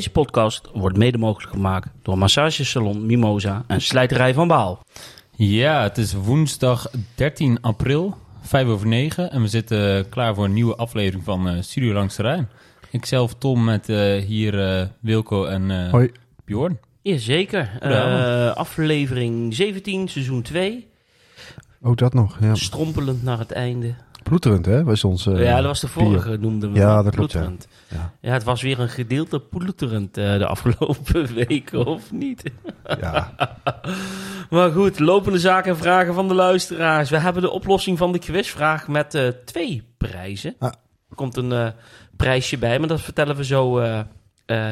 Deze 0.00 0.12
podcast 0.12 0.68
wordt 0.72 0.96
mede 0.96 1.18
mogelijk 1.18 1.52
gemaakt 1.52 1.88
door 2.02 2.18
massagesalon 2.18 3.06
Mimosa 3.06 3.64
en 3.66 3.80
slijterij 3.80 4.34
van 4.34 4.48
Baal. 4.48 4.84
Ja, 5.36 5.82
het 5.82 5.98
is 5.98 6.12
woensdag 6.12 6.90
13 7.14 7.60
april, 7.60 8.16
5 8.40 8.66
over 8.66 8.86
9. 8.86 9.30
En 9.30 9.42
we 9.42 9.48
zitten 9.48 10.08
klaar 10.08 10.34
voor 10.34 10.44
een 10.44 10.52
nieuwe 10.52 10.76
aflevering 10.76 11.24
van 11.24 11.48
eh, 11.48 11.56
Studio 11.60 11.92
Langs 11.92 12.16
de 12.16 12.22
Rijn. 12.22 12.48
Ikzelf, 12.90 13.34
Tom, 13.34 13.64
met 13.64 13.88
eh, 13.88 14.24
hier 14.24 14.78
eh, 14.78 14.86
Wilco 15.00 15.44
en 15.44 15.70
eh 15.70 15.90
Hoi. 15.90 16.10
Bjorn. 16.44 16.78
Jazeker. 17.02 17.78
Eh 17.80 18.56
aflevering 18.56 19.54
17, 19.54 20.08
seizoen 20.08 20.42
2. 20.42 20.86
Oh, 21.82 21.96
dat 21.96 22.14
nog. 22.14 22.36
Ja. 22.40 22.54
Strompelend 22.54 23.22
naar 23.22 23.38
het 23.38 23.52
einde. 23.52 23.94
Ploeterend, 24.30 24.66
hè? 24.66 24.84
Was 24.84 25.04
ons, 25.04 25.24
ja, 25.24 25.56
dat 25.56 25.64
was 25.64 25.80
de 25.80 25.88
vorige, 25.88 26.36
noemden 26.36 26.72
we 26.72 26.78
Ja, 26.78 27.02
dat 27.02 27.14
klopt, 27.14 27.32
ja. 27.32 27.52
Ja. 27.88 28.12
Ja, 28.20 28.32
het 28.32 28.44
was 28.44 28.62
weer 28.62 28.80
een 28.80 28.88
gedeelte 28.88 29.40
ploeterend 29.40 30.16
eh, 30.16 30.38
de 30.38 30.46
afgelopen 30.46 31.34
weken, 31.46 31.86
of 31.86 32.12
niet? 32.12 32.42
Ja. 33.00 33.32
Maar 34.50 34.70
goed, 34.70 34.98
lopende 34.98 35.38
zaken 35.38 35.70
en 35.70 35.76
vragen 35.78 36.14
van 36.14 36.28
de 36.28 36.34
luisteraars. 36.34 37.10
We 37.10 37.18
hebben 37.18 37.42
de 37.42 37.50
oplossing 37.50 37.98
van 37.98 38.12
de 38.12 38.18
quizvraag 38.18 38.88
met 38.88 39.14
eh, 39.14 39.28
twee 39.44 39.82
prijzen. 39.96 40.54
Ah. 40.58 40.72
Er 41.08 41.16
komt 41.16 41.36
een 41.36 41.52
eh, 41.52 41.68
prijsje 42.16 42.58
bij, 42.58 42.78
maar 42.78 42.88
dat 42.88 43.00
vertellen 43.00 43.36
we 43.36 43.44
zo 43.44 43.80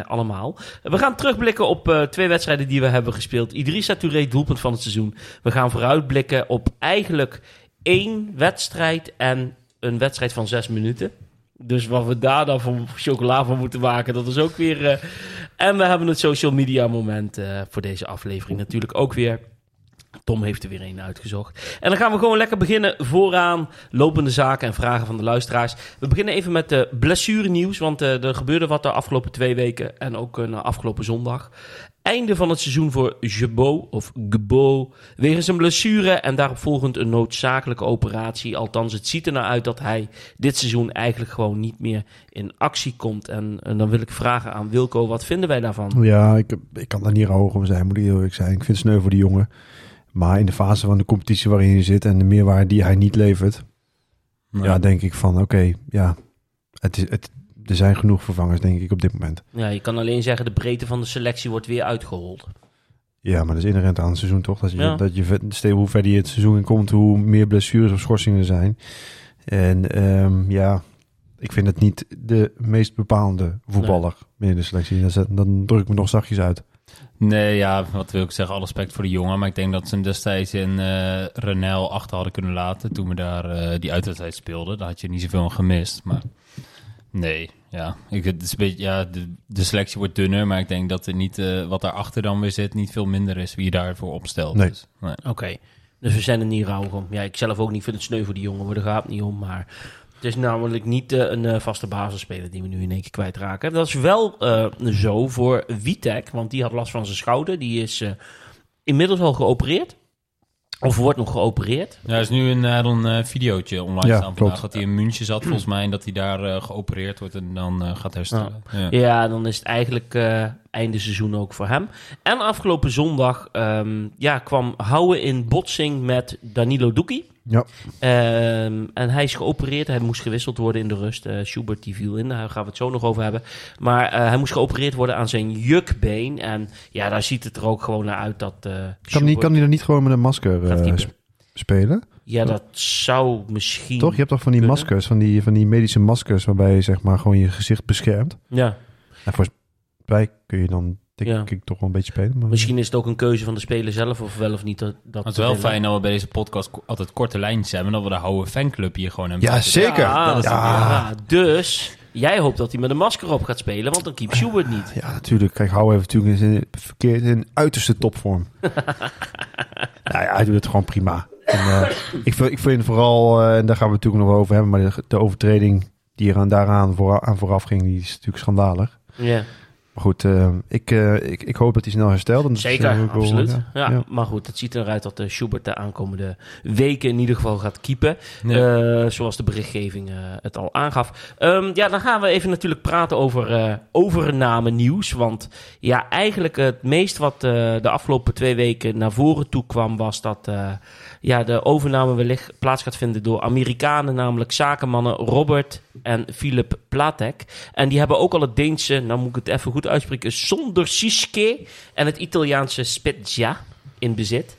allemaal. 0.06 0.56
We 0.83 0.98
gaan 0.98 1.17
terugblikken 1.17 1.69
op 1.69 2.06
twee 2.11 2.29
wedstrijden 2.29 2.69
die 2.69 2.81
we 2.81 2.86
hebben 2.86 3.12
gespeeld. 3.12 3.53
Idrissa 3.53 3.95
Touré, 3.95 4.27
doelpunt 4.27 4.61
van 4.61 4.73
het 4.73 4.81
seizoen. 4.81 5.14
We 5.42 5.51
gaan 5.51 5.70
vooruitblikken 5.70 6.48
op 6.48 6.69
eigenlijk 6.79 7.41
één 7.83 8.33
wedstrijd 8.37 9.12
en 9.17 9.57
een 9.81 9.98
wedstrijd 9.98 10.33
van 10.33 10.48
zes 10.48 10.69
minuten. 10.69 11.11
Dus 11.53 11.87
wat 11.87 12.07
we 12.07 12.19
daar 12.19 12.47
dan 12.47 12.61
van 12.61 12.89
chocola 12.97 13.45
van 13.45 13.59
moeten 13.59 13.81
maken, 13.81 14.15
dat 14.15 14.27
is 14.27 14.39
ook 14.39 14.57
weer... 14.57 14.87
eh, 14.87 15.03
en 15.57 15.77
we 15.77 15.85
hebben 15.85 16.09
het 16.09 16.19
social 16.19 16.53
media 16.53 16.87
moment 16.87 17.39
eh, 17.39 17.61
voor 17.69 17.83
deze 17.83 18.07
aflevering 18.07 18.59
natuurlijk 18.59 18.98
ook 18.98 19.12
weer. 19.12 19.41
Tom 20.24 20.42
heeft 20.42 20.62
er 20.62 20.69
weer 20.69 20.83
een 20.83 21.00
uitgezocht. 21.00 21.78
En 21.80 21.88
dan 21.88 21.98
gaan 21.98 22.12
we 22.12 22.19
gewoon 22.19 22.36
lekker 22.36 22.56
beginnen 22.56 22.94
vooraan. 22.98 23.69
Lopende 23.91 24.30
zaken 24.30 24.69
en 24.69 24.74
vragen 24.74 25.06
van 25.06 25.16
de 25.16 25.22
luisteraars. 25.22 25.74
We 25.98 26.08
beginnen 26.08 26.34
even 26.34 26.52
met 26.52 26.69
de 26.69 26.88
blessurenieuws. 27.00 27.78
Want 27.78 28.02
eh, 28.02 28.24
er 28.24 28.34
gebeurde 28.34 28.66
wat 28.66 28.83
de 28.83 28.91
afgelopen 28.92 29.33
twee 29.33 29.55
weken. 29.55 29.98
En 29.98 30.16
ook 30.16 30.39
eh, 30.39 30.46
na 30.46 30.62
afgelopen 30.62 31.05
zondag. 31.05 31.50
Einde 32.02 32.36
van 32.36 32.48
het 32.48 32.61
seizoen 32.61 32.92
voor 32.92 33.16
Jebo 33.20 33.89
of 33.91 34.12
Gebo. 34.30 34.92
Wegens 35.16 35.46
een 35.48 35.56
blessure 35.56 36.11
en 36.11 36.34
daarop 36.34 36.58
volgend 36.58 36.96
een 36.96 37.08
noodzakelijke 37.08 37.84
operatie. 37.84 38.56
Althans, 38.56 38.92
het 38.92 39.06
ziet 39.06 39.27
er 39.27 39.33
naar 39.33 39.44
uit 39.44 39.64
dat 39.64 39.80
hij 39.80 40.08
dit 40.36 40.56
seizoen 40.56 40.92
eigenlijk 40.92 41.33
gewoon 41.33 41.61
niet 41.61 41.80
meer 41.80 42.02
in 42.28 42.52
actie 42.58 42.94
komt. 42.96 43.28
En, 43.28 43.58
en 43.62 43.78
dan 43.78 43.89
wil 43.89 44.00
ik 44.00 44.11
vragen 44.11 44.52
aan 44.52 44.70
Wilco, 44.70 45.06
wat 45.06 45.24
vinden 45.24 45.48
wij 45.48 45.61
daarvan? 45.61 45.92
ja, 46.00 46.36
ik, 46.36 46.56
ik 46.74 46.89
kan 46.89 47.02
daar 47.02 47.12
niet 47.12 47.27
hoog 47.27 47.55
om 47.55 47.66
zijn, 47.66 47.86
moet 47.86 47.96
ik 47.96 48.05
eerlijk 48.05 48.34
zijn. 48.34 48.52
Ik 48.52 48.64
vind 48.64 48.78
het 48.78 48.86
sneu 48.86 49.00
voor 49.00 49.11
die 49.11 49.19
jongen. 49.19 49.48
Maar 50.12 50.39
in 50.39 50.47
de 50.47 50.53
fase 50.53 50.87
van 50.87 50.98
de 50.98 51.05
competitie 51.05 51.51
waarin 51.51 51.69
je 51.69 51.83
zit 51.83 52.05
en 52.05 52.19
de 52.19 52.24
meerwaarde 52.24 52.67
die 52.67 52.83
hij 52.83 52.95
niet 52.95 53.14
levert, 53.14 53.64
ja, 54.51 54.79
denk 54.79 55.02
ik 55.02 55.14
van, 55.14 55.41
oké, 55.41 55.73
ja, 55.89 56.17
het 56.73 56.96
is, 56.96 57.11
het, 57.11 57.30
er 57.64 57.77
zijn 57.77 57.96
genoeg 57.96 58.23
vervangers, 58.23 58.61
denk 58.61 58.80
ik, 58.80 58.92
op 58.92 59.02
dit 59.02 59.13
moment. 59.13 59.42
Ja, 59.51 59.69
je 59.69 59.80
kan 59.80 59.98
alleen 59.98 60.23
zeggen, 60.23 60.45
de 60.45 60.52
breedte 60.52 60.86
van 60.86 61.01
de 61.01 61.07
selectie 61.07 61.51
wordt 61.51 61.67
weer 61.67 61.83
uitgehold. 61.83 62.46
Ja, 63.20 63.45
maar 63.45 63.55
dat 63.55 63.64
is 63.64 63.70
inherent 63.70 63.98
aan 63.98 64.08
het 64.08 64.19
seizoen 64.19 64.41
toch? 64.41 64.58
Dat 64.58 64.70
je, 64.70 64.77
Ja. 64.77 64.96
dat 64.96 65.17
je 65.17 65.39
steeds 65.48 65.74
hoe 65.74 65.89
verder 65.89 66.11
je 66.11 66.17
het 66.17 66.29
seizoen 66.29 66.57
in 66.57 66.64
komt, 66.64 66.90
hoe 66.90 67.19
meer 67.19 67.46
blessures 67.46 67.92
of 67.92 68.01
schorsingen 68.01 68.39
er 68.39 68.45
zijn. 68.45 68.79
En 69.45 69.90
ehm, 69.90 70.51
ja, 70.51 70.83
ik 71.39 71.52
vind 71.52 71.67
het 71.67 71.80
niet 71.80 72.07
de 72.19 72.52
meest 72.57 72.95
bepalende 72.95 73.58
voetballer 73.67 74.17
binnen 74.36 74.57
de 74.57 74.63
selectie. 74.63 75.01
Dan, 75.01 75.27
dan 75.30 75.67
druk 75.67 75.80
ik 75.80 75.89
me 75.89 75.95
nog 75.95 76.08
zachtjes 76.08 76.40
uit. 76.40 76.63
Nee, 77.18 77.56
ja, 77.56 77.84
wat 77.92 78.11
wil 78.11 78.23
ik 78.23 78.30
zeggen, 78.30 78.55
alle 78.55 78.64
respect 78.64 78.92
voor 78.92 79.05
de 79.05 79.11
jongen. 79.11 79.39
Maar 79.39 79.48
ik 79.48 79.55
denk 79.55 79.73
dat 79.73 79.89
ze 79.89 79.95
hem 79.95 80.05
destijds 80.05 80.55
in 80.55 80.79
eh 80.79 81.24
Renel 81.33 81.92
achter 81.92 82.14
hadden 82.14 82.33
kunnen 82.33 82.52
laten 82.52 82.92
toen 82.92 83.08
we 83.08 83.14
daar 83.14 83.51
eh, 83.51 83.79
die 83.80 83.92
uitwedstrijd 83.92 84.34
speelden. 84.34 84.79
Daar 84.79 84.89
had 84.89 85.01
je 85.01 85.08
niet 85.08 85.23
zoveel 85.23 85.42
aan 85.42 85.52
gemist, 85.52 86.01
maar 86.05 86.23
nee, 87.11 87.51
ja. 87.68 87.96
Ik, 88.11 88.24
het 88.24 88.42
is 88.42 88.51
een 88.51 88.57
beetje, 88.58 88.83
ja 88.83 89.05
de, 89.05 89.34
de 89.46 89.64
selectie 89.64 89.98
wordt 89.98 90.14
dunner, 90.14 90.46
maar 90.46 90.58
ik 90.58 90.68
denk 90.68 90.89
dat 90.89 91.07
er 91.07 91.14
niet, 91.14 91.39
eh, 91.39 91.67
wat 91.67 91.80
daarachter 91.80 92.23
dan 92.23 92.40
weer 92.40 92.52
zit 92.52 92.74
niet 92.74 92.90
veel 92.90 93.07
minder 93.07 93.36
is 93.36 93.55
wie 93.55 93.64
je 93.64 93.70
daarvoor 93.70 94.12
opstelt. 94.12 94.55
Nee. 94.55 94.68
Dus, 94.68 94.86
nee. 95.01 95.14
Oké, 95.24 95.57
dus 96.01 96.14
we 96.14 96.20
zijn 96.20 96.40
er 96.40 96.46
niet 96.46 96.67
rauw 96.67 96.89
om. 96.90 97.07
Ja, 97.11 97.23
ik 97.23 97.36
zelf 97.36 97.58
ook 97.58 97.70
niet 97.70 97.84
vind 97.84 97.96
het 97.96 98.05
sneu 98.05 98.24
voor 98.24 98.34
die 98.34 98.42
jongen, 98.42 98.67
maar 98.67 98.74
daar 98.74 98.84
gaat 98.84 99.08
niet 99.08 99.23
om. 99.23 99.39
Maar 99.39 99.67
het 100.20 100.24
is 100.24 100.36
namelijk 100.36 100.84
niet 100.84 101.12
eh, 101.12 101.30
een 101.30 101.45
eh, 101.45 101.61
vaste 101.61 101.86
basisspeler 101.86 102.51
die 102.51 102.62
we 102.62 102.68
nu 102.68 102.83
in 102.83 102.90
één 102.90 103.01
keer 103.01 103.11
kwijtraken. 103.11 103.73
Dat 103.73 103.86
is 103.86 103.95
wel 103.95 104.39
eh, 104.39 104.67
zo 104.92 105.29
voor 105.29 105.64
Vitek, 105.67 106.30
want 106.30 106.51
die 106.51 106.62
had 106.62 106.73
last 106.73 106.90
van 106.90 107.05
zijn 107.05 107.17
schouder. 107.17 107.58
Die 107.58 107.83
is 107.83 108.01
eh, 108.01 108.11
inmiddels 108.84 109.20
al 109.20 109.33
geopereerd. 109.33 109.96
Of 110.80 110.96
wordt 110.96 111.18
nog 111.18 111.30
geopereerd. 111.33 111.98
Ja, 112.07 112.14
er 112.14 112.20
is 112.20 112.28
nu 112.28 112.51
een, 112.51 112.64
eh, 112.64 112.78
een 112.83 113.07
eh, 113.07 113.24
videootje 113.24 113.83
online 113.83 114.07
Ja, 114.07 114.17
staan 114.17 114.34
vandaag 114.36 114.36
klopt. 114.46 114.61
dat 114.61 114.73
hij 114.73 114.83
in 114.83 114.95
München 114.95 115.24
zat 115.27 115.42
volgens 115.42 115.64
mij 115.64 115.83
en 115.83 115.90
dat 115.90 116.05
hij 116.05 116.12
daar 116.12 116.45
eh, 116.45 116.62
geopereerd 116.62 117.18
wordt 117.18 117.34
en 117.34 117.55
dan 117.55 117.84
eh, 117.84 117.96
gaat 117.96 118.14
herstellen. 118.14 118.62
Ja. 118.73 118.86
Ja, 118.90 119.28
dan 119.28 119.46
is 119.46 119.57
het 119.57 119.64
eigenlijk 119.67 120.14
eh, 120.14 120.45
einde 120.70 120.98
seizoen 120.98 121.36
ook 121.36 121.52
voor 121.52 121.68
hem. 121.68 121.89
En 122.23 122.39
afgelopen 122.39 122.90
zondag 122.90 123.48
ehm, 123.52 124.06
ja, 124.17 124.39
kwam 124.39 124.74
Houwe 124.77 125.20
in 125.20 125.48
botsing 125.48 126.02
met 126.02 126.39
Danilo 126.40 126.92
Doekie. 126.92 127.27
Ja, 127.42 127.64
Ehm, 127.98 128.84
en 128.94 129.11
hij 129.11 129.23
is 129.25 129.34
geopereerd. 129.34 129.87
Hij 129.87 129.99
moest 129.99 130.23
gewisseld 130.23 130.58
worden 130.58 130.82
in 130.82 130.88
de 130.88 130.94
rust. 130.94 131.26
Eh, 131.26 131.37
Schubert 131.43 131.82
die 131.82 131.94
viel 131.94 132.17
in. 132.17 132.28
Daar 132.28 132.50
gaan 132.50 132.62
we 132.62 132.69
het 132.69 132.76
zo 132.76 132.90
nog 132.90 133.02
over 133.02 133.23
hebben. 133.23 133.43
Maar 133.78 134.12
eh, 134.12 134.28
hij 134.28 134.37
moest 134.37 134.52
geopereerd 134.52 134.94
worden 134.94 135.17
aan 135.17 135.28
zijn 135.28 135.50
jukbeen. 135.50 136.38
En 136.38 136.69
ja, 136.90 137.08
daar 137.08 137.23
ziet 137.23 137.44
het 137.44 137.56
er 137.56 137.67
ook 137.67 137.82
gewoon 137.82 138.05
naar 138.05 138.17
uit 138.17 138.38
dat. 138.38 138.55
eh 138.61 138.73
kan, 139.11 139.25
die, 139.25 139.38
kan 139.38 139.52
die 139.52 139.61
dan 139.61 139.70
niet 139.70 139.82
gewoon 139.82 140.02
met 140.02 140.12
een 140.12 140.20
masker 140.20 140.61
spelen? 141.55 142.02
Ja, 142.25 142.44
dat 142.44 142.62
zou 142.70 143.40
misschien. 143.49 143.99
Toch? 143.99 144.11
Je 144.11 144.17
hebt 144.17 144.28
toch 144.28 144.43
van 144.43 144.52
die 144.52 144.61
kunnen. 144.61 144.78
maskers, 144.78 145.06
van 145.06 145.19
die, 145.19 145.43
van 145.43 145.52
die 145.52 145.67
medische 145.67 146.00
maskers, 146.00 146.44
waarbij 146.44 146.75
je 146.75 146.81
zeg 146.81 147.02
maar 147.02 147.19
gewoon 147.19 147.38
je 147.38 147.49
gezicht 147.49 147.84
beschermt. 147.84 148.37
Ja, 148.49 148.76
En 149.25 149.32
volgens 149.32 149.56
mij 150.08 150.31
kun 150.46 150.58
je 150.58 150.67
dan, 150.67 150.99
denk 151.14 151.31
Ja. 151.31 151.43
ik, 151.56 151.64
toch 151.64 151.79
wel 151.81 151.88
een 151.88 151.94
beetje 151.94 152.12
spelen. 152.12 152.38
Maar 152.38 152.49
misschien 152.49 152.79
is 152.79 152.87
het 152.87 152.94
ook 152.94 153.06
een 153.06 153.17
keuze 153.17 153.44
van 153.44 153.55
de 153.55 153.61
speler 153.61 153.93
zelf. 153.93 154.20
Of 154.20 154.37
wel 154.37 154.52
of 154.52 154.64
niet. 154.64 154.79
Dat, 154.79 154.94
dat 155.05 155.25
Het 155.25 155.32
is 155.32 155.38
wel 155.38 155.56
fijn 155.56 155.82
dat 155.82 155.94
we 155.94 156.00
bij 156.00 156.11
deze 156.11 156.26
podcast 156.26 156.70
altijd 156.87 157.12
korte 157.12 157.38
lijntjes 157.38 157.73
hebben. 157.73 157.93
Dat 157.93 158.02
we 158.02 158.08
de 158.08 158.17
oude 158.17 158.50
fanclub 158.50 158.94
hier 158.94 159.11
gewoon 159.11 159.31
hebben. 159.31 159.49
Ja, 159.49 159.61
zeker. 159.61 159.99
Ja, 159.99 160.35
Dat 160.35 161.29
dus 161.29 161.96
jij 162.12 162.38
hoopt 162.38 162.56
dat 162.56 162.73
hij 162.73 162.81
met 162.81 162.91
een 162.91 162.96
masker 162.96 163.32
op 163.32 163.43
gaat 163.44 163.58
spelen. 163.58 163.93
Want 163.93 164.05
dan 164.05 164.14
keept 164.14 164.37
Schubert 164.37 164.69
niet. 164.69 164.93
Ja, 164.94 165.12
natuurlijk. 165.12 165.55
Kijk, 165.55 165.70
hou 165.70 165.94
even 165.94 166.00
natuurlijk 166.00 166.40
in, 166.40 166.64
verkeerd 166.70 167.23
in 167.23 167.46
uiterste 167.55 167.99
topvorm. 167.99 168.46
nou 170.05 170.25
ja, 170.25 170.35
hij 170.35 170.44
doet 170.44 170.55
het 170.55 170.67
gewoon 170.67 170.85
prima. 170.85 171.26
En, 171.44 171.58
eh, 171.58 171.90
ik, 172.25 172.35
vind, 172.35 172.50
ik 172.50 172.58
vind 172.58 172.85
vooral, 172.85 173.40
eh, 173.43 173.56
en 173.56 173.67
daar 173.67 173.76
gaan 173.76 173.88
we 173.88 173.94
het 173.94 174.05
natuurlijk 174.05 174.23
nog 174.25 174.32
wel 174.32 174.38
over 174.38 174.55
hebben, 174.55 174.70
maar 174.70 174.81
de, 174.81 175.02
de 175.08 175.19
overtreding 175.19 175.90
die 176.14 176.31
er 176.31 176.37
aan, 176.38 176.49
daaraan 176.49 176.94
voor, 176.94 177.20
aan 177.20 177.38
vooraf 177.38 177.62
ging, 177.62 177.82
die 177.82 178.00
is 178.00 178.11
natuurlijk 178.11 178.38
schandalig. 178.38 178.99
Ja. 179.14 179.43
Maar 179.98 180.06
goed, 180.06 180.24
eh, 180.24 180.48
ik, 180.68 180.90
eh, 180.90 181.14
ik, 181.14 181.42
ik 181.42 181.56
hoop 181.56 181.74
dat 181.74 181.84
hij 181.84 181.92
snel 181.92 182.08
herstelt. 182.08 182.42
En 182.44 182.48
dat 182.48 182.58
is, 182.58 182.64
eh, 182.64 182.70
Zeker, 182.70 183.10
absoluut. 183.10 183.50
ja, 183.50 183.64
Ja, 183.74 183.90
ja. 183.90 184.02
Maar 184.08 184.26
goed, 184.26 184.46
het 184.46 184.58
ziet 184.58 184.74
eruit 184.74 185.02
dat 185.02 185.16
de 185.16 185.28
Schubert 185.28 185.64
de 185.64 185.74
aankomende 185.74 186.36
weken 186.62 187.08
in 187.08 187.18
ieder 187.18 187.34
geval 187.34 187.58
gaat 187.58 187.80
keepen. 187.80 188.16
Ja. 188.46 189.02
Eh, 189.04 189.10
zoals 189.10 189.36
de 189.36 189.42
berichtgeving 189.42 190.10
het 190.42 190.56
al 190.56 190.74
aangaf. 190.74 191.34
Ehm, 191.38 191.70
ja, 191.74 191.88
dan 191.88 192.00
gaan 192.00 192.20
we 192.20 192.26
even 192.26 192.50
natuurlijk 192.50 192.82
praten 192.82 193.16
over 193.16 193.52
eh 193.52 193.74
overname 193.92 194.70
nieuws. 194.70 195.12
Want 195.12 195.48
ja, 195.80 196.08
eigenlijk 196.08 196.56
het 196.56 196.82
meest 196.82 197.18
wat 197.18 197.40
de 197.40 197.80
afgelopen 197.90 198.34
twee 198.34 198.54
weken 198.54 198.98
naar 198.98 199.12
voren 199.12 199.48
toe 199.48 199.66
kwam... 199.66 199.96
was 199.96 200.20
dat 200.20 200.48
eh, 200.48 200.70
ja, 201.20 201.44
de 201.44 201.65
overname 201.65 202.15
wellicht 202.15 202.53
plaats 202.59 202.82
gaat 202.82 202.97
vinden 202.97 203.23
door 203.23 203.41
Amerikanen... 203.41 204.15
namelijk 204.15 204.53
zakenmannen 204.53 205.15
Robert 205.15 205.81
en 206.03 206.26
Philip 206.35 206.79
Platek. 206.88 207.44
En 207.73 207.88
die 207.88 207.99
hebben 207.99 208.19
ook 208.19 208.35
al 208.35 208.41
het 208.41 208.56
Deense, 208.56 209.00
nou 209.00 209.19
moet 209.19 209.29
ik 209.29 209.35
het 209.35 209.49
even 209.49 209.73
goed 209.73 209.87
uitspreken... 209.87 210.32
Sondersiske 210.32 211.67
en 211.94 212.06
het 212.06 212.19
Italiaanse 212.19 212.82
Spezia 212.82 213.61
in 213.99 214.15
bezit. 214.15 214.56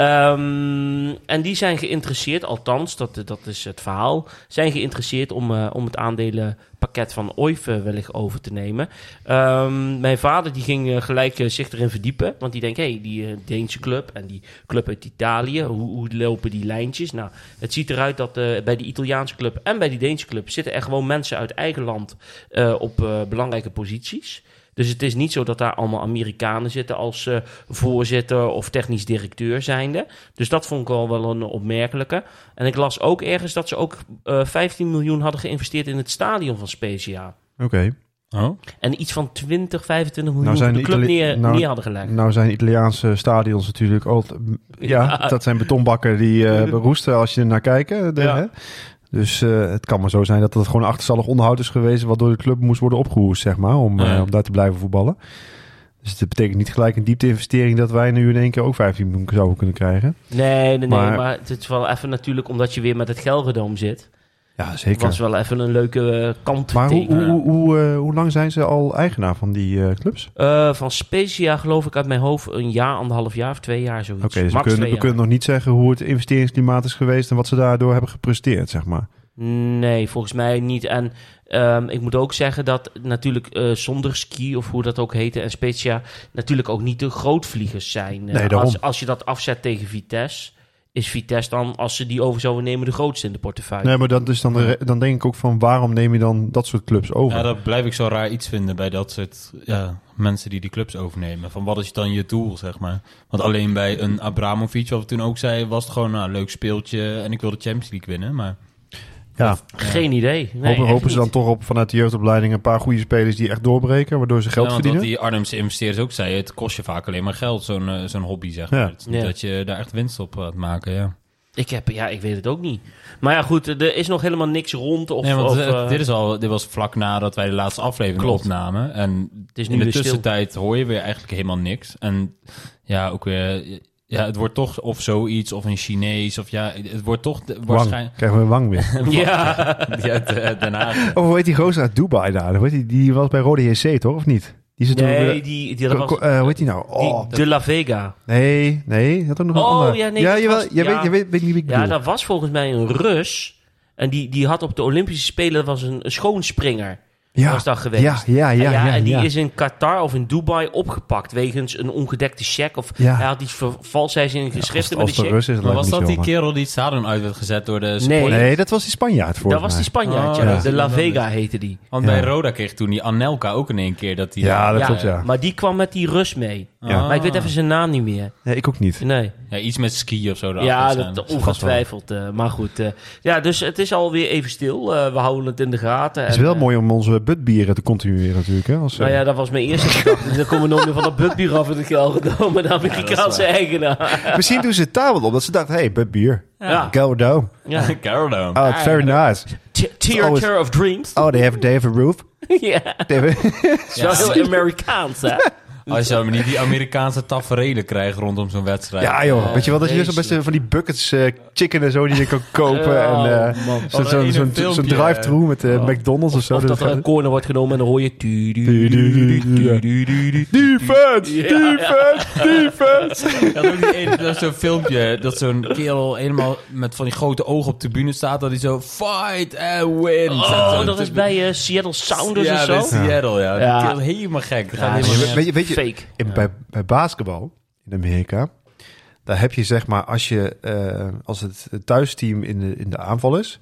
Ehm, 0.00 1.14
en 1.26 1.42
die 1.42 1.54
zijn 1.54 1.78
geïnteresseerd, 1.78 2.44
althans, 2.44 2.96
dat, 2.96 3.22
dat 3.24 3.46
is 3.46 3.64
het 3.64 3.80
verhaal, 3.80 4.28
zijn 4.48 4.72
geïnteresseerd 4.72 5.32
om, 5.32 5.54
eh, 5.54 5.70
om 5.72 5.84
het 5.84 5.96
aandelenpakket 5.96 7.12
van 7.12 7.32
OIF 7.34 7.66
eh, 7.66 7.82
wellicht 7.82 8.14
over 8.14 8.40
te 8.40 8.52
nemen. 8.52 8.88
Ehm, 9.22 10.00
mijn 10.00 10.18
vader 10.18 10.52
die 10.52 10.62
ging 10.62 10.90
eh, 10.90 11.02
gelijk 11.02 11.44
zich 11.46 11.70
erin 11.72 11.90
verdiepen, 11.90 12.34
want 12.38 12.52
die 12.52 12.60
denkt, 12.60 12.76
hé, 12.76 12.90
hey, 12.90 13.00
die 13.02 13.36
Deense 13.44 13.80
club 13.80 14.10
en 14.12 14.26
die 14.26 14.42
club 14.66 14.88
uit 14.88 15.04
Italië, 15.04 15.62
hoe, 15.62 16.14
lopen 16.14 16.50
die 16.50 16.64
lijntjes? 16.64 17.10
Nou, 17.10 17.30
het 17.58 17.72
ziet 17.72 17.90
eruit 17.90 18.16
dat 18.16 18.32
bij 18.64 18.76
die 18.76 18.86
Italiaanse 18.86 19.36
club 19.36 19.60
en 19.62 19.78
bij 19.78 19.88
die 19.88 19.98
Deense 19.98 20.26
club 20.26 20.50
zitten 20.50 20.72
er 20.72 20.82
gewoon 20.82 21.06
mensen 21.06 21.38
uit 21.38 21.50
eigen 21.50 21.82
land 21.82 22.16
op 22.78 22.96
belangrijke 23.28 23.70
posities. 23.70 24.42
Dus 24.74 24.88
het 24.88 25.02
is 25.02 25.14
niet 25.14 25.32
zo 25.32 25.44
dat 25.44 25.58
daar 25.58 25.74
allemaal 25.74 26.00
Amerikanen 26.00 26.70
zitten 26.70 26.96
als 26.96 27.26
eh, 27.26 27.36
voorzitter 27.68 28.46
of 28.48 28.68
technisch 28.68 29.04
directeur 29.04 29.62
zijnde. 29.62 30.06
Dus 30.34 30.48
dat 30.48 30.66
vond 30.66 30.80
ik 30.82 30.88
wel, 30.88 31.08
wel 31.08 31.30
een 31.30 31.42
opmerkelijke. 31.42 32.22
En 32.54 32.66
ik 32.66 32.76
las 32.76 33.00
ook 33.00 33.22
ergens 33.22 33.52
dat 33.52 33.68
ze 33.68 33.76
ook 33.76 33.96
eh 34.24 34.44
15 34.44 34.90
miljoen 34.90 35.20
hadden 35.20 35.40
geïnvesteerd 35.40 35.86
in 35.86 35.96
het 35.96 36.10
stadion 36.10 36.58
van 36.58 36.68
Spezia. 36.68 37.34
Oké. 37.58 37.94
Oh? 38.36 38.58
En 38.80 39.00
iets 39.00 39.12
van 39.12 39.32
20, 39.32 39.84
25 39.84 40.34
miljoen 40.34 40.58
Nou 40.58 40.72
de 40.72 40.80
club 40.80 40.98
Itali- 40.98 41.06
neer, 41.06 41.38
nou- 41.38 41.56
neer 41.56 41.66
hadden 41.66 41.84
gelegd. 41.84 42.10
Nou 42.10 42.32
zijn 42.32 42.50
Italiaanse 42.50 43.16
stadions 43.16 43.66
natuurlijk 43.66 44.04
altijd... 44.04 44.40
Ja, 44.78 45.02
Ja. 45.02 45.28
dat 45.28 45.42
zijn 45.42 45.58
betonbakken 45.58 46.16
die 46.18 46.48
eh 46.48 46.70
beroesten 46.76 47.14
als 47.16 47.34
je 47.34 47.40
er 47.40 47.46
naar 47.46 47.60
kijkt. 47.60 47.88
de- 47.88 48.12
Ja. 48.22 48.50
Dus 49.10 49.42
eh, 49.42 49.70
het 49.70 49.86
kan 49.86 50.00
maar 50.00 50.10
zo 50.10 50.24
zijn 50.24 50.40
dat 50.40 50.54
het 50.54 50.66
gewoon 50.66 50.86
achterstallig 50.86 51.26
onderhoud 51.26 51.58
is 51.58 51.68
geweest... 51.68 52.02
wat 52.02 52.18
door 52.18 52.30
de 52.30 52.36
club 52.36 52.60
moest 52.60 52.80
worden 52.80 52.98
opgehoest, 52.98 53.42
zeg 53.42 53.56
maar, 53.56 53.76
om, 53.76 54.00
eh, 54.00 54.20
om 54.20 54.30
daar 54.30 54.42
te 54.42 54.50
blijven 54.50 54.78
voetballen. 54.80 55.16
Dus 56.02 56.18
dat 56.18 56.28
betekent 56.28 56.56
niet 56.56 56.72
gelijk 56.72 56.96
een 56.96 57.04
diepte-investering... 57.04 57.78
dat 57.78 57.90
wij 57.90 58.10
nu 58.10 58.28
in 58.28 58.36
één 58.36 58.50
keer 58.50 58.62
ook 58.62 58.74
15 58.74 59.08
miljoen 59.10 59.28
zouden 59.32 59.56
kunnen 59.56 59.74
krijgen. 59.74 60.14
Nee, 60.26 60.66
nee, 60.68 60.78
nee. 60.78 60.88
Maar- 60.88 61.16
Maar, 61.16 61.38
het 61.38 61.50
is 61.50 61.66
wel 61.66 61.88
even 61.88 62.08
natuurlijk 62.08 62.48
omdat 62.48 62.74
je 62.74 62.80
weer 62.80 62.96
met 62.96 63.08
het 63.08 63.18
Gelredome 63.18 63.76
zit. 63.76 64.10
Ja, 64.56 64.76
zeker. 64.76 65.06
was 65.06 65.18
wel 65.18 65.36
even 65.36 65.58
een 65.58 65.70
leuke 65.70 66.20
eh, 66.20 66.34
kant. 66.42 66.72
Maar 66.72 66.90
hoe, 66.90 67.06
hoe, 67.06 67.24
hoe, 67.24 67.42
hoe, 67.42 67.78
eh, 67.78 67.96
hoe 67.96 68.14
lang 68.14 68.32
zijn 68.32 68.52
ze 68.52 68.64
al 68.64 68.96
eigenaar 68.96 69.34
van 69.34 69.52
die 69.52 69.84
eh, 69.84 69.94
clubs? 69.94 70.30
Van 70.78 70.90
Specia 70.90 71.56
geloof 71.56 71.86
ik 71.86 71.96
uit 71.96 72.06
mijn 72.06 72.20
hoofd 72.20 72.50
een 72.50 72.70
jaar, 72.70 72.96
anderhalf 72.96 73.34
jaar 73.34 73.50
of 73.50 73.60
twee 73.60 73.82
jaar 73.82 74.04
zoiets. 74.04 74.24
Oké, 74.24 74.42
dus 74.42 74.52
we 74.52 74.60
kunnen, 74.60 74.90
we 74.90 74.98
kunnen 74.98 75.16
nog 75.16 75.26
niet 75.26 75.44
zeggen 75.44 75.72
hoe 75.72 75.90
het 75.90 76.00
investeringsklimaat 76.00 76.84
is 76.84 76.94
geweest... 76.94 77.30
en 77.30 77.36
wat 77.36 77.46
ze 77.46 77.56
daardoor 77.56 77.92
hebben 77.92 78.10
gepresteerd, 78.10 78.70
zeg 78.70 78.84
maar. 78.84 79.08
Nee, 79.78 80.08
volgens 80.08 80.32
mij 80.32 80.60
niet. 80.60 80.84
En 80.84 81.12
ehm, 81.44 81.88
ik 81.88 82.00
moet 82.00 82.14
ook 82.14 82.32
zeggen 82.32 82.64
dat 82.64 82.90
natuurlijk 83.02 83.70
zonder 83.72 84.16
ski, 84.16 84.56
of 84.56 84.70
hoe 84.70 84.82
dat 84.82 84.98
ook 84.98 85.14
heette, 85.14 85.40
en 85.40 85.50
Spezia, 85.50 86.02
natuurlijk 86.30 86.68
ook 86.68 86.80
niet 86.80 86.98
de 86.98 87.10
grootvliegers 87.10 87.90
zijn. 87.90 88.24
Nee, 88.24 88.48
als, 88.48 88.80
als 88.80 89.00
je 89.00 89.06
dat 89.06 89.26
afzet 89.26 89.62
tegen 89.62 89.86
Vitesse, 89.86 90.50
is 90.92 91.08
Vitesse 91.08 91.50
dan, 91.50 91.76
als 91.76 91.96
ze 91.96 92.06
die 92.06 92.22
over 92.22 92.40
zouden 92.40 92.64
nemen, 92.64 92.86
de 92.86 92.92
grootste 92.92 93.26
in 93.26 93.32
de 93.32 93.38
portefeuille. 93.38 93.84
Nee, 93.84 93.96
maar 93.96 94.08
dat 94.08 94.28
is 94.28 94.40
dan, 94.40 94.52
de 94.52 94.78
dan 94.84 94.98
denk 94.98 95.14
ik 95.14 95.24
ook 95.24 95.34
van... 95.34 95.58
waarom 95.58 95.92
neem 95.92 96.12
je 96.12 96.18
dan 96.18 96.50
dat 96.50 96.66
soort 96.66 96.84
clubs 96.84 97.12
over? 97.12 97.36
Ja, 97.36 97.42
dat 97.42 97.62
blijf 97.62 97.84
ik 97.84 97.92
zo 97.92 98.08
raar 98.08 98.30
iets 98.30 98.48
vinden 98.48 98.76
bij 98.76 98.90
dat 98.90 99.12
soort 99.12 99.52
ja, 99.64 100.00
mensen 100.14 100.50
die 100.50 100.60
die 100.60 100.70
clubs 100.70 100.96
overnemen. 100.96 101.50
Van 101.50 101.64
wat 101.64 101.78
is 101.78 101.92
dan 101.92 102.12
je 102.12 102.26
doel, 102.26 102.56
zeg 102.56 102.78
maar? 102.78 103.00
Want 103.28 103.42
alleen 103.42 103.72
bij 103.72 104.00
een 104.00 104.20
Abramovic, 104.20 104.88
wat 104.88 105.00
we 105.00 105.06
toen 105.06 105.22
ook 105.22 105.38
zeiden, 105.38 105.68
was 105.68 105.84
het 105.84 105.92
gewoon 105.92 106.10
nou, 106.10 106.24
een 106.24 106.32
leuk 106.32 106.50
speeltje 106.50 107.20
en 107.20 107.32
ik 107.32 107.40
wil 107.40 107.50
de 107.50 107.60
Champions 107.60 107.90
League 107.90 108.08
winnen. 108.08 108.34
Maar 108.34 108.56
ja, 109.36 109.58
Geen 109.76 110.12
idee. 110.12 110.50
Nee, 110.52 110.76
hopen, 110.76 110.92
hopen 110.92 111.10
ze 111.10 111.16
dan 111.16 111.30
toch 111.30 111.46
op 111.46 111.64
vanuit 111.64 111.90
de 111.90 111.96
jeugdopleiding... 111.96 112.52
een 112.52 112.60
paar 112.60 112.80
goede 112.80 112.98
spelers 112.98 113.36
die 113.36 113.50
echt 113.50 113.64
doorbreken... 113.64 114.18
waardoor 114.18 114.42
ze 114.42 114.50
geld 114.50 114.66
ja, 114.66 114.72
want 114.72 114.82
verdienen? 114.82 115.00
wat 115.00 115.18
die 115.18 115.26
Arnhemse 115.26 115.56
investeerders 115.56 116.02
ook 116.02 116.12
zeiden, 116.12 116.38
het 116.38 116.54
kost 116.54 116.76
je 116.76 116.82
vaak 116.82 117.06
alleen 117.08 117.24
maar 117.24 117.34
geld, 117.34 117.62
zo'n 117.64 117.88
eh, 117.88 118.04
zo'n 118.04 118.22
hobby, 118.22 118.50
zeg 118.50 118.70
maar. 118.70 118.80
Ja. 118.80 118.86
Het 118.86 119.00
is 119.00 119.06
niet 119.06 119.14
Ja. 119.20 119.24
dat 119.24 119.40
je 119.40 119.62
daar 119.66 119.78
echt 119.78 119.92
winst 119.92 120.20
op 120.20 120.36
gaat 120.36 120.54
maken, 120.54 120.92
ja. 120.92 121.18
Ik 121.54 121.70
heb, 121.70 121.88
ja, 121.88 122.08
ik 122.08 122.20
weet 122.20 122.36
het 122.36 122.46
ook 122.46 122.60
niet. 122.60 122.80
Maar 123.20 123.34
ja, 123.34 123.42
goed, 123.42 123.66
er 123.66 123.96
is 123.96 124.06
nog 124.06 124.20
helemaal 124.20 124.48
niks 124.48 124.72
rond. 124.72 125.10
Of, 125.10 125.24
nee, 125.24 125.34
want 125.34 125.50
of, 125.50 125.56
eh, 125.56 125.68
eh, 125.68 125.88
dit, 125.88 126.00
is 126.00 126.08
al, 126.08 126.38
dit 126.38 126.48
was 126.50 126.64
vlak 126.64 126.94
nadat 126.94 127.34
wij 127.34 127.46
de 127.46 127.52
laatste 127.52 127.80
aflevering 127.80 128.22
Klopt. 128.22 128.40
opnamen. 128.40 128.94
En 128.94 129.30
het 129.46 129.58
is 129.58 129.68
nu 129.68 129.74
in 129.74 129.80
de 129.84 129.90
stil. 129.90 130.02
tussentijd 130.02 130.54
hoor 130.54 130.76
je 130.76 130.84
weer 130.84 131.00
eigenlijk 131.00 131.32
helemaal 131.32 131.56
niks. 131.58 131.98
En 131.98 132.36
ja, 132.84 133.08
ook 133.08 133.24
weer... 133.24 133.80
Ja, 134.12 134.24
het 134.24 134.36
wordt 134.36 134.54
toch 134.54 134.80
of 134.80 135.00
zoiets, 135.00 135.52
of 135.52 135.64
een 135.64 135.76
Chinees, 135.76 136.38
of 136.38 136.48
ja, 136.48 136.72
het 136.74 137.02
wordt 137.04 137.22
toch 137.22 137.40
de- 137.44 137.58
waarschijnlijk... 137.66 138.16
Krijgen 138.16 138.38
we 138.38 138.42
een 138.44 138.48
wang 138.50 138.68
weer. 138.68 139.02
Ja, 139.22 139.56
eh, 139.88 140.72
Haag. 140.72 141.14
oh, 141.14 141.24
hoe 141.24 141.36
heet 141.36 141.44
die 141.44 141.54
gozer 141.54 141.82
uit 141.82 141.96
Dubai 141.96 142.32
daar? 142.32 142.54
Hoe 142.54 142.68
heet 142.68 142.72
die, 142.72 142.86
die 142.86 143.14
was 143.14 143.28
bij 143.28 143.40
Rode 143.40 143.62
JC, 143.70 144.00
toch? 144.00 144.14
Of 144.16 144.26
niet? 144.26 144.54
Die 144.76 144.86
zit 144.86 145.00
nee, 145.00 145.40
die, 145.42 145.76
die, 145.76 145.88
dat 145.88 145.96
was, 145.98 146.18
eh, 146.18 146.38
hoe 146.38 146.48
heet 146.48 146.56
die 146.56 146.66
nou? 146.66 146.84
Oh, 146.88 147.28
die, 147.28 147.38
De 147.38 147.46
La 147.46 147.60
Vega. 147.60 148.14
nee, 148.26 148.82
nee. 148.86 149.18
Dat 149.18 149.26
had 149.28 149.40
ook 149.40 149.46
nog 149.46 149.56
een 149.56 149.62
Oh, 149.62 149.68
andere. 149.78 149.96
ja, 149.96 150.08
nee, 150.08 150.22
ja, 150.22 150.32
dat 150.32 150.42
jawel, 150.42 150.56
was- 150.56 150.66
jij 150.72 150.84
ja. 150.84 150.94
weet, 150.94 151.02
je 151.02 151.10
weet, 151.10 151.26
weet 151.30 151.42
niet 151.42 151.52
wie 151.54 151.62
ik 151.62 151.70
Ja, 151.70 151.74
bedoel. 151.80 151.96
dat 151.96 152.04
was 152.04 152.24
volgens 152.24 152.50
mij 152.50 152.72
een 152.72 152.86
Rus. 152.92 153.60
En 153.94 154.10
die, 154.10 154.28
die 154.28 154.46
had 154.46 154.62
op 154.62 154.76
de 154.76 154.82
Olympische 154.82 155.24
Spelen 155.24 155.52
dat 155.52 155.66
was 155.66 155.82
een, 155.82 155.98
een 156.04 156.12
schoonspringer. 156.12 156.98
Ja. 157.32 157.52
Was 157.52 157.64
dat 157.64 157.78
geweest. 157.78 158.02
Ja, 158.02 158.22
ja, 158.26 158.50
ja. 158.50 158.64
En 158.64 158.86
ja, 158.86 158.94
en 158.94 159.04
die 159.04 159.12
ja. 159.14 159.20
is 159.22 159.34
in 159.36 159.54
Qatar 159.54 160.02
of 160.02 160.14
in 160.14 160.26
Dubai 160.26 160.68
opgepakt 160.72 161.32
wegens 161.32 161.78
een 161.78 161.90
ongedekte 161.90 162.44
check. 162.44 162.76
Of 162.76 162.90
Ja. 162.96 163.14
hij 163.16 163.26
had 163.26 163.40
iets 163.40 163.52
ver- 163.52 163.72
valsheid 163.80 164.34
in 164.34 164.50
geschriften 164.50 164.96
als, 164.98 165.06
met 165.06 165.16
de 165.16 165.22
check. 165.42 165.56
Is, 165.56 165.60
Maar 165.64 165.72
was 165.74 165.88
dat 165.88 166.06
die 166.06 166.20
kerel 166.20 166.52
die 166.52 166.62
het 166.62 166.70
stadion 166.70 167.06
uit 167.06 167.22
werd 167.22 167.36
gezet 167.36 167.66
door 167.66 167.80
de 167.80 168.04
Nee. 168.08 168.56
dat 168.56 168.70
was 168.70 168.82
die 168.82 168.90
Spanjaard 168.90 169.38
voor 169.38 169.50
Dat 169.50 169.60
was 169.60 169.74
die 169.74 169.84
Spanjaard, 169.84 170.38
Oh, 170.38 170.44
ja. 170.44 170.50
ja. 170.50 170.60
De 170.60 170.72
La 170.72 170.90
Vega 170.90 171.26
heette 171.26 171.58
die. 171.58 171.78
Want 171.90 172.04
Ja. 172.04 172.10
bij 172.10 172.20
Roda 172.20 172.50
kreeg 172.50 172.74
toen 172.74 172.90
die 172.90 173.02
Anelka 173.02 173.50
ook 173.50 173.70
in 173.70 173.78
één 173.78 173.94
keer 173.94 174.16
dat 174.16 174.32
die... 174.32 174.44
Ja, 174.44 174.72
dat 174.72 174.84
klopt, 174.84 175.00
ja. 175.00 175.22
Maar 175.26 175.40
die 175.40 175.54
kwam 175.54 175.76
met 175.76 175.92
die 175.92 176.10
Rus 176.10 176.34
mee. 176.34 176.68
Ja. 176.80 177.06
Maar 177.06 177.16
ik 177.16 177.22
weet 177.22 177.34
even 177.34 177.50
zijn 177.50 177.66
naam 177.66 177.90
niet 177.90 178.02
meer. 178.02 178.32
Nee, 178.44 178.54
ik 178.56 178.68
ook 178.68 178.78
niet. 178.78 179.00
Nee. 179.04 179.30
Ja, 179.50 179.58
iets 179.58 179.78
met 179.78 179.94
ski 179.94 180.30
of 180.30 180.38
zo. 180.38 180.62
Ja, 180.62 180.94
dat 180.94 181.30
ongetwijfeld. 181.32 182.10
eh, 182.10 182.30
maar 182.30 182.50
goed. 182.50 182.78
eh, 182.78 182.86
ja, 183.20 183.40
dus 183.40 183.60
het 183.60 183.78
is 183.78 183.92
alweer 183.92 184.28
even 184.28 184.50
stil. 184.50 184.94
Eh, 184.96 185.12
we 185.12 185.18
houden 185.18 185.46
het 185.46 185.60
in 185.60 185.70
de 185.70 185.78
gaten. 185.78 186.22
Het 186.24 186.34
is 186.34 186.38
wel 186.40 186.54
mooi 186.54 186.76
om 186.76 186.90
onze 186.90 187.19
budbieren 187.24 187.74
te 187.74 187.82
continueren 187.82 188.36
natuurlijk. 188.36 188.66
Hè, 188.66 188.76
als, 188.76 188.92
eh, 188.92 188.98
Nou 188.98 189.12
ja, 189.12 189.24
dat 189.24 189.36
was 189.36 189.50
mijn 189.50 189.64
eerste 189.64 189.88
gedachte. 189.98 190.36
Dan 190.36 190.46
komen 190.46 190.68
we 190.68 190.74
nooit 190.74 190.84
meer 190.84 190.94
van 190.94 191.02
dat 191.02 191.16
butbier 191.16 191.56
af 191.56 191.70
in 191.70 191.76
het 191.76 191.86
Gelredome. 191.86 192.62
De 192.62 192.68
Amerikaanse 192.72 193.42
eigenaar. 193.42 194.32
Misschien 194.36 194.60
doen 194.60 194.72
ze 194.72 194.80
het 194.80 194.94
daar 194.94 195.12
wel 195.12 195.22
op. 195.22 195.32
Dat 195.32 195.42
ze 195.42 195.52
dachten, 195.52 195.74
hey, 195.74 195.92
budbier. 195.92 196.44
Ja. 196.58 196.88
Gelderdo. 196.90 197.48
ja. 197.64 197.84
Carolo. 198.00 198.52
Oh, 198.58 198.68
it's 198.68 198.82
very 198.82 199.04
nice. 199.04 199.46
Theater 199.98 200.58
of 200.58 200.68
Dreams. 200.68 201.12
Oh, 201.14 201.28
they 201.28 201.42
have, 201.42 201.58
they 201.58 201.72
have 201.72 201.88
a 201.88 201.90
roof. 201.90 202.16
ja. 202.60 202.80
Heel 203.94 204.44
Amerikaans, 204.44 205.20
hè? 205.20 205.36
Als 205.90 206.08
je 206.08 206.14
maar 206.14 206.30
niet 206.30 206.44
die 206.44 206.58
Amerikaanse 206.66 207.26
taferelen 207.26 207.84
krijgt 207.84 208.18
rondom 208.18 208.50
zo'n 208.50 208.64
wedstrijd. 208.64 209.04
ja 209.04 209.24
joh, 209.26 209.52
weet 209.54 209.64
je 209.64 209.70
wel, 209.70 209.80
dat 209.80 209.90
je 209.90 210.04
zo 210.04 210.12
best 210.14 210.34
van 210.40 210.52
die 210.52 210.62
buckets 210.62 211.12
eh, 211.12 211.32
chicken 211.52 211.82
en 211.82 211.92
zo 211.92 212.06
die 212.06 212.16
je 212.16 212.26
kan 212.26 212.40
kopen. 212.52 212.86
Oh, 212.86 213.26
en 213.26 213.48
eh, 213.54 213.66
man. 213.66 213.80
zo'n 213.88 214.04
zo, 214.04 214.20
zo, 214.24 214.30
zo'n 214.30 214.50
filmpje, 214.54 214.82
drive-through 214.94 215.48
met 215.48 215.64
Oh. 215.64 215.86
McDonald's 215.86 216.34
of 216.34 216.42
zo. 216.42 216.54
Of 216.54 216.62
dat 216.62 216.80
er 216.80 216.90
een 216.90 217.02
corner 217.10 217.30
wordt 217.30 217.46
genomen 217.46 217.72
en 217.72 217.78
dan 217.78 217.86
hoor 217.86 218.00
je... 218.02 218.12
Defense! 220.50 221.34
Ja, 221.34 221.42
defense! 221.54 222.26
Defense! 222.44 223.50
Ja, 223.54 224.16
dat 224.16 224.20
is 224.20 224.30
is 224.30 224.38
zo'n 224.38 224.52
filmpje 224.52 225.18
dat 225.20 225.38
zo'n 225.38 225.66
kerel 225.72 226.14
helemaal 226.14 226.56
met 226.68 226.94
van 226.94 227.04
die 227.04 227.14
grote 227.14 227.46
ogen 227.46 227.72
op 227.72 227.80
de 227.80 227.88
tribune 227.88 228.12
staat. 228.12 228.40
Dat 228.40 228.50
hij 228.50 228.58
zo 228.58 228.80
fight 228.80 229.56
and 229.58 230.04
win. 230.04 230.30
Oh, 230.30 230.84
dat 230.86 231.00
is 231.00 231.12
bij 231.12 231.46
eh, 231.46 231.52
Seattle 231.54 231.92
Sounders 231.92 232.46
ja, 232.46 232.54
of 232.54 232.60
zo? 232.60 232.72
bij 232.72 233.06
Seattle, 233.06 233.40
ja. 233.40 233.58
Ja. 233.60 233.98
Helemaal 233.98 234.40
gek. 234.40 234.70
Ja, 234.76 234.98
weet 235.52 235.68
je- 235.68 235.74
In, 236.16 236.32
bij, 236.32 236.50
bij 236.70 236.84
basketbal 236.84 237.52
in 237.86 237.92
Amerika, 237.92 238.50
daar 239.24 239.40
heb 239.40 239.52
je 239.52 239.64
zeg 239.64 239.86
maar, 239.86 240.04
als, 240.04 240.28
je, 240.28 240.56
eh, 240.60 241.08
als 241.24 241.40
het 241.40 241.68
thuisteam 241.84 242.42
in 242.42 242.60
de, 242.60 242.74
in 242.76 242.90
de 242.90 242.98
aanval 242.98 243.38
is, 243.38 243.60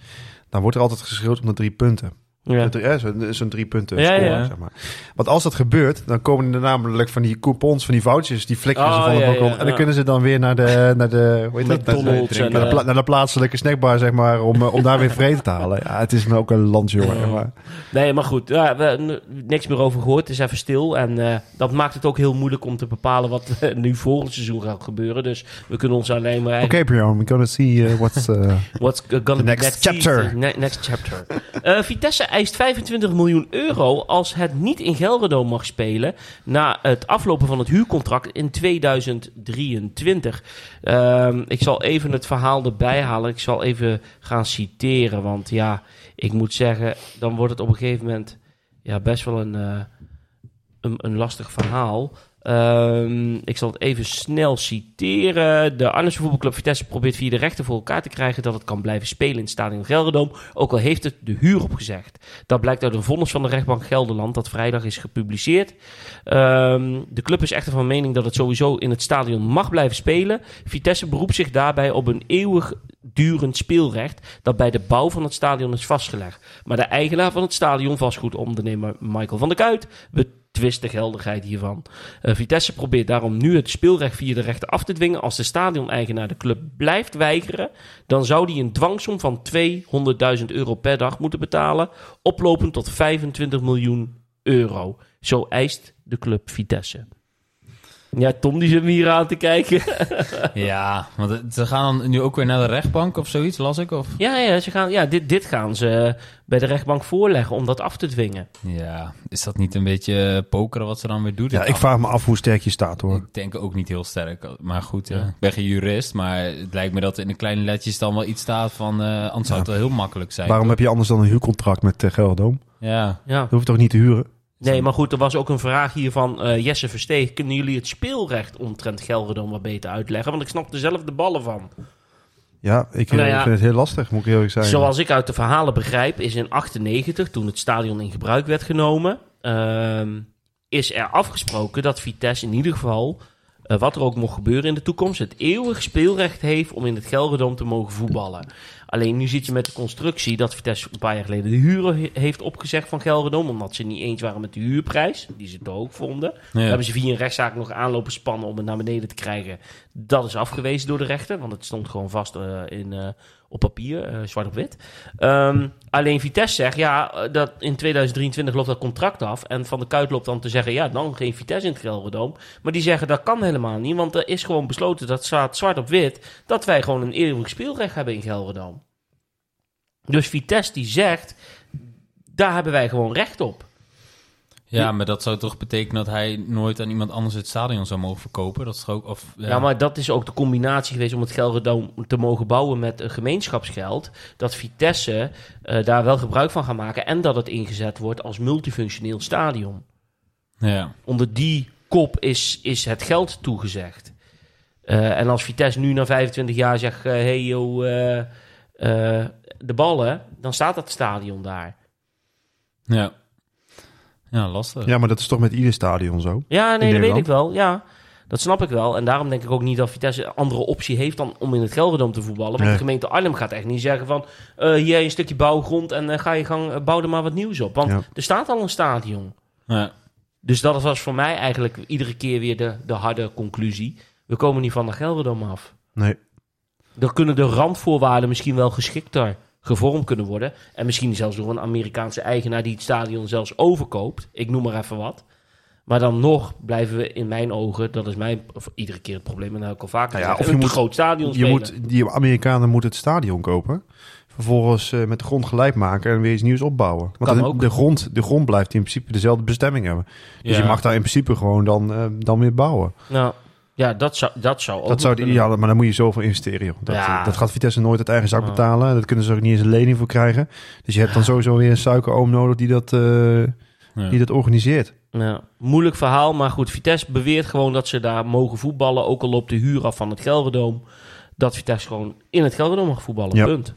dan 0.48 0.60
wordt 0.60 0.76
er 0.76 0.82
altijd 0.82 1.00
geschreeuwd 1.00 1.40
om 1.40 1.46
de 1.46 1.52
drie 1.52 1.70
punten. 1.70 2.12
Ja. 2.42 2.98
Zo'n 2.98 3.26
zo'n 3.30 3.48
drie 3.48 3.66
punten 3.66 3.98
Ja, 3.98 4.04
score, 4.04 4.24
ja. 4.24 4.44
zeg 4.44 4.56
maar. 4.56 4.72
Want 5.14 5.28
als 5.28 5.42
dat 5.42 5.54
gebeurt, 5.54 6.02
dan 6.06 6.22
komen 6.22 6.54
er 6.54 6.60
namelijk 6.60 7.08
van 7.08 7.22
die 7.22 7.38
coupons, 7.38 7.84
van 7.84 7.94
die 7.94 8.02
vouchers, 8.02 8.46
die 8.46 8.56
flikkeren 8.56 8.92
ze 8.92 8.98
Oh, 8.98 9.04
van 9.04 9.14
de 9.14 9.20
ja, 9.20 9.26
balkon. 9.26 9.46
ja, 9.46 9.52
en 9.52 9.58
dan 9.58 9.66
ja. 9.68 9.74
kunnen 9.74 9.94
ze 9.94 10.02
dan 10.02 10.20
weer 10.22 10.38
naar 10.38 10.54
de, 10.54 10.94
naar 10.96 11.08
de, 11.08 11.48
hoe 11.50 11.60
heet 11.60 11.68
dat? 11.68 11.86
Naar 11.86 12.04
de, 12.04 12.48
naar 12.50 12.60
de, 12.62 12.68
pla- 12.68 12.78
eh, 12.80 12.84
naar 12.86 12.94
de 12.94 13.02
plaatselijke 13.02 13.56
snackbar, 13.56 13.98
zeg 13.98 14.10
maar, 14.12 14.40
om, 14.42 14.54
eh, 14.62 14.74
om 14.74 14.82
daar 14.82 14.98
weer 14.98 15.10
vrede 15.10 15.42
te 15.42 15.50
halen. 15.50 15.80
Ja, 15.84 15.98
het 15.98 16.12
is 16.12 16.26
me 16.26 16.36
ook 16.36 16.50
een 16.50 16.66
landjongen. 16.66 17.30
Maar, 17.32 17.50
Nee, 17.90 18.12
maar 18.12 18.24
goed. 18.24 18.48
Ja, 18.48 18.76
we 18.76 19.20
niks 19.46 19.66
meer 19.66 19.78
over 19.78 20.00
gehoord. 20.00 20.20
Het 20.28 20.30
is 20.30 20.38
even 20.44 20.56
stil. 20.56 20.98
En 20.98 21.18
eh, 21.32 21.36
dat 21.56 21.72
maakt 21.72 21.94
het 21.94 22.04
ook 22.04 22.16
heel 22.16 22.34
moeilijk 22.34 22.64
om 22.64 22.76
te 22.76 22.86
bepalen 22.86 23.30
wat 23.30 23.50
nu 23.74 23.94
volgend 23.94 24.32
seizoen 24.32 24.62
gaat 24.62 24.82
gebeuren. 24.82 25.22
Dus 25.22 25.44
we 25.66 25.76
kunnen 25.76 25.96
ons 25.98 26.10
alleen 26.10 26.42
maar... 26.42 26.62
Oké, 26.62 26.84
Bjorn, 26.84 27.12
we're 27.16 27.26
gonna 27.28 27.44
see 27.46 27.74
uh, 27.74 27.94
what's... 27.94 28.26
What's 28.72 29.02
gonna 29.08 29.22
The 29.24 29.34
be 29.34 29.42
next 29.42 29.80
chapter. 29.86 30.22
season. 30.22 30.38
Ne- 30.38 30.54
next 30.58 30.86
chapter. 30.86 31.26
Eh, 31.62 31.82
Vitesse 31.82 32.28
eist 32.38 32.56
25 32.56 33.12
miljoen 33.12 33.46
euro 33.50 34.00
als 34.00 34.34
het 34.34 34.54
niet 34.54 34.80
in 34.80 34.94
Gelredome 34.94 35.50
mag 35.50 35.66
spelen 35.66 36.14
na 36.44 36.78
het 36.82 37.06
aflopen 37.06 37.46
van 37.46 37.58
het 37.58 37.68
huurcontract 37.68 38.32
in 38.32 38.50
2023. 38.50 40.42
Ehm, 40.82 41.42
ik 41.46 41.62
zal 41.62 41.82
even 41.82 42.12
het 42.12 42.26
verhaal 42.26 42.64
erbij 42.64 43.02
halen. 43.02 43.30
Ik 43.30 43.38
zal 43.38 43.62
even 43.62 44.02
gaan 44.18 44.46
citeren, 44.46 45.22
want 45.22 45.50
ja, 45.50 45.82
ik 46.14 46.32
moet 46.32 46.54
zeggen, 46.54 46.94
dan 47.18 47.36
wordt 47.36 47.52
het 47.52 47.60
op 47.60 47.68
een 47.68 47.76
gegeven 47.76 48.06
moment 48.06 48.38
ja, 48.82 49.00
best 49.00 49.24
wel 49.24 49.40
een, 49.40 49.54
eh, 49.54 49.80
een, 50.80 50.94
een 50.96 51.16
lastig 51.16 51.52
verhaal. 51.52 52.12
Ehm, 52.48 53.34
ik 53.34 53.56
zal 53.56 53.68
het 53.68 53.80
even 53.80 54.04
snel 54.04 54.56
citeren. 54.56 55.78
De 55.78 55.90
Arnhemse 55.90 56.18
voetbalclub 56.18 56.54
Vitesse 56.54 56.84
probeert 56.84 57.16
via 57.16 57.30
de 57.30 57.36
rechten 57.36 57.64
voor 57.64 57.74
elkaar 57.74 58.02
te 58.02 58.08
krijgen 58.08 58.42
dat 58.42 58.54
het 58.54 58.64
kan 58.64 58.80
blijven 58.80 59.06
spelen 59.06 59.34
in 59.34 59.40
het 59.40 59.50
stadion 59.50 59.84
Gelredome, 59.84 60.30
ook 60.54 60.72
al 60.72 60.78
heeft 60.78 61.04
het 61.04 61.14
de 61.20 61.36
huur 61.40 61.62
opgezegd. 61.62 62.26
Dat 62.46 62.60
blijkt 62.60 62.82
uit 62.82 62.94
een 62.94 63.02
vonnis 63.02 63.30
van 63.30 63.42
de 63.42 63.48
rechtbank 63.48 63.86
Gelderland 63.86 64.34
dat 64.34 64.48
vrijdag 64.48 64.84
is 64.84 64.96
gepubliceerd. 64.96 65.74
Ehm, 66.24 67.00
de 67.08 67.22
club 67.22 67.42
is 67.42 67.52
echter 67.52 67.72
van 67.72 67.86
mening 67.86 68.14
dat 68.14 68.24
het 68.24 68.34
sowieso 68.34 68.74
in 68.76 68.90
het 68.90 69.02
stadion 69.02 69.42
mag 69.42 69.70
blijven 69.70 69.96
spelen. 69.96 70.40
Vitesse 70.64 71.06
beroept 71.06 71.34
zich 71.34 71.50
daarbij 71.50 71.90
op 71.90 72.06
een 72.06 72.22
eeuwig 72.26 72.74
durend 73.00 73.56
speelrecht 73.56 74.38
dat 74.42 74.56
bij 74.56 74.70
de 74.70 74.80
bouw 74.80 75.10
van 75.10 75.22
het 75.22 75.34
stadion 75.34 75.72
is 75.72 75.86
vastgelegd. 75.86 76.62
Maar 76.64 76.76
de 76.76 76.82
eigenaar 76.82 77.32
van 77.32 77.42
het 77.42 77.52
stadion, 77.52 77.96
vastgoedondernemer 77.96 78.96
Michael 78.98 79.38
van 79.38 79.48
der 79.48 79.56
Kuit, 79.56 79.86
betwist 80.58 80.82
de 80.82 80.88
geldigheid 80.88 81.44
hiervan. 81.44 81.82
Eh, 82.22 82.34
Vitesse 82.34 82.74
probeert 82.74 83.06
daarom 83.06 83.36
nu 83.36 83.56
het 83.56 83.70
speelrecht 83.70 84.16
via 84.16 84.34
de 84.34 84.40
rechter 84.40 84.68
af 84.68 84.84
te 84.84 84.92
dwingen. 84.92 85.20
Als 85.20 85.36
de 85.36 85.42
stadioneigenaar 85.42 86.28
de 86.28 86.36
club 86.36 86.58
blijft 86.76 87.14
weigeren, 87.14 87.70
dan 88.06 88.24
zou 88.24 88.52
hij 88.52 88.60
een 88.60 88.72
dwangsom 88.72 89.20
van 89.20 89.42
200.000 90.38 90.44
euro 90.46 90.74
per 90.74 90.98
dag 90.98 91.18
moeten 91.18 91.38
betalen, 91.38 91.88
oplopend 92.22 92.72
tot 92.72 92.90
25 92.90 93.60
miljoen 93.60 94.14
euro. 94.42 94.98
Zo 95.20 95.46
eist 95.48 95.94
de 96.02 96.18
club 96.18 96.50
Vitesse. 96.50 97.06
Ja, 98.10 98.32
Tom 98.40 98.58
die 98.58 98.68
zit 98.68 98.82
me 98.82 98.90
hier 98.90 99.10
aan 99.10 99.26
te 99.26 99.34
kijken. 99.34 99.82
Ja, 100.54 101.08
want 101.16 101.54
ze 101.54 101.66
gaan 101.66 101.98
dan 101.98 102.10
nu 102.10 102.20
ook 102.20 102.36
weer 102.36 102.46
naar 102.46 102.58
de 102.68 102.74
rechtbank 102.74 103.16
of 103.16 103.28
zoiets, 103.28 103.58
las 103.58 103.78
ik? 103.78 103.90
Of? 103.90 104.06
ja, 104.18 104.36
ja, 104.38 104.60
ze 104.60 104.70
gaan, 104.70 104.90
ja 104.90 105.06
dit, 105.06 105.28
dit 105.28 105.44
gaan 105.44 105.76
ze 105.76 106.14
bij 106.44 106.58
de 106.58 106.66
rechtbank 106.66 107.04
voorleggen 107.04 107.56
om 107.56 107.66
dat 107.66 107.80
af 107.80 107.96
te 107.96 108.06
dwingen. 108.06 108.48
Ja, 108.60 109.12
is 109.28 109.42
dat 109.42 109.56
niet 109.56 109.74
een 109.74 109.84
beetje 109.84 110.34
eh, 110.36 110.48
pokeren 110.50 110.86
wat 110.86 111.00
ze 111.00 111.06
dan 111.06 111.22
weer 111.22 111.34
doet? 111.34 111.50
Ja, 111.50 111.64
ik 111.64 111.76
vraag 111.76 111.98
me 111.98 112.06
af 112.06 112.24
hoe 112.24 112.36
sterk 112.36 112.62
je 112.62 112.70
staat 112.70 113.00
hoor. 113.00 113.16
Ik 113.16 113.34
denk 113.34 113.54
ook 113.54 113.74
niet 113.74 113.88
heel 113.88 114.04
sterk. 114.04 114.46
Maar 114.60 114.82
goed, 114.82 115.08
ja. 115.08 115.16
Ja. 115.16 115.22
ik 115.26 115.38
ben 115.40 115.52
geen 115.52 115.64
jurist, 115.64 116.14
maar 116.14 116.44
het 116.44 116.74
lijkt 116.74 116.94
me 116.94 117.00
dat 117.00 117.16
er 117.16 117.22
in 117.22 117.28
de 117.28 117.34
kleine 117.34 117.62
letjes 117.62 117.98
dan 117.98 118.14
wel 118.14 118.24
iets 118.24 118.42
staat 118.42 118.72
van... 118.72 119.02
eh 119.02 119.28
anders 119.30 119.46
zou 119.48 119.58
het 119.58 119.68
wel 119.68 119.76
heel 119.76 119.88
makkelijk 119.88 120.32
zijn. 120.32 120.48
Waarom 120.48 120.66
toch? 120.66 120.76
heb 120.76 120.84
je 120.84 120.90
anders 120.90 121.08
dan 121.08 121.20
een 121.20 121.26
huurcontract 121.28 121.82
met 121.82 122.02
uh, 122.02 122.10
Gelderdoom? 122.10 122.60
Ja, 122.80 123.20
Ja. 123.26 123.40
Dat 123.40 123.50
hoef 123.50 123.60
je 123.60 123.66
toch 123.66 123.76
niet 123.76 123.90
te 123.90 123.96
huren? 123.96 124.26
Nee, 124.58 124.82
maar 124.82 124.92
goed, 124.92 125.12
er 125.12 125.18
was 125.18 125.36
ook 125.36 125.48
een 125.48 125.58
vraag 125.58 125.92
hier 125.92 126.12
van 126.12 126.42
eh, 126.42 126.64
Jesse 126.64 126.88
Versteeg. 126.88 127.32
Kunnen 127.32 127.54
jullie 127.54 127.76
het 127.76 127.86
speelrecht 127.86 128.56
omtrent 128.56 129.00
Gelredome 129.00 129.50
wat 129.50 129.62
beter 129.62 129.90
uitleggen? 129.90 130.30
Want 130.30 130.42
ik 130.42 130.48
snap 130.48 130.72
er 130.72 130.78
zelf 130.78 131.04
de 131.04 131.12
ballen 131.12 131.42
van. 131.42 131.70
Ja, 132.60 132.88
ik, 132.92 133.10
Nou 133.10 133.22
eh, 133.22 133.28
ja. 133.28 133.36
ik 133.36 133.42
vind 133.42 133.54
het 133.54 133.64
heel 133.64 133.74
lastig, 133.74 134.10
moet 134.10 134.26
ik 134.26 134.32
eerlijk 134.32 134.50
zijn. 134.50 134.64
Zoals 134.64 134.98
ik 134.98 135.10
uit 135.10 135.26
de 135.26 135.32
verhalen 135.32 135.74
begrijp, 135.74 136.20
is 136.20 136.34
in 136.34 136.50
98, 136.50 137.30
toen 137.30 137.46
het 137.46 137.58
stadion 137.58 138.00
in 138.00 138.10
gebruik 138.10 138.46
werd 138.46 138.62
genomen, 138.62 139.18
ehm, 139.40 140.20
is 140.68 140.94
er 140.94 141.08
afgesproken 141.08 141.82
dat 141.82 142.00
Vitesse 142.00 142.46
in 142.46 142.52
ieder 142.52 142.72
geval, 142.72 143.20
eh, 143.62 143.78
wat 143.78 143.96
er 143.96 144.02
ook 144.02 144.14
mocht 144.14 144.34
gebeuren 144.34 144.68
in 144.68 144.74
de 144.74 144.82
toekomst, 144.82 145.18
het 145.18 145.34
eeuwig 145.36 145.82
speelrecht 145.82 146.40
heeft 146.40 146.72
om 146.72 146.86
in 146.86 146.94
het 146.94 147.06
Gelredome 147.06 147.54
te 147.54 147.64
mogen 147.64 147.92
voetballen. 147.92 148.46
Alleen 148.88 149.16
nu 149.16 149.26
zit 149.28 149.46
je 149.46 149.52
met 149.52 149.66
de 149.66 149.72
constructie 149.72 150.36
dat 150.36 150.54
Vitesse 150.54 150.88
een 150.92 150.98
paar 150.98 151.14
jaar 151.14 151.24
geleden 151.24 151.50
de 151.50 151.56
huren 151.56 152.00
he- 152.00 152.20
heeft 152.20 152.42
opgezegd 152.42 152.88
van 152.88 153.00
Gelredome, 153.00 153.50
omdat 153.50 153.74
ze 153.74 153.82
niet 153.82 154.00
eens 154.00 154.20
waren 154.20 154.40
met 154.40 154.52
de 154.52 154.60
huurprijs, 154.60 155.28
die 155.36 155.48
ze 155.48 155.58
te 155.62 155.70
hoog 155.70 155.94
vonden. 155.94 156.32
ja. 156.52 156.60
hebben 156.60 156.84
ze 156.84 156.92
via 156.92 157.10
een 157.10 157.16
rechtszaak 157.16 157.54
nog 157.54 157.70
aanlopen 157.70 158.12
spannen 158.12 158.48
om 158.48 158.56
het 158.56 158.66
naar 158.66 158.76
beneden 158.76 159.08
te 159.08 159.14
krijgen. 159.14 159.58
Dat 159.92 160.24
is 160.24 160.36
afgewezen 160.36 160.88
door 160.88 160.98
de 160.98 161.04
rechter, 161.04 161.38
want 161.38 161.52
het 161.52 161.64
stond 161.64 161.88
gewoon 161.88 162.10
vast 162.10 162.36
eh, 162.36 162.62
in, 162.68 162.92
eh, 162.92 163.08
op 163.48 163.60
papier, 163.60 164.04
eh, 164.04 164.18
zwart 164.24 164.46
op 164.46 164.54
wit. 164.54 164.76
Ehm, 165.16 165.68
alleen 165.90 166.20
Vitesse 166.20 166.54
zegt, 166.54 166.76
ja, 166.76 167.12
eh, 167.12 167.32
dat 167.32 167.52
in 167.58 167.76
2023 167.76 168.54
loopt 168.54 168.66
dat 168.66 168.78
contract 168.78 169.22
af. 169.22 169.42
En 169.42 169.66
Van 169.66 169.80
de 169.80 169.86
Kuit 169.86 170.10
loopt 170.10 170.24
dan 170.24 170.40
te 170.40 170.48
zeggen, 170.48 170.72
ja, 170.72 170.88
dan 170.88 171.16
geen 171.16 171.34
Vitesse 171.34 171.66
in 171.66 171.72
het 171.72 171.82
Gelredome. 171.82 172.34
Maar 172.62 172.72
die 172.72 172.82
zeggen, 172.82 173.08
dat 173.08 173.22
kan 173.22 173.42
helemaal 173.42 173.78
niet, 173.78 173.96
want 173.96 174.14
er 174.14 174.28
is 174.28 174.42
gewoon 174.42 174.66
besloten, 174.66 175.06
dat 175.06 175.24
staat 175.24 175.56
zwart 175.56 175.78
op 175.78 175.88
wit, 175.88 176.42
dat 176.46 176.64
wij 176.64 176.82
gewoon 176.82 177.02
een 177.02 177.12
eeuwig 177.12 177.48
speelrecht 177.48 177.94
hebben 177.94 178.14
in 178.14 178.22
Gelredome. 178.22 178.78
Dus 180.04 180.28
Vitesse 180.28 180.72
die 180.72 180.86
zegt, 180.86 181.34
daar 182.34 182.54
hebben 182.54 182.72
wij 182.72 182.88
gewoon 182.88 183.12
recht 183.12 183.40
op. 183.40 183.67
ja, 184.68 184.92
maar 184.92 185.06
dat 185.06 185.22
zou 185.22 185.36
toch 185.36 185.56
betekenen 185.56 186.04
dat 186.04 186.14
hij 186.14 186.44
nooit 186.46 186.80
aan 186.80 186.88
iemand 186.88 187.10
anders 187.10 187.34
het 187.34 187.48
stadion 187.48 187.86
zou 187.86 188.00
mogen 188.00 188.20
verkopen? 188.20 188.64
Dat 188.64 188.74
is 188.74 188.86
ook... 188.86 189.06
Of, 189.06 189.24
Ja. 189.36 189.58
maar 189.58 189.78
dat 189.78 189.98
is 189.98 190.10
ook 190.10 190.26
de 190.26 190.32
combinatie 190.32 190.92
geweest 190.92 191.14
om 191.14 191.20
het 191.20 191.30
Gelredome 191.30 191.90
te 192.06 192.16
mogen 192.16 192.46
bouwen 192.46 192.78
met 192.78 193.00
een 193.00 193.10
gemeenschapsgeld. 193.10 194.10
Dat 194.36 194.54
Vitesse 194.54 195.30
eh, 195.62 195.84
daar 195.84 196.04
wel 196.04 196.18
gebruik 196.18 196.50
van 196.50 196.64
gaat 196.64 196.76
maken 196.76 197.06
en 197.06 197.20
dat 197.20 197.36
het 197.36 197.48
ingezet 197.48 197.98
wordt 197.98 198.22
als 198.22 198.38
multifunctioneel 198.38 199.20
stadion. 199.20 199.84
ja. 200.58 200.94
Onder 201.04 201.32
die 201.32 201.68
kop 201.88 202.18
is, 202.18 202.60
is 202.62 202.84
het 202.84 203.02
geld 203.02 203.42
toegezegd. 203.42 204.12
Eh, 204.88 205.18
en 205.18 205.28
als 205.28 205.44
Vitesse 205.44 205.80
nu 205.80 205.92
na 205.92 206.06
25 206.06 206.56
jaar 206.56 206.78
zegt, 206.78 207.02
hé 207.02 207.10
hey 207.10 207.52
eh, 207.52 208.18
eh, 208.18 209.26
de 209.58 209.74
ballen, 209.74 210.22
dan 210.40 210.52
staat 210.52 210.74
dat 210.74 210.90
stadion 210.90 211.42
daar. 211.42 211.76
Ja. 212.84 213.12
Ja, 214.30 214.48
lastig. 214.48 214.84
Ja, 214.86 214.98
maar 214.98 215.08
dat 215.08 215.18
is 215.18 215.26
toch 215.26 215.38
met 215.38 215.52
ieder 215.52 215.72
stadion 215.72 216.20
zo? 216.20 216.42
Ja, 216.48 216.76
nee, 216.76 216.92
dat 216.92 217.00
weet 217.00 217.16
ik 217.16 217.26
wel. 217.26 217.52
Ja, 217.52 217.84
dat 218.28 218.40
snap 218.40 218.62
ik 218.62 218.68
wel. 218.68 218.96
En 218.96 219.04
daarom 219.04 219.28
denk 219.28 219.42
ik 219.42 219.50
ook 219.50 219.62
niet 219.62 219.76
dat 219.76 219.90
Vitesse 219.90 220.24
een 220.24 220.32
andere 220.34 220.60
optie 220.60 220.96
heeft 220.96 221.16
dan 221.16 221.34
om 221.38 221.54
in 221.54 221.60
het 221.60 221.72
Gelredome 221.72 222.12
te 222.12 222.22
voetballen. 222.22 222.50
Want 222.52 222.62
Nee. 222.62 222.72
de 222.72 222.78
gemeente 222.78 223.08
Arnhem 223.08 223.34
gaat 223.34 223.52
echt 223.52 223.64
niet 223.64 223.80
zeggen 223.80 224.06
van... 224.06 224.24
eh, 224.56 224.72
hier 224.72 225.00
een 225.00 225.10
stukje 225.10 225.34
bouwgrond 225.34 225.92
en 225.92 226.10
eh, 226.10 226.18
ga 226.18 226.32
je 226.32 226.44
gang, 226.44 226.70
eh, 226.72 226.80
bouw 226.80 227.02
er 227.02 227.08
maar 227.08 227.22
wat 227.22 227.34
nieuws 227.34 227.60
op. 227.60 227.74
Want 227.74 227.90
Ja. 227.90 228.00
er 228.12 228.22
staat 228.22 228.48
al 228.48 228.62
een 228.62 228.68
stadion. 228.68 229.32
Ja. 229.66 229.92
Dus 230.40 230.60
dat 230.60 230.82
was 230.82 231.00
voor 231.00 231.14
mij 231.14 231.36
eigenlijk 231.36 231.78
iedere 231.86 232.14
keer 232.16 232.40
weer 232.40 232.56
de, 232.56 232.74
de 232.86 232.92
harde 232.92 233.30
conclusie. 233.34 233.96
We 234.26 234.36
komen 234.36 234.62
niet 234.62 234.72
van 234.72 234.86
de 234.86 234.92
Gelredome 234.92 235.46
af. 235.46 235.74
Nee. 235.94 236.16
Dan 236.94 237.12
kunnen 237.12 237.36
de 237.36 237.42
randvoorwaarden 237.42 238.28
misschien 238.28 238.54
wel 238.54 238.70
geschikter 238.70 239.36
gevormd 239.68 240.04
kunnen 240.04 240.26
worden. 240.26 240.52
En 240.74 240.86
misschien 240.86 241.14
zelfs 241.16 241.36
door 241.36 241.50
een 241.50 241.60
Amerikaanse 241.60 242.20
eigenaar 242.20 242.62
die 242.62 242.72
het 242.72 242.82
stadion 242.82 243.28
zelfs 243.28 243.58
overkoopt. 243.58 244.28
Ik 244.32 244.50
noem 244.50 244.62
maar 244.62 244.78
even 244.78 244.96
wat. 244.96 245.24
Maar 245.84 245.98
dan 245.98 246.20
nog 246.20 246.54
blijven 246.66 246.96
we 246.96 247.12
in 247.12 247.28
mijn 247.28 247.52
ogen, 247.52 247.92
dat 247.92 248.06
is 248.06 248.16
mijn, 248.16 248.40
of 248.54 248.70
iedere 248.74 248.98
keer 248.98 249.14
het 249.14 249.22
probleem, 249.22 249.54
en 249.54 249.60
dat 249.60 249.68
heb 249.68 249.76
ik 249.76 249.82
al 249.82 249.88
vaker 249.88 250.18
Nou 250.18 250.30
ja, 250.32 250.38
of 250.38 250.46
je 250.46 250.52
een 250.52 250.58
moet- 250.58 250.70
groot 250.70 250.92
stadion 250.92 251.32
Je 251.32 251.44
moet, 251.46 251.88
die 251.88 252.10
Amerikanen 252.10 252.68
moeten 252.68 252.90
het 252.90 252.98
stadion 252.98 253.40
kopen. 253.40 253.82
Vervolgens 254.26 254.92
eh, 254.92 255.04
met 255.04 255.18
de 255.18 255.24
grond 255.24 255.46
gelijk 255.46 255.74
maken 255.74 256.12
en 256.12 256.20
weer 256.20 256.32
iets 256.32 256.42
nieuws 256.42 256.60
opbouwen. 256.62 257.10
Want 257.18 257.40
de. 257.40 257.56
De, 257.66 257.70
grond, 257.70 258.14
de 258.14 258.22
grond 258.22 258.44
blijft 258.44 258.74
in 258.74 258.80
principe 258.80 259.12
dezelfde 259.12 259.42
bestemming 259.42 259.86
hebben. 259.86 260.06
Dus 260.42 260.56
Ja. 260.56 260.62
je 260.62 260.68
mag 260.68 260.80
daar 260.80 260.94
in 260.94 261.00
principe 261.00 261.36
gewoon 261.36 261.64
dan, 261.64 261.92
eh, 261.92 262.04
dan 262.18 262.38
weer 262.38 262.54
bouwen. 262.54 262.92
Nou, 263.08 263.32
ja, 263.78 263.94
dat 263.94 264.16
zou, 264.16 264.32
dat 264.34 264.62
zou 264.62 264.80
ook 264.82 264.88
dat 264.88 265.00
zou 265.00 265.14
kunnen. 265.14 265.32
ideale, 265.34 265.56
maar 265.56 265.68
dan 265.68 265.76
moet 265.76 265.86
je 265.86 265.92
zoveel 265.92 266.22
investeren. 266.22 266.66
Joh. 266.66 266.76
Dat, 266.80 266.94
Ja. 266.94 267.24
dat 267.24 267.36
gaat 267.36 267.52
Vitesse 267.52 267.80
nooit 267.80 267.98
uit 267.98 268.08
eigen 268.08 268.28
zak 268.28 268.40
Ja. 268.40 268.46
betalen. 268.48 268.94
Dat 268.94 269.04
kunnen 269.04 269.24
ze 269.24 269.32
ook 269.32 269.40
niet 269.40 269.52
eens 269.52 269.60
een 269.60 269.68
lening 269.68 269.96
voor 269.96 270.06
krijgen. 270.06 270.48
Dus 270.84 270.94
je 270.94 271.00
hebt 271.00 271.14
dan 271.14 271.24
sowieso 271.24 271.56
weer 271.56 271.70
een 271.70 271.76
suikeroom 271.76 272.30
nodig 272.30 272.56
die 272.56 272.68
dat, 272.68 272.92
eh, 272.92 273.42
Ja. 273.94 274.08
die 274.10 274.18
dat 274.18 274.30
organiseert. 274.30 274.94
Ja, 275.10 275.40
moeilijk 275.58 275.96
verhaal, 275.96 276.34
maar 276.34 276.50
goed. 276.50 276.70
Vitesse 276.70 277.06
beweert 277.08 277.46
gewoon 277.46 277.72
dat 277.72 277.88
ze 277.88 278.00
daar 278.00 278.26
mogen 278.26 278.58
voetballen, 278.58 279.06
ook 279.06 279.22
al 279.22 279.30
op 279.32 279.48
de 279.48 279.56
huur 279.56 279.86
af 279.86 279.96
van 279.96 280.10
het 280.10 280.20
Gelredome. 280.20 280.78
Dat 281.36 281.54
Vitesse 281.56 281.86
gewoon 281.88 282.14
in 282.30 282.42
het 282.42 282.54
Gelredome 282.54 282.88
mag 282.88 283.02
voetballen, 283.02 283.36
Ja. 283.36 283.44
punt. 283.44 283.74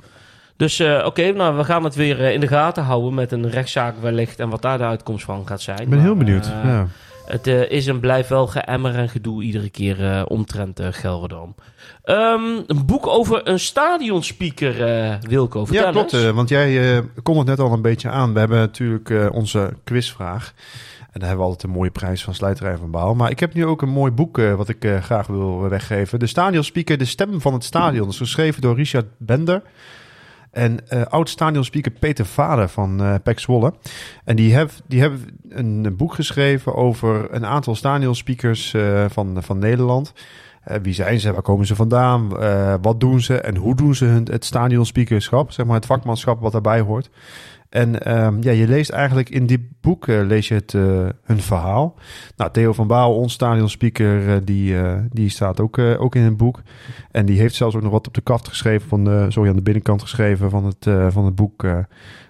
Dus 0.57 0.79
eh, 0.79 1.03
oké, 1.05 1.31
nou, 1.31 1.57
we 1.57 1.63
gaan 1.63 1.83
het 1.83 1.95
weer 1.95 2.21
eh, 2.25 2.33
in 2.33 2.39
de 2.39 2.47
gaten 2.47 2.83
houden 2.83 3.13
met 3.13 3.31
een 3.31 3.49
rechtszaak 3.49 3.95
wellicht 4.01 4.39
en 4.39 4.49
wat 4.49 4.61
daar 4.61 4.77
de 4.77 4.83
uitkomst 4.83 5.25
van 5.25 5.47
gaat 5.47 5.61
zijn. 5.61 5.79
Ik 5.79 5.89
ben 5.89 5.97
Maar, 5.97 6.07
heel 6.07 6.15
benieuwd. 6.15 6.45
ja. 6.63 6.87
Het 7.31 7.47
eh, 7.47 7.71
is 7.71 7.87
en 7.87 7.99
blijft 7.99 8.29
wel 8.29 8.47
geëmmer 8.47 8.95
en 8.95 9.09
gedoe 9.09 9.43
iedere 9.43 9.69
keer 9.69 10.11
eh, 10.11 10.23
omtrent 10.27 10.79
uh, 10.79 10.87
een 12.67 12.85
boek 12.85 13.07
over 13.07 13.47
een 13.47 13.59
stadionspeaker, 13.59 14.73
Wilco, 15.27 15.65
vertel 15.65 15.85
Ja, 15.85 15.91
klopt. 15.91 16.31
want 16.31 16.49
jij 16.49 17.01
kon 17.23 17.37
het 17.37 17.47
net 17.47 17.59
al 17.59 17.73
een 17.73 17.81
beetje 17.81 18.09
aan. 18.09 18.33
We 18.33 18.39
hebben 18.39 18.57
natuurlijk 18.57 19.33
onze 19.33 19.73
quizvraag. 19.83 20.53
En 20.99 21.19
daar 21.19 21.27
hebben 21.27 21.37
we 21.37 21.51
altijd 21.51 21.63
een 21.63 21.77
mooie 21.77 21.91
prijs 21.91 22.23
van 22.23 22.33
Slijterij 22.33 22.77
van 22.77 22.91
Baal. 22.91 23.15
Maar 23.15 23.31
ik 23.31 23.39
heb 23.39 23.53
nu 23.53 23.65
ook 23.65 23.81
een 23.81 23.89
mooi 23.89 24.11
boek 24.11 24.37
wat 24.37 24.69
ik 24.69 24.99
graag 25.01 25.27
wil 25.27 25.69
weggeven. 25.69 26.19
De 26.19 26.27
stadionspeaker, 26.27 26.97
De 26.97 27.05
Stem 27.05 27.41
van 27.41 27.53
het 27.53 27.63
Stadion. 27.63 28.03
Dat 28.03 28.13
is 28.13 28.17
geschreven 28.17 28.61
door 28.61 28.75
Richard 28.75 29.05
Bender. 29.17 29.61
En 30.51 30.87
eh, 30.87 31.01
oud 31.01 31.29
stadionspeaker 31.29 31.91
Peter 31.91 32.25
Vader 32.25 32.69
van 32.69 33.03
eh 33.03 33.15
Pek. 33.23 33.45
En 34.25 34.35
die, 34.35 34.55
heeft 34.55 34.81
die 34.87 35.01
hebben 35.01 35.39
een 35.49 35.95
boek 35.97 36.13
geschreven 36.13 36.75
over 36.75 37.33
een 37.33 37.45
aantal 37.45 37.75
stadionspeakers 37.75 38.73
eh, 38.73 39.05
van, 39.09 39.43
van 39.43 39.59
Nederland. 39.59 40.13
Wie 40.81 40.93
zijn 40.93 41.19
ze? 41.19 41.31
Waar 41.33 41.41
komen 41.41 41.65
ze 41.65 41.75
vandaan? 41.75 42.29
Wat 42.81 42.99
doen 42.99 43.21
ze? 43.21 43.39
En 43.39 43.55
hoe 43.55 43.75
doen 43.75 43.95
ze 43.95 44.05
hun, 44.05 44.27
het 44.31 44.45
stadionspeakerschap? 44.45 45.51
Zeg 45.51 45.65
maar 45.65 45.75
het 45.75 45.85
vakmanschap 45.85 46.41
wat 46.41 46.51
daarbij 46.51 46.79
hoort. 46.79 47.09
En 47.71 48.03
ehm, 48.03 48.37
ja, 48.41 48.51
je 48.51 48.67
leest 48.67 48.89
eigenlijk 48.89 49.29
in 49.29 49.45
dit 49.45 49.61
boek 49.81 50.07
eh, 50.07 50.21
lees 50.21 50.47
je 50.47 50.53
het, 50.53 50.73
eh, 50.73 50.81
hun 51.23 51.41
verhaal. 51.41 51.95
Nou, 52.35 52.51
Theo 52.51 52.73
van 52.73 52.87
Baal, 52.87 53.15
ons 53.15 53.33
stadionspeaker, 53.33 54.29
eh, 54.29 54.35
die, 54.43 54.75
die 55.09 55.29
staat 55.29 55.59
ook, 55.59 55.77
ook 55.77 56.15
in 56.15 56.21
het 56.21 56.37
boek. 56.37 56.61
En 57.11 57.25
die 57.25 57.39
heeft 57.39 57.55
zelfs 57.55 57.75
ook 57.75 57.81
nog 57.81 57.91
wat 57.91 58.07
op 58.07 58.13
de 58.13 58.21
kaft 58.21 58.47
geschreven, 58.47 58.89
van 58.89 59.03
de, 59.03 59.25
sorry, 59.29 59.49
aan 59.49 59.55
de 59.55 59.61
binnenkant 59.61 60.01
geschreven 60.01 60.49
van 60.49 60.65
het, 60.65 61.13
van 61.13 61.25
het 61.25 61.35
boek. 61.35 61.67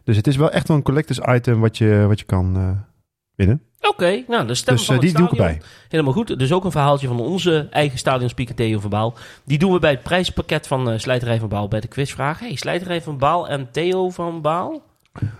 Dus 0.03 0.15
het 0.15 0.27
is 0.27 0.35
wel 0.35 0.51
echt 0.51 0.67
wel 0.67 0.77
een 0.77 0.83
collectors 0.83 1.19
item 1.19 1.59
wat 1.59 1.77
je, 1.77 2.05
wat 2.07 2.19
je 2.19 2.25
kan 2.25 2.77
winnen. 3.35 3.61
Oké, 3.79 4.23
nou, 4.27 4.47
de 4.47 4.55
stem 4.55 4.75
Dus 4.75 4.85
van 4.85 4.95
het 4.95 5.03
die 5.03 5.13
doe 5.13 5.25
ik 5.25 5.31
erbij. 5.31 5.61
Helemaal 5.89 6.13
goed. 6.13 6.39
Dus 6.39 6.51
ook 6.51 6.65
een 6.65 6.71
verhaaltje 6.71 7.07
van 7.07 7.19
onze 7.19 7.67
eigen 7.71 7.97
stadionspeaker 7.97 8.55
Theo 8.55 8.79
van 8.79 8.89
Baal. 8.89 9.13
Die 9.45 9.57
doen 9.57 9.73
we 9.73 9.79
bij 9.79 9.91
het 9.91 10.03
prijspakket 10.03 10.67
van 10.67 10.99
Slijterij 10.99 11.39
van 11.39 11.49
Baal 11.49 11.67
bij 11.67 11.79
de 11.79 11.87
quizvraag. 11.87 12.39
Hey, 12.39 12.55
Slijterij 12.55 13.01
van 13.01 13.17
Baal 13.17 13.47
en 13.47 13.71
Theo 13.71 14.09
van 14.09 14.41
Baal? 14.41 14.89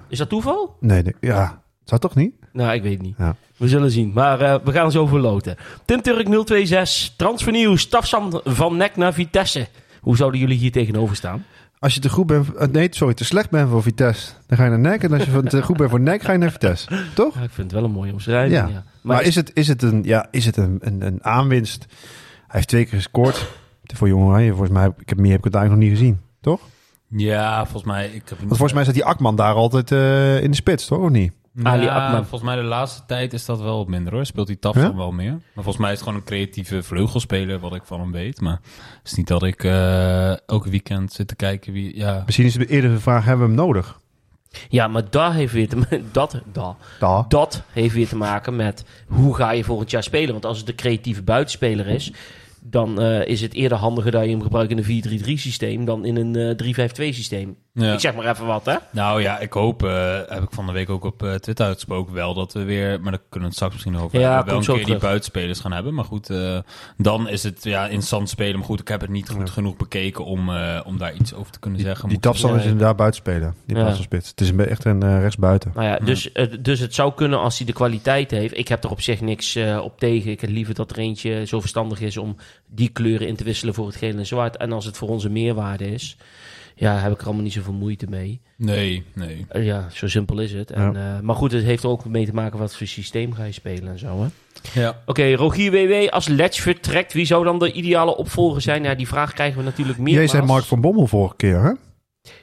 Is 0.08 0.18
dat 0.18 0.30
toeval? 0.30 0.76
Nee, 0.80 1.04
nee, 1.04 1.16
ja, 1.20 1.62
zou 1.84 2.02
toch 2.02 2.16
niet? 2.16 2.34
Nou, 2.54 2.74
ik 2.74 2.82
weet 2.82 2.94
het 2.94 3.02
niet. 3.02 3.16
Ja. 3.18 3.36
We 3.58 3.68
zullen 3.68 3.92
zien. 3.92 4.12
Maar 4.14 4.42
eh, 4.42 4.56
we 4.64 4.72
gaan 4.72 4.92
zo 4.92 5.06
verloten. 5.06 5.56
Tim 5.86 6.02
Turk 6.02 6.28
026, 6.48 7.14
transfernieuws, 7.16 7.82
Stafsam 7.82 8.42
van 8.44 8.78
Nek 8.78 8.96
naar 8.96 9.14
Vitesse. 9.14 9.68
Hoe 10.02 10.16
zouden 10.16 10.40
jullie 10.40 10.58
hier 10.58 10.72
tegenover 10.72 11.16
staan? 11.16 11.46
Als 11.80 11.94
je 11.94 12.00
te 12.00 12.10
goed 12.10 12.26
bent, 12.26 12.54
eh, 12.56 12.68
nee, 12.68 12.88
sorry, 12.92 13.14
te 13.14 13.24
slecht 13.24 13.50
bent 13.50 13.70
voor 13.70 13.84
Vitesse, 13.84 14.32
dan 14.48 14.58
ga 14.58 14.64
je 14.64 14.70
naar 14.70 14.80
Nek. 14.80 15.04
En 15.04 15.14
als 15.14 15.24
je 15.24 15.44
te 15.44 15.62
goed 15.62 15.78
bent 15.78 15.90
voor 15.90 16.00
Nek, 16.00 16.22
ga 16.22 16.32
je 16.32 16.38
naar 16.38 16.52
Vitesse. 16.52 16.88
Toch? 17.14 17.36
Ja, 17.36 17.42
ik 17.42 17.50
vind 17.50 17.72
het 17.72 17.72
wel 17.72 17.84
een 17.84 17.96
mooie 17.96 18.12
omschrijving. 18.12 18.54
Ja. 18.54 18.68
Ja. 18.68 18.84
Maar, 19.02 19.24
is 19.24 19.36
het, 19.36 19.52
is 19.54 19.68
het, 19.68 19.82
een, 19.82 20.04
ja, 20.04 20.28
is 20.32 20.46
het 20.46 20.58
een, 20.58 20.78
een, 20.82 21.06
een 21.06 21.24
aanwinst? 21.24 21.86
Hij 21.90 22.46
heeft 22.48 22.68
twee 22.68 22.86
keer 22.86 22.96
gescoord. 22.96 23.48
Voor 23.94 24.08
Jong 24.08 24.24
Oranje, 24.24 24.50
volgens 24.50 24.70
mij, 24.70 24.92
ik 24.98 25.10
heb, 25.10 25.18
meer 25.18 25.32
heb 25.32 25.40
ik 25.40 25.46
het 25.46 25.56
eigenlijk 25.56 25.84
nog 25.84 25.92
niet 25.92 26.00
gezien. 26.00 26.20
Toch? 26.42 26.62
Ja, 27.12 27.62
volgens 27.64 27.84
mij... 27.84 28.06
Ik 28.06 28.30
heb 28.30 28.38
Want 28.38 28.50
volgens 28.50 28.74
mij 28.74 28.84
zat 28.84 28.94
die 28.94 29.06
Akman 29.06 29.36
daar 29.36 29.54
altijd 29.54 29.92
eh, 29.92 30.44
in 30.44 30.50
de 30.50 30.56
spits, 30.56 30.86
toch? 30.86 31.00
Of 31.00 31.10
niet? 31.10 31.32
Ali 31.64 31.84
Ja, 31.84 32.06
Akman. 32.06 32.20
volgens 32.26 32.42
mij 32.52 32.56
de 32.56 32.68
laatste 32.68 33.02
tijd 33.08 33.34
is 33.34 33.46
dat 33.46 33.62
wel 33.62 33.78
wat 33.78 33.88
minder 33.88 34.14
hoor. 34.14 34.26
Speelt 34.26 34.48
hij 34.48 34.56
Tafel 34.58 34.82
Ja? 34.82 34.96
wel 34.96 35.12
meer. 35.12 35.32
Maar 35.32 35.42
volgens 35.64 35.78
mij 35.78 35.92
is 35.92 35.98
het 35.98 36.04
gewoon 36.08 36.20
een 36.20 36.26
creatieve 36.28 36.84
vleugelspeler 36.84 37.60
wat 37.60 37.76
ik 37.76 37.82
van 37.86 38.00
hem 38.00 38.12
weet. 38.12 38.42
Maar 38.42 38.60
het 38.98 39.12
is 39.12 39.14
niet 39.14 39.28
dat 39.28 39.44
ik 39.44 39.64
eh 39.64 40.50
elke 40.50 40.70
weekend 40.70 41.14
zit 41.14 41.28
te 41.28 41.36
kijken 41.36 41.74
wie... 41.74 41.98
Ja, 41.98 42.24
Misschien 42.26 42.46
is 42.46 42.54
de 42.54 42.66
eerdere 42.68 42.98
vraag, 42.98 43.26
hebben 43.26 43.46
we 43.50 43.54
hem 43.56 43.66
nodig? 43.66 44.00
Ja, 44.70 44.88
maar 44.88 45.10
dat 45.10 45.32
heeft 45.34 45.54
weer 45.54 45.70
te, 45.70 46.02
dat, 46.12 46.42
dat, 46.52 46.76
Da. 47.00 47.26
dat 47.28 47.64
heeft 47.72 47.94
weer 47.94 48.08
te 48.08 48.16
maken 48.16 48.56
met 48.56 48.86
hoe 49.08 49.36
ga 49.36 49.52
je 49.52 49.64
volgend 49.64 49.92
jaar 49.92 50.04
spelen. 50.04 50.32
Want 50.32 50.46
als 50.46 50.58
het 50.58 50.66
de 50.68 50.76
creatieve 50.76 51.22
buitenspeler 51.24 51.88
is, 51.88 52.14
dan 52.64 53.02
eh, 53.02 53.28
is 53.28 53.42
het 53.42 53.54
eerder 53.54 53.78
handiger 53.78 54.12
dat 54.12 54.24
je 54.24 54.30
hem 54.30 54.42
gebruikt 54.42 54.72
in 54.72 54.78
een 54.78 55.22
4-3-3 55.24 55.34
systeem 55.34 55.86
dan 55.86 56.06
in 56.06 56.16
een 56.16 56.36
eh 56.36 57.10
3-5-2 57.12 57.14
systeem. 57.14 57.58
Ja. 57.74 57.94
Ik 57.94 58.00
zeg 58.00 58.16
maar 58.16 58.30
even 58.30 58.46
wat, 58.46 58.66
hè? 58.66 58.76
Nou 58.92 59.22
ja, 59.22 59.40
ik 59.40 59.54
hoop, 59.54 59.84
eh, 59.84 60.20
heb 60.28 60.44
ik 60.44 60.52
van 60.52 60.66
de 60.66 60.72
week 60.72 60.90
ook 60.90 61.04
op 61.04 61.24
eh, 61.24 61.34
Twitter 61.34 61.66
uitgesproken, 61.66 62.14
wel 62.14 62.34
dat 62.34 62.54
we 62.54 62.64
weer, 62.64 63.02
maar 63.02 63.12
daar 63.12 63.22
kunnen 63.30 63.40
we 63.40 63.46
het 63.46 63.54
straks 63.54 63.74
misschien 63.74 63.98
over 63.98 64.20
Ja, 64.20 64.26
hebben, 64.28 64.46
wel 64.46 64.54
komt 64.56 64.68
een 64.68 64.74
zo 64.74 64.74
keer 64.76 64.86
die 64.86 64.98
buitenspelers 64.98 65.60
gaan 65.60 65.72
hebben. 65.72 65.94
Maar 65.94 66.06
goed, 66.06 66.30
eh, 66.30 66.58
dan 66.98 67.30
is 67.30 67.44
het 67.44 67.64
ja, 67.64 67.84
interessant 67.84 68.30
spelen. 68.30 68.56
Maar 68.56 68.66
goed, 68.68 68.80
ik 68.80 68.88
heb 68.88 69.02
het 69.02 69.10
niet 69.10 69.30
goed 69.30 69.50
genoeg 69.50 69.78
bekeken 69.78 70.26
om, 70.26 70.50
eh, 70.50 70.80
om 70.86 70.98
daar 70.98 71.14
iets 71.14 71.34
over 71.34 71.52
te 71.52 71.60
kunnen 71.60 71.80
zeggen. 71.80 72.10
Die 72.10 72.18
Ja, 72.22 72.30
is 72.32 72.44
inderdaad 72.44 72.96
buitenspelen. 72.96 73.56
Die 73.66 73.78
Ja. 73.78 73.94
spits. 73.94 74.30
Het 74.30 74.42
is 74.42 74.50
een, 74.50 74.66
echt 74.68 74.86
een 74.86 75.20
rechtsbuiten. 75.20 75.72
Nou 75.76 75.86
ja, 75.88 75.98
dus, 75.98 76.30
dus 76.60 76.80
het 76.80 76.96
zou 76.96 77.14
kunnen 77.14 77.40
als 77.40 77.58
hij 77.58 77.68
de 77.68 77.74
kwaliteit 77.74 78.32
heeft. 78.32 78.58
Ik 78.58 78.68
heb 78.68 78.84
er 78.84 78.90
op 78.90 79.02
zich 79.02 79.22
niks 79.22 79.56
eh, 79.56 79.80
op 79.84 80.00
tegen. 80.00 80.32
Ik 80.32 80.42
heb 80.42 80.50
liever 80.50 80.74
dat 80.74 80.92
er 80.92 80.98
eentje 80.98 81.46
zo 81.46 81.60
verstandig 81.60 82.00
is 82.02 82.18
om 82.18 82.36
die 82.68 82.90
kleuren 82.90 83.28
in 83.28 83.36
te 83.36 83.44
wisselen 83.44 83.74
voor 83.74 83.88
het 83.88 83.96
geel 83.96 84.18
en 84.18 84.26
zwart. 84.26 84.58
En 84.58 84.72
als 84.72 84.86
het 84.86 84.98
voor 84.98 85.10
onze 85.10 85.30
meerwaarde 85.30 85.92
is, 85.94 86.18
ja, 86.82 86.98
heb 86.98 87.12
ik 87.12 87.20
er 87.20 87.26
allemaal 87.26 87.44
niet 87.44 87.54
zoveel 87.54 87.74
moeite 87.74 88.06
mee. 88.10 88.42
Nee, 88.58 89.04
nee. 89.14 89.46
Eh, 89.50 89.66
ja, 89.66 89.88
zo 89.94 90.08
simpel 90.08 90.40
is 90.40 90.54
het. 90.54 90.72
En, 90.72 90.96
eh, 90.96 91.20
maar 91.20 91.36
goed, 91.36 91.52
het 91.52 91.64
heeft 91.64 91.84
er 91.84 91.90
ook 91.90 92.06
mee 92.06 92.26
te 92.26 92.34
maken 92.34 92.60
wat 92.60 92.76
voor 92.76 92.88
systeem 92.88 93.34
ga 93.34 93.44
je 93.44 93.52
spelen 93.52 93.92
en 93.92 94.00
zo. 94.00 94.22
Hè? 94.22 94.28
Ja. 94.82 95.02
Oké, 95.06 95.34
Rogier 95.34 95.72
WW, 95.72 96.10
als 96.10 96.28
Letch 96.28 96.62
vertrekt, 96.62 97.14
wie 97.14 97.26
zou 97.26 97.44
dan 97.44 97.60
de 97.60 97.72
ideale 97.72 98.16
opvolger 98.16 98.62
zijn? 98.62 98.84
Ja, 98.84 98.96
die 98.96 99.08
vraag 99.08 99.34
krijgen 99.34 99.58
we 99.58 99.64
natuurlijk 99.64 99.98
meer. 99.98 100.14
Jij 100.14 100.28
zei 100.28 100.46
Mark 100.46 100.64
van 100.64 100.82
Bommel 100.82 101.08
vorige 101.08 101.36
keer, 101.36 101.64
hè? 101.64 101.72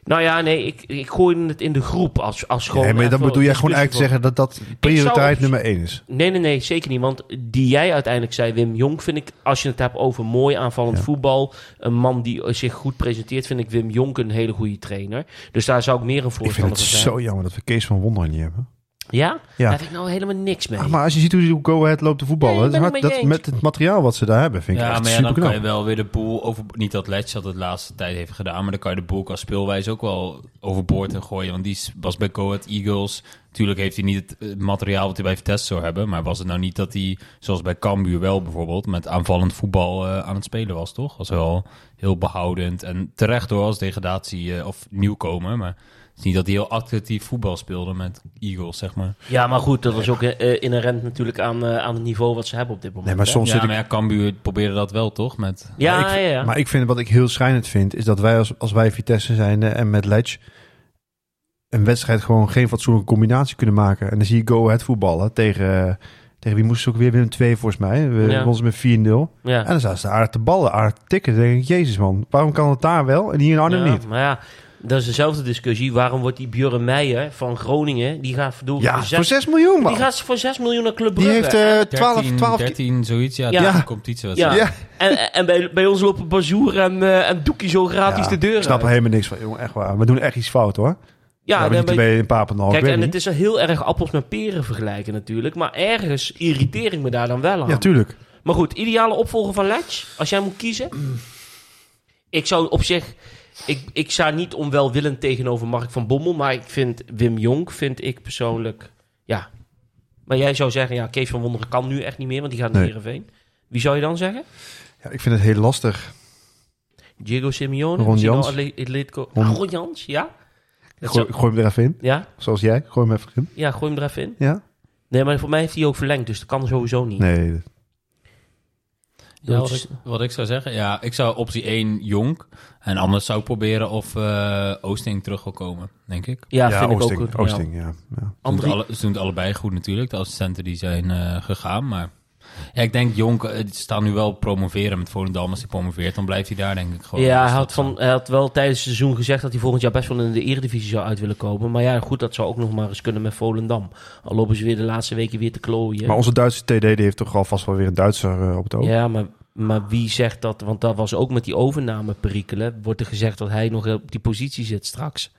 Nou 0.05 0.23
ja, 0.23 0.41
nee, 0.41 0.65
ik, 0.65 0.83
ik 0.87 1.11
gooi 1.11 1.47
het 1.47 1.61
in 1.61 1.73
de 1.73 1.81
groep 1.81 2.19
als, 2.19 2.49
als 2.49 2.69
gewoon... 2.69 2.85
Nee, 2.85 2.95
maar 2.95 3.11
dan 3.11 3.21
bedoel 3.21 3.43
jij 3.43 3.55
gewoon 3.55 3.73
eigenlijk 3.75 3.91
te 3.91 3.97
zeggen 3.97 4.23
dat 4.23 4.37
dat 4.37 4.61
prioriteit 4.81 5.41
nummer 5.41 5.61
één 5.61 5.81
is. 5.81 6.03
Nee, 6.07 6.31
nee, 6.31 6.41
nee, 6.41 6.61
zeker 6.61 6.91
niet. 6.91 7.01
Want 7.01 7.23
die 7.39 7.69
jij 7.69 7.93
uiteindelijk 7.93 8.33
zei, 8.35 8.53
Wim 8.53 8.75
Jong, 8.75 9.03
vind 9.03 9.17
ik, 9.17 9.29
als 9.43 9.63
je 9.63 9.69
het 9.69 9.79
hebt 9.79 9.97
over 9.97 10.25
mooi 10.25 10.57
aanvallend 10.57 10.97
Ja. 10.97 11.03
voetbal, 11.03 11.55
een 11.79 11.95
man 11.95 12.23
die 12.23 12.53
zich 12.53 12.73
goed 12.73 12.97
presenteert, 12.97 13.47
vind 13.47 13.61
ik 13.61 13.71
Wim 13.71 13.91
Jong 13.91 14.19
een 14.19 14.31
hele 14.31 14.53
goede 14.53 14.79
trainer. 14.79 15.27
Dus 15.53 15.65
daar 15.65 15.83
zou 15.83 15.99
ik 15.99 16.05
meer 16.05 16.19
een 16.25 16.27
Ik 16.27 16.33
vind 16.33 16.45
voorstander 16.45 16.79
het 16.79 16.89
van 16.89 16.99
zijn. 16.99 17.13
zo 17.13 17.21
jammer 17.21 17.43
dat 17.45 17.55
we 17.55 17.61
Kees 17.61 17.87
van 17.87 18.01
Wonder 18.01 18.29
niet 18.29 18.41
hebben. 18.41 18.69
Ja? 19.11 19.41
Ja. 19.57 19.71
Daar 19.71 19.79
heb 19.79 19.89
ik 19.89 19.91
nou 19.91 20.11
helemaal 20.11 20.35
niks 20.35 20.69
mee. 20.69 20.81
Maar 20.89 21.05
als 21.05 21.15
je 21.15 21.21
ziet 21.21 21.33
hoe 21.33 21.41
die 21.41 21.59
Go 21.63 21.85
Ahead 21.85 22.01
loopt 22.01 22.19
te 22.19 22.27
voetballen, 22.27 22.71
Nee, 22.71 22.91
dat 23.01 23.13
hard- 23.13 23.23
met 23.23 23.47
het 23.47 23.61
materiaal 23.61 24.03
wat 24.03 24.15
ze 24.17 24.27
daar 24.27 24.41
hebben, 24.41 24.63
vind 24.63 24.79
ik 24.79 24.85
Ja, 24.85 24.91
echt 24.91 25.03
maar 25.03 25.13
ja, 25.13 25.21
dan 25.21 25.35
kan 25.35 25.53
je 25.55 25.61
wel 25.61 25.85
weer 25.85 25.97
de 25.97 26.05
boel 26.05 26.45
over... 26.45 26.65
Niet 26.73 26.93
dat 26.93 27.07
Letch 27.07 27.33
dat 27.33 27.45
het 27.45 27.53
de 27.53 27.59
laatste 27.59 27.95
tijd 27.95 28.17
heeft 28.17 28.33
gedaan, 28.33 28.63
maar 28.63 28.71
dan 28.71 28.81
kan 28.81 28.91
je 28.91 28.97
de 28.97 29.07
boel 29.07 29.23
qua 29.23 29.37
speelwijze 29.37 29.91
ook 29.91 30.01
wel 30.01 30.45
overboord 30.61 31.15
en 31.15 31.23
gooien. 31.23 31.53
Want 31.53 31.65
die 31.65 31.79
was 32.01 32.17
bij 32.17 32.29
Go 32.33 32.47
Ahead 32.47 32.67
Eagles... 32.67 33.23
Tuurlijk 33.53 33.79
heeft 33.79 33.97
hij 33.97 34.05
niet 34.05 34.37
het 34.39 34.59
materiaal 34.59 35.07
wat 35.07 35.17
hij 35.17 35.25
bij 35.25 35.37
Vitesse 35.37 35.67
zou 35.67 35.83
hebben. 35.83 36.09
Maar 36.09 36.23
was 36.23 36.39
het 36.39 36.47
nou 36.47 36.59
niet 36.59 36.77
dat 36.77 36.93
hij, 36.93 37.19
zoals 37.39 37.63
bij 37.63 37.79
Cambuur 37.79 38.21
wel 38.21 38.43
bijvoorbeeld... 38.43 38.87
met 38.87 39.09
aanvallend 39.09 39.53
voetbal 39.53 40.07
eh, 40.07 40.19
aan 40.19 40.35
het 40.35 40.45
spelen 40.45 40.75
was, 40.75 40.93
toch? 40.93 41.17
Was 41.17 41.29
wel 41.29 41.65
heel 41.97 42.17
behoudend. 42.19 42.83
En 42.83 43.13
terecht 43.15 43.49
door 43.49 43.63
als 43.63 43.79
degradatie 43.79 44.57
eh, 44.57 44.67
of 44.67 44.87
nieuwkomer. 44.91 45.57
Maar 45.59 45.77
is 46.19 46.25
niet 46.25 46.35
dat 46.35 46.47
hij 46.47 46.55
heel 46.55 46.71
actief 46.71 47.25
voetbal 47.25 47.57
speelde 47.57 47.95
met 47.95 48.23
Eagles, 48.39 48.79
zeg 48.79 48.95
maar. 48.95 49.15
Ja, 49.27 49.47
maar 49.47 49.59
goed, 49.61 49.83
dat 49.83 49.99
is 49.99 50.09
ook 50.09 50.23
eh, 50.23 50.63
inherent 50.63 51.03
natuurlijk 51.03 51.39
aan, 51.41 51.65
eh, 51.65 51.77
aan 51.77 51.95
het 51.95 52.03
niveau 52.03 52.35
wat 52.35 52.47
ze 52.47 52.57
hebben 52.57 52.75
op 52.75 52.83
dit 52.83 52.91
moment. 52.91 53.07
Nee, 53.07 53.17
maar 53.17 53.27
hè? 53.27 53.31
soms 53.33 53.47
Ja, 53.49 53.55
zit 53.55 53.63
ik... 53.63 53.69
maar 53.69 53.79
ja, 53.79 53.85
Cambuur 53.89 54.33
probeerde 54.33 54.75
dat 54.75 54.91
wel, 54.93 55.13
toch? 55.13 55.37
Met... 55.37 55.73
Ja, 55.77 56.01
maar 56.01 56.09
ik, 56.11 56.15
ja, 56.15 56.29
ja. 56.29 56.43
Maar 56.45 56.59
ik 56.59 56.69
vind 56.69 56.87
wat 56.87 56.99
ik 56.99 57.09
heel 57.09 57.29
schrijnend 57.29 57.67
vind, 57.67 57.95
is 57.95 58.05
dat 58.05 58.21
wij 58.21 58.39
als, 58.39 58.59
als 58.59 58.73
wij 58.73 58.91
Vitesse 58.93 59.35
zijn 59.35 59.63
en 59.63 59.91
met 59.91 60.05
Ledge 60.05 60.39
een 61.69 61.85
wedstrijd 61.85 62.23
gewoon 62.23 62.51
geen 62.51 62.69
fatsoenlijke 62.69 63.11
combinatie 63.11 63.57
kunnen 63.57 63.75
maken. 63.75 64.11
En 64.11 64.17
dan 64.17 64.27
zie 64.27 64.37
je 64.37 64.43
Go 64.53 64.67
Ahead 64.67 64.83
voetballen 64.83 65.33
tegen, 65.33 65.99
tegen 66.39 66.57
wie 66.59 66.67
moesten 66.67 66.85
ze 66.85 66.89
ook 66.91 67.03
weer 67.03 67.11
winnen? 67.11 67.31
Twee 67.31 67.57
volgens 67.57 67.81
mij. 67.81 68.11
We 68.11 68.21
Ja. 68.31 68.45
wonnen 68.45 68.55
ze 68.55 68.63
met 68.63 68.75
4-0. 68.77 69.31
ja. 69.43 69.59
En 69.65 69.67
dan 69.71 69.81
zaten 69.81 69.99
ze 69.99 70.09
aardig 70.09 70.29
te 70.29 70.39
ballen, 70.39 70.73
aardig 70.73 70.93
te 70.93 71.05
tikken. 71.07 71.33
Dan 71.35 71.43
denk 71.43 71.61
ik, 71.63 71.69
jezus 71.69 71.99
man, 71.99 72.27
waarom 72.31 72.53
kan 72.53 72.71
het 72.71 72.81
daar 72.81 73.05
wel 73.05 73.33
en 73.33 73.41
hier 73.41 73.53
in 73.53 73.59
Arnhem 73.59 73.85
ja, 73.85 73.93
niet? 73.93 74.09
Maar 74.09 74.19
ja, 74.19 74.39
dat 74.79 75.01
is 75.01 75.07
dezelfde 75.07 75.43
discussie. 75.43 75.93
Waarom 75.93 76.21
wordt 76.21 76.37
die 76.37 76.49
Björn 76.49 76.85
Meijer 76.85 77.33
van 77.33 77.57
Groningen, 77.57 78.21
die 78.21 78.35
gaat 78.35 78.55
Ja, 78.65 78.73
voor 78.73 78.83
voor 78.93 79.03
zes, 79.05 79.29
6 79.29 79.47
miljoen 79.47 79.81
man. 79.83 79.93
die 79.93 80.03
gaat 80.03 80.21
voor 80.21 80.39
6 80.39 80.59
miljoen 80.59 80.83
naar 80.85 80.95
Club 80.95 81.17
Die 81.17 81.25
Brugge. 81.29 81.57
heeft 81.57 81.85
eh, 81.93 81.99
12, 81.99 82.15
13, 82.21 82.37
12 82.37 82.57
13, 82.59 83.05
zoiets. 83.05 83.37
Ja, 83.37 83.51
Ja. 83.51 83.63
ja. 83.63 83.81
komt 83.81 84.07
iets. 84.07 84.23
Ja. 84.35 84.55
Ja. 84.55 84.73
En, 84.99 85.33
en 85.33 85.47
bij, 85.47 85.71
bij 85.75 85.87
ons 85.87 86.01
lopen 86.01 86.29
Bazoer 86.29 86.79
en, 86.79 87.03
eh 87.03 87.29
en 87.29 87.41
Doekie 87.45 87.69
zo 87.69 87.87
gratis 87.87 88.25
Ja, 88.25 88.31
de 88.31 88.39
deur 88.39 88.57
Ik 88.57 88.63
snap 88.63 88.83
er 88.83 88.89
helemaal 88.89 89.11
niks 89.11 89.27
van, 89.27 89.39
jongen. 89.41 89.61
Echt 89.61 89.75
waar. 89.75 89.99
We 89.99 90.07
doen 90.07 90.19
echt 90.19 90.37
iets 90.37 90.49
fout 90.49 90.77
hoor. 90.77 90.97
Ja, 91.45 91.63
dan 91.69 91.73
niet 91.73 91.85
ben- 91.85 91.97
bij 91.97 92.19
een 92.19 92.27
Papendal. 92.27 92.71
kijk, 92.71 92.87
en 92.87 92.95
niet. 92.95 93.05
het 93.05 93.15
is 93.15 93.25
heel 93.25 93.61
erg 93.61 93.85
appels 93.85 94.11
met 94.11 94.29
peren 94.29 94.65
vergelijken 94.65 95.13
natuurlijk. 95.13 95.55
Maar 95.55 95.73
ergens 95.73 96.33
irriteer 96.33 96.93
ik 96.93 97.01
me 97.01 97.11
daar 97.11 97.29
dan 97.29 97.41
wel 97.41 97.63
aan. 97.63 97.69
Ja, 97.69 97.79
tuurlijk. 97.79 98.17
Maar 98.43 98.55
goed, 98.55 98.73
ideale 98.73 99.15
opvolger 99.15 99.55
van 99.55 99.67
Letch, 99.67 100.05
als 100.19 100.31
jij 100.31 100.41
moet 100.41 100.57
kiezen. 100.57 100.89
Ik 102.31 102.47
zou 102.47 102.69
op 102.71 102.85
zich... 102.85 103.05
Ik, 103.67 103.81
ik 103.93 104.11
sta 104.11 104.31
niet 104.31 104.55
onwelwillend 104.55 105.21
tegenover 105.21 105.67
Mark 105.67 105.91
van 105.91 106.07
Bommel, 106.07 106.35
maar 106.35 106.53
ik 106.53 106.63
vind 106.63 107.03
Wim 107.15 107.39
Jong, 107.39 107.73
vind 107.73 108.05
ik 108.05 108.23
persoonlijk... 108.23 108.91
Ja. 109.25 109.49
Maar 110.25 110.37
jij 110.37 110.55
zou 110.55 110.71
zeggen, 110.71 110.97
ja, 110.97 111.07
Kees 111.07 111.31
van 111.31 111.41
Wonderen 111.41 111.69
kan 111.69 111.89
nu 111.89 112.01
echt 112.03 112.19
niet 112.19 112.29
meer, 112.29 112.41
want 112.41 112.53
die 112.53 112.61
gaat 112.61 112.73
naar 112.73 112.81
Nee. 112.83 112.91
Heerenveen. 112.91 113.29
Wie 113.69 113.81
zou 113.81 113.95
je 113.97 114.01
dan 114.03 114.17
zeggen? 114.17 114.43
Ja, 115.03 115.11
ik 115.11 115.21
vind 115.21 115.35
het 115.35 115.45
heel 115.45 115.61
lastig. 115.61 116.13
Diego 117.17 117.51
Simeone? 117.51 118.03
Ron 118.03 118.13
Misschien 118.13 118.33
Jans. 118.33 118.47
Ron- 119.11 119.29
Ah, 119.35 119.55
Ron 119.57 119.69
Jans, 119.69 120.05
ja? 120.07 120.23
Ik 120.25 120.31
Dat 121.01 121.11
gooi, 121.11 121.13
zou- 121.13 121.27
ik 121.29 121.35
gooi 121.35 121.53
hem 121.53 121.61
er 121.61 121.67
even 121.67 121.83
in. 121.83 121.97
Ja? 122.01 122.27
Zoals 122.37 122.61
jij. 122.61 122.85
Gooi 122.87 123.07
hem 123.09 123.17
even 123.17 123.33
in. 123.35 123.49
Ja, 123.55 123.71
gooi 123.71 123.93
hem 123.93 124.03
er 124.03 124.09
even 124.09 124.23
in. 124.23 124.35
Ja? 124.39 124.63
Nee, 125.09 125.25
maar 125.25 125.39
voor 125.39 125.49
mij 125.49 125.61
heeft 125.61 125.75
hij 125.75 125.85
ook 125.85 125.97
verlengd, 125.97 126.27
dus 126.27 126.39
dat 126.39 126.49
kan 126.49 126.67
sowieso 126.67 127.05
niet. 127.05 127.19
Nee. 127.19 127.63
Ja, 129.49 129.59
wat, 129.59 129.71
ik, 129.71 129.85
wat 130.03 130.21
ik 130.21 130.31
zou 130.31 130.47
zeggen, 130.47 130.73
ja, 130.73 131.03
ik 131.03 131.15
zou 131.15 131.37
optie 131.37 131.63
1 131.63 131.99
Jonk. 132.05 132.49
En 132.81 132.97
anders 132.97 133.25
zou 133.25 133.39
ik 133.39 133.45
proberen 133.45 133.91
of 133.91 134.17
eh, 134.17 134.75
Oosting 134.81 135.23
terug 135.23 135.45
wil 135.45 135.53
komen, 135.53 135.91
denk 136.07 136.27
ik. 136.27 136.45
Ja, 136.49 136.69
Ja, 136.69 136.79
vind 136.79 136.91
ik 136.91 136.97
Oosting. 136.97 137.21
ook. 137.21 137.31
goed. 137.31 137.39
Oosting, 137.39 137.75
ja. 137.75 137.93
ja. 138.17 138.33
Ze 138.43 138.51
doen, 138.51 138.55
het 138.57 138.65
alle, 138.65 138.85
ze 138.95 139.01
doen 139.01 139.11
het 139.13 139.21
allebei 139.21 139.55
goed 139.55 139.73
natuurlijk, 139.73 140.11
de 140.11 140.17
assistenten 140.17 140.65
die 140.65 140.77
zijn 140.77 141.11
eh, 141.11 141.43
gegaan. 141.43 141.89
Maar 141.89 142.11
ja, 142.73 142.83
ik 142.83 142.93
denk 142.93 143.15
Jonk, 143.17 143.45
eh, 143.45 143.57
die 143.57 143.75
staan 143.75 144.05
nu 144.05 144.13
wel 144.13 144.33
promoveren 144.33 144.99
met 144.99 145.09
Volendam. 145.11 145.51
Als 145.51 145.59
hij 145.59 145.69
promoveert, 145.69 146.15
dan 146.15 146.25
blijft 146.25 146.49
hij 146.49 146.57
daar 146.57 146.75
denk 146.75 146.95
ik 146.95 147.03
gewoon. 147.03 147.25
Ja, 147.25 147.41
Dus 147.43 147.51
hij 147.51 147.59
had, 147.59 147.73
van, 147.73 147.95
hij 147.99 148.09
had 148.09 148.29
wel 148.29 148.51
tijdens 148.51 148.79
het 148.79 148.95
seizoen 148.95 149.17
gezegd 149.17 149.43
dat 149.43 149.53
hij 149.53 149.61
volgend 149.61 149.83
jaar 149.83 149.91
best 149.91 150.09
wel 150.09 150.21
in 150.21 150.33
de 150.33 150.43
Eredivisie 150.43 150.89
zou 150.89 151.07
uit 151.07 151.21
willen 151.21 151.37
komen. 151.37 151.71
Maar 151.71 151.83
ja, 151.83 152.01
goed, 152.01 152.21
dat 152.21 152.35
zou 152.35 152.49
ook 152.49 152.57
nog 152.57 152.73
maar 152.73 152.89
eens 152.89 153.01
kunnen 153.01 153.23
met 153.23 153.35
Volendam. 153.35 153.91
Al 154.25 154.37
lopen 154.37 154.57
ze 154.57 154.65
weer 154.65 154.77
de 154.77 154.83
laatste 154.83 155.15
weken 155.15 155.39
weer 155.39 155.53
te 155.53 155.61
klooien. 155.61 156.07
Maar 156.07 156.17
onze 156.17 156.33
Duitse 156.33 156.65
TD 156.65 156.81
die 156.81 156.95
heeft 156.95 157.17
toch 157.17 157.37
alvast 157.37 157.67
wel 157.67 157.75
weer 157.75 157.87
een 157.87 157.95
Duitser 157.95 158.57
op 158.57 158.65
het 158.65 158.75
oog. 158.75 158.87
Ja, 158.87 159.09
maar, 159.09 159.25
maar 159.59 159.89
wie 159.89 160.09
zegt 160.09 160.43
dat? 160.43 160.61
Want 160.61 160.81
dat 160.81 160.97
was 160.97 161.15
ook 161.15 161.31
met 161.31 161.45
die 161.45 161.57
overname 161.57 162.15
perikelen. 162.15 162.83
Wordt 162.83 163.01
er 163.01 163.07
gezegd 163.07 163.39
dat 163.39 163.49
hij 163.49 163.69
nog 163.69 163.87
op 163.87 164.11
die 164.11 164.21
positie 164.21 164.65
zit 164.65 164.87
straks. 164.87 165.33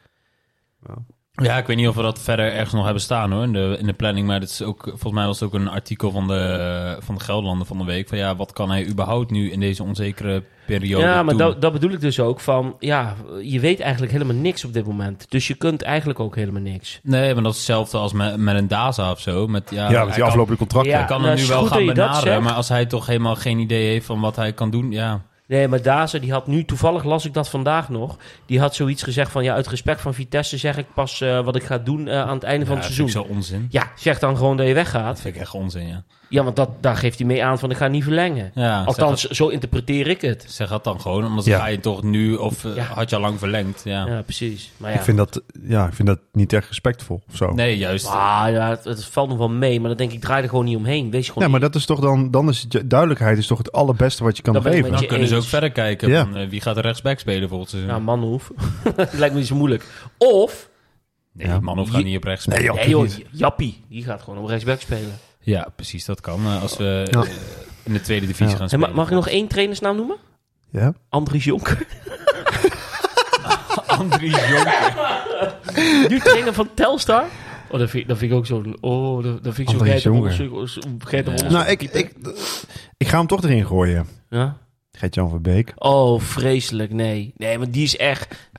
Ja, 1.41 1.57
ik 1.57 1.67
weet 1.67 1.77
niet 1.77 1.87
of 1.87 1.95
we 1.95 2.01
dat 2.01 2.19
verder 2.19 2.51
ergens 2.51 2.73
nog 2.73 2.83
hebben 2.83 3.01
staan 3.01 3.31
hoor, 3.31 3.43
in 3.43 3.53
de, 3.53 3.75
in 3.79 3.85
de 3.85 3.93
planning. 3.93 4.27
Maar 4.27 4.39
dat 4.39 4.49
is 4.49 4.61
ook, 4.61 4.83
volgens 4.83 5.13
mij 5.13 5.25
was 5.25 5.39
het 5.39 5.49
ook 5.49 5.59
een 5.59 5.69
artikel 5.69 6.11
van 6.11 6.27
de, 6.27 6.97
van 6.99 7.15
de 7.15 7.21
Gelderlander 7.21 7.67
van 7.67 7.77
de 7.77 7.83
week. 7.83 8.07
Van 8.07 8.17
ja, 8.17 8.35
wat 8.35 8.53
kan 8.53 8.69
hij 8.69 8.87
überhaupt 8.87 9.31
nu 9.31 9.51
in 9.51 9.59
deze 9.59 9.83
onzekere 9.83 10.43
periode 10.65 11.05
ja, 11.05 11.23
maar 11.23 11.37
doen? 11.37 11.47
dat, 11.47 11.61
dat 11.61 11.73
bedoel 11.73 11.91
ik 11.91 12.01
dus 12.01 12.19
ook 12.19 12.39
van, 12.39 12.75
ja, 12.79 13.15
je 13.41 13.59
weet 13.59 13.79
eigenlijk 13.79 14.11
helemaal 14.11 14.35
niks 14.35 14.65
op 14.65 14.73
dit 14.73 14.85
moment. 14.85 15.25
Dus 15.29 15.47
je 15.47 15.55
kunt 15.55 15.81
eigenlijk 15.81 16.19
ook 16.19 16.35
helemaal 16.35 16.61
niks. 16.61 16.99
Nee, 17.03 17.33
maar 17.33 17.43
dat 17.43 17.51
is 17.51 17.57
hetzelfde 17.57 17.97
als 17.97 18.13
met, 18.13 18.37
met 18.37 18.55
een 18.55 18.67
Daza 18.67 19.11
of 19.11 19.19
zo. 19.19 19.47
Met, 19.47 19.69
ja, 19.69 19.91
Ja, 19.91 20.05
met 20.05 20.13
die 20.13 20.23
aflopende 20.23 20.57
contracten. 20.57 20.91
Ja. 20.91 20.97
Hij 20.97 21.07
kan 21.07 21.21
nou, 21.21 21.33
hem 21.33 21.41
nu 21.41 21.49
wel 21.49 21.65
gaan 21.65 21.85
benaderen, 21.85 22.43
maar 22.43 22.53
als 22.53 22.69
hij 22.69 22.85
toch 22.85 23.05
helemaal 23.05 23.35
geen 23.35 23.59
idee 23.59 23.89
heeft 23.89 24.05
van 24.05 24.19
wat 24.19 24.35
hij 24.35 24.53
kan 24.53 24.69
doen, 24.69 24.91
ja. 24.91 25.21
Nee, 25.49 25.67
maar 25.67 25.81
Daza, 25.81 26.19
die 26.19 26.31
had 26.31 26.47
nu, 26.47 26.65
toevallig 26.65 27.03
las 27.03 27.25
ik 27.25 27.33
dat 27.33 27.49
vandaag 27.49 27.89
nog. 27.89 28.17
Die 28.45 28.59
had 28.59 28.75
zoiets 28.75 29.03
gezegd 29.03 29.31
van, 29.31 29.43
ja, 29.43 29.53
uit 29.53 29.67
respect 29.67 30.01
van 30.01 30.13
Vitesse 30.13 30.57
zeg 30.57 30.77
ik 30.77 30.85
pas 30.93 31.21
eh, 31.21 31.43
wat 31.43 31.55
ik 31.55 31.63
ga 31.63 31.77
doen 31.77 32.07
eh, 32.07 32.21
aan 32.21 32.33
het 32.33 32.43
einde 32.43 32.65
van 32.65 32.75
het 32.75 32.85
dat 32.85 32.93
vind 32.95 33.09
seizoen. 33.09 33.21
ik 33.21 33.27
zo 33.29 33.33
onzin. 33.33 33.67
Ja, 33.69 33.91
zeg 33.95 34.19
dan 34.19 34.37
gewoon 34.37 34.57
dat 34.57 34.67
je 34.67 34.73
Dat 34.73 34.83
weggaat. 34.83 35.21
vind 35.21 35.35
ik 35.35 35.41
echt 35.41 35.53
onzin, 35.53 35.87
ja. 35.87 36.03
Ja, 36.29 36.43
want 36.43 36.55
dat, 36.55 36.69
daar 36.79 36.95
geeft 36.95 37.17
hij 37.17 37.27
mee 37.27 37.43
aan 37.43 37.59
van, 37.59 37.71
ik 37.71 37.77
ga 37.77 37.87
niet 37.87 38.03
verlengen. 38.03 38.51
ja 38.55 38.83
Althans, 38.83 39.23
zo 39.23 39.47
interpreteer 39.47 40.07
ik 40.07 40.21
het. 40.21 40.45
zeg 40.47 40.69
dat 40.69 40.83
dan 40.83 41.01
gewoon, 41.01 41.25
omdat 41.25 41.45
Ja. 41.45 41.59
ga 41.59 41.65
je 41.65 41.79
toch 41.79 42.03
nu, 42.03 42.35
of 42.35 42.65
eh, 42.65 42.75
Ja. 42.75 42.83
had 42.83 43.09
je 43.09 43.15
al 43.15 43.21
lang 43.21 43.39
verlengd, 43.39 43.81
ja. 43.83 44.05
Ja, 44.07 44.21
precies. 44.21 44.71
Maar 44.77 44.91
ja, 44.91 44.97
Ik, 44.97 45.03
vind 45.03 45.17
dat, 45.17 45.41
ja, 45.63 45.87
ik 45.87 45.93
vind 45.93 46.07
dat 46.07 46.19
niet 46.31 46.53
echt 46.53 46.67
respectvol 46.67 47.21
of 47.29 47.35
zo. 47.35 47.51
Nee, 47.53 47.77
juist. 47.77 48.05
Ah, 48.07 48.45
ja 48.51 48.69
het, 48.69 48.83
het 48.83 49.05
valt 49.05 49.29
nog 49.29 49.37
wel 49.37 49.49
mee, 49.49 49.79
maar 49.79 49.89
dan 49.89 49.97
denk 49.97 50.11
ik, 50.11 50.21
draai 50.21 50.43
er 50.43 50.49
gewoon 50.49 50.65
niet 50.65 50.77
omheen. 50.77 51.11
Wees 51.11 51.27
gewoon 51.27 51.43
Ja, 51.43 51.49
maar 51.49 51.59
dat 51.59 51.75
is 51.75 51.85
toch 51.85 51.99
dan, 51.99 52.31
dan 52.31 52.49
is 52.49 52.65
het, 52.69 52.89
duidelijkheid 52.89 53.37
is 53.37 53.47
toch 53.47 53.57
het 53.57 53.71
allerbeste 53.71 54.23
wat 54.23 54.37
je 54.37 54.43
kan 54.43 54.61
geven. 54.61 54.91
dan 54.91 55.01
je 55.01 55.07
kunnen 55.07 55.27
ze 55.27 55.35
ook 55.35 55.43
verder 55.43 55.71
kijken 55.71 56.09
Ja. 56.09 56.23
van, 56.25 56.35
eh, 56.35 56.49
wie 56.49 56.61
gaat 56.61 56.75
de 56.75 56.81
rechtsback 56.81 57.19
spelen 57.19 57.49
volgend 57.49 57.69
seizoen. 57.69 57.91
Ja, 57.91 57.99
Manhoef. 57.99 58.51
dat 58.95 59.13
lijkt 59.13 59.33
me 59.33 59.39
niet 59.39 59.47
zo 59.49 59.55
moeilijk. 59.55 59.85
Of, 60.17 60.69
Nee, 61.33 61.47
Ja. 61.47 61.59
Manhoef 61.59 61.89
gaat 61.89 62.03
niet 62.03 62.17
op 62.17 62.23
rechts 62.23 62.45
Nee, 62.45 62.57
spelen. 62.57 62.89
joh. 62.89 63.01
Nee 63.03 63.09
joh. 63.19 63.25
Jappie, 63.31 63.83
die 63.89 64.03
gaat 64.03 64.21
gewoon 64.21 64.39
op 64.43 64.47
rechtsback 64.49 64.79
spelen. 64.81 65.19
Ja, 65.39 65.67
precies, 65.75 66.05
dat 66.05 66.21
kan. 66.21 66.45
eh, 66.45 66.61
Als 66.61 66.77
we 66.77 67.07
Ja. 67.11 67.21
eh, 67.23 67.29
in 67.83 67.93
de 67.93 68.01
tweede 68.01 68.25
divisie 68.25 68.51
Ja. 68.51 68.55
gaan 68.55 68.69
spelen. 68.69 68.89
ma- 68.89 68.95
mag 68.95 69.07
ik 69.07 69.13
nog 69.13 69.27
één 69.27 69.47
trainersnaam 69.47 69.95
noemen? 69.95 70.17
Ja? 70.71 70.93
Andries 71.09 71.43
Jonker. 71.43 71.85
Andries 73.87 74.47
Jonker. 74.49 75.05
nu 76.09 76.19
trainer 76.19 76.53
van 76.53 76.69
Telstar. 76.73 77.23
Oh, 77.71 77.79
dat 77.79 77.89
vind, 77.89 78.07
dat 78.07 78.17
vind 78.17 78.31
ik 78.31 78.37
ook 78.37 78.45
zo'n... 78.45 78.77
Oh, 78.81 79.23
dat, 79.23 79.43
dat 79.43 79.53
vind 79.53 79.69
ik 79.69 79.75
zo'n 79.77 79.87
Ja. 81.37 81.49
Nou, 81.49 81.67
ik, 81.67 81.81
ik, 81.83 82.13
ik 82.97 83.07
ga 83.07 83.17
hem 83.17 83.27
toch 83.27 83.43
erin 83.43 83.65
gooien. 83.65 84.07
Ja? 84.29 84.57
Gert-Jan 84.91 85.29
van 85.29 85.41
Beek. 85.41 85.73
Oh, 85.75 86.21
vreselijk. 86.21 86.91
Nee. 86.93 87.33
Nee, 87.37 87.57
maar 87.57 87.71
die 87.71 87.83
is 87.83 87.97
echt 87.97 88.49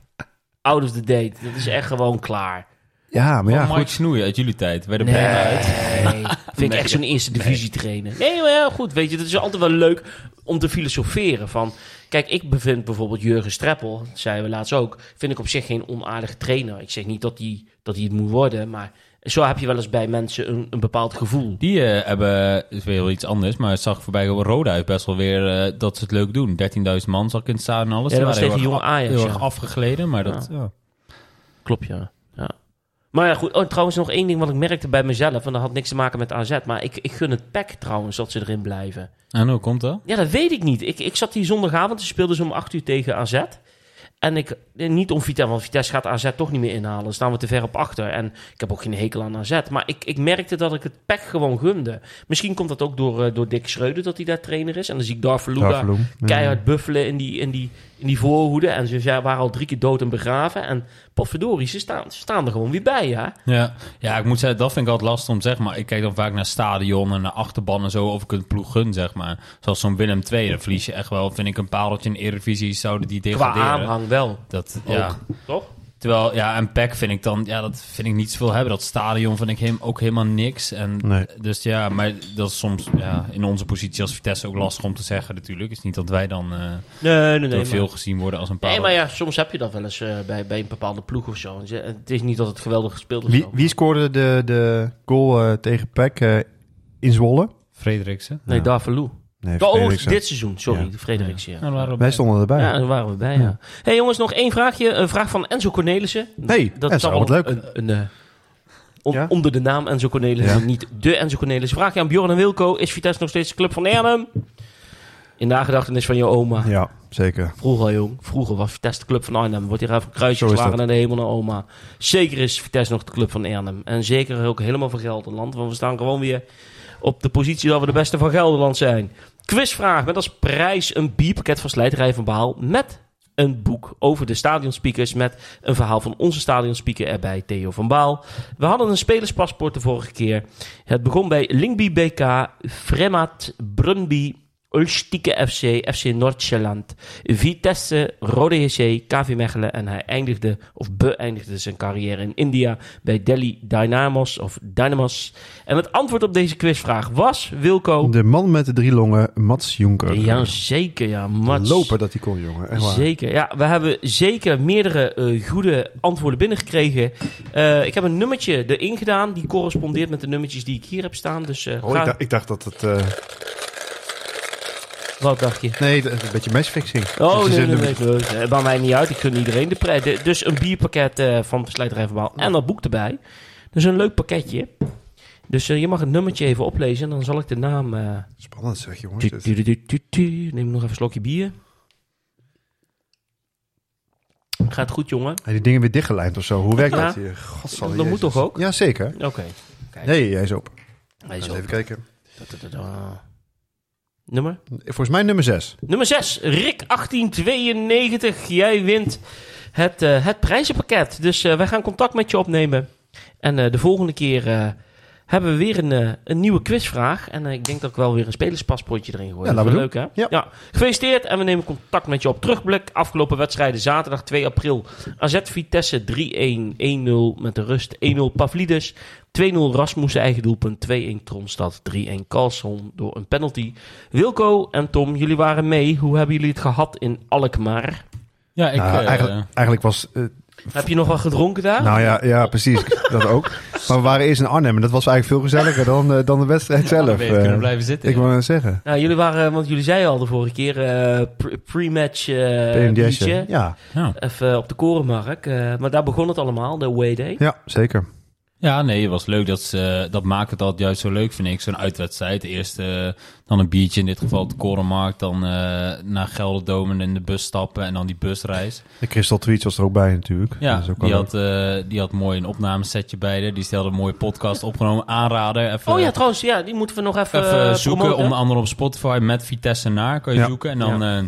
out 0.61 0.83
of 0.83 0.91
the 0.91 1.01
date. 1.01 1.31
Dat 1.41 1.55
is 1.55 1.67
echt 1.67 1.87
gewoon 1.87 2.19
klaar. 2.19 2.67
Ja, 3.11 3.41
maar 3.41 3.53
ja, 3.53 3.61
Mike 3.61 3.73
goed. 3.73 3.89
Snoeien 3.89 4.23
uit 4.23 4.35
jullie 4.35 4.55
tijd. 4.55 4.87
Bij 4.87 4.97
de 4.97 5.03
Nee, 5.03 5.15
uit. 5.15 5.65
vind 6.55 6.73
ik 6.73 6.79
echt 6.79 6.89
zo'n 6.89 7.01
eerste 7.01 7.31
divisie 7.31 7.69
trainer. 7.69 8.13
Nee, 8.19 8.41
maar 8.41 8.49
ja, 8.49 8.69
goed, 8.69 8.93
weet 8.93 9.11
je, 9.11 9.17
het 9.17 9.25
is 9.25 9.37
altijd 9.37 9.61
wel 9.61 9.69
leuk 9.69 10.03
om 10.43 10.59
te 10.59 10.69
filosoferen 10.69 11.49
van... 11.49 11.73
Kijk, 12.09 12.29
ik 12.29 12.49
bevind 12.49 12.85
bijvoorbeeld 12.85 13.21
Jurgen 13.21 13.51
Streppel, 13.51 13.97
dat 13.97 14.19
zeiden 14.19 14.43
we 14.43 14.49
laatst 14.49 14.73
ook... 14.73 14.97
vind 15.17 15.31
ik 15.31 15.39
op 15.39 15.47
zich 15.47 15.65
geen 15.65 15.87
onaardige 15.87 16.37
trainer. 16.37 16.81
Ik 16.81 16.89
zeg 16.89 17.05
niet 17.05 17.21
dat 17.21 17.37
hij, 17.37 17.65
dat 17.83 17.95
hij 17.95 18.03
het 18.03 18.13
moet 18.13 18.29
worden, 18.29 18.69
maar 18.69 18.91
zo 19.21 19.43
heb 19.43 19.57
je 19.57 19.65
wel 19.65 19.75
eens 19.75 19.89
bij 19.89 20.07
mensen 20.07 20.49
een, 20.49 20.67
een 20.69 20.79
bepaald 20.79 21.13
gevoel. 21.13 21.55
Die 21.57 21.83
eh, 21.83 22.07
hebben, 22.07 22.65
is 22.69 22.83
weer 22.83 22.95
heel 22.95 23.09
iets 23.09 23.25
anders, 23.25 23.57
maar 23.57 23.71
het 23.71 23.81
zag 23.81 24.03
voorbij 24.03 24.29
op 24.29 24.45
Roda 24.45 24.73
heeft 24.73 24.85
best 24.85 25.05
wel 25.05 25.15
weer 25.17 25.65
eh, 25.65 25.73
dat 25.77 25.97
ze 25.97 26.03
het 26.03 26.11
leuk 26.11 26.33
doen. 26.33 26.59
13.000 27.01 27.07
man 27.07 27.29
zag 27.29 27.41
ik 27.41 27.47
in 27.47 27.53
het 27.53 27.63
stadion 27.63 27.91
en 27.91 27.97
alles. 27.97 28.11
Ja, 28.11 28.17
dat 28.17 28.27
was 28.27 28.37
tegen 28.37 28.59
heel 28.59 28.71
ja. 28.71 29.01
erg 29.03 29.39
afgegleden, 29.39 30.09
maar 30.09 30.23
dat... 30.23 30.47
Ja. 30.51 30.71
Klopt, 31.63 31.87
ja. 31.87 32.11
Maar 33.11 33.27
ja, 33.27 33.33
goed. 33.33 33.53
Oh, 33.53 33.65
trouwens 33.65 33.95
nog 33.95 34.09
één 34.09 34.27
ding 34.27 34.39
wat 34.39 34.49
ik 34.49 34.55
merkte 34.55 34.87
bij 34.87 35.03
mezelf, 35.03 35.45
en 35.45 35.53
dat 35.53 35.61
had 35.61 35.73
niks 35.73 35.89
te 35.89 35.95
maken 35.95 36.19
met 36.19 36.31
AZ, 36.31 36.59
maar 36.65 36.83
ik, 36.83 36.97
ik 36.97 37.11
gun 37.11 37.31
het 37.31 37.51
PEC 37.51 37.69
trouwens 37.69 38.15
dat 38.15 38.31
ze 38.31 38.39
erin 38.39 38.61
blijven. 38.61 39.09
En 39.29 39.49
hoe 39.49 39.59
komt 39.59 39.81
dat? 39.81 39.99
Ja, 40.05 40.15
dat 40.15 40.29
weet 40.29 40.51
ik 40.51 40.63
niet. 40.63 40.81
Ik, 40.81 40.99
ik 40.99 41.15
zat 41.15 41.33
die 41.33 41.45
zondagavond, 41.45 42.01
ze 42.01 42.07
speelden 42.07 42.35
ze 42.35 42.43
om 42.43 42.51
8 42.51 42.73
uur 42.73 42.83
tegen 42.83 43.15
AZ. 43.15 43.43
En 44.21 44.37
ik, 44.37 44.57
eh, 44.75 44.89
niet 44.89 45.11
om 45.11 45.21
Vitesse, 45.21 45.51
want 45.51 45.63
Vitesse 45.63 45.91
gaat 45.91 46.05
AZ 46.05 46.31
toch 46.35 46.51
niet 46.51 46.61
meer 46.61 46.73
inhalen. 46.73 47.03
Dan 47.03 47.13
staan 47.13 47.31
we 47.31 47.37
te 47.37 47.47
ver 47.47 47.63
op 47.63 47.75
achter. 47.75 48.09
En 48.09 48.25
ik 48.25 48.59
heb 48.59 48.71
ook 48.71 48.81
geen 48.81 48.93
hekel 48.93 49.23
aan 49.23 49.37
AZ. 49.37 49.61
Maar 49.69 49.83
ik, 49.85 50.03
ik 50.05 50.17
merkte 50.17 50.55
dat 50.55 50.73
ik 50.73 50.83
het 50.83 50.93
pek 51.05 51.19
gewoon 51.21 51.59
gunde. 51.59 52.01
Misschien 52.27 52.53
komt 52.53 52.69
dat 52.69 52.81
ook 52.81 52.97
door, 52.97 53.25
eh, 53.25 53.33
door 53.33 53.47
Dick 53.47 53.67
Schreuder, 53.67 54.03
dat 54.03 54.15
hij 54.17 54.25
daar 54.25 54.39
trainer 54.39 54.77
is. 54.77 54.89
En 54.89 54.95
dan 54.95 55.05
zie 55.05 55.15
ik 55.15 55.21
Darvaluga 55.21 55.69
Darvalu. 55.69 55.97
keihard 56.25 56.63
buffelen 56.63 57.07
in 57.07 57.17
die, 57.17 57.39
in, 57.39 57.51
die, 57.51 57.69
in 58.01 58.07
die 58.07 58.19
voorhoede. 58.19 58.67
En 58.67 58.87
ze 58.87 58.99
zijn- 58.99 59.21
waren 59.23 59.39
al 59.39 59.49
drie 59.49 59.65
keer 59.65 59.79
dood 59.79 60.01
en 60.01 60.09
begraven. 60.09 60.67
En 60.67 60.83
potverdorie, 61.13 61.67
ze 61.67 61.79
staan, 61.79 62.11
ze 62.11 62.17
staan 62.19 62.45
er 62.45 62.51
gewoon 62.51 62.71
weer 62.71 62.81
bij, 62.81 63.07
ja. 63.07 63.33
Ja. 63.45 63.73
ja, 63.99 64.17
ik 64.17 64.25
moet 64.25 64.39
zeggen, 64.39 64.59
dat 64.59 64.73
vind 64.73 64.85
ik 64.85 64.91
altijd 64.91 65.09
lastig 65.09 65.33
om 65.33 65.41
zeggen. 65.41 65.63
Maar 65.63 65.77
ik 65.77 65.85
kijk 65.85 66.01
dan 66.01 66.15
vaak 66.15 66.33
naar 66.33 66.45
stadion 66.45 67.13
en 67.13 67.21
naar 67.21 67.31
achterban 67.31 67.83
en 67.83 67.91
zo. 67.91 68.05
Of 68.07 68.23
ik 68.23 68.31
een 68.31 68.47
ploeg 68.47 68.71
gun, 68.71 68.93
zeg 68.93 69.13
maar. 69.13 69.39
Zoals 69.59 69.79
zo'n 69.79 69.95
Willem 69.95 70.21
II, 70.31 70.49
dan 70.49 70.59
verlies 70.59 70.85
je 70.85 70.93
echt 70.93 71.09
wel, 71.09 71.31
vind 71.31 71.47
ik, 71.47 71.57
een 71.57 71.69
pareltje 71.69 72.09
in 72.09 72.15
Eredivisie. 72.15 72.73
Zouden 72.73 73.07
die 73.07 73.19
Qua 73.19 73.29
degraderen. 73.29 73.67
aanhang 73.69 74.07
wel. 74.07 74.39
Dat, 74.47 74.81
Ook. 74.85 74.93
ja. 74.95 75.09
Toch? 75.45 75.63
Terwijl, 76.01 76.35
ja, 76.35 76.55
en 76.55 76.71
PEC 76.71 76.95
vind 76.95 77.11
ik 77.11 77.23
dan, 77.23 77.43
ja, 77.45 77.61
dat 77.61 77.81
vind 77.91 78.07
ik 78.07 78.13
niet 78.13 78.31
zoveel 78.31 78.51
hebben. 78.51 78.69
Dat 78.69 78.81
stadion 78.81 79.37
vind 79.37 79.49
ik 79.49 79.59
hem 79.59 79.77
ook 79.79 79.99
helemaal 79.99 80.25
niks. 80.25 80.71
En 80.71 80.97
Nee. 81.05 81.25
dus 81.41 81.63
ja, 81.63 81.89
maar 81.89 82.13
dat 82.35 82.49
is 82.49 82.57
soms 82.57 82.87
ja, 82.97 83.25
in 83.31 83.43
onze 83.43 83.65
positie 83.65 84.01
als 84.01 84.13
Vitesse 84.13 84.47
ook 84.47 84.55
lastig 84.55 84.83
om 84.83 84.93
te 84.93 85.03
zeggen 85.03 85.35
natuurlijk. 85.35 85.69
Het 85.69 85.77
is 85.77 85.83
niet 85.83 85.95
dat 85.95 86.09
wij 86.09 86.27
dan 86.27 86.53
eh 86.53 86.59
Nee, 86.59 87.13
nee, 87.13 87.39
nee. 87.39 87.49
door 87.49 87.57
maar- 87.57 87.67
veel 87.67 87.87
gezien 87.87 88.17
worden 88.19 88.39
als 88.39 88.49
een 88.49 88.59
paar. 88.59 88.69
Nee, 88.71 88.79
maar 88.79 88.91
ja, 88.91 89.07
soms 89.07 89.35
heb 89.35 89.51
je 89.51 89.57
dat 89.57 89.73
wel 89.73 89.83
eens 89.83 90.01
eh, 90.01 90.19
bij, 90.27 90.45
bij 90.45 90.59
een 90.59 90.67
bepaalde 90.67 91.01
ploeg 91.01 91.27
of 91.27 91.37
zo. 91.37 91.61
Het 91.69 92.09
is 92.09 92.21
niet 92.21 92.37
dat 92.37 92.47
het 92.47 92.59
geweldig 92.59 92.91
gespeeld 92.91 93.23
is. 93.23 93.29
Wie, 93.31 93.45
wie 93.51 93.67
scoorde 93.67 94.09
de, 94.09 94.41
de 94.45 94.89
goal 95.05 95.43
eh, 95.43 95.53
tegen 95.53 95.87
PEC 95.89 96.19
eh, 96.19 96.37
in 96.99 97.11
Zwolle? 97.13 97.49
Frederiksen. 97.71 98.41
Nee, 98.45 98.57
Ja. 98.57 98.63
Darvalu. 98.63 99.09
Nee, 99.41 99.59
Oh, 99.67 99.89
dit 99.89 100.25
seizoen. 100.25 100.53
Sorry, 100.57 100.83
Ja. 100.83 100.89
de 100.91 100.97
Frederiksen. 100.97 101.57
Ja. 101.61 101.71
Wij 101.87 101.97
bij. 101.97 102.11
stonden 102.11 102.39
erbij. 102.39 102.59
Ja, 102.59 102.71
daar 102.71 102.87
waren 102.87 103.09
we 103.09 103.15
bij, 103.15 103.37
ja. 103.37 103.57
hey, 103.83 103.95
jongens, 103.95 104.17
nog 104.17 104.33
één 104.33 104.51
vraagje. 104.51 104.89
Een 104.93 105.09
vraag 105.09 105.29
van 105.29 105.45
Enzo 105.47 105.71
Cornelissen. 105.71 106.27
Hey, 106.45 106.71
dat 106.79 106.91
is 106.91 107.05
al 107.05 107.19
wat 107.19 107.29
leuk. 107.29 107.47
Een, 107.47 107.61
een, 107.73 107.89
eh, 107.89 107.99
on- 109.01 109.13
Ja? 109.13 109.25
Onder 109.29 109.51
de 109.51 109.61
naam 109.61 109.87
Enzo 109.87 110.09
Cornelissen, 110.09 110.59
Ja. 110.59 110.65
niet 110.65 110.87
de 110.99 111.15
Enzo 111.15 111.37
Cornelissen. 111.37 111.77
Vraagje 111.77 111.99
aan 111.99 112.07
Bjorn 112.07 112.29
en 112.29 112.35
Wilco. 112.35 112.75
Is 112.75 112.91
Vitesse 112.91 113.21
nog 113.21 113.29
steeds 113.29 113.49
de 113.49 113.55
club 113.55 113.73
van 113.73 113.85
Arnhem? 113.87 114.27
In 115.37 115.47
nagedachtenis 115.47 116.05
van 116.05 116.15
je 116.15 116.25
oma. 116.25 116.63
Ja, 116.67 116.89
zeker. 117.09 117.51
Vroeger, 117.55 117.93
jong. 117.93 118.17
Vroeger 118.19 118.55
was 118.55 118.71
Vitesse 118.71 118.99
de 118.99 119.05
club 119.05 119.23
van 119.23 119.35
Arnhem. 119.35 119.67
Wordt 119.67 119.81
hier 119.81 119.91
even 119.93 120.03
een 120.07 120.13
kruisje 120.13 120.47
geslagen 120.47 120.77
naar 120.77 120.87
de 120.87 120.93
hemel 120.93 121.15
naar 121.15 121.25
oma. 121.25 121.65
Zeker 121.97 122.37
is 122.37 122.61
Vitesse 122.61 122.93
nog 122.93 123.03
de 123.03 123.11
club 123.11 123.31
van 123.31 123.45
Arnhem. 123.45 123.81
En 123.85 124.03
zeker 124.03 124.45
ook 124.45 124.59
helemaal 124.59 124.89
van 124.89 124.99
Gelderland. 124.99 125.55
Want 125.55 125.69
we 125.69 125.75
staan 125.75 125.97
gewoon 125.97 126.19
weer 126.19 126.43
op 126.99 127.21
de 127.23 127.29
positie 127.29 127.69
dat 127.69 127.79
we 127.79 127.85
de 127.85 127.91
beste 127.91 128.17
van 128.17 128.29
Gelderland 128.29 128.77
zijn. 128.77 129.11
Quizvraag 129.45 130.05
met 130.05 130.15
als 130.15 130.29
prijs 130.29 130.95
een 130.95 131.15
bierpakket 131.15 131.59
van 131.59 131.69
Slijterij 131.69 132.13
van 132.13 132.23
Baal. 132.23 132.57
Met 132.59 133.01
een 133.35 133.61
boek 133.61 133.95
over 133.99 134.25
de 134.25 134.33
stadionspeakers. 134.33 135.13
Met 135.13 135.57
een 135.61 135.75
verhaal 135.75 136.01
van 136.01 136.13
onze 136.17 136.39
stadionspeaker 136.39 137.07
erbij, 137.07 137.41
Theo 137.41 137.71
van 137.71 137.87
Baal. 137.87 138.25
We 138.57 138.65
hadden 138.65 138.89
een 138.89 138.97
spelerspaspoort 138.97 139.73
de 139.73 139.79
vorige 139.79 140.11
keer. 140.11 140.43
Het 140.83 141.03
begon 141.03 141.27
bij 141.27 141.49
Lingby 141.51 141.93
BK, 141.93 142.47
Fremad, 142.67 143.55
Brunby, 143.75 144.35
Ulstike 144.71 145.47
FC, 145.47 145.91
FC 145.95 146.03
Noord-Zeeland, 146.13 146.93
Vitesse, 147.23 148.13
Rode 148.19 148.61
JC, 148.61 149.01
KV 149.07 149.33
Mechelen 149.35 149.73
en 149.73 149.87
hij 149.87 150.03
eindigde, 150.05 150.57
of 150.73 150.91
beëindigde 150.91 151.57
zijn 151.57 151.77
carrière 151.77 152.21
in 152.21 152.31
India 152.35 152.77
bij 153.03 153.23
Delhi 153.23 153.59
Dynamos 153.61 154.39
of 154.39 154.57
Dynamos. 154.61 155.33
En 155.65 155.75
het 155.75 155.91
antwoord 155.91 156.23
op 156.23 156.33
deze 156.33 156.55
quizvraag 156.55 157.09
was, 157.09 157.51
Wilco... 157.59 158.09
De 158.09 158.23
man 158.23 158.51
met 158.51 158.65
de 158.65 158.73
drie 158.73 158.91
longen, 158.91 159.29
Mats 159.33 159.77
Jonker. 159.77 160.19
Ja, 160.19 160.45
zeker, 160.45 161.07
ja. 161.07 161.27
Mats. 161.27 161.69
Lopen 161.69 161.99
dat 161.99 162.11
hij 162.13 162.21
kon, 162.21 162.41
jongen. 162.41 162.69
Echt 162.69 162.81
waar. 162.81 162.93
Zeker, 162.93 163.31
ja. 163.31 163.51
We 163.57 163.63
hebben 163.63 163.97
zeker 164.01 164.61
meerdere 164.61 165.13
eh, 165.13 165.47
goede 165.47 165.91
antwoorden 165.99 166.39
binnengekregen. 166.39 167.11
Eh 167.51 167.85
ik 167.85 167.93
heb 167.93 168.03
een 168.03 168.17
nummertje 168.17 168.65
erin 168.77 168.97
gedaan, 168.97 169.33
die 169.33 169.47
correspondeert 169.47 170.09
met 170.09 170.21
de 170.21 170.27
nummertjes 170.27 170.63
die 170.63 170.75
ik 170.75 170.85
hier 170.85 171.01
heb 171.01 171.15
staan. 171.15 171.43
Dus 171.43 171.65
eh, 171.65 171.83
Oh, 171.83 171.91
ga- 171.91 171.99
ik, 171.99 172.05
dacht, 172.05 172.21
ik 172.21 172.29
dacht 172.29 172.47
dat 172.47 172.63
het... 172.63 172.83
wat 175.21 175.39
dacht 175.39 175.61
je? 175.61 175.69
nee, 175.79 176.01
dat 176.01 176.11
is 176.11 176.21
een 176.21 176.31
beetje 176.31 176.51
matchfixing. 176.51 177.05
Oh, 177.19 177.43
Dus 177.45 177.55
nee, 177.55 177.65
nee, 177.65 177.75
nee, 177.99 178.47
nee. 178.47 178.61
Mij 178.63 178.77
niet 178.77 178.93
uit. 178.93 179.09
Ik 179.09 179.17
gun 179.17 179.35
iedereen 179.35 179.69
de 179.69 179.75
prijs. 179.75 180.23
Dus 180.23 180.45
een 180.45 180.55
bierpakket 180.59 181.19
eh, 181.19 181.43
van 181.43 181.65
Slijterij 181.67 182.05
Verbaal 182.05 182.33
en 182.35 182.51
dat 182.51 182.65
boek 182.65 182.81
erbij. 182.83 183.17
Dus 183.71 183.83
een 183.83 183.95
leuk 183.95 184.13
pakketje. 184.15 184.67
Dus 185.47 185.69
eh, 185.69 185.79
je 185.79 185.87
mag 185.87 185.99
het 185.99 186.09
nummertje 186.09 186.45
even 186.45 186.65
oplezen 186.65 187.03
en 187.03 187.09
dan 187.09 187.23
zal 187.23 187.39
ik 187.39 187.47
de 187.47 187.55
naam... 187.57 187.93
eh, 187.93 188.17
Spannend 188.37 188.77
zeg, 188.77 189.01
jongens. 189.01 189.25
tu. 190.09 190.49
Neem 190.53 190.65
nog 190.65 190.75
even 190.75 190.89
een 190.89 190.95
slokje 190.95 191.21
bier. 191.21 191.51
Gaat 194.69 194.91
goed, 194.91 195.09
jongen? 195.09 195.35
Die 195.45 195.61
dingen 195.61 195.81
weer 195.81 195.91
dichtgelijmd 195.91 196.37
of 196.37 196.43
zo. 196.43 196.61
Hoe 196.61 196.75
werkt 196.75 196.95
Ja. 196.95 197.05
dat 197.05 197.15
hier? 197.15 197.35
Godsalle 197.37 197.95
Dat 197.95 198.05
moet 198.05 198.19
toch 198.19 198.37
ook? 198.37 198.57
Ja, 198.57 198.71
zeker. 198.71 199.15
Oké. 199.25 199.43
Nee, 200.05 200.33
hij 200.33 200.43
is 200.43 200.51
open. 200.51 200.71
Hij 201.27 201.37
is 201.37 201.47
Even 201.47 201.65
kijken. 201.65 202.05
Nummer? 204.31 204.59
Volgens 204.85 205.09
mij 205.09 205.23
nummer 205.23 205.43
6. 205.43 205.75
Nummer 205.79 206.07
6, 206.07 206.39
Rick 206.41 206.83
1892. 206.87 208.47
Jij 208.47 208.83
wint 208.83 209.19
het, 209.71 210.01
eh, 210.01 210.25
het 210.25 210.39
prijzenpakket. 210.39 211.17
Dus 211.21 211.43
eh, 211.43 211.57
wij 211.57 211.67
gaan 211.67 211.81
contact 211.81 212.13
met 212.13 212.31
je 212.31 212.37
opnemen. 212.37 212.89
En 213.39 213.59
eh, 213.59 213.71
de 213.71 213.77
volgende 213.77 214.13
keer 214.13 214.75
hebben 215.31 215.51
we 215.51 215.57
weer 215.57 215.77
een, 215.77 215.91
eh, 215.91 216.09
een 216.23 216.39
nieuwe 216.39 216.61
quizvraag. 216.61 217.29
En 217.29 217.45
eh, 217.45 217.53
ik 217.53 217.63
denk 217.63 217.81
dat 217.81 217.89
ik 217.89 217.95
wel 217.95 218.13
weer 218.13 218.25
een 218.25 218.31
spelerspaspoortje 218.31 219.13
erin 219.13 219.33
gooi. 219.33 219.49
Ja, 219.49 219.55
Dat 219.55 219.65
is 219.65 219.73
leuk, 219.73 219.93
hè? 219.93 220.05
Ja. 220.13 220.47
Gefeliciteerd 220.71 221.25
en 221.25 221.37
we 221.37 221.43
nemen 221.43 221.63
contact 221.63 222.07
met 222.07 222.21
je 222.21 222.29
op. 222.29 222.41
Terugblik, 222.41 222.89
afgelopen 222.93 223.37
wedstrijden. 223.37 223.79
Zaterdag 223.79 224.23
2 224.23 224.45
april. 224.45 224.85
AZ 225.17 225.39
Vitesse 225.43 226.03
3-1, 226.03 226.73
1-0 226.77 227.41
met 227.41 227.55
de 227.55 227.63
rust. 227.63 227.95
1-0 227.99 228.31
Pavlidis. 228.35 228.93
2-0 229.31 229.71
Rasmussen 229.71 230.21
eigen 230.21 230.41
doelpunt. 230.41 230.87
2-1 230.87 231.23
Tronstad. 231.23 231.81
3-1 231.83 232.27
Carlson 232.27 232.91
door 232.95 233.15
een 233.15 233.27
penalty. 233.27 233.73
Wilco 234.09 234.67
en 234.71 234.89
Tom, 234.89 235.15
jullie 235.15 235.35
waren 235.35 235.67
mee. 235.67 235.95
Hoe 235.97 236.17
hebben 236.17 236.35
jullie 236.35 236.51
het 236.51 236.59
gehad 236.59 236.97
in 236.97 237.19
Alkmaar? 237.27 238.05
Ja, 238.53 238.71
ik... 238.71 238.77
Nou, 238.77 238.97
eh, 238.97 239.07
eigenlijk, 239.07 239.45
eigenlijk 239.53 239.81
was... 239.81 240.07
Heb 240.73 240.87
je 240.87 240.95
nog 240.95 241.07
wat 241.07 241.19
gedronken 241.19 241.63
daar? 241.63 241.83
nou 241.83 242.01
ja, 242.01 242.19
ja, 242.23 242.45
precies. 242.47 242.83
dat 243.11 243.25
ook. 243.27 243.51
Maar 243.87 243.97
we 243.97 244.03
waren 244.03 244.25
eerst 244.25 244.41
in 244.41 244.47
Arnhem 244.47 244.75
en 244.75 244.81
dat 244.81 244.91
was 244.91 245.07
eigenlijk 245.07 245.41
veel 245.41 245.49
gezelliger 245.49 245.85
dan, 245.85 246.13
eh, 246.13 246.25
dan 246.25 246.39
de 246.39 246.45
wedstrijd 246.45 246.87
zelf. 246.87 246.99
hadden 246.99 247.17
beter 247.17 247.35
eh. 247.35 247.41
kunnen 247.41 247.59
blijven 247.59 247.83
zitten. 247.83 248.09
ik 248.09 248.15
ja. 248.15 248.21
wou 248.21 248.33
net 248.33 248.43
zeggen. 248.45 248.81
Nou, 248.83 248.99
jullie 248.99 249.15
waren, 249.15 249.51
want 249.53 249.67
jullie 249.67 249.83
zeiden 249.83 250.09
al 250.09 250.17
de 250.19 250.25
vorige 250.25 250.53
keer, 250.53 250.81
eh, 250.81 251.21
pre- 251.37 251.57
pre-match 251.71 252.27
eh 252.29 252.35
PMDS. 252.71 252.93
biertje. 252.93 253.45
Ja, 253.47 253.75
Ja. 253.93 254.13
Even 254.19 254.57
op 254.57 254.67
de 254.69 254.75
Korenmarkt. 254.75 255.47
eh, 255.47 255.75
maar 255.79 255.89
daar 255.89 256.03
begon 256.03 256.27
het 256.27 256.37
allemaal, 256.37 256.77
de 256.77 256.85
away 256.85 257.15
day. 257.15 257.35
ja, 257.39 257.55
zeker. 257.65 258.05
Ja, 258.61 258.81
nee, 258.81 259.01
het 259.01 259.09
was 259.09 259.25
leuk. 259.25 259.45
Dat, 259.45 259.61
ze, 259.61 260.07
dat 260.11 260.23
maakt 260.23 260.51
het 260.51 260.61
altijd 260.61 260.79
juist 260.79 261.01
zo 261.01 261.11
leuk, 261.11 261.33
vind 261.33 261.47
ik. 261.47 261.61
Zo'n 261.61 261.77
uitwedstrijd. 261.77 262.43
Eerst 262.43 262.79
eh, 262.79 263.07
dan 263.45 263.59
een 263.59 263.69
biertje, 263.69 263.99
in 263.99 264.05
dit 264.05 264.19
geval 264.19 264.47
de 264.47 264.55
Korenmarkt. 264.55 265.19
Dan 265.19 265.35
eh, 265.45 265.49
naar 266.03 266.27
Gelderdomen 266.27 267.01
en 267.01 267.07
in 267.07 267.13
de 267.13 267.21
bus 267.21 267.43
stappen 267.43 267.83
en 267.83 267.93
dan 267.93 268.05
die 268.07 268.15
busreis. 268.19 268.83
De 268.99 269.07
Crystal 269.07 269.37
Tweets 269.37 269.63
was 269.63 269.77
er 269.77 269.83
ook 269.83 269.93
bij 269.93 270.13
natuurlijk. 270.13 270.55
Ja, 270.59 270.73
Dat 270.73 270.83
is 270.83 270.89
ook 270.89 270.99
die 270.99 271.13
had, 271.13 271.33
eh, 271.33 271.75
die 271.89 271.99
had 271.99 272.11
mooi 272.11 272.37
een 272.37 272.45
opnamesetje 272.45 273.17
bij 273.17 273.39
de. 273.41 273.53
Die 273.53 273.63
stelde 273.63 273.89
een 273.89 273.95
mooie 273.95 274.13
podcast 274.13 274.63
opgenomen. 274.63 275.07
Aanrader. 275.07 275.71
Even, 275.73 275.93
Oh 275.93 275.99
ja, 275.99 276.11
trouwens, 276.11 276.41
ja, 276.41 276.61
die 276.61 276.73
moeten 276.73 276.95
we 276.95 277.01
nog 277.01 277.17
even, 277.17 277.39
even 277.45 277.77
zoeken. 277.77 278.01
promoten. 278.01 278.23
Onder 278.23 278.37
andere 278.39 278.59
op 278.59 278.67
Spotify 278.67 279.17
met 279.21 279.45
Vitesse 279.45 279.89
naar 279.89 280.21
kan 280.21 280.33
je 280.33 280.39
Ja. 280.39 280.47
zoeken. 280.47 280.69
En 280.71 280.79
dan 280.79 281.03
eh, 281.03 281.19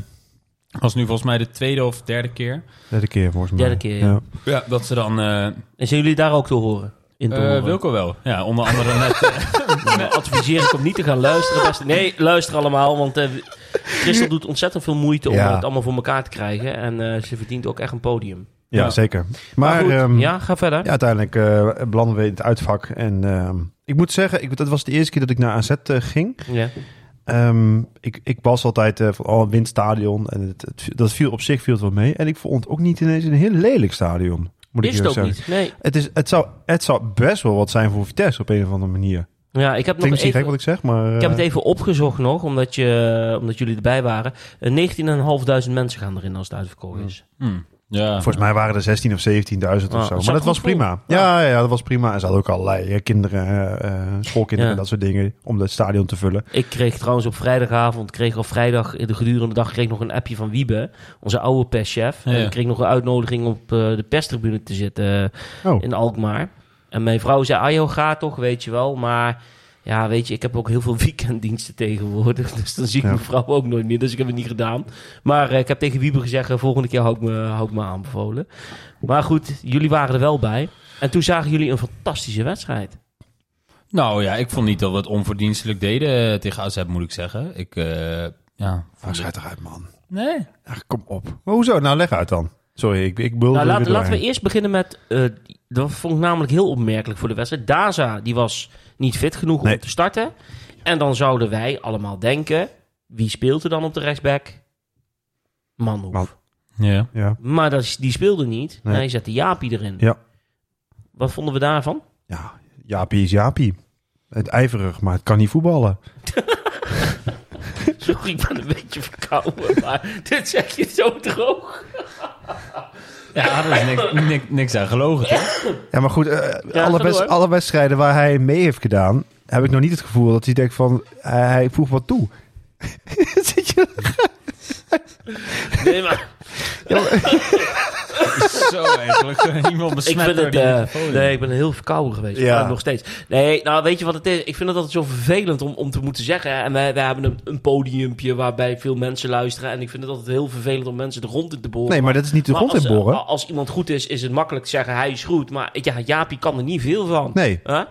was 0.79 0.95
nu 0.95 1.05
volgens 1.05 1.27
mij 1.27 1.37
de 1.37 1.49
tweede 1.49 1.85
of 1.85 2.01
derde 2.01 2.29
keer. 2.29 2.63
Derde 2.89 3.07
keer 3.07 3.31
volgens 3.31 3.51
mij. 3.51 3.61
Derde 3.61 3.77
keer, 3.77 3.97
ja. 3.97 4.19
Ja, 4.45 4.63
dat 4.67 4.85
ze 4.85 4.95
dan... 4.95 5.19
eh 5.19 5.45
En 5.45 5.55
zijn 5.77 6.01
jullie 6.01 6.15
daar 6.15 6.31
ook 6.31 6.47
te 6.47 6.53
horen? 6.53 6.93
In 7.23 7.29
te 7.29 7.35
eh, 7.35 7.41
horen? 7.41 7.63
Wilco 7.63 7.91
wel. 7.91 8.15
Ja, 8.23 8.43
onder 8.43 8.65
andere 8.65 8.97
net... 8.99 9.21
eh, 9.21 9.97
Dan 9.97 10.11
adviseer 10.19 10.61
ik 10.61 10.73
om 10.73 10.83
niet 10.83 10.95
te 10.95 11.03
gaan 11.03 11.19
luisteren. 11.19 11.63
Beste. 11.67 11.85
Nee, 11.85 12.13
luister 12.17 12.55
allemaal, 12.55 12.97
want 12.97 13.17
eh 13.17 13.27
Christel 13.83 14.27
doet 14.27 14.45
ontzettend 14.45 14.83
veel 14.83 14.95
moeite 14.95 15.29
om 15.29 15.35
Ja. 15.35 15.53
het 15.55 15.63
allemaal 15.63 15.81
voor 15.81 15.93
elkaar 15.93 16.23
te 16.23 16.29
krijgen. 16.29 16.75
En 16.77 17.13
eh, 17.15 17.21
ze 17.21 17.37
verdient 17.37 17.65
ook 17.67 17.79
echt 17.79 17.91
een 17.91 17.99
podium. 17.99 18.47
Ja, 18.69 18.83
Ja. 18.83 18.89
zeker. 18.89 19.25
Maar, 19.55 19.81
goed, 19.81 19.91
ehm, 19.91 20.19
ja, 20.19 20.39
ga 20.39 20.55
verder. 20.57 20.83
Ja, 20.83 20.89
uiteindelijk 20.89 21.35
eh, 21.35 21.69
belanden 21.87 22.15
we 22.15 22.23
in 22.23 22.29
het 22.29 22.41
uitvak. 22.41 22.85
En 22.85 23.23
ehm, 23.23 23.55
ik 23.85 23.95
moet 23.95 24.11
zeggen, 24.11 24.41
ik, 24.43 24.57
dat 24.57 24.67
was 24.69 24.83
de 24.83 24.91
eerste 24.91 25.11
keer 25.11 25.21
dat 25.21 25.29
ik 25.29 25.37
naar 25.37 25.55
AZ 25.55 25.71
ging. 25.85 26.37
Ja. 26.51 26.69
Ehm, 27.23 27.77
ik, 27.99 28.19
ik 28.23 28.37
was 28.41 28.63
altijd 28.65 28.99
eh, 28.99 29.07
van, 29.11 29.25
oh, 29.25 29.49
windstadion. 29.49 30.27
En 30.27 30.41
het, 30.41 30.61
het- 30.61 30.97
dat 30.97 31.13
viel 31.13 31.31
op 31.31 31.41
zich 31.41 31.61
viel 31.61 31.73
het 31.73 31.83
wel 31.83 31.91
mee. 31.91 32.13
En 32.15 32.27
ik 32.27 32.37
vond 32.37 32.63
het 32.63 32.73
ook 32.73 32.79
niet 32.79 32.99
ineens 32.99 33.23
een 33.23 33.33
heel 33.33 33.51
lelijk 33.51 33.93
stadion. 33.93 34.51
Moet 34.73 34.85
Is 34.85 34.91
ik 34.91 34.97
het 34.97 35.07
ook 35.07 35.13
zeggen. 35.13 35.33
niet? 35.33 35.47
Nee. 35.47 35.73
Het, 35.81 35.95
is, 35.95 36.09
het, 36.13 36.29
zou, 36.29 36.47
het 36.65 36.83
zou 36.83 37.03
best 37.13 37.43
wel 37.43 37.55
wat 37.55 37.69
zijn 37.69 37.91
voor 37.91 38.05
Vitesse 38.05 38.41
op 38.41 38.49
een 38.49 38.65
of 38.65 38.71
andere 38.71 38.91
manier. 38.91 39.27
Ja, 39.51 39.75
ik 39.75 39.85
heb 39.85 39.97
nog 39.97 40.05
even... 40.05 40.31
gek 40.31 40.45
wat 40.45 40.53
ik 40.53 40.61
zeg, 40.61 40.81
maar... 40.81 41.15
Ik 41.15 41.21
heb 41.21 41.29
het 41.29 41.39
eh, 41.39 41.45
even 41.45 41.61
opgezocht 41.61 42.17
nog, 42.17 42.43
omdat, 42.43 42.75
je, 42.75 43.37
omdat 43.39 43.57
jullie 43.57 43.75
erbij 43.75 44.03
waren. 44.03 44.33
Uh, 44.59 44.89
19.500 45.65 45.71
mensen 45.71 45.99
gaan 45.99 46.17
erin 46.17 46.35
als 46.35 46.49
het 46.49 46.57
uitverkoren 46.57 47.05
is. 47.05 47.25
hmm, 47.37 47.65
ja. 47.93 48.11
Volgens 48.13 48.37
mij 48.37 48.53
waren 48.53 48.75
er 48.75 48.81
16 48.81 49.13
of 49.13 49.19
17.000 49.29 49.67
Ah, 49.67 49.73
of 49.73 49.81
zo. 49.81 49.89
zat 50.15 50.25
Maar 50.25 50.33
dat 50.33 50.43
was 50.43 50.59
vol. 50.59 50.69
prima. 50.69 50.99
Ja, 51.07 51.41
ja, 51.41 51.59
dat 51.59 51.69
was 51.69 51.81
prima. 51.81 52.13
En 52.13 52.19
ze 52.19 52.25
hadden 52.25 52.43
ook 52.43 52.49
allerlei 52.55 52.93
eh, 52.93 52.99
kinderen, 53.03 53.79
eh, 53.79 53.89
eh, 53.89 54.01
schoolkinderen 54.21 54.65
Ja. 54.65 54.71
en 54.71 54.77
dat 54.77 54.87
soort 54.87 55.01
dingen 55.01 55.33
om 55.43 55.59
het 55.59 55.71
stadion 55.71 56.05
te 56.05 56.15
vullen. 56.15 56.45
Ik 56.51 56.65
kreeg 56.69 56.97
trouwens 56.97 57.25
op 57.25 57.35
vrijdagavond, 57.35 58.11
kreeg 58.11 58.37
op 58.37 58.45
vrijdag 58.45 58.95
in 58.95 59.07
de 59.07 59.13
gedurende 59.13 59.53
dag, 59.55 59.71
kreeg 59.71 59.83
ik 59.85 59.91
nog 59.91 59.99
een 59.99 60.11
appje 60.11 60.35
van 60.35 60.49
Wiebe, 60.49 60.89
onze 61.19 61.39
oude 61.39 61.69
perschef. 61.69 62.21
Ja. 62.25 62.31
En 62.31 62.43
ik 62.43 62.49
kreeg 62.49 62.65
nog 62.65 62.79
een 62.79 62.85
uitnodiging 62.85 63.45
op 63.45 63.61
eh, 63.71 63.77
de 63.95 64.05
perstribune 64.09 64.63
te 64.63 64.73
zitten 64.73 65.31
Oh, 65.63 65.83
in 65.83 65.93
Alkmaar. 65.93 66.49
En 66.89 67.03
mijn 67.03 67.19
vrouw 67.19 67.43
zei, 67.43 67.59
Ajo, 67.61 67.87
ga 67.87 68.15
toch, 68.15 68.35
weet 68.35 68.63
je 68.63 68.71
wel. 68.71 68.95
Maar 68.95 69.41
ja, 69.83 70.07
weet 70.07 70.27
je, 70.27 70.33
ik 70.33 70.41
heb 70.41 70.55
ook 70.55 70.69
heel 70.69 70.81
veel 70.81 70.97
weekenddiensten 71.07 71.75
tegenwoordig. 71.75 72.51
Dus 72.51 72.75
dan 72.75 72.87
zie 72.87 72.97
ik 72.97 73.03
Ja. 73.05 73.11
mijn 73.11 73.23
vrouw 73.23 73.45
ook 73.45 73.65
nooit 73.65 73.85
meer. 73.85 73.99
Dus 73.99 74.11
ik 74.11 74.17
heb 74.17 74.27
het 74.27 74.35
niet 74.35 74.47
gedaan. 74.47 74.85
Maar 75.23 75.49
eh, 75.51 75.59
ik 75.59 75.67
heb 75.67 75.79
tegen 75.79 75.99
Wiebe 75.99 76.19
gezegd, 76.19 76.49
eh, 76.49 76.57
volgende 76.57 76.87
keer 76.87 77.01
hou 77.01 77.15
ik, 77.15 77.21
me, 77.21 77.31
hou 77.45 77.67
ik 77.67 77.73
me 77.73 77.81
aanbevolen. 77.81 78.47
Maar 79.01 79.23
goed, 79.23 79.53
jullie 79.61 79.89
waren 79.89 80.13
er 80.13 80.19
wel 80.21 80.39
bij. 80.39 80.69
En 80.99 81.09
toen 81.09 81.23
zagen 81.23 81.51
jullie 81.51 81.71
een 81.71 81.77
fantastische 81.77 82.43
wedstrijd. 82.43 82.97
Nou 83.89 84.23
ja, 84.23 84.35
ik 84.35 84.49
vond 84.49 84.65
niet 84.65 84.79
dat 84.79 84.91
we 84.91 84.97
het 84.97 85.07
onverdienstelijk 85.07 85.79
deden 85.79 86.31
eh, 86.33 86.39
tegen 86.39 86.63
AZ, 86.63 86.83
moet 86.87 87.03
ik 87.03 87.11
zeggen. 87.11 87.51
Ik, 87.57 87.75
eh 87.75 88.25
ja... 88.55 88.85
vond 88.95 89.15
schijt 89.15 89.37
eruit, 89.37 89.61
man. 89.61 89.85
Nee. 90.07 90.37
Ach, 90.65 90.87
kom 90.87 91.03
op. 91.05 91.39
Maar 91.43 91.53
hoezo? 91.53 91.79
Nou, 91.79 91.97
leg 91.97 92.11
uit 92.11 92.29
dan. 92.29 92.49
Sorry, 92.73 93.03
ik, 93.05 93.19
ik 93.19 93.33
bedoel... 93.39 93.53
Nou, 93.53 93.69
er 93.69 93.89
laten, 93.91 94.11
we 94.11 94.19
eerst 94.19 94.41
beginnen 94.41 94.71
met... 94.71 94.99
dat 95.73 95.91
vond 95.91 96.13
ik 96.13 96.19
namelijk 96.19 96.51
heel 96.51 96.69
opmerkelijk 96.69 97.19
voor 97.19 97.27
de 97.29 97.33
wedstrijd. 97.35 97.67
Daza, 97.67 98.19
die 98.21 98.35
was 98.35 98.69
niet 98.97 99.17
fit 99.17 99.35
genoeg 99.35 99.63
Nee. 99.63 99.73
om 99.73 99.79
te 99.79 99.89
starten. 99.89 100.31
En 100.83 100.97
dan 100.97 101.15
zouden 101.15 101.49
wij 101.49 101.81
allemaal 101.81 102.19
denken... 102.19 102.69
Wie 103.05 103.29
speelt 103.29 103.63
er 103.63 103.69
dan 103.69 103.83
op 103.83 103.93
de 103.93 103.99
rechtsback? 103.99 104.53
Manhoef. 105.75 106.11
Man. 106.13 106.27
Ja. 106.75 107.07
Ja, 107.13 107.35
Maar 107.39 107.69
dat, 107.69 107.81
is- 107.81 107.97
die 107.97 108.11
speelde 108.11 108.45
niet. 108.45 108.79
Nee. 108.83 108.93
Hij 108.95 109.09
zette 109.09 109.31
Jaapie 109.31 109.71
erin. 109.71 109.95
Ja. 109.97 110.17
Wat 111.11 111.31
vonden 111.31 111.53
we 111.53 111.59
daarvan? 111.59 112.01
ja, 112.25 112.51
Jaapie 112.85 113.23
is 113.23 113.31
Jaapie. 113.31 113.73
Het 114.29 114.47
ijverig, 114.47 115.01
maar 115.01 115.13
het 115.13 115.23
kan 115.23 115.37
niet 115.37 115.49
voetballen. 115.49 115.97
Sorry, 117.97 118.29
ik 118.29 118.47
ben 118.47 118.59
een 118.61 118.67
beetje 118.67 119.01
verkouden. 119.01 119.53
Maar 119.81 120.07
dit 120.29 120.49
zeg 120.49 120.75
je 120.75 120.83
zo 120.85 121.19
droog. 121.19 121.83
Ja, 123.33 123.65
er 123.65 123.75
is 123.75 123.83
niks, 123.85 124.11
niks, 124.29 124.43
niks 124.47 124.75
aan 124.75 124.87
gelogen, 124.87 125.27
toch? 125.27 125.65
Ja, 125.91 125.99
maar 125.99 126.09
goed, 126.09 126.27
eh, 126.27 126.59
Ja, 126.73 126.83
alle, 126.83 126.97
door. 126.99 127.25
alle 127.25 127.49
wedstrijden 127.49 127.97
waar 127.97 128.13
hij 128.13 128.39
mee 128.39 128.61
heeft 128.61 128.81
gedaan... 128.81 129.23
heb 129.45 129.63
ik 129.63 129.71
nog 129.71 129.81
niet 129.81 129.91
het 129.91 130.01
gevoel 130.01 130.31
dat 130.31 130.45
hij 130.45 130.53
denkt 130.53 130.73
van... 130.73 131.03
hij- 131.19 131.47
hij 131.47 131.69
voegt 131.71 131.91
wat 131.91 132.07
toe. 132.07 132.27
Zit 133.53 133.67
je... 133.69 133.87
Nee, 135.83 136.01
maar 136.01 136.27
Zo 138.71 138.83
eigenlijk. 138.83 139.43
Iemand 139.71 140.07
ik 140.07 140.19
vind 140.19 140.35
door 140.35 140.43
het... 140.45 140.51
die 140.51 140.61
eh, 140.61 141.11
nee, 141.13 141.33
ik 141.33 141.39
ben 141.39 141.49
heel 141.49 141.71
verkouden 141.71 142.13
geweest. 142.13 142.39
Ja. 142.39 142.59
Maar 142.59 142.69
nog 142.69 142.79
steeds. 142.79 143.03
Nee, 143.27 143.63
nou 143.63 143.83
weet 143.83 143.99
je 143.99 144.05
wat 144.05 144.13
het 144.13 144.25
is? 144.25 144.37
Ik 144.43 144.55
vind 144.55 144.69
het 144.69 144.77
altijd 144.77 144.91
zo 144.93 145.03
vervelend 145.03 145.61
om, 145.61 145.73
om 145.73 145.91
te 145.91 145.99
moeten 145.99 146.23
zeggen. 146.23 146.51
hè. 146.57 146.63
En 146.63 146.73
wij, 146.73 146.93
wij 146.93 147.05
hebben 147.05 147.23
een, 147.23 147.39
een 147.43 147.61
podiumpje 147.61 148.35
waarbij 148.35 148.77
veel 148.79 148.95
mensen 148.95 149.29
luisteren. 149.29 149.71
En 149.71 149.81
ik 149.81 149.89
vind 149.89 150.03
het 150.03 150.11
altijd 150.11 150.29
heel 150.31 150.47
vervelend 150.47 150.87
om 150.87 150.95
mensen 150.95 151.21
de 151.21 151.27
grond 151.27 151.53
in 151.53 151.61
te 151.61 151.69
boren. 151.69 151.89
Nee, 151.91 152.01
maar 152.01 152.13
dat 152.13 152.23
is 152.25 152.31
niet 152.31 152.45
de 152.45 152.55
grond 152.55 152.73
als, 152.73 152.85
inboren. 152.85 153.13
eh, 153.13 153.27
Als 153.27 153.45
iemand 153.47 153.69
goed 153.69 153.89
is, 153.89 154.07
is 154.07 154.21
het 154.21 154.31
makkelijk 154.31 154.63
te 154.65 154.71
zeggen 154.71 154.95
hij 154.95 155.11
is 155.11 155.23
goed. 155.23 155.51
Maar 155.51 155.69
ja, 155.71 155.93
Jaapie 156.05 156.37
kan 156.39 156.57
er 156.57 156.63
niet 156.63 156.81
veel 156.81 157.05
van. 157.07 157.31
Nee, 157.33 157.59
Huh? 157.63 157.81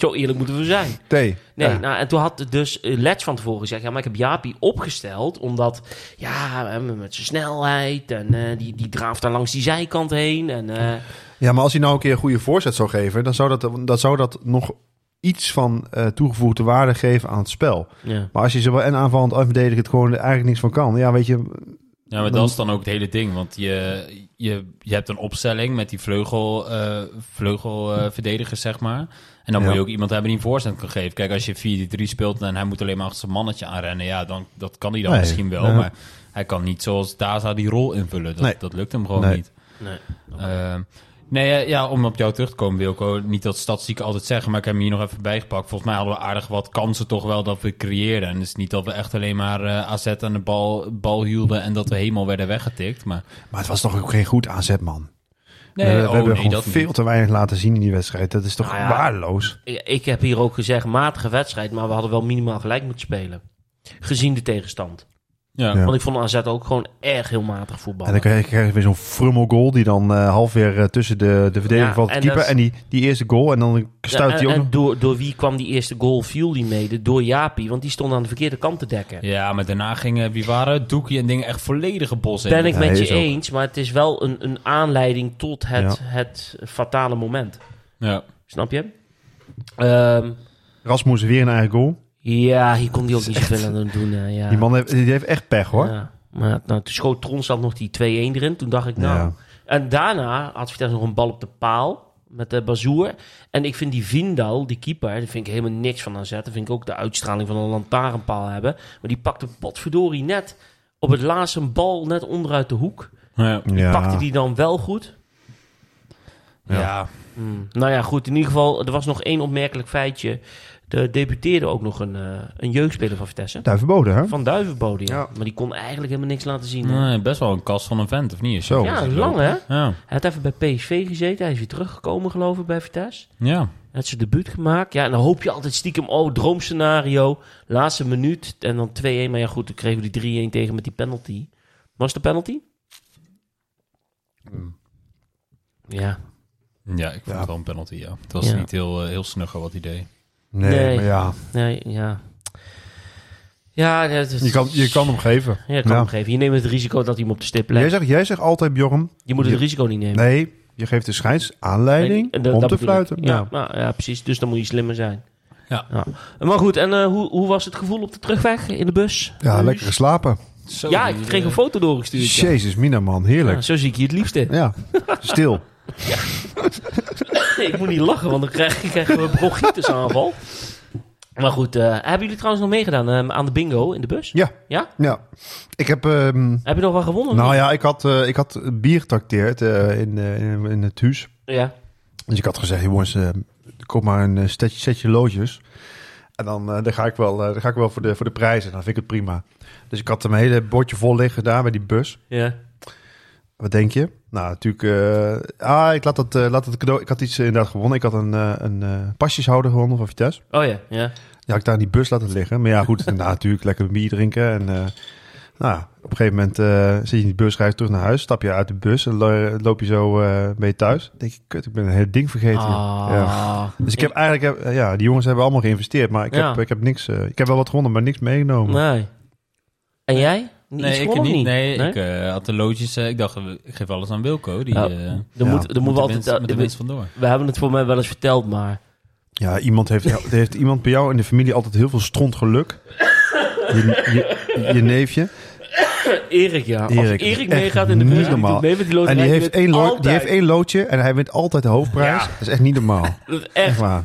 Zo 0.00 0.14
eerlijk 0.14 0.38
moeten 0.38 0.56
we 0.56 0.64
zijn. 0.64 0.90
nee. 1.08 1.36
Nee, 1.54 1.68
Ja. 1.68 1.78
nou, 1.78 1.96
en 1.98 2.08
toen 2.08 2.20
had 2.20 2.46
dus 2.50 2.80
eh, 2.80 2.98
Letch 2.98 3.24
van 3.24 3.36
tevoren 3.36 3.60
gezegd... 3.60 3.82
ja, 3.82 3.88
maar 3.88 3.98
ik 3.98 4.04
heb 4.04 4.16
Jaapie 4.16 4.54
opgesteld... 4.58 5.38
omdat, 5.38 5.82
ja, 6.16 6.66
hè, 6.66 6.80
met 6.80 7.14
zijn 7.14 7.26
snelheid... 7.26 8.10
en 8.10 8.34
eh, 8.34 8.58
die, 8.58 8.74
die 8.74 8.88
draaft 8.88 9.22
daar 9.22 9.30
langs 9.32 9.52
die 9.52 9.62
zijkant 9.62 10.10
heen... 10.10 10.50
en 10.50 10.70
eh, 10.70 10.94
Ja, 11.38 11.52
maar 11.52 11.62
als 11.62 11.72
hij 11.72 11.80
nou 11.80 11.94
een 11.94 12.00
keer 12.00 12.12
een 12.12 12.18
goede 12.18 12.38
voorzet 12.38 12.74
zou 12.74 12.88
geven, 12.88 13.24
dan 13.24 13.34
zou 13.34 13.48
dat, 13.48 13.70
dan 13.86 13.98
zou 13.98 14.16
dat 14.16 14.38
nog 14.42 14.70
iets 15.20 15.52
van 15.52 15.86
eh, 15.90 16.06
toegevoegde 16.06 16.62
waarde 16.62 16.94
geven 16.94 17.28
aan 17.28 17.38
het 17.38 17.48
spel. 17.48 17.86
ja. 18.02 18.28
Maar 18.32 18.42
als 18.42 18.52
je 18.52 18.60
zowel 18.60 18.82
en 18.82 18.94
aanvallend 18.94 19.32
en 19.32 19.44
verdedigend 19.44 19.88
gewoon 19.88 20.06
er 20.12 20.18
eigenlijk 20.18 20.46
niks 20.46 20.60
van 20.60 20.70
kan, 20.70 20.96
ja, 20.96 21.12
weet 21.12 21.26
je, 21.26 21.42
Ja, 22.04 22.20
maar 22.20 22.30
dat 22.30 22.48
is 22.48 22.56
dan 22.56 22.70
ook 22.70 22.78
het 22.78 22.88
hele 22.88 23.08
ding. 23.08 23.34
Want 23.34 23.54
je, 23.56 24.04
je, 24.36 24.64
je 24.78 24.94
hebt 24.94 25.08
een 25.08 25.16
opstelling 25.18 25.74
met 25.74 25.88
die 25.90 26.00
vleugel, 26.00 26.70
eh 26.70 27.02
vleugelverdedigers, 27.32 28.60
zeg 28.60 28.80
maar. 28.80 29.08
En 29.50 29.56
dan 29.56 29.64
Ja. 29.64 29.68
moet 29.68 29.76
je 29.76 29.80
ook 29.84 29.92
iemand 29.94 30.10
hebben 30.10 30.28
die 30.28 30.36
een 30.38 30.44
voorzet 30.44 30.76
kan 30.76 30.88
geven. 30.90 31.12
Kijk, 31.12 31.30
als 31.32 31.46
je 31.46 31.54
4-3 31.54 32.02
speelt 32.08 32.42
en 32.42 32.54
hij 32.56 32.64
moet 32.64 32.80
alleen 32.80 32.96
maar 32.96 33.06
achter 33.06 33.20
zijn 33.20 33.32
mannetje 33.32 33.66
aanrennen... 33.66 34.06
ja, 34.06 34.24
dan, 34.24 34.46
dat 34.54 34.78
kan 34.78 34.92
hij 34.92 35.02
dan 35.02 35.10
Nee. 35.10 35.20
misschien 35.20 35.48
wel. 35.48 35.72
Maar 35.72 35.92
hij 36.32 36.44
kan 36.44 36.62
niet 36.62 36.82
zoals 36.82 37.16
Daza 37.16 37.54
die 37.54 37.68
rol 37.68 37.92
invullen. 37.92 38.32
Dat, 38.34 38.42
Nee. 38.44 38.54
dat 38.58 38.72
lukt 38.72 38.92
hem 38.92 39.06
gewoon 39.06 39.20
Nee. 39.20 39.36
niet. 39.36 39.50
Nee. 39.78 39.98
Ehm, 40.38 40.80
nee, 41.28 41.52
eh, 41.52 41.68
ja, 41.68 41.88
om 41.88 42.04
op 42.04 42.16
jou 42.16 42.32
terug 42.32 42.48
te 42.50 42.54
komen, 42.54 42.78
Wilco. 42.78 43.20
Niet 43.24 43.42
dat 43.42 43.56
statistieken 43.56 44.04
altijd 44.04 44.24
zeggen, 44.24 44.50
maar 44.50 44.58
ik 44.60 44.64
heb 44.64 44.74
hem 44.74 44.82
hier 44.82 44.92
nog 44.92 45.00
even 45.02 45.22
bijgepakt. 45.22 45.68
Volgens 45.68 45.90
mij 45.90 45.98
hadden 45.98 46.14
we 46.14 46.20
aardig 46.20 46.46
wat 46.46 46.68
kansen 46.68 47.06
toch 47.06 47.24
wel 47.24 47.42
dat 47.42 47.60
we 47.62 47.76
creëerden. 47.76 48.28
En 48.28 48.34
het 48.34 48.44
is 48.44 48.54
niet 48.54 48.70
dat 48.70 48.84
we 48.84 48.92
echt 48.92 49.14
alleen 49.14 49.36
maar 49.36 49.64
eh 49.64 49.90
AZ 49.92 50.06
aan 50.06 50.32
de 50.32 50.38
bal, 50.38 50.86
bal 50.92 51.24
hielden 51.24 51.62
en 51.62 51.72
dat 51.72 51.88
we 51.88 51.96
helemaal 51.96 52.26
werden 52.26 52.46
weggetikt. 52.46 53.04
Maar 53.04 53.22
maar 53.50 53.60
het 53.60 53.68
was 53.68 53.80
toch 53.80 53.98
ook 54.02 54.10
geen 54.10 54.24
goed 54.24 54.48
aanzet, 54.48 54.80
man. 54.80 55.08
Nee, 55.74 55.86
we, 55.86 56.00
we 56.00 56.08
oh, 56.08 56.14
hebben 56.14 56.32
nee, 56.32 56.42
gewoon 56.42 56.62
veel 56.62 56.86
niet. 56.86 56.94
te 56.94 57.02
weinig 57.02 57.28
laten 57.28 57.56
zien 57.56 57.74
in 57.74 57.80
die 57.80 57.92
wedstrijd. 57.92 58.30
Dat 58.30 58.44
is 58.44 58.54
toch 58.54 58.66
Nou 58.66 58.78
ja. 58.78 58.88
waardeloos. 58.88 59.60
Ik, 59.64 59.82
ik 59.84 60.04
heb 60.04 60.20
hier 60.20 60.38
ook 60.38 60.54
gezegd, 60.54 60.86
matige 60.86 61.28
wedstrijd... 61.28 61.70
maar 61.70 61.86
we 61.86 61.92
hadden 61.92 62.10
wel 62.10 62.22
minimaal 62.22 62.60
gelijk 62.60 62.82
moeten 62.82 63.00
spelen. 63.00 63.40
Gezien 64.00 64.34
de 64.34 64.42
tegenstand. 64.42 65.06
Ja. 65.60 65.72
Ja. 65.74 65.84
Want 65.84 65.94
ik 65.94 66.00
vond 66.00 66.16
AZ 66.16 66.34
ook 66.34 66.64
gewoon 66.64 66.86
erg 67.00 67.28
heel 67.28 67.42
matig 67.42 67.74
En 67.74 67.78
voetballen. 67.80 68.12
dan 68.12 68.20
krijg 68.20 68.40
je, 68.42 68.48
krijg 68.48 68.66
je 68.66 68.72
weer 68.72 68.82
zo'n 68.82 68.94
frummel 68.94 69.44
goal 69.48 69.70
die 69.70 69.84
dan 69.84 70.12
eh, 70.14 70.28
half 70.30 70.52
weer 70.52 70.78
eh, 70.78 70.84
tussen 70.84 71.18
de, 71.18 71.48
de 71.52 71.90
valt 71.94 72.08
te 72.08 72.14
en 72.14 72.20
keeper. 72.20 72.42
En 72.42 72.56
die, 72.56 72.72
die 72.88 73.02
eerste 73.02 73.24
goal 73.26 73.52
en 73.52 73.58
dan 73.58 73.88
stuit 74.00 74.30
Ja, 74.32 74.38
en 74.38 74.46
ook 74.46 74.54
nog. 74.56 74.64
en 74.64 74.70
door, 74.70 74.98
door 74.98 75.16
wie 75.16 75.34
kwam 75.34 75.56
die 75.56 75.66
eerste 75.66 75.94
goal? 75.98 76.22
Viel 76.22 76.52
die 76.52 76.64
mede? 76.64 77.02
Door 77.02 77.22
Jaapie, 77.22 77.68
want 77.68 77.82
die 77.82 77.90
stond 77.90 78.12
aan 78.12 78.22
de 78.22 78.28
verkeerde 78.28 78.56
kant 78.56 78.78
te 78.78 78.86
dekken. 78.86 79.18
ja, 79.20 79.52
maar 79.52 79.64
daarna 79.66 79.94
gingen, 79.94 80.32
wie 80.32 80.44
waren 80.44 80.72
het? 80.72 80.88
Doekie 80.88 81.18
en 81.18 81.26
dingen 81.26 81.46
echt 81.46 81.60
volledige 81.60 82.16
bos 82.16 82.44
in. 82.44 82.50
Ben 82.50 82.64
ik 82.66 82.76
met 82.76 82.98
je 82.98 83.04
ook. 83.04 83.10
eens, 83.20 83.50
maar 83.50 83.62
het 83.62 83.76
is 83.76 83.90
wel 83.90 84.22
een, 84.24 84.36
een 84.38 84.58
aanleiding 84.62 85.32
tot 85.36 85.66
het, 85.66 85.82
Ja. 86.00 86.06
het 86.08 86.56
fatale 86.66 87.14
moment. 87.14 87.58
Ja. 87.98 88.22
Snap 88.46 88.70
je? 88.72 88.84
Ehm, 89.76 90.30
Rasmussen 90.82 91.28
weer 91.28 91.42
een 91.42 91.48
eigen 91.48 91.70
goal. 91.70 91.96
Ja, 92.20 92.74
hier 92.74 92.90
kon 92.90 93.06
hij 93.06 93.14
ook 93.14 93.26
niet 93.26 93.36
zoveel 93.36 93.66
aan 93.66 93.90
doen. 93.92 94.12
eh, 94.12 94.36
ja. 94.36 94.48
Die 94.48 94.58
man 94.58 94.74
heeft, 94.74 94.90
die 94.90 95.10
heeft 95.10 95.24
echt 95.24 95.48
pech 95.48 95.68
hoor. 95.68 95.86
Ja. 95.86 96.10
Maar 96.30 96.60
nou, 96.66 96.82
toen 96.82 96.94
schoot 96.94 97.22
Tronsland 97.22 97.62
nog 97.62 97.74
die 97.74 97.90
2-1 97.98 98.00
erin. 98.02 98.56
Toen 98.56 98.68
dacht 98.68 98.86
ik, 98.86 98.96
nou... 98.96 99.16
Ja. 99.18 99.32
En 99.64 99.88
daarna 99.88 100.50
had 100.54 100.70
Vitesse 100.70 100.94
nog 100.96 101.04
een 101.04 101.14
bal 101.14 101.28
op 101.28 101.40
de 101.40 101.48
paal 101.58 102.14
met 102.28 102.50
de 102.50 102.62
Bazoer. 102.62 103.14
En 103.50 103.64
ik 103.64 103.74
vind 103.74 103.92
die 103.92 104.06
Vindal, 104.06 104.66
die 104.66 104.78
keeper, 104.78 105.08
daar 105.08 105.18
vind 105.18 105.46
ik 105.46 105.52
helemaal 105.52 105.80
niks 105.80 106.02
van 106.02 106.16
aan 106.16 106.26
zetten. 106.26 106.52
Vind 106.52 106.68
ik 106.68 106.74
ook 106.74 106.86
de 106.86 106.94
uitstraling 106.94 107.48
van 107.48 107.56
een 107.56 107.68
lantaarnpaal 107.68 108.46
hebben. 108.46 108.74
Maar 108.74 109.08
die 109.08 109.18
pakte 109.18 109.46
potverdorie 109.58 110.22
net 110.22 110.56
op 110.98 111.10
het 111.10 111.20
laatste 111.22 111.60
een 111.60 111.72
bal 111.72 112.06
net 112.06 112.24
onderuit 112.26 112.68
de 112.68 112.74
hoek. 112.74 113.10
Ja. 113.34 113.62
Ja. 113.64 113.92
Pakte 113.92 114.16
die 114.16 114.32
dan 114.32 114.54
wel 114.54 114.78
goed? 114.78 115.16
Ja. 116.66 117.08
Hmm. 117.34 117.68
Nou 117.72 117.92
ja, 117.92 118.02
goed. 118.02 118.26
In 118.26 118.34
ieder 118.34 118.50
geval, 118.50 118.84
er 118.84 118.92
was 118.92 119.06
nog 119.06 119.22
één 119.22 119.40
opmerkelijk 119.40 119.88
feitje. 119.88 120.40
Er 120.90 121.12
debuteerde 121.12 121.66
ook 121.66 121.82
nog 121.82 122.00
een, 122.00 122.16
eh, 122.16 122.38
een 122.56 122.70
jeugdspeler 122.70 123.16
van 123.16 123.26
Vitesse. 123.26 123.60
Daar 123.60 123.78
verboden, 123.78 124.14
hè? 124.14 124.26
Van 124.28 124.44
Duivenbode, 124.44 125.06
ja. 125.06 125.16
Ja. 125.16 125.28
Maar 125.34 125.44
die 125.44 125.54
kon 125.54 125.74
eigenlijk 125.74 126.08
helemaal 126.08 126.30
niks 126.30 126.44
laten 126.44 126.68
zien. 126.68 126.88
hè. 126.88 127.00
Nee, 127.08 127.20
best 127.20 127.40
wel 127.40 127.52
een 127.52 127.62
kast 127.62 127.86
van 127.86 127.98
een 127.98 128.08
vent, 128.08 128.32
of 128.32 128.40
niet? 128.40 128.64
Zo. 128.64 128.84
Ja, 128.84 129.06
lang 129.06 129.36
hè? 129.36 129.48
Ja. 129.48 129.58
Hij 129.68 129.94
had 130.06 130.24
even 130.24 130.42
bij 130.42 130.52
PSV 130.74 131.06
gezeten. 131.06 131.44
Hij 131.44 131.52
is 131.52 131.58
weer 131.58 131.68
teruggekomen, 131.68 132.30
geloof 132.30 132.58
ik, 132.58 132.66
bij 132.66 132.80
Vitesse. 132.80 133.26
Ja. 133.38 133.58
Hij 133.58 133.68
had 134.00 134.06
zijn 134.06 134.20
debuut 134.20 134.48
gemaakt. 134.48 134.92
Ja, 134.92 135.04
en 135.04 135.10
dan 135.10 135.20
hoop 135.20 135.42
je 135.42 135.50
altijd 135.50 135.74
stiekem, 135.74 136.08
oh, 136.08 136.32
droomscenario. 136.32 137.42
Laatste 137.66 138.06
minuut 138.06 138.56
en 138.58 138.76
dan 138.76 138.92
2-1. 138.92 139.30
Maar 139.30 139.40
ja, 139.40 139.46
goed, 139.46 139.66
dan 139.66 139.76
kregen 139.76 140.02
we 140.02 140.10
die 140.10 140.46
3-1 140.48 140.50
tegen 140.50 140.74
met 140.74 140.84
die 140.84 140.92
penalty. 140.92 141.48
Was 141.96 142.12
de 142.12 142.20
penalty? 142.20 142.58
Hmm. 144.50 144.76
Ja. 145.88 146.18
Ja, 146.96 147.06
ik 147.10 147.22
vond 147.22 147.26
Ja. 147.26 147.36
het 147.38 147.46
wel 147.46 147.56
een 147.56 147.62
penalty, 147.62 147.94
ja. 147.94 148.16
Het 148.22 148.32
was 148.32 148.50
Ja. 148.50 148.56
niet 148.56 148.70
heel, 148.70 149.02
eh, 149.02 149.08
heel 149.08 149.24
snugger 149.24 149.60
wat 149.60 149.72
hij 149.72 149.80
deed. 149.80 150.06
Nee, 150.50 150.70
Nee. 150.70 150.94
maar 150.96 151.04
ja. 151.04 151.32
Nee, 151.52 151.80
ja. 151.86 152.20
Ja, 153.72 154.08
dat 154.08 154.30
is- 154.30 154.40
Je 154.42 154.50
kan, 154.50 154.68
je 154.70 154.90
kan 154.90 155.06
hem 155.06 155.18
geven. 155.18 155.58
Ja, 155.68 155.74
je 155.76 155.82
kan 155.82 155.90
Ja. 155.92 155.96
hem 155.98 156.06
geven. 156.06 156.32
Je 156.32 156.38
neemt 156.38 156.54
het 156.54 156.64
risico 156.64 156.96
dat 157.02 157.14
hij 157.14 157.22
hem 157.24 157.30
op 157.32 157.38
de 157.40 157.44
stip 157.46 157.68
Jij 157.70 157.78
legt. 157.78 157.90
zegt, 157.90 158.06
jij 158.06 158.24
zegt 158.24 158.40
altijd, 158.40 158.72
Bjorn, 158.72 159.10
Je 159.24 159.34
moet 159.34 159.44
het 159.44 159.52
je- 159.54 159.60
risico 159.60 159.84
niet 159.84 159.98
nemen. 159.98 160.16
nee, 160.16 160.52
je 160.74 160.86
geeft 160.86 161.06
de 161.06 161.12
scheids 161.12 161.52
aanleiding 161.58 162.42
de- 162.42 162.52
om 162.52 162.66
te 162.66 162.78
fluiten. 162.78 163.16
Ja, 163.20 163.34
Ja. 163.34 163.46
nou, 163.50 163.78
ja, 163.78 163.92
precies. 163.92 164.22
Dus 164.22 164.38
dan 164.38 164.48
moet 164.48 164.58
je 164.58 164.64
slimmer 164.64 164.94
zijn. 164.94 165.22
Ja. 165.68 165.86
Maar 166.38 166.58
goed, 166.58 166.76
en 166.76 166.92
eh, 166.92 167.04
hoe, 167.06 167.28
hoe 167.28 167.48
was 167.48 167.64
het 167.64 167.74
gevoel 167.74 168.02
op 168.02 168.12
de 168.12 168.18
terugweg 168.18 168.68
in 168.68 168.86
de 168.86 168.92
bus? 168.92 169.32
Ja, 169.38 169.62
lekker 169.62 169.86
geslapen. 169.86 170.38
Zo, 170.66 170.90
Ja, 170.90 171.08
ik 171.08 171.16
kreeg 171.26 171.44
een 171.44 171.50
foto 171.50 171.78
doorgestuurd. 171.78 172.30
ja. 172.34 172.48
Jezus, 172.48 172.74
Mina 172.74 173.00
man, 173.00 173.24
heerlijk. 173.24 173.56
Ja, 173.56 173.62
zo 173.62 173.76
zie 173.76 173.88
ik 173.88 173.96
je 173.96 174.02
het 174.02 174.12
liefste. 174.12 174.46
Ja, 174.50 174.74
stil. 175.20 175.60
Nee, 177.60 177.68
ik 177.72 177.78
moet 177.78 177.88
niet 177.88 177.98
lachen, 178.00 178.30
want 178.30 178.42
dan 178.42 178.50
krijg 178.50 178.82
ik 178.94 179.08
een 179.08 179.30
bronchitusaanval. 179.30 180.32
Maar 181.34 181.50
goed, 181.50 181.76
eh, 181.76 181.82
hebben 182.00 182.20
jullie 182.20 182.36
trouwens 182.36 182.62
nog 182.62 182.70
meegedaan 182.70 183.08
eh, 183.08 183.36
aan 183.36 183.44
de 183.44 183.52
bingo 183.52 183.92
in 183.92 184.00
de 184.00 184.06
bus? 184.06 184.30
Ja. 184.32 184.50
Ja? 184.68 184.88
Ja. 184.96 185.20
Ik 185.76 185.86
heb... 185.86 186.04
ehm, 186.04 186.56
Heb 186.62 186.76
je 186.76 186.82
nog 186.82 186.92
wel 186.92 187.02
gewonnen? 187.02 187.36
nou 187.36 187.54
ja, 187.54 187.70
ik 187.70 187.82
had, 187.82 188.04
eh, 188.04 188.26
ik 188.28 188.36
had 188.36 188.60
bier 188.72 189.00
getrakteerd 189.00 189.62
eh, 189.62 190.00
in, 190.00 190.18
in, 190.18 190.64
in 190.66 190.82
het 190.82 191.00
huis. 191.00 191.28
Ja. 191.44 191.72
Dus 192.26 192.38
ik 192.38 192.44
had 192.44 192.58
gezegd, 192.58 192.82
jongens, 192.82 193.16
koop 193.86 194.02
maar 194.02 194.24
een 194.24 194.48
setje, 194.48 194.78
setje 194.78 195.08
loodjes. 195.08 195.60
En 196.34 196.44
dan, 196.44 196.66
dan, 196.66 196.92
ga 196.92 197.06
ik 197.06 197.16
wel, 197.16 197.36
dan 197.36 197.60
ga 197.60 197.68
ik 197.68 197.74
wel 197.74 197.90
voor 197.90 198.02
de, 198.02 198.14
voor 198.14 198.26
de 198.26 198.32
prijzen. 198.32 198.72
Dan 198.72 198.82
vind 198.82 198.96
ik 198.96 199.02
het 199.02 199.06
prima. 199.06 199.42
Dus 199.88 200.00
ik 200.00 200.08
had 200.08 200.24
een 200.24 200.32
hele 200.32 200.62
bordje 200.62 200.96
vol 200.96 201.14
liggen 201.14 201.44
daar 201.44 201.62
bij 201.62 201.70
die 201.70 201.80
bus. 201.80 202.18
Ja. 202.26 202.54
Wat 203.60 203.70
denk 203.70 203.92
je? 203.92 204.10
Nou, 204.30 204.48
natuurlijk... 204.48 204.82
eh, 205.58 205.68
ah, 205.68 205.94
ik 205.94 206.04
laat 206.04 206.16
het, 206.16 206.34
eh, 206.34 206.46
laat 206.50 206.66
het 206.66 206.76
cadeau... 206.76 207.00
Ik 207.00 207.08
had 207.08 207.20
iets 207.20 207.38
inderdaad 207.38 207.66
gewonnen. 207.68 207.96
Ik 207.96 208.02
had 208.02 208.12
een, 208.12 208.34
eh, 208.34 208.52
een 208.58 209.14
pasjeshouder 209.16 209.70
gewonnen 209.70 209.96
van 209.96 210.06
Vitesse. 210.06 210.40
Oh 210.50 210.64
ja, 210.64 210.78
ja. 210.88 211.10
Had 211.46 211.56
ik 211.58 211.64
daar 211.64 211.74
in 211.74 211.80
die 211.80 211.88
bus 211.88 212.10
laten 212.10 212.32
liggen. 212.32 212.60
Maar 212.60 212.70
ja, 212.70 212.84
goed, 212.84 213.04
daarna 213.06 213.26
natuurlijk 213.28 213.64
lekker 213.64 213.86
bier 213.90 214.08
drinken. 214.08 214.50
En 214.50 214.64
nou, 215.58 215.80
op 216.02 216.10
een 216.10 216.16
gegeven 216.16 216.34
moment 216.36 216.56
zit 217.08 217.10
je 217.10 217.16
in 217.18 217.24
die 217.24 217.34
bus, 217.34 217.56
je 217.56 217.74
terug 217.74 217.90
naar 217.90 218.00
huis. 218.00 218.22
Stap 218.22 218.42
je 218.42 218.52
uit 218.52 218.68
de 218.68 218.74
bus 218.74 219.06
en 219.06 219.14
lo- 219.14 219.56
loop 219.62 219.80
je 219.80 219.86
zo 219.86 220.22
je 220.58 220.74
thuis. 220.76 221.08
Dan 221.08 221.18
denk 221.18 221.32
je, 221.32 221.38
kut, 221.46 221.66
ik 221.66 221.72
ben 221.72 221.84
een 221.84 221.90
heel 221.92 222.10
ding 222.10 222.30
vergeten. 222.30 222.60
Ah. 222.66 223.06
Ja. 223.10 223.70
Dus 223.78 223.92
ik 223.92 224.00
heb 224.00 224.10
eigenlijk... 224.10 224.62
heb- 224.64 224.72
ja, 224.74 224.96
die 224.96 225.06
jongens 225.06 225.24
hebben 225.24 225.42
allemaal 225.42 225.60
geïnvesteerd. 225.62 226.10
Maar 226.10 226.26
ik, 226.26 226.34
Ja. 226.34 226.48
heb, 226.48 226.58
ik 226.60 226.68
heb 226.68 226.80
niks... 226.82 227.08
ik 227.08 227.38
heb 227.38 227.46
wel 227.46 227.56
wat 227.56 227.66
gewonnen, 227.68 227.92
maar 227.92 228.02
niks 228.02 228.18
meegenomen. 228.18 228.74
Nee. 228.74 229.06
En 230.04 230.16
jij? 230.16 230.50
Niet 230.70 230.80
Nee, 230.80 231.00
ik 231.00 231.20
niet. 231.22 231.44
Nee, 231.44 231.76
Nee? 231.78 231.88
ik 231.88 231.94
eh, 231.96 232.30
had 232.32 232.46
de 232.46 232.52
loodjes. 232.52 232.96
eh, 232.96 233.08
ik 233.08 233.18
dacht, 233.18 233.36
eh, 233.36 233.42
ik 233.64 233.74
geef 233.74 233.90
alles 233.90 234.10
aan 234.10 234.22
Wilco. 234.22 234.62
Die, 234.62 234.74
Ja, 234.74 234.84
eh, 234.84 234.90
Er 234.90 235.22
Ja, 235.32 235.44
moet, 235.44 235.74
er 235.76 235.82
moet 235.82 235.94
de 235.94 236.00
altijd... 236.00 236.24
winst- 236.24 236.40
met 236.40 236.48
de 236.48 236.54
we, 236.54 236.60
winst 236.60 236.76
vandoor. 236.76 237.06
we 237.12 237.26
hebben 237.26 237.46
het 237.46 237.58
voor 237.58 237.70
mij 237.70 237.86
wel 237.86 237.96
eens 237.96 238.06
verteld, 238.06 238.48
maar... 238.48 238.80
Ja, 239.32 239.58
iemand 239.58 239.88
heeft, 239.88 240.04
er 240.04 240.20
heeft 240.30 240.54
iemand 240.54 240.82
bij 240.82 240.92
jou 240.92 241.10
in 241.10 241.16
de 241.16 241.24
familie 241.24 241.54
altijd 241.54 241.74
heel 241.74 241.88
veel 241.88 242.00
stront 242.00 242.36
geluk. 242.36 242.78
Je, 243.68 244.36
je, 244.56 244.74
je 244.74 244.82
neefje. 244.82 245.28
Erik, 246.28 246.66
ja. 246.66 246.82
Als 246.82 246.92
Erik, 246.92 247.20
Erik 247.20 247.48
echt 247.50 247.60
meegaat 247.60 247.88
in 247.88 247.98
de 247.98 248.04
niet 248.04 248.12
bus, 248.14 248.22
die 248.22 248.30
normaal. 248.30 248.52
doet 248.52 248.60
mee 248.60 248.76
met 248.76 248.86
die 248.86 248.88
En 248.88 248.94
loterij, 248.96 249.14
die 249.22 249.24
die 249.32 249.40
heeft, 249.40 249.54
één 249.54 249.70
lo- 249.70 249.80
die 249.82 249.90
altijd. 249.90 250.14
heeft 250.20 250.24
één 250.32 250.44
loodje 250.44 250.82
en 250.84 251.00
hij 251.00 251.14
wint 251.14 251.30
altijd 251.30 251.62
de 251.62 251.68
hoofdprijs. 251.68 252.22
Ja. 252.22 252.28
Dat 252.28 252.40
is 252.40 252.48
echt 252.48 252.60
niet 252.60 252.74
normaal. 252.74 253.02
Dat 253.26 253.40
is 253.40 253.46
Echt 253.52 253.66
echt, 253.66 253.78
waar. 253.78 254.04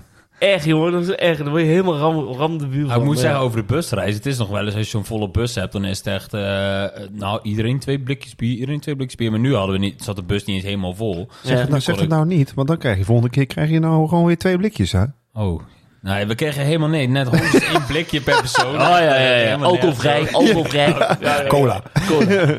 Echt, 0.54 0.66
jongen. 0.66 0.92
Dat 0.92 1.02
is 1.02 1.16
echt. 1.16 1.38
Dan 1.38 1.50
word 1.50 1.62
je 1.62 1.68
helemaal 1.68 1.98
ram, 1.98 2.18
ram 2.34 2.58
de 2.58 2.68
buur 2.68 2.88
van. 2.88 2.98
ik 3.00 3.04
moet 3.04 3.16
Ja. 3.16 3.22
zeggen, 3.22 3.40
over 3.40 3.58
de 3.58 3.64
busreis. 3.74 4.16
Het 4.16 4.26
is 4.26 4.38
nog 4.38 4.50
wel 4.50 4.66
eens, 4.66 4.76
als 4.76 4.84
je 4.84 4.90
zo'n 4.90 5.06
volle 5.06 5.30
bus 5.30 5.56
hebt, 5.56 5.72
dan 5.72 5.86
is 5.86 5.98
het 5.98 6.08
echt... 6.08 6.34
eh, 6.34 6.86
nou, 7.12 7.40
iedereen 7.44 7.80
twee 7.80 8.00
blikjes 8.00 8.36
bier, 8.36 8.54
iedereen 8.54 8.80
twee 8.80 8.96
blikjes 8.96 9.18
bier. 9.20 9.32
Maar 9.32 9.40
nu 9.40 9.56
hadden 9.56 9.76
we 9.76 9.82
niet, 9.82 10.04
zat 10.04 10.16
de 10.16 10.24
bus 10.24 10.44
niet 10.46 10.56
eens 10.56 10.66
helemaal 10.66 10.94
vol. 10.96 11.28
Zeg, 11.44 11.54
Ja. 11.54 11.60
het, 11.60 11.70
nou, 11.70 11.82
zeg 11.82 12.00
het 12.00 12.10
nou 12.10 12.26
niet, 12.26 12.54
want 12.54 12.68
dan 12.68 12.78
krijg 12.78 12.98
je 12.98 13.04
volgende 13.04 13.30
keer 13.30 13.46
krijg 13.46 13.70
je 13.70 13.80
nou 13.80 14.08
gewoon 14.08 14.26
weer 14.26 14.38
twee 14.38 14.58
blikjes, 14.58 14.92
hè? 14.92 15.04
Oh. 15.34 15.62
Nee, 16.06 16.26
we 16.26 16.36
kregen 16.36 16.64
helemaal 16.64 16.90
nee, 16.90 17.08
net 17.08 17.30
één 17.30 17.86
blikje 17.88 18.22
per 18.22 18.40
persoon. 18.40 18.74
Oh 18.76 18.80
ja, 18.80 19.00
ja, 19.00 19.36
ja. 19.36 19.56
Alcoholvrij, 19.56 20.28
alcoholvrij. 20.32 20.88
Ja, 20.98 21.18
ja, 21.22 21.42
ja. 21.42 21.48
Cola. 21.48 21.82
Cola. 22.08 22.56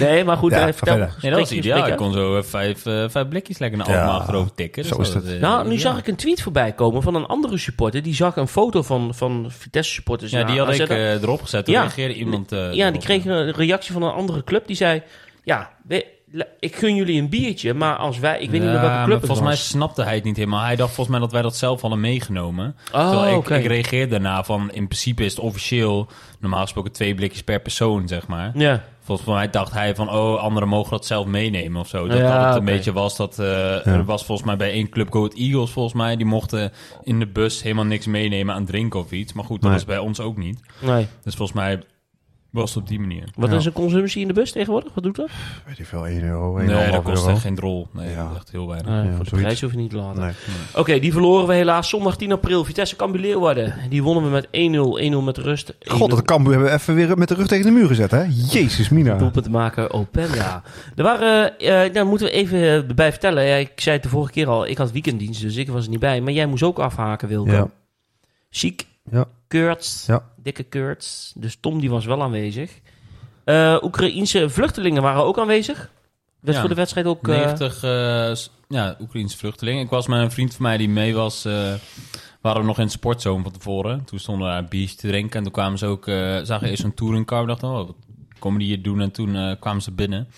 Nee, 0.00 0.24
maar 0.24 0.36
goed, 0.36 0.50
Ja, 0.50 0.66
eh, 0.68 0.74
vertel. 0.74 0.96
Nee, 0.96 1.30
dat 1.30 1.40
was 1.40 1.52
ideaal. 1.52 1.78
Ik 1.78 1.86
je. 1.86 1.94
kon 1.94 2.12
zo 2.12 2.36
eh, 2.36 2.42
vijf, 2.42 2.86
eh, 2.86 3.04
vijf 3.08 3.28
blikjes 3.28 3.58
lekker 3.58 3.78
naar 3.78 3.88
Ja, 3.90 3.96
Alkmaar 3.96 4.14
achterover 4.20 4.54
tikken. 4.54 4.84
zo 4.84 4.96
Dus 4.96 5.08
is 5.08 5.14
dat, 5.14 5.22
het. 5.22 5.32
eh, 5.34 5.40
Nou, 5.40 5.66
nu 5.68 5.72
ja. 5.74 5.78
zag 5.80 5.98
ik 5.98 6.06
een 6.06 6.16
tweet 6.16 6.42
voorbij 6.42 6.72
komen 6.72 7.02
van 7.02 7.14
een 7.14 7.26
andere 7.26 7.58
supporter. 7.58 8.02
Die 8.02 8.14
zag 8.14 8.36
een 8.36 8.48
foto 8.48 8.82
van, 8.82 9.14
van 9.14 9.46
Vitesse 9.58 9.92
supporters. 9.92 10.30
Ja, 10.30 10.44
die 10.44 10.58
had 10.58 10.74
ik 10.78 10.88
erop 10.88 11.42
gezet. 11.42 11.64
Toen 11.64 11.74
Ja. 11.74 11.80
reageerde 11.80 12.14
iemand... 12.14 12.52
eh, 12.52 12.72
ja, 12.72 12.90
die 12.90 13.00
kreeg 13.00 13.24
een 13.24 13.50
reactie 13.52 13.92
van 13.92 14.02
een 14.02 14.12
andere 14.12 14.44
club. 14.44 14.66
Die 14.66 14.76
zei, 14.76 15.02
ja, 15.42 15.70
we- 15.86 16.06
ik 16.60 16.76
gun 16.76 16.94
jullie 16.94 17.20
een 17.20 17.28
biertje, 17.28 17.74
maar 17.74 17.96
als 17.96 18.18
wij... 18.18 18.40
Ik 18.40 18.50
weet 18.50 18.60
niet 18.60 18.70
meer 18.70 18.80
welke 18.80 19.04
club 19.04 19.16
het 19.16 19.26
volgens 19.26 19.46
mij 19.48 19.56
snapte 19.56 20.02
hij 20.02 20.14
het 20.14 20.24
niet 20.24 20.36
helemaal. 20.36 20.64
Hij 20.64 20.76
dacht 20.76 20.94
volgens 20.94 21.08
mij 21.16 21.18
dat 21.26 21.32
wij 21.32 21.42
dat 21.42 21.56
zelf 21.56 21.80
hadden 21.80 22.00
meegenomen. 22.00 22.76
Oh, 22.92 23.10
Terwijl 23.10 23.32
ik, 23.32 23.38
oké. 23.38 23.54
ik 23.56 23.66
reageerde 23.66 24.10
daarna 24.10 24.44
van... 24.44 24.60
In 24.72 24.86
principe 24.86 25.24
is 25.24 25.30
het 25.30 25.40
officieel 25.40 26.08
normaal 26.40 26.62
gesproken 26.62 26.92
twee 26.92 27.14
blikjes 27.14 27.42
per 27.42 27.60
persoon, 27.60 28.08
zeg 28.08 28.26
maar. 28.26 28.50
Ja, 28.54 28.84
Volgens 29.02 29.28
mij 29.28 29.50
dacht 29.50 29.72
hij 29.72 29.94
van... 29.94 30.10
Oh, 30.10 30.38
anderen 30.42 30.68
mogen 30.68 30.90
dat 30.90 31.06
zelf 31.06 31.26
meenemen 31.26 31.80
of 31.80 31.88
zo. 31.88 32.06
Dat, 32.08 32.18
Ja, 32.18 32.36
dat 32.38 32.46
het 32.46 32.56
een 32.56 32.64
beetje 32.64 32.92
was 32.92 33.16
dat... 33.16 33.38
eh, 33.38 33.86
Er 33.86 34.04
was 34.04 34.24
volgens 34.24 34.46
mij 34.46 34.56
bij 34.56 34.70
één 34.70 34.88
club 34.88 35.10
Goat 35.12 35.34
Eagles 35.34 35.70
volgens 35.70 35.94
mij... 35.94 36.16
Die 36.16 36.26
mochten 36.26 36.72
in 37.02 37.18
de 37.18 37.26
bus 37.26 37.62
helemaal 37.62 37.84
niks 37.84 38.06
meenemen 38.06 38.54
aan 38.54 38.64
drinken 38.64 39.00
of 39.00 39.10
iets. 39.12 39.32
Maar 39.32 39.44
goed, 39.44 39.60
dat 39.60 39.70
Nee. 39.70 39.78
was 39.78 39.84
bij 39.88 39.98
ons 39.98 40.20
ook 40.20 40.36
niet. 40.36 40.60
nee. 40.80 41.06
Dus 41.24 41.34
volgens 41.34 41.58
mij 41.58 41.80
was 42.50 42.74
het 42.74 42.82
op 42.82 42.88
die 42.88 43.00
manier. 43.00 43.24
Wat 43.36 43.50
Ja. 43.50 43.56
is 43.56 43.64
een 43.64 43.72
consumptie 43.72 44.20
in 44.22 44.28
de 44.28 44.34
bus 44.34 44.52
tegenwoordig? 44.52 44.94
Wat 44.94 45.04
doet 45.04 45.16
dat? 45.16 45.28
Weet 45.66 45.78
ik 45.78 45.86
veel, 45.86 46.06
1 46.06 46.22
euro, 46.22 46.58
1,5 46.58 46.66
Nee, 46.66 46.90
dat 46.90 47.02
kost 47.02 47.16
euro. 47.22 47.30
echt 47.34 47.40
geen 47.40 47.54
drol. 47.54 47.88
Nee, 47.92 48.10
Ja. 48.10 48.22
dat 48.22 48.30
is 48.30 48.36
echt 48.36 48.50
heel 48.50 48.68
weinig. 48.68 48.90
Nee, 48.90 49.04
Ja, 49.04 49.14
voor 49.14 49.24
de 49.24 49.28
zoiets. 49.28 49.46
prijs 49.46 49.60
hoef 49.60 49.70
je 49.70 49.76
niet 49.76 49.90
te 49.90 49.96
laten. 49.96 50.20
Nee. 50.22 50.32
Oké, 50.74 50.98
die 50.98 51.12
verloren 51.12 51.46
we 51.46 51.54
helaas 51.54 51.88
zondag 51.88 52.16
10 52.16 52.32
april. 52.32 52.64
Vitesse 52.64 52.96
Cambuur 52.96 53.20
Leeuwarden. 53.20 53.74
Die 53.88 54.02
wonnen 54.02 54.24
we 54.24 54.30
met 54.30 54.48
1-0. 54.50 54.98
1-0 54.98 55.22
met 55.22 55.36
rust. 55.38 55.74
God, 55.86 56.10
dat 56.10 56.22
Cambuur 56.22 56.52
hebben 56.52 56.70
we 56.70 56.76
even 56.76 56.94
weer 56.94 57.18
met 57.18 57.28
de 57.28 57.34
rug 57.34 57.46
tegen 57.46 57.64
de 57.64 57.70
muur 57.72 57.86
gezet, 57.86 58.10
hè? 58.10 58.22
Jezus, 58.50 58.88
Mina. 58.88 59.16
doelpunt 59.16 59.44
te 59.44 59.50
maken, 59.50 59.90
Openda. 59.92 60.62
Er 60.96 61.02
waren, 61.02 61.58
eh 61.58 61.92
daar 61.92 62.06
moeten 62.06 62.26
we 62.26 62.32
even 62.32 62.88
eh, 62.88 62.94
bij 62.94 63.10
vertellen. 63.10 63.44
Ja, 63.44 63.54
ik 63.56 63.72
zei 63.74 63.94
het 63.94 64.02
de 64.04 64.08
vorige 64.10 64.32
keer 64.32 64.46
al, 64.48 64.66
ik 64.66 64.78
had 64.78 64.92
weekenddienst, 64.92 65.40
dus 65.40 65.56
ik 65.56 65.68
was 65.68 65.84
er 65.84 65.90
niet 65.90 66.00
bij. 66.00 66.20
Maar 66.20 66.32
jij 66.32 66.46
moest 66.46 66.62
ook 66.62 66.78
afhaken, 66.78 67.28
Wilco. 67.28 67.50
Ja. 67.52 67.68
Chic, 68.50 68.86
Ja. 69.10 69.24
Kurtz, 69.48 70.06
Ja. 70.06 70.22
Dikke 70.42 70.62
Kurtz. 70.62 71.32
Dus 71.36 71.56
Tom 71.60 71.80
die 71.80 71.90
was 71.90 72.04
wel 72.04 72.22
aanwezig. 72.22 72.70
Eh 73.44 73.76
Oekraïense 73.82 74.50
vluchtelingen 74.50 75.02
waren 75.02 75.24
ook 75.24 75.38
aanwezig. 75.38 75.90
Dus 76.42 76.54
Ja. 76.54 76.60
voor 76.60 76.68
de 76.68 76.74
wedstrijd 76.74 77.06
ook... 77.06 77.28
eh, 77.28 77.36
90 77.36 77.82
eh, 77.82 78.34
s- 78.34 78.50
ja, 78.68 78.96
Oekraïnse 79.00 79.36
vluchtelingen. 79.38 79.84
Ik 79.84 79.90
was 79.90 80.06
met 80.06 80.20
een 80.20 80.30
vriend 80.30 80.54
van 80.54 80.62
mij 80.62 80.76
die 80.76 80.88
mee 80.88 81.14
was. 81.14 81.44
eh 81.44 81.72
waren 82.40 82.60
we 82.60 82.66
nog 82.66 82.76
in 82.76 82.82
het 82.82 82.92
sportzone 82.92 83.42
van 83.42 83.52
tevoren. 83.52 84.04
Toen 84.04 84.18
stonden 84.18 84.44
we 84.46 84.50
daar 84.52 84.62
een 84.62 84.68
biertje 84.68 84.96
te 84.96 85.08
drinken. 85.08 85.36
En 85.36 85.42
toen 85.42 85.52
kwamen 85.52 85.78
ze 85.78 85.86
ook, 85.86 86.06
eh 86.06 86.38
zagen 86.42 86.68
eerst 86.68 86.82
een 86.84 86.94
touringcar. 86.94 87.40
We 87.40 87.46
dachten, 87.46 87.68
oh, 87.68 87.74
wat 87.74 87.94
komen 88.38 88.58
die 88.58 88.68
hier 88.68 88.82
doen? 88.82 89.00
En 89.00 89.10
toen 89.10 89.36
eh, 89.36 89.52
kwamen 89.60 89.82
ze 89.82 89.90
binnen. 89.92 90.28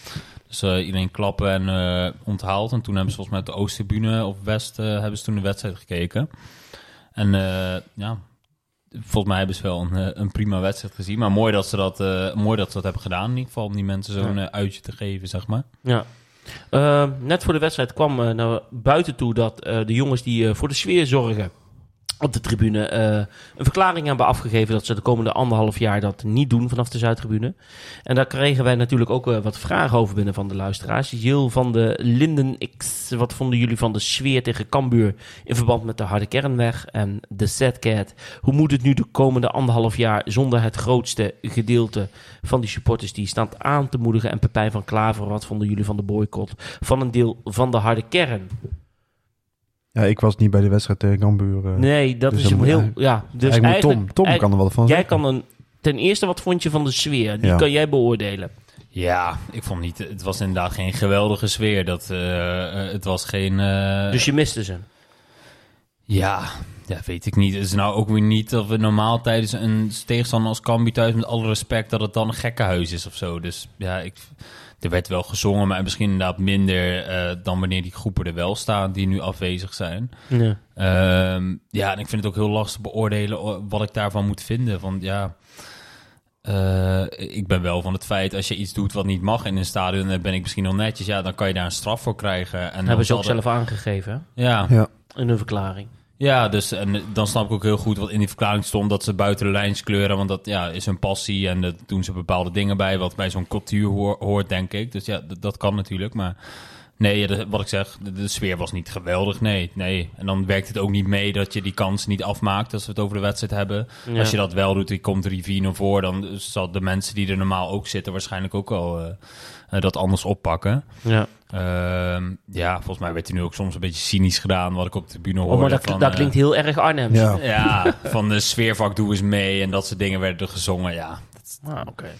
Dus 0.49 0.63
eh, 0.63 0.87
iedereen 0.87 1.11
klappen 1.11 1.51
en 1.51 1.69
eh, 1.69 2.13
onthaald. 2.25 2.73
En 2.73 2.81
toen 2.81 2.95
hebben 2.95 3.11
ze 3.15 3.17
volgens 3.17 3.37
mij 3.37 3.55
de 3.55 3.61
Oosttribune 3.61 4.25
of 4.25 4.37
West 4.43 4.79
eh, 4.79 4.87
hebben 5.01 5.19
ze 5.19 5.25
toen 5.25 5.35
de 5.35 5.41
wedstrijd 5.41 5.77
gekeken. 5.77 6.29
En 7.13 7.35
eh, 7.35 7.77
ja, 7.95 8.19
volgens 9.01 9.27
mij 9.27 9.37
hebben 9.37 9.57
ze 9.57 9.63
wel 9.63 9.81
een, 9.81 9.97
eh, 9.97 10.09
een 10.13 10.31
prima 10.31 10.61
wedstrijd 10.61 10.95
gezien. 10.95 11.19
Maar 11.19 11.33
mooi 11.33 11.53
dat 11.53 11.67
ze 11.67 11.77
dat, 11.77 12.01
eh, 12.01 12.35
mooi 12.35 12.57
dat 12.57 12.67
ze 12.67 12.75
dat 12.75 12.83
hebben 12.83 13.03
gedaan 13.03 13.25
in 13.25 13.37
ieder 13.37 13.47
geval. 13.47 13.65
Om 13.65 13.75
die 13.75 13.85
mensen 13.85 14.15
zo'n 14.15 14.39
eh, 14.39 14.45
uitje 14.45 14.81
te 14.81 14.93
geven, 14.93 15.29
zeg 15.29 15.47
maar. 15.47 15.63
Ja. 15.83 16.05
Eh, 16.71 17.09
net 17.21 17.45
voor 17.45 17.53
de 17.53 17.59
wedstrijd 17.59 17.93
kwam 17.93 18.35
naar 18.37 18.61
buiten 18.71 19.15
toe 19.15 19.35
dat 19.35 19.57
de 19.59 19.95
jongens 19.95 20.23
die 20.23 20.55
voor 20.55 20.69
de 20.69 20.75
sfeer 20.75 21.07
zorgen 21.07 21.51
op 22.23 22.33
de 22.33 22.41
tribune 22.41 22.87
eh, 22.87 23.15
een 23.57 23.65
verklaring 23.65 24.07
hebben 24.07 24.27
afgegeven 24.27 24.75
dat 24.75 24.87
ze 24.87 24.95
de 24.95 25.01
komende 25.01 25.33
anderhalf 25.33 25.79
jaar 25.79 26.01
dat 26.01 26.25
niet 26.25 26.51
doen 26.51 26.69
vanaf 26.69 26.89
de 26.89 26.99
Zuidtribune. 26.99 27.55
En 28.03 28.15
daar 28.15 28.27
kregen 28.27 28.65
wij 28.65 28.75
natuurlijk 28.75 29.11
ook 29.11 29.27
eh, 29.27 29.39
wat 29.39 29.59
vragen 29.59 29.99
over 29.99 30.15
binnen 30.15 30.35
van 30.35 30.49
de 30.49 30.55
luisteraars. 30.55 31.11
Jill 31.11 31.49
van 31.49 31.73
de 31.73 31.99
Linden 32.03 32.59
X, 32.77 33.11
wat 33.11 33.35
vonden 33.35 33.59
jullie 33.59 33.77
van 33.77 33.93
de 33.93 33.99
sfeer 33.99 34.43
tegen 34.43 34.69
Cambuur 34.69 35.15
in 35.45 35.57
verband 35.57 35.85
met 35.85 35.99
de 35.99 36.05
harde 36.05 36.27
kernweg 36.27 36.87
en 36.87 37.21
de 37.29 37.47
Setcat? 37.47 38.15
Hoe 38.41 38.55
moet 38.55 38.71
het 38.71 38.83
nu 38.83 38.95
de 38.95 39.05
komende 39.05 39.49
anderhalf 39.49 39.97
jaar 39.97 40.23
zonder 40.25 40.63
het 40.63 40.77
grootste 40.77 41.35
gedeelte 41.43 42.09
van 42.43 42.61
die 42.61 42.71
supporters 42.71 43.13
die 43.13 43.27
staan 43.27 43.49
aan 43.59 43.89
te 43.89 43.99
moedigen. 43.99 44.31
En 44.31 44.39
Pepijn 44.39 44.71
van 44.71 44.85
Klaver, 44.85 45.29
wat 45.29 45.47
vonden 45.47 45.69
jullie 45.69 45.85
van 45.85 45.97
de 45.97 46.03
boycott 46.03 46.53
van 46.81 47.01
een 47.01 47.11
deel 47.11 47.41
van 47.45 47.71
de 47.71 47.77
harde 47.77 48.03
kern? 48.09 48.49
Ja, 49.93 50.03
ik 50.03 50.21
was 50.21 50.37
niet 50.37 50.51
bij 50.51 50.61
de 50.61 50.69
wedstrijd 50.69 50.99
tegen 50.99 51.19
Cambuur. 51.19 51.67
eh. 51.67 51.77
Nee, 51.77 52.17
dat 52.19 52.31
Dus 52.33 52.45
is 52.45 52.55
moet 52.55 52.67
heel... 52.67 52.91
Ja, 52.95 53.25
dus 53.33 53.51
eigenlijk. 53.51 53.81
Tom, 53.81 54.13
Tom 54.13 54.37
kan 54.37 54.51
er 54.51 54.57
wat 54.57 54.73
van 54.73 54.87
Jij 54.87 54.97
zeggen. 54.97 55.17
kan 55.21 55.25
een... 55.35 55.43
Ten 55.81 55.99
eerste, 55.99 56.27
wat 56.27 56.41
vond 56.41 56.63
je 56.63 56.71
van 56.71 56.85
de 56.85 56.91
sfeer? 56.91 57.41
Die 57.41 57.51
Ja. 57.51 57.57
kan 57.57 57.71
jij 57.71 57.89
beoordelen. 57.89 58.51
Ja, 58.89 59.39
ik 59.51 59.63
vond 59.63 59.81
niet... 59.81 59.99
Het 59.99 60.23
was 60.23 60.41
inderdaad 60.41 60.73
geen 60.73 60.93
geweldige 60.93 61.47
sfeer. 61.47 61.85
Dat, 61.85 62.11
eh, 62.11 62.87
eh, 62.87 62.93
het 62.93 63.05
was 63.05 63.25
geen... 63.25 63.61
eh, 63.61 64.11
Dus 64.11 64.25
je 64.25 64.33
miste 64.33 64.65
ze. 64.65 64.77
Ja, 66.05 66.49
ja, 66.87 66.99
weet 67.05 67.27
ik 67.27 67.37
niet. 67.37 67.55
Het 67.55 67.65
is 67.65 67.73
nou 67.73 67.95
ook 67.95 68.09
weer 68.09 68.21
niet 68.23 68.51
dat 68.51 68.67
we 68.67 68.77
normaal 68.77 69.21
tijdens 69.21 69.53
een 69.53 69.91
tegenstander 70.07 70.49
als 70.49 70.61
Cambuur 70.61 70.93
thuis... 70.93 71.15
met 71.15 71.25
alle 71.25 71.47
respect 71.47 71.91
dat 71.91 72.01
het 72.01 72.13
dan 72.15 72.29
een 72.29 72.35
gekkenhuis 72.35 72.93
is 72.93 73.07
of 73.07 73.15
zo. 73.17 73.41
Dus 73.41 73.69
ja, 73.77 73.99
ik, 73.99 74.15
er 74.85 74.91
werd 74.91 75.09
wel 75.09 75.23
gezongen, 75.23 75.69
maar 75.69 75.83
misschien 75.83 76.11
inderdaad 76.11 76.39
minder... 76.39 77.05
eh, 77.07 77.37
dan 77.43 77.61
wanneer 77.61 77.83
die 77.83 77.93
groepen 77.93 78.25
er 78.25 78.35
wel 78.35 78.55
staan 78.57 78.93
die 78.93 79.07
nu 79.07 79.21
afwezig 79.21 79.75
zijn. 79.75 80.11
Ja. 80.29 80.57
Ehm, 80.75 81.55
ja, 81.71 81.93
en 81.93 81.99
ik 81.99 82.09
vind 82.09 82.25
het 82.25 82.27
ook 82.27 82.39
heel 82.39 82.51
lastig 82.51 82.81
beoordelen 82.81 83.41
o- 83.41 83.65
wat 83.69 83.83
ik 83.83 83.95
daarvan 83.95 84.27
moet 84.27 84.43
vinden. 84.43 84.81
Want 84.81 85.03
ja, 85.03 85.35
eh, 86.43 87.05
ik 87.17 87.47
ben 87.47 87.63
wel 87.63 87.83
van 87.83 87.93
het 87.93 88.05
feit 88.05 88.35
als 88.35 88.49
je 88.49 88.57
iets 88.57 88.73
doet 88.73 88.93
wat 88.93 89.05
niet 89.07 89.23
mag 89.23 89.45
in 89.45 89.57
een 89.57 89.65
stadion, 89.65 90.09
dan 90.09 90.21
ben 90.21 90.35
ik 90.35 90.43
misschien 90.43 90.65
nog 90.65 90.75
netjes. 90.77 91.07
Ja, 91.07 91.23
dan 91.23 91.35
kan 91.35 91.49
je 91.49 91.55
daar 91.55 91.65
een 91.65 91.71
straf 91.71 92.01
voor 92.01 92.17
krijgen. 92.17 92.61
En 92.73 92.77
dan 92.79 92.87
Hebben 92.87 93.07
ze 93.07 93.15
ook 93.15 93.25
zelf 93.25 93.47
aangegeven, 93.47 94.27
hè? 94.35 94.43
Ja, 94.43 94.67
Ja. 94.69 94.87
In 95.17 95.29
hun 95.29 95.37
verklaring. 95.37 95.89
Ja, 96.23 96.49
dus 96.49 96.73
en 96.73 97.03
dan 97.13 97.27
snap 97.27 97.45
ik 97.45 97.53
ook 97.53 97.63
heel 97.63 97.77
goed 97.77 97.99
wat 97.99 98.11
in 98.11 98.19
die 98.19 98.29
verklaring 98.29 98.65
stond 98.65 98.91
dat 98.91 99.05
ze 99.05 99.15
buiten 99.15 99.47
de 99.47 99.53
lijns 99.53 99.83
kleuren, 99.83 100.17
want 100.17 100.29
dat 100.29 100.47
ja, 100.47 100.69
is 100.69 100.87
hun 100.87 100.99
passie 100.99 101.49
en 101.49 101.61
dat 101.61 101.75
doen 101.87 102.05
ze 102.05 102.13
bepaalde 102.13 102.51
dingen 102.51 102.77
bij, 102.77 102.99
wat 102.99 103.17
bij 103.17 103.31
zo'n 103.31 103.49
cultuur 103.49 103.89
hoor- 103.89 104.17
hoort, 104.19 104.49
denk 104.49 104.73
ik. 104.73 104.93
Dus 104.93 105.05
ja, 105.05 105.23
dat 105.39 105.57
kan 105.57 105.75
natuurlijk, 105.75 106.15
maar 106.15 106.37
nee, 106.97 107.19
ja, 107.19 107.47
wat 107.47 107.61
ik 107.61 107.69
zeg, 107.69 107.99
de, 108.03 108.13
de 108.13 108.29
sfeer 108.29 108.57
was 108.57 108.73
niet 108.73 108.91
geweldig, 108.91 109.41
nee, 109.41 109.71
nee. 109.75 110.11
En 110.17 110.27
dan 110.27 110.47
werkt 110.47 110.69
het 110.69 110.79
ook 110.79 110.91
niet 110.91 111.07
mee 111.07 111.33
dat 111.33 111.53
je 111.53 111.63
die 111.63 111.75
kans 111.75 112.07
niet 112.07 112.23
afmaakt 112.23 112.73
als 112.73 112.85
we 112.85 112.91
het 112.91 113.01
over 113.01 113.17
de 113.17 113.23
wedstrijd 113.23 113.53
hebben. 113.53 113.89
Ja. 114.11 114.19
Als 114.19 114.31
je 114.31 114.37
dat 114.37 114.53
wel 114.53 114.75
doet, 114.75 114.89
die 114.89 115.01
komt 115.01 115.27
Rivier 115.27 115.63
naar 115.63 115.75
voor, 115.75 116.01
dan 116.01 116.27
zal 116.37 116.71
de 116.71 116.81
mensen 116.81 117.15
die 117.15 117.31
er 117.31 117.37
normaal 117.37 117.71
ook 117.71 117.87
zitten 117.87 118.13
waarschijnlijk 118.13 118.55
ook 118.55 118.71
al 118.71 119.01
eh, 119.01 119.07
eh, 119.71 119.81
dat 119.81 119.97
anders 119.97 120.25
oppakken. 120.25 120.85
Ja. 121.01 121.27
Ehm, 121.53 122.35
ja, 122.51 122.75
volgens 122.75 122.99
mij 122.99 123.13
werd 123.13 123.29
er 123.29 123.35
nu 123.35 123.43
ook 123.43 123.55
soms 123.55 123.75
een 123.75 123.81
beetje 123.81 124.03
cynisch 124.03 124.39
gedaan, 124.39 124.75
wat 124.75 124.87
ik 124.87 124.95
op 124.95 125.07
de 125.07 125.13
tribune 125.13 125.41
hoorde. 125.41 125.55
Oh, 125.55 125.61
maar 125.61 125.71
dat, 125.71 125.85
van, 125.85 125.99
dat 125.99 126.11
eh, 126.11 126.15
klinkt 126.15 126.35
heel 126.35 126.57
erg 126.57 126.79
Arnhems. 126.79 127.19
Ja. 127.19 127.39
ja, 127.43 127.95
van 128.05 128.29
de 128.29 128.41
sfeervak 128.41 128.97
doe 128.97 129.11
eens 129.11 129.23
mee 129.23 129.63
en 129.63 129.71
dat 129.71 129.87
soort 129.87 129.99
dingen 129.99 130.21
werden 130.21 130.47
er 130.47 130.53
gezongen, 130.53 130.95
ja. 130.95 131.19
Ah, 131.65 131.81
oké. 131.89 132.11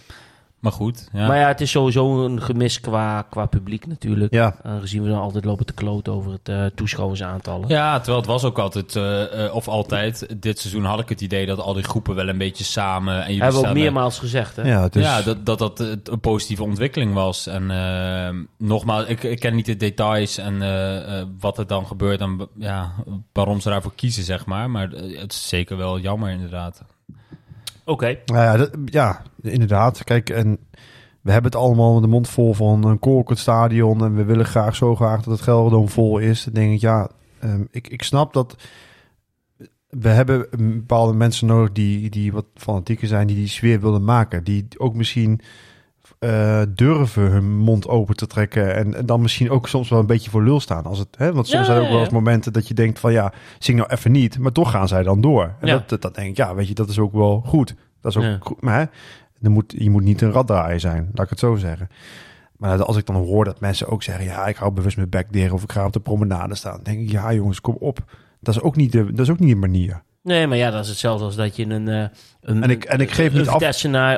Maar 0.63 0.71
goed, 0.71 1.09
ja. 1.13 1.27
Maar 1.27 1.37
ja, 1.37 1.47
het 1.47 1.61
is 1.61 1.71
sowieso 1.71 2.25
een 2.25 2.41
gemis 2.41 2.79
qua, 2.79 3.21
qua 3.29 3.45
publiek 3.45 3.87
natuurlijk. 3.87 4.33
Ja. 4.33 4.55
Aangezien 4.63 5.03
we 5.03 5.09
dan 5.09 5.19
altijd 5.19 5.45
lopen 5.45 5.65
te 5.65 5.73
kloten 5.73 6.13
over 6.13 6.31
het 6.31 6.49
eh 6.49 6.65
toeschouwersaantallen. 6.75 7.69
Ja, 7.69 7.95
terwijl 7.95 8.17
het 8.17 8.27
was 8.27 8.43
ook 8.43 8.59
altijd, 8.59 8.95
eh, 8.95 9.45
eh, 9.45 9.55
of 9.55 9.67
altijd, 9.67 10.41
dit 10.41 10.59
seizoen 10.59 10.83
had 10.83 10.99
ik 10.99 11.09
het 11.09 11.21
idee 11.21 11.45
dat 11.45 11.59
al 11.59 11.73
die 11.73 11.83
groepen 11.83 12.15
wel 12.15 12.27
een 12.27 12.37
beetje 12.37 12.63
samen... 12.63 13.13
En 13.13 13.27
jullie 13.27 13.41
Hebben 13.41 13.61
we 13.61 13.67
ook 13.67 13.73
meermaals 13.73 14.19
gezegd, 14.19 14.55
hè? 14.55 14.61
Ja, 14.61 14.87
is, 14.91 15.01
Ja, 15.01 15.21
dat 15.21 15.45
dat, 15.45 15.59
dat 15.59 15.77
het 15.77 16.09
een 16.09 16.19
positieve 16.19 16.63
ontwikkeling 16.63 17.13
was. 17.13 17.47
En 17.47 17.71
eh, 17.71 18.35
nogmaals, 18.57 19.05
ik, 19.05 19.23
ik 19.23 19.39
ken 19.39 19.55
niet 19.55 19.65
de 19.65 19.77
details 19.77 20.37
en 20.37 20.61
eh, 20.61 21.19
eh, 21.19 21.27
wat 21.39 21.57
er 21.57 21.67
dan 21.67 21.87
gebeurt 21.87 22.19
en 22.19 22.47
ja, 22.55 22.93
waarom 23.33 23.59
ze 23.59 23.69
daarvoor 23.69 23.95
kiezen, 23.95 24.23
zeg 24.23 24.45
maar. 24.45 24.69
Maar 24.69 24.89
het 24.89 25.31
is 25.31 25.47
zeker 25.47 25.77
wel 25.77 25.99
jammer, 25.99 26.29
inderdaad. 26.31 26.83
Oké. 27.85 28.19
Nou 28.25 28.69
ja, 28.85 29.21
inderdaad. 29.41 30.03
Kijk, 30.03 30.29
en 30.29 30.59
we 31.21 31.31
hebben 31.31 31.51
het 31.51 31.61
allemaal 31.61 32.01
de 32.01 32.07
mond 32.07 32.29
vol 32.29 32.53
van 32.53 32.83
een 32.85 32.99
Corkert 32.99 33.39
stadion. 33.39 34.03
En 34.03 34.15
we 34.15 34.23
willen 34.23 34.45
graag 34.45 34.75
zo 34.75 34.95
graag 34.95 35.23
dat 35.23 35.33
het 35.33 35.41
Gelderdoom 35.41 35.89
vol 35.89 36.17
is. 36.17 36.43
Dan 36.43 36.53
denk 36.53 36.73
ik, 36.73 36.81
ja, 36.81 37.09
ehm, 37.39 37.63
ik, 37.71 37.87
ik 37.87 38.03
snap 38.03 38.33
dat... 38.33 38.55
We 39.89 40.09
hebben 40.09 40.47
bepaalde 40.51 41.13
mensen 41.13 41.47
nodig 41.47 41.71
die, 41.71 42.09
die 42.09 42.33
wat 42.33 42.45
fanatieker 42.55 43.07
zijn, 43.07 43.27
die 43.27 43.35
die 43.35 43.47
sfeer 43.47 43.81
willen 43.81 44.03
maken. 44.03 44.43
Die 44.43 44.67
ook 44.77 44.93
misschien 44.93 45.41
eh, 46.23 46.61
durven 46.69 47.31
hun 47.31 47.57
mond 47.57 47.87
open 47.87 48.15
te 48.15 48.27
trekken. 48.27 48.75
En, 48.75 48.95
en 48.95 49.05
dan 49.05 49.21
misschien 49.21 49.49
ook 49.49 49.67
soms 49.67 49.89
wel 49.89 49.99
een 49.99 50.05
beetje 50.05 50.29
voor 50.29 50.43
lul 50.43 50.59
staan. 50.59 50.83
Als 50.83 50.99
het, 50.99 51.17
hè? 51.17 51.33
Want 51.33 51.47
soms 51.47 51.59
Ja, 51.59 51.65
zijn 51.65 51.77
er 51.77 51.83
ook 51.83 51.91
wel 51.91 51.99
eens 51.99 52.09
momenten 52.09 52.53
dat 52.53 52.67
je 52.67 52.73
denkt 52.73 52.99
van 52.99 53.11
ja, 53.11 53.33
zing 53.59 53.77
nou 53.77 53.89
even 53.89 54.11
niet. 54.11 54.39
Maar 54.39 54.51
toch 54.51 54.71
gaan 54.71 54.87
zij 54.87 55.03
dan 55.03 55.21
door. 55.21 55.55
En 55.59 55.67
dat, 55.67 55.89
dat, 55.89 56.01
dat 56.01 56.15
denk 56.15 56.29
ik, 56.29 56.37
ja, 56.37 56.55
weet 56.55 56.67
je, 56.67 56.73
dat 56.73 56.89
is 56.89 56.99
ook 56.99 57.13
wel 57.13 57.43
goed. 57.45 57.75
Dat 58.01 58.15
is 58.15 58.23
ook 58.23 58.45
goed. 58.45 58.61
Maar 58.61 58.79
hè, 58.79 58.85
dan 59.39 59.51
moet, 59.51 59.73
je 59.77 59.89
moet 59.89 60.03
niet 60.03 60.21
een 60.21 60.31
raddraaier 60.31 60.79
zijn, 60.79 61.09
laat 61.13 61.23
ik 61.23 61.29
het 61.29 61.39
zo 61.39 61.55
zeggen. 61.55 61.89
Maar 62.57 62.83
als 62.83 62.97
ik 62.97 63.05
dan 63.05 63.15
hoor 63.15 63.45
dat 63.45 63.59
mensen 63.59 63.87
ook 63.87 64.03
zeggen... 64.03 64.25
ja, 64.25 64.47
ik 64.47 64.55
hou 64.55 64.71
bewust 64.71 64.97
mijn 64.97 65.09
bek 65.09 65.27
dicht 65.31 65.51
of 65.51 65.63
ik 65.63 65.71
ga 65.71 65.85
op 65.85 65.93
de 65.93 65.99
promenade 65.99 66.55
staan... 66.55 66.73
dan 66.73 66.83
denk 66.83 66.99
ik, 66.99 67.11
ja 67.11 67.33
jongens, 67.33 67.61
kom 67.61 67.75
op. 67.79 67.99
Dat 68.39 68.55
is 68.55 68.61
ook 68.61 68.75
niet 68.75 68.91
de, 68.91 69.05
dat 69.05 69.19
is 69.19 69.31
ook 69.31 69.39
niet 69.39 69.49
de 69.49 69.55
manier. 69.55 70.03
Nee, 70.23 70.47
maar 70.47 70.57
ja, 70.57 70.71
dat 70.71 70.83
is 70.83 70.89
hetzelfde 70.89 71.25
als 71.25 71.35
dat 71.35 71.55
je 71.55 71.65
een, 71.65 71.87
eh 71.87 72.05
een, 72.41 72.63
En 72.63 72.69
ik- 72.69 72.83
en 72.83 72.99
ik 72.99 73.11
geef 73.11 73.31
een 73.31 73.37
niet 73.39 73.47
af- 73.47 73.53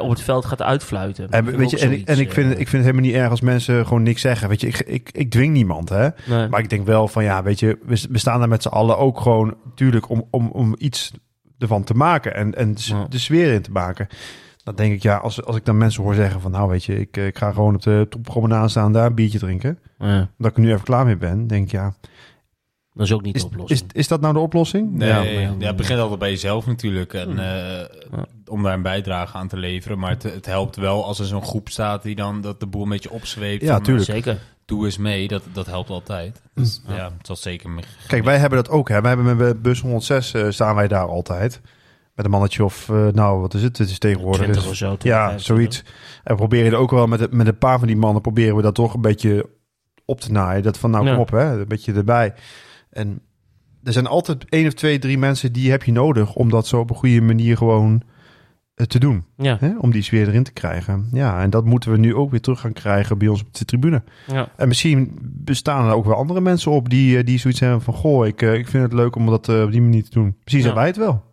op 0.02 0.10
het 0.10 0.22
veld 0.22 0.46
gaat 0.46 0.62
uitfluiten. 0.62 1.30
En, 1.30 1.46
weet 1.58 1.70
je, 1.70 1.80
en, 1.80 1.92
ik- 1.92 2.08
en 2.08 2.20
ik, 2.20 2.32
vind, 2.32 2.46
eh, 2.54 2.60
ik 2.60 2.68
vind 2.68 2.72
het 2.72 2.92
helemaal 2.92 3.02
niet 3.12 3.14
erg 3.14 3.30
als 3.30 3.42
mensen 3.42 3.86
gewoon 3.88 4.04
niks 4.04 4.22
zeggen. 4.22 4.50
Weet 4.50 4.62
je, 4.62 4.68
ik, 4.68 4.80
ik, 4.80 5.10
ik 5.12 5.32
dwing 5.32 5.54
niemand, 5.54 5.90
hè. 5.90 6.08
nee. 6.26 6.48
Maar 6.48 6.60
ik 6.60 6.70
denk 6.70 6.86
wel 6.86 7.08
van, 7.08 7.24
ja, 7.24 7.44
weet 7.44 7.60
je... 7.60 7.78
we, 7.86 8.06
we 8.10 8.18
staan 8.18 8.40
daar 8.40 8.48
met 8.48 8.62
z'n 8.62 8.68
allen 8.68 8.98
ook 8.98 9.20
gewoon... 9.22 9.56
natuurlijk 9.66 10.10
om, 10.10 10.28
om, 10.32 10.50
om 10.52 10.76
iets 10.78 11.12
ervan 11.60 11.84
te 11.84 11.94
maken... 11.94 12.36
en, 12.36 12.54
en 12.56 12.74
de, 13.10 13.18
sfeer 13.18 13.54
in 13.54 13.62
te 13.62 13.72
maken. 13.72 14.08
Dan 14.64 14.76
denk 14.76 14.94
ik, 14.94 15.02
ja, 15.02 15.16
als, 15.18 15.44
als 15.44 15.56
ik 15.56 15.66
dan 15.66 15.78
mensen 15.78 16.04
hoor 16.04 16.14
zeggen 16.14 16.42
van... 16.42 16.52
nou, 16.52 16.70
weet 16.70 16.84
je, 16.84 17.00
ik, 17.00 17.18
eh, 17.18 17.26
ik 17.26 17.38
ga 17.38 17.52
gewoon 17.52 17.76
op 17.76 17.82
de, 17.82 18.02
op 18.06 18.12
de 18.12 18.32
promenade 18.32 18.68
staan... 18.68 18.94
daar 18.94 19.06
een 19.06 19.16
biertje 19.16 19.40
drinken... 19.40 19.80
Ja, 20.00 20.30
dat 20.38 20.52
ik 20.52 20.58
nu 20.58 20.72
even 20.72 20.84
klaar 20.86 21.06
mee 21.06 21.18
ben, 21.18 21.48
denk 21.48 21.66
ik, 21.66 21.72
ja... 21.72 21.94
dat 22.96 23.06
is 23.06 23.14
ook 23.14 23.22
niet 23.22 23.36
Is, 23.36 23.42
de 23.42 23.48
oplossing. 23.48 23.82
is, 23.94 24.00
is 24.00 24.08
dat 24.08 24.22
nou 24.22 24.34
de 24.34 24.40
oplossing? 24.40 24.92
Nee, 24.92 25.10
Ja. 25.10 25.22
ja, 25.60 25.68
het 25.68 25.76
begint 25.76 26.00
altijd 26.00 26.20
bij 26.20 26.30
jezelf 26.30 26.66
natuurlijk. 26.66 27.14
En, 27.14 27.30
Hmm. 27.30 27.40
eh, 27.40 27.46
Ja. 28.12 28.26
Om 28.48 28.64
daar 28.64 28.74
een 28.74 28.82
bijdrage 28.82 29.38
aan 29.38 29.48
te 29.48 29.58
leveren. 29.58 30.00
Maar 30.00 30.10
het, 30.10 30.24
het 30.24 30.46
helpt 30.46 30.76
wel 30.76 31.06
als 31.06 31.20
er 31.20 31.26
zo'n 31.26 31.44
groep 31.44 31.70
staat 31.70 32.04
die 32.04 32.16
dan 32.16 32.42
dat 32.42 32.60
de 32.60 32.66
boel 32.68 32.84
een 32.84 32.90
beetje 32.90 33.12
opzweept. 33.12 33.62
Ja, 33.62 33.74
van, 33.74 33.84
tuurlijk. 33.84 34.06
Zeker. 34.06 34.38
Doe 34.66 34.86
eens 34.86 34.98
mee, 34.98 35.28
dat, 35.28 35.42
dat 35.54 35.66
helpt 35.66 35.90
altijd. 35.90 36.42
Dus, 36.54 36.82
ja. 36.88 37.12
het 37.18 37.26
zal 37.28 37.36
zeker 37.36 37.70
mee. 37.70 37.84
Kijk, 38.08 38.24
wij 38.24 38.38
hebben 38.38 38.64
dat 38.64 38.74
ook. 38.74 38.90
Hè. 38.90 39.02
Wij 39.02 39.12
hebben 39.16 39.38
met 39.38 39.62
bus 39.62 39.82
106 39.82 40.34
eh, 40.34 40.46
staan 40.50 40.76
wij 40.76 40.88
daar 40.88 41.08
altijd. 41.08 41.62
Met 42.16 42.26
een 42.26 42.32
mannetje 42.32 42.64
of, 42.64 42.90
eh, 42.90 43.08
nou, 43.08 43.40
wat 43.42 43.54
is 43.54 43.62
het? 43.64 43.78
Het 43.78 43.90
is 43.90 44.00
tegenwoordig. 44.00 44.42
20 44.42 44.64
is- 44.64 44.70
of 44.70 44.76
zo. 44.76 44.90
ja, 45.00 45.28
25. 45.30 45.42
zoiets. 45.46 45.80
En 46.24 46.32
we 46.32 46.36
proberen 46.36 46.72
er 46.72 46.78
ook 46.78 46.92
wel 46.92 47.08
met, 47.08 47.32
met 47.32 47.48
een 47.48 47.58
paar 47.58 47.78
van 47.80 47.88
die 47.88 47.98
mannen 47.98 48.22
proberen 48.22 48.56
we 48.56 48.62
dat 48.62 48.76
toch 48.76 48.94
een 48.94 49.02
beetje 49.02 49.50
op 50.06 50.22
te 50.22 50.32
naaien. 50.32 50.64
Dat 50.64 50.78
van, 50.78 50.92
nou, 50.92 51.06
Ja. 51.06 51.12
kom 51.12 51.20
op, 51.22 51.32
hè, 51.32 51.60
een 51.60 51.68
beetje 51.68 51.94
erbij. 51.94 52.34
En 52.96 53.20
er 53.84 53.94
zijn 53.94 54.08
altijd 54.08 54.46
één 54.50 54.68
of 54.68 54.74
twee, 54.74 55.00
drie 55.00 55.18
mensen 55.18 55.54
die 55.54 55.72
heb 55.72 55.84
je 55.84 55.92
nodig 55.92 56.36
om 56.36 56.50
dat 56.50 56.68
zo 56.68 56.80
op 56.80 56.90
een 56.90 56.96
goede 56.96 57.22
manier 57.22 57.58
gewoon 57.58 58.02
eh, 58.76 58.86
te 58.86 59.00
doen. 59.00 59.24
Ja, 59.38 59.58
Hè? 59.60 59.78
Om 59.80 59.92
die 59.92 60.02
sfeer 60.02 60.28
erin 60.28 60.44
te 60.44 60.52
krijgen. 60.54 61.08
Ja, 61.12 61.42
en 61.42 61.50
dat 61.50 61.66
moeten 61.66 61.92
we 61.92 61.98
nu 61.98 62.16
ook 62.16 62.32
weer 62.32 62.42
terug 62.42 62.60
gaan 62.60 62.74
krijgen 62.74 63.18
bij 63.18 63.28
ons 63.28 63.42
op 63.42 63.54
de 63.54 63.66
tribune. 63.66 64.04
ja. 64.28 64.50
En 64.58 64.68
misschien 64.68 65.18
bestaan 65.22 65.88
er 65.88 65.94
ook 65.96 66.06
wel 66.06 66.16
andere 66.16 66.42
mensen 66.42 66.72
op 66.72 66.90
die, 66.90 67.18
eh, 67.18 67.26
die 67.26 67.40
zoiets 67.40 67.60
hebben 67.60 67.82
van... 67.82 67.94
Goh, 67.94 68.28
ik, 68.28 68.42
eh, 68.42 68.54
ik 68.54 68.68
vind 68.68 68.84
het 68.84 68.94
leuk 68.94 69.16
om 69.16 69.26
dat 69.26 69.50
op 69.50 69.72
die 69.72 69.82
manier 69.82 70.04
te 70.04 70.10
doen. 70.10 70.36
Misschien 70.44 70.62
zijn 70.62 70.74
Ja. 70.74 70.80
wij 70.80 70.88
het 70.88 70.98
wel. 70.98 71.24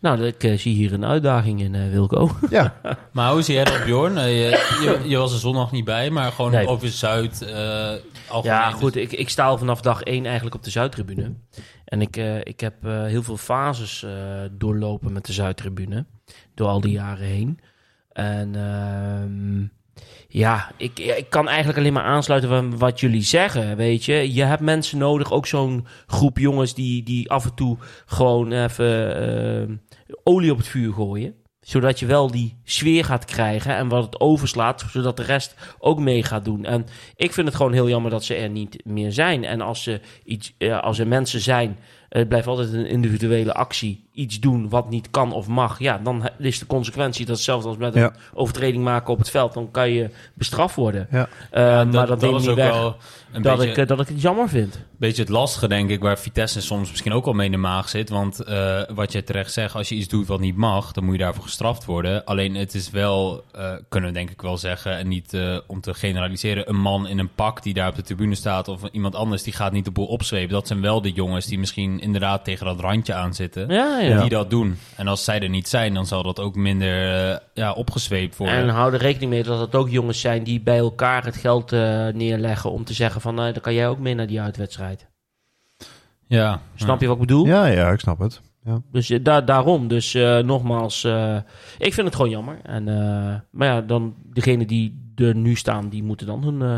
Nou, 0.00 0.22
ik 0.26 0.44
eh, 0.44 0.58
zie 0.58 0.74
hier 0.74 0.92
een 0.92 1.04
uitdaging 1.04 1.60
in, 1.60 1.74
eh, 1.74 1.90
Wilco. 1.90 2.30
Ja, 2.50 2.74
Maar 3.12 3.32
hoe 3.32 3.42
zie 3.42 3.54
jij 3.54 3.64
dat, 3.64 3.84
Bjorn? 3.84 4.18
Eh, 4.18 4.26
je, 4.50 4.50
je, 4.82 5.08
je 5.08 5.16
was 5.16 5.32
er 5.32 5.38
zondag 5.38 5.72
niet 5.72 5.84
bij, 5.84 6.10
maar 6.10 6.32
gewoon 6.32 6.50
Nee. 6.50 6.66
over 6.66 6.88
Zuid. 6.88 7.42
eh. 7.42 7.92
Ja, 8.42 8.70
goed. 8.70 8.96
Ik, 8.96 9.12
ik 9.12 9.28
sta 9.28 9.46
al 9.46 9.58
vanaf 9.58 9.80
dag 9.80 10.02
één 10.02 10.24
eigenlijk 10.24 10.54
op 10.54 10.62
de 10.64 10.70
Zuidtribune. 10.70 11.32
En 11.84 12.00
ik, 12.00 12.16
eh, 12.16 12.38
ik 12.38 12.60
heb 12.60 12.84
eh, 12.86 13.04
heel 13.04 13.22
veel 13.22 13.36
fases 13.36 14.02
eh, 14.02 14.10
doorlopen 14.52 15.12
met 15.12 15.26
de 15.26 15.32
Zuidtribune. 15.32 16.06
Door 16.54 16.68
al 16.68 16.80
die 16.80 16.92
jaren 16.92 17.26
heen. 17.26 17.58
En 18.12 18.54
ehm, 18.56 19.62
ja, 20.32 20.70
ik, 20.76 20.98
ik 20.98 21.30
kan 21.30 21.48
eigenlijk 21.48 21.78
alleen 21.78 21.92
maar 21.92 22.02
aansluiten 22.02 22.50
van 22.50 22.78
wat 22.78 23.00
jullie 23.00 23.22
zeggen, 23.22 23.76
weet 23.76 24.04
je. 24.04 24.34
Je 24.34 24.42
hebt 24.42 24.62
mensen 24.62 24.98
nodig, 24.98 25.32
ook 25.32 25.46
zo'n 25.46 25.86
groep 26.06 26.38
jongens 26.38 26.74
die, 26.74 27.02
die 27.02 27.30
af 27.30 27.44
en 27.44 27.54
toe 27.54 27.76
gewoon 28.06 28.52
even 28.52 29.16
eh, 29.68 29.76
olie 30.24 30.50
op 30.52 30.56
het 30.56 30.66
vuur 30.66 30.92
gooien. 30.92 31.34
Zodat 31.60 31.98
je 31.98 32.06
wel 32.06 32.30
die 32.30 32.60
sfeer 32.64 33.04
gaat 33.04 33.24
krijgen 33.24 33.76
en 33.76 33.88
wat 33.88 34.04
het 34.04 34.20
overslaat, 34.20 34.84
zodat 34.90 35.16
de 35.16 35.22
rest 35.22 35.54
ook 35.78 35.98
mee 35.98 36.22
gaat 36.22 36.44
doen. 36.44 36.64
En 36.64 36.86
ik 37.16 37.32
vind 37.32 37.46
het 37.46 37.56
gewoon 37.56 37.72
heel 37.72 37.88
jammer 37.88 38.10
dat 38.10 38.24
ze 38.24 38.34
er 38.34 38.50
niet 38.50 38.84
meer 38.84 39.12
zijn. 39.12 39.44
En 39.44 39.60
als, 39.60 39.82
ze 39.82 40.00
iets, 40.24 40.54
eh, 40.58 40.80
als 40.80 40.98
er 40.98 41.08
mensen 41.08 41.40
zijn 41.40 41.78
het 42.18 42.28
blijft 42.28 42.46
altijd 42.46 42.72
een 42.72 42.86
individuele 42.86 43.54
actie. 43.54 44.04
Iets 44.12 44.40
doen 44.40 44.68
wat 44.68 44.90
niet 44.90 45.10
kan 45.10 45.32
of 45.32 45.46
mag. 45.46 45.78
Ja, 45.78 46.00
dan 46.04 46.28
is 46.38 46.58
de 46.58 46.66
consequentie 46.66 47.26
dat 47.26 47.36
hetzelfde 47.36 47.68
als 47.68 47.76
met 47.76 47.94
Ja. 47.94 48.04
een 48.04 48.12
overtreding 48.34 48.84
maken 48.84 49.12
op 49.12 49.18
het 49.18 49.30
veld. 49.30 49.54
Dan 49.54 49.70
kan 49.70 49.90
je 49.90 50.10
bestraft 50.34 50.74
worden. 50.74 51.06
Ja. 51.10 51.28
Eh, 51.50 51.62
Ja, 51.62 51.84
maar 51.84 52.06
dat, 52.06 52.20
neemt 52.20 52.32
was 52.32 52.40
niet 52.42 52.50
ook 52.50 52.56
weg 52.56 52.72
wel 52.72 52.96
een 53.32 53.42
dat, 53.42 53.56
beetje, 53.56 53.70
ik, 53.70 53.76
eh, 53.78 53.86
dat 53.86 54.00
ik 54.00 54.08
het 54.08 54.22
jammer 54.22 54.48
vind. 54.48 54.80
beetje 54.98 55.22
het 55.22 55.30
lastige, 55.30 55.68
denk 55.68 55.90
ik, 55.90 56.00
waar 56.00 56.18
Vitesse 56.18 56.60
soms 56.60 56.90
misschien 56.90 57.12
ook 57.12 57.26
al 57.26 57.32
mee 57.32 57.46
in 57.46 57.52
de 57.52 57.58
maag 57.58 57.88
zit. 57.88 58.08
Want 58.08 58.40
eh, 58.40 58.80
wat 58.94 59.12
je 59.12 59.24
terecht 59.24 59.52
zegt, 59.52 59.74
als 59.74 59.88
je 59.88 59.94
iets 59.94 60.08
doet 60.08 60.26
wat 60.26 60.40
niet 60.40 60.56
mag, 60.56 60.92
dan 60.92 61.04
moet 61.04 61.12
je 61.14 61.20
daarvoor 61.20 61.42
gestraft 61.44 61.84
worden. 61.84 62.24
Alleen 62.24 62.54
het 62.54 62.74
is 62.74 62.90
wel, 62.90 63.44
eh, 63.52 63.72
kunnen 63.88 64.08
we 64.10 64.16
denk 64.16 64.30
ik 64.30 64.42
wel 64.42 64.56
zeggen, 64.58 64.96
en 64.98 65.08
niet 65.08 65.34
eh, 65.34 65.58
om 65.66 65.80
te 65.80 65.94
generaliseren, 65.94 66.68
een 66.68 66.80
man 66.80 67.06
in 67.06 67.18
een 67.18 67.34
pak 67.34 67.62
die 67.62 67.74
daar 67.74 67.88
op 67.88 67.96
de 67.96 68.02
tribune 68.02 68.34
staat 68.34 68.68
of 68.68 68.80
iemand 68.92 69.14
anders, 69.14 69.42
die 69.42 69.52
gaat 69.52 69.72
niet 69.72 69.84
de 69.84 69.90
boel 69.90 70.06
opzwepen. 70.06 70.52
Dat 70.52 70.66
zijn 70.66 70.80
wel 70.80 71.02
de 71.02 71.12
jongens 71.12 71.46
die 71.46 71.58
misschien 71.58 72.00
inderdaad 72.02 72.44
tegen 72.44 72.66
dat 72.66 72.80
randje 72.80 73.14
aan 73.14 73.34
zitten. 73.34 73.68
Ja, 73.68 73.98
ja. 73.98 74.20
Die 74.20 74.30
dat 74.30 74.50
doen. 74.50 74.76
En 74.96 75.08
als 75.08 75.24
zij 75.24 75.40
er 75.40 75.48
niet 75.48 75.68
zijn, 75.68 75.94
dan 75.94 76.06
zal 76.06 76.22
dat 76.22 76.40
ook 76.40 76.54
minder 76.54 77.30
eh, 77.30 77.36
ja, 77.54 77.72
opgezweept 77.72 78.36
worden. 78.36 78.56
En 78.56 78.68
hou 78.68 78.92
er 78.92 79.00
rekening 79.00 79.30
mee 79.30 79.42
dat 79.42 79.60
het 79.60 79.74
ook 79.74 79.88
jongens 79.88 80.20
zijn 80.20 80.42
die 80.42 80.60
bij 80.60 80.78
elkaar 80.78 81.24
het 81.24 81.36
geld 81.36 81.72
eh, 81.72 82.08
neerleggen 82.08 82.70
om 82.70 82.84
te 82.84 82.94
zeggen 82.94 83.20
van, 83.20 83.34
nou, 83.34 83.52
dan 83.52 83.62
kan 83.62 83.74
jij 83.74 83.88
ook 83.88 83.98
mee 83.98 84.14
naar 84.14 84.26
die 84.26 84.40
uitwedstrijd. 84.40 85.06
ja, 86.26 86.60
Snap 86.74 87.00
je 87.00 87.06
wat 87.06 87.14
ik 87.14 87.20
bedoel? 87.26 87.46
Ja, 87.46 87.66
ja, 87.66 87.90
ik 87.90 88.00
snap 88.00 88.18
het. 88.18 88.40
Ja. 88.64 88.82
Dus 88.92 89.10
eh, 89.10 89.18
daar 89.22 89.44
daarom. 89.44 89.88
Dus 89.88 90.14
eh, 90.14 90.38
nogmaals, 90.38 91.04
eh, 91.04 91.36
ik 91.78 91.94
vind 91.94 92.06
het 92.06 92.16
gewoon 92.16 92.30
jammer. 92.30 92.58
En, 92.62 92.88
eh, 92.88 93.34
maar 93.50 93.68
ja, 93.68 93.80
dan 93.80 94.14
degenen 94.24 94.66
die 94.66 95.12
er 95.14 95.36
nu 95.36 95.54
staan, 95.54 95.88
die 95.88 96.02
moeten 96.02 96.26
dan 96.26 96.42
hun 96.42 96.60
uh, 96.60 96.76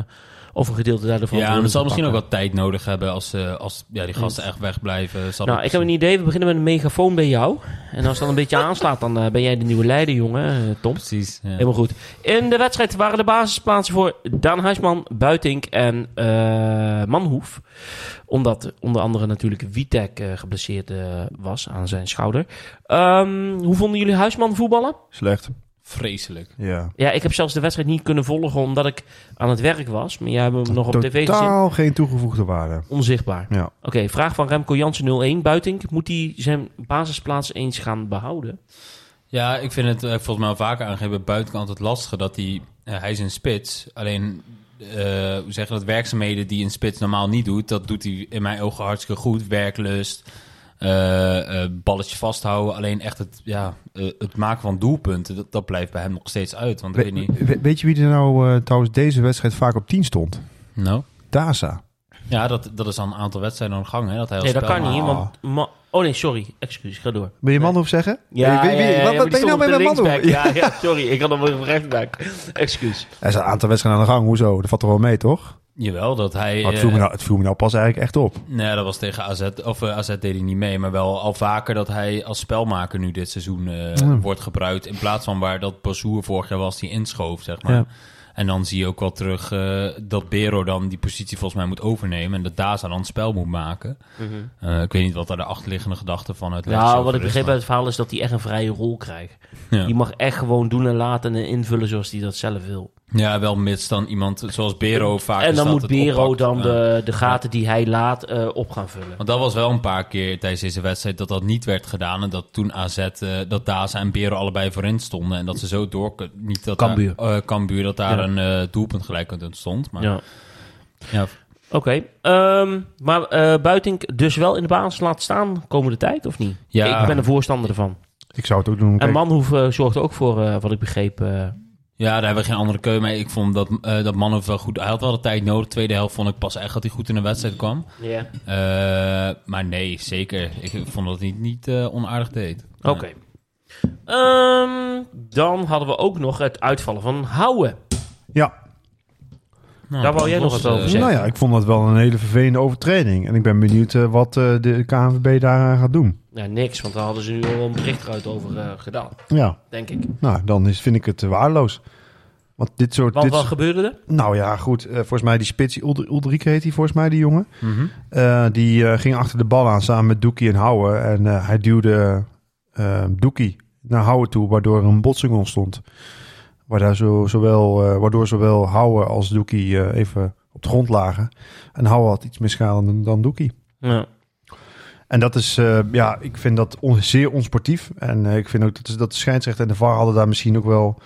of 0.55 0.68
een 0.68 0.74
gedeelte 0.74 1.07
daarvan. 1.07 1.38
Ja, 1.38 1.57
en 1.57 1.62
het 1.62 1.70
zal 1.70 1.82
misschien 1.82 2.05
ook 2.05 2.12
wat 2.12 2.30
tijd 2.30 2.52
nodig 2.52 2.84
hebben 2.84 3.12
als, 3.12 3.34
uh, 3.34 3.57
als 3.57 3.84
ja, 3.92 4.05
die 4.05 4.14
gasten 4.14 4.44
echt 4.44 4.59
wegblijven. 4.59 5.34
Zal 5.34 5.46
Nou, 5.46 5.62
ik 5.62 5.72
heb 5.72 5.80
een 5.80 5.88
idee. 5.88 6.18
We 6.18 6.24
beginnen 6.24 6.48
met 6.48 6.57
een 6.57 6.62
megafoon 6.62 7.14
bij 7.14 7.28
jou. 7.28 7.59
En 7.90 7.98
als 7.98 8.07
het 8.07 8.18
dan 8.18 8.28
een 8.28 8.34
beetje 8.34 8.57
aanslaat, 8.57 9.00
dan 9.00 9.18
uh, 9.18 9.30
ben 9.30 9.42
jij 9.42 9.57
de 9.57 9.64
nieuwe 9.64 9.84
leider, 9.84 10.14
jongen. 10.14 10.62
Uh, 10.62 10.74
Tom. 10.80 10.92
Precies. 10.92 11.40
Ja. 11.42 11.48
Helemaal 11.48 11.72
goed. 11.72 11.90
In 12.20 12.50
de 12.50 12.57
wedstrijd 12.57 12.96
waren 12.96 13.18
de 13.18 13.24
basisplaatsen 13.24 13.94
voor 13.94 14.16
Daan 14.30 14.59
Huisman, 14.59 15.07
Buitink 15.12 15.64
en 15.64 16.07
uh, 16.14 16.24
Manhoef. 17.05 17.61
Omdat 18.26 18.72
onder 18.80 19.02
andere 19.02 19.26
natuurlijk 19.26 19.62
Witek 19.70 20.20
uh, 20.20 20.32
geblesseerd 20.34 20.90
uh, 20.90 20.98
was 21.38 21.68
aan 21.68 21.88
zijn 21.88 22.07
schouder. 22.07 22.46
Um, 22.86 23.59
hoe 23.59 23.74
vonden 23.74 23.98
jullie 23.98 24.14
Huisman 24.14 24.57
voetballen? 24.57 24.96
Slecht. 25.11 25.50
Vreselijk. 25.87 26.55
Ja. 26.57 26.93
Ja, 26.97 27.11
ik 27.11 27.22
heb 27.22 27.32
zelfs 27.32 27.55
de 27.55 27.61
wedstrijd 27.61 27.89
niet 27.89 28.03
kunnen 28.03 28.24
volgen 28.24 28.61
omdat 28.61 28.87
ik 28.87 29.03
aan 29.35 29.49
het 29.49 29.61
werk 29.61 29.89
was. 29.89 30.18
Maar 30.18 30.30
jij 30.30 30.43
hebt 30.43 30.66
hem 30.66 30.74
nog 30.74 30.87
op 30.87 31.01
tv 31.01 31.11
gezien. 31.11 31.24
Totaal 31.24 31.70
geen 31.70 31.93
toegevoegde 31.93 32.45
waarde. 32.45 32.82
Onzichtbaar. 32.89 33.47
Ja. 33.51 33.64
Oké, 33.64 33.72
okay, 33.82 34.09
vraag 34.09 34.35
van 34.35 34.49
Remco 34.49 34.76
Jansen 34.76 35.07
01. 35.22 35.43
Buitink, 35.43 35.91
moet 35.91 36.09
hij 36.09 36.32
zijn 36.37 36.68
basisplaats 36.76 37.55
eens 37.55 37.78
gaan 37.78 38.09
behouden? 38.09 38.59
Ja, 39.26 39.57
ik 39.57 39.72
vind 39.72 39.89
het 39.89 40.03
uh, 40.03 40.11
volgens 40.11 40.39
mij 40.39 40.49
al 40.49 40.57
vaker 40.57 40.87
aangegeven 40.87 41.24
buitenkant 41.24 41.68
het 41.68 41.80
lastige 41.80 42.16
dat 42.16 42.37
hij, 42.37 42.61
uh, 42.85 42.99
hij 43.01 43.11
is 43.11 43.18
een 43.18 43.30
spits. 43.30 43.87
Alleen, 43.93 44.43
uh, 44.78 44.87
hoe 45.39 45.53
zeg 45.53 45.68
je 45.68 45.74
dat, 45.74 45.85
werkzaamheden 45.85 46.47
die 46.47 46.64
een 46.64 46.70
spits 46.70 46.99
normaal 46.99 47.28
niet 47.28 47.45
doet, 47.45 47.68
dat 47.68 47.89
doet 47.89 48.03
hij 48.03 48.26
in 48.28 48.43
mijn 48.43 48.61
ogen 48.61 48.85
hartstikke 48.85 49.20
goed. 49.20 49.47
Werklust, 49.47 50.30
balletje 51.70 52.16
vasthouden. 52.16 52.74
Alleen 52.74 53.01
echt 53.01 53.18
het, 53.18 53.41
ja, 53.45 53.74
het 53.93 54.37
maken 54.37 54.61
van 54.61 54.78
doelpunten, 54.78 55.37
dat, 55.37 55.53
dat, 55.53 55.64
blijft 55.64 55.93
bij 55.93 56.03
hem 56.03 56.12
nog 56.12 56.22
steeds 56.24 56.55
uit. 56.55 56.80
Want 56.80 56.97
We, 56.97 57.03
weet, 57.03 57.12
niet... 57.12 57.39
we, 57.39 57.59
weet 57.62 57.80
je 57.80 57.87
wie 57.87 58.03
er 58.03 58.09
nou 58.09 58.62
trouwens 58.62 58.93
deze 58.93 59.20
wedstrijd 59.20 59.55
vaak 59.55 59.74
op 59.74 59.89
10 59.89 60.05
stond? 60.05 60.41
Nou? 60.72 61.03
Daza. 61.28 61.82
Ja, 62.28 62.47
dat, 62.47 62.70
dat 62.72 62.87
is 62.87 62.99
al 62.99 63.07
een 63.07 63.14
aantal 63.14 63.41
wedstrijden 63.41 63.76
aan 63.76 63.82
de 63.82 63.89
gang. 63.89 64.11
Hè, 64.11 64.16
dat 64.16 64.28
hij 64.28 64.39
nee, 64.39 64.53
dat 64.53 64.64
kan 64.64 64.93
niet. 64.93 65.03
Want 65.03 65.43
ma- 65.43 65.68
oh 65.91 66.03
nee, 66.03 66.12
sorry. 66.12 66.47
Excuus, 66.59 66.99
ga 66.99 67.11
door. 67.11 67.30
Ben 67.41 67.53
je 67.53 67.61
man 67.61 67.76
of 67.76 67.89
zeggen? 67.89 68.18
Ja, 68.30 68.61
wie, 68.61 68.70
wie, 68.70 68.78
ja, 68.78 68.89
ja, 68.89 69.03
wat, 69.03 69.12
ja, 69.12 69.18
wat 69.18 69.28
ben 69.28 69.41
je 69.41 69.47
nou 69.47 69.59
met 69.59 69.68
mijn 69.68 69.82
man 69.82 70.22
Ja, 70.22 70.47
ja, 70.55 70.72
sorry. 70.82 71.09
Ik 71.09 71.20
had 71.20 71.30
hem 71.30 71.43
op 71.43 71.62
rechtsback. 71.62 72.16
Excuus. 72.53 73.07
Er 73.18 73.28
is 73.28 73.35
een 73.35 73.43
aantal 73.43 73.68
wedstrijden 73.68 74.01
aan 74.01 74.07
de 74.07 74.12
gang. 74.12 74.26
Hoezo? 74.26 74.61
Dat 74.61 74.68
valt 74.68 74.82
er 74.82 74.89
wel 74.89 74.99
mee, 74.99 75.16
toch? 75.16 75.59
Jawel, 75.76 76.14
dat 76.14 76.32
hij... 76.32 76.62
Maar 76.62 76.72
het, 76.72 76.80
viel 76.80 76.90
me 76.90 76.98
nou, 76.98 77.10
het 77.10 77.22
viel 77.22 77.36
me 77.36 77.42
nou 77.42 77.54
pas 77.54 77.74
eigenlijk 77.74 78.04
echt 78.04 78.16
op. 78.16 78.36
Nee, 78.46 78.74
dat 78.74 78.84
was 78.84 78.98
tegen 78.98 79.24
AZ. 79.24 79.48
Of 79.64 79.82
uh, 79.82 79.96
AZ 79.96 80.06
deed 80.06 80.34
hij 80.34 80.40
niet 80.40 80.56
mee. 80.56 80.78
Maar 80.78 80.90
wel 80.90 81.20
al 81.20 81.34
vaker 81.34 81.74
dat 81.74 81.88
hij 81.88 82.24
als 82.24 82.38
spelmaker 82.38 82.98
nu 82.98 83.10
dit 83.10 83.30
seizoen 83.30 83.68
uh, 83.68 83.94
mm. 83.94 84.20
wordt 84.20 84.40
gebruikt. 84.40 84.86
In 84.86 84.98
plaats 84.98 85.24
van 85.24 85.38
waar 85.38 85.60
dat 85.60 85.82
Bassoer 85.82 86.22
vorig 86.22 86.48
jaar 86.48 86.58
was, 86.58 86.78
die 86.78 86.90
inschoof, 86.90 87.42
zeg 87.42 87.62
maar. 87.62 87.72
Ja. 87.72 87.86
En 88.34 88.46
dan 88.46 88.64
zie 88.64 88.78
je 88.78 88.86
ook 88.86 89.00
wel 89.00 89.12
terug 89.12 89.50
uh, 89.50 89.86
dat 90.02 90.28
Bero 90.28 90.64
dan 90.64 90.88
die 90.88 90.98
positie 90.98 91.38
volgens 91.38 91.60
mij 91.60 91.68
moet 91.68 91.80
overnemen. 91.80 92.36
En 92.36 92.42
dat 92.42 92.56
Daza 92.56 92.88
dan 92.88 92.96
het 92.96 93.06
spel 93.06 93.32
moet 93.32 93.46
maken. 93.46 93.98
Uh, 94.60 94.82
ik 94.82 94.92
weet 94.92 95.02
niet 95.02 95.14
wat 95.14 95.28
daar 95.28 95.36
de 95.36 95.44
achterliggende 95.44 95.96
gedachte 95.96 96.34
van 96.34 96.52
het 96.52 96.66
Nou, 96.66 97.04
wat 97.04 97.14
ik 97.14 97.20
begreep 97.20 97.46
uit 97.46 97.56
het 97.56 97.64
verhaal 97.64 97.86
is 97.86 97.96
dat 97.96 98.10
hij 98.10 98.20
echt 98.20 98.32
een 98.32 98.40
vrije 98.40 98.70
rol 98.70 98.96
krijgt. 98.96 99.36
Ja. 99.70 99.86
Die 99.86 99.94
mag 99.94 100.10
echt 100.10 100.38
gewoon 100.38 100.68
doen 100.68 100.86
en 100.86 100.94
laten 100.94 101.34
en 101.34 101.46
invullen 101.46 101.88
zoals 101.88 102.10
hij 102.10 102.20
dat 102.20 102.36
zelf 102.36 102.66
wil. 102.66 102.92
Ja, 103.12 103.40
wel 103.40 103.57
mits 103.57 103.88
dan 103.88 104.07
iemand 104.07 104.44
zoals 104.46 104.76
Bero 104.76 105.18
vaak 105.18 105.42
En 105.42 105.55
dan 105.55 105.68
moet 105.68 105.86
Bero 105.86 106.22
oppakt. 106.22 106.38
dan 106.38 106.61
de, 106.61 107.00
de 107.05 107.12
gaten 107.12 107.50
die 107.50 107.68
hij 107.68 107.86
laat 107.86 108.30
uh, 108.30 108.48
op 108.52 108.70
gaan 108.70 108.88
vullen. 108.88 109.16
Want 109.16 109.28
dat 109.28 109.38
was 109.38 109.55
wel 109.55 109.70
een 109.70 109.80
paar 109.80 110.07
keer 110.07 110.38
tijdens 110.38 110.62
deze 110.62 110.80
wedstrijd 110.80 111.18
dat 111.18 111.28
dat 111.28 111.42
niet 111.42 111.64
werd 111.64 111.86
gedaan. 111.86 112.22
En 112.22 112.30
dat 112.30 112.46
toen 112.50 112.72
AZ, 112.72 112.98
uh, 112.98 113.30
dat 113.48 113.66
Daza 113.66 113.98
en 113.98 114.11
Bero 114.11 114.36
allebei 114.36 114.72
voorin 114.72 114.98
stonden. 114.98 115.38
En 115.38 115.46
dat 115.46 115.59
ze 115.59 115.66
zo 115.66 115.88
door... 115.88 116.14
Niet 116.32 116.64
dat 116.64 116.76
Cambuur. 116.76 117.12
Daar, 117.16 117.36
uh, 117.36 117.40
Cambuur, 117.44 117.82
dat 117.82 117.96
daar 117.96 118.18
ja. 118.18 118.24
een 118.24 118.62
uh, 118.62 118.66
doelpunt 118.70 119.05
gelijk 119.05 119.32
ontstond. 119.42 119.90
Maar, 119.90 120.02
ja. 120.02 120.20
ja. 121.11 121.26
Oké, 121.70 122.05
okay. 122.20 122.61
um, 122.61 122.86
maar 122.98 123.20
uh, 123.20 123.55
Buitink 123.62 124.16
dus 124.16 124.36
wel 124.36 124.57
in 124.57 124.62
de 124.62 124.68
basis 124.68 125.00
laten 125.00 125.22
staan 125.22 125.64
komende 125.68 125.96
tijd, 125.96 126.26
of 126.26 126.38
niet? 126.38 126.57
Ja. 126.68 127.00
Ik 127.00 127.07
ben 127.07 127.18
een 127.18 127.24
voorstander 127.24 127.68
ervan. 127.68 127.96
Ik 128.34 128.46
zou 128.46 128.59
het 128.59 128.68
ook 128.68 128.78
doen. 128.78 128.98
En 128.98 129.11
Manhoef 129.11 129.50
uh, 129.50 129.70
zorgt 129.70 129.96
ook 129.96 130.12
voor, 130.12 130.42
uh, 130.42 130.57
wat 130.61 130.72
ik 130.72 130.78
begreep... 130.78 131.22
Ja, 131.97 132.14
daar 132.14 132.24
hebben 132.24 132.42
we 132.42 132.51
geen 132.51 132.59
andere 132.59 132.78
keuze 132.78 133.01
mee. 133.01 133.18
Ik 133.18 133.30
vond 133.30 133.55
dat, 133.55 133.70
uh, 133.70 134.05
dat 134.05 134.14
Manhoef 134.14 134.47
wel 134.47 134.59
goed... 134.59 134.76
Hij 134.76 134.88
had 134.88 135.01
wel 135.01 135.12
de 135.12 135.20
tijd 135.20 135.45
nodig. 135.45 135.68
Tweede 135.68 135.95
helft 135.95 136.14
vond 136.14 136.28
ik 136.28 136.38
pas 136.38 136.57
echt 136.57 136.74
dat 136.74 136.82
hij 136.82 136.92
goed 136.92 137.09
in 137.09 137.14
de 137.14 137.20
wedstrijd 137.20 137.57
kwam. 137.57 137.86
Ja. 138.01 138.26
Yeah. 138.45 139.30
Uh, 139.30 139.36
maar 139.45 139.64
nee, 139.64 140.01
zeker. 140.01 140.51
Ik 140.61 140.82
vond 140.86 141.07
dat 141.07 141.18
hij 141.18 141.28
niet, 141.28 141.38
niet 141.38 141.68
uh, 141.68 141.95
onaardig 141.95 142.28
deed. 142.28 142.66
Oké. 142.82 142.90
Okay. 142.90 143.14
Um, 144.07 145.07
dan 145.12 145.64
hadden 145.64 145.88
we 145.88 145.99
ook 145.99 146.18
nog 146.18 146.38
het 146.38 146.61
uitvallen 146.61 147.03
van 147.03 147.22
Houwen. 147.22 147.76
Ja. 148.32 148.62
Nou, 149.95 150.07
Daar 150.07 150.14
wou 150.14 150.28
jij 150.28 150.38
nog 150.38 150.53
wat 150.62 150.66
over 150.66 150.88
zeggen. 150.88 151.01
Nou 151.01 151.12
ja, 151.12 151.24
ik 151.24 151.36
vond 151.36 151.53
dat 151.53 151.64
wel 151.64 151.80
een 151.80 151.97
hele 151.97 152.18
vervelende 152.18 152.59
overtreding. 152.59 153.28
En 153.28 153.34
ik 153.34 153.42
ben 153.42 153.59
benieuwd 153.59 153.95
uh, 153.95 154.11
wat 154.11 154.36
uh, 154.36 154.55
de 154.61 154.84
KNVB 154.86 155.40
daar 155.40 155.78
gaat 155.78 155.92
doen. 155.92 156.20
Ja, 156.32 156.47
niks, 156.47 156.80
want 156.80 156.95
daar 156.95 157.05
hadden 157.05 157.22
ze 157.22 157.32
nu 157.32 157.42
al 157.45 157.66
een 157.66 157.72
bericht 157.72 158.07
eruit 158.07 158.26
over 158.26 158.57
uh, 158.57 158.70
gedaan. 158.76 159.09
Ja. 159.28 159.59
Denk 159.70 159.90
ik. 159.90 160.05
Nou, 160.20 160.40
dan 160.45 160.68
is, 160.68 160.80
vind 160.80 160.97
ik 160.97 161.05
het 161.05 161.22
waardeloos. 161.22 161.80
Want 162.55 162.70
dit 162.76 162.95
soort... 162.95 163.14
Wat, 163.14 163.22
dit 163.22 163.32
wat 163.32 163.45
gebeurde 163.45 163.82
er? 163.82 163.97
Nou 164.07 164.36
ja, 164.36 164.57
goed. 164.57 164.86
Uh, 164.86 164.95
volgens 164.95 165.22
mij 165.22 165.36
die 165.36 165.47
spits, 165.47 165.80
Ulrike 165.82 166.49
heet 166.49 166.62
hij 166.62 166.72
volgens 166.72 166.97
mij, 166.97 167.09
die 167.09 167.18
jongen. 167.18 167.47
Mm 167.61 167.72
-hmm. 167.72 167.90
uh, 168.11 168.47
die 168.53 168.82
uh, 168.82 168.99
ging 168.99 169.14
achter 169.14 169.38
de 169.38 169.45
bal 169.45 169.68
aan 169.68 169.82
samen 169.82 170.07
met 170.07 170.22
Doekie 170.22 170.49
en 170.49 170.55
Houwen. 170.55 171.05
En 171.05 171.24
uh, 171.24 171.47
hij 171.47 171.59
duwde 171.59 172.24
Doekie 173.11 173.57
naar 173.80 174.03
Houwen 174.03 174.30
toe, 174.30 174.49
waardoor 174.49 174.78
er 174.78 174.84
een 174.84 175.01
botsing 175.01 175.32
ontstond. 175.32 175.82
Zo, 176.92 177.26
zowel, 177.26 177.84
uh, 177.84 177.98
waardoor 177.98 178.26
zowel 178.26 178.68
Houwen 178.68 179.08
als 179.08 179.28
Doekie 179.28 179.66
uh, 179.66 179.94
even 179.94 180.34
op 180.52 180.62
de 180.62 180.68
grond 180.68 180.88
lagen. 180.88 181.28
En 181.72 181.84
Houwen 181.84 182.10
had 182.10 182.24
iets 182.24 182.38
meer 182.38 182.48
schade 182.48 182.86
dan, 182.86 183.02
dan 183.02 183.22
Doekie. 183.22 183.52
Ja. 183.78 184.06
En 185.08 185.20
dat 185.20 185.34
is, 185.34 185.58
uh, 185.58 185.78
ja, 185.92 186.18
ik 186.20 186.36
vind 186.36 186.56
dat 186.56 186.76
on, 186.80 187.02
zeer 187.02 187.30
onsportief. 187.30 187.90
En 187.98 188.24
uh, 188.24 188.36
ik 188.36 188.48
vind 188.48 188.64
ook 188.64 188.84
dat, 188.84 188.98
dat 188.98 189.10
de 189.10 189.16
scheidsrechter 189.16 189.62
en 189.62 189.68
de 189.68 189.74
VAR 189.74 189.96
hadden 189.96 190.14
daar 190.14 190.28
misschien 190.28 190.56
ook 190.56 190.64
wel... 190.64 190.98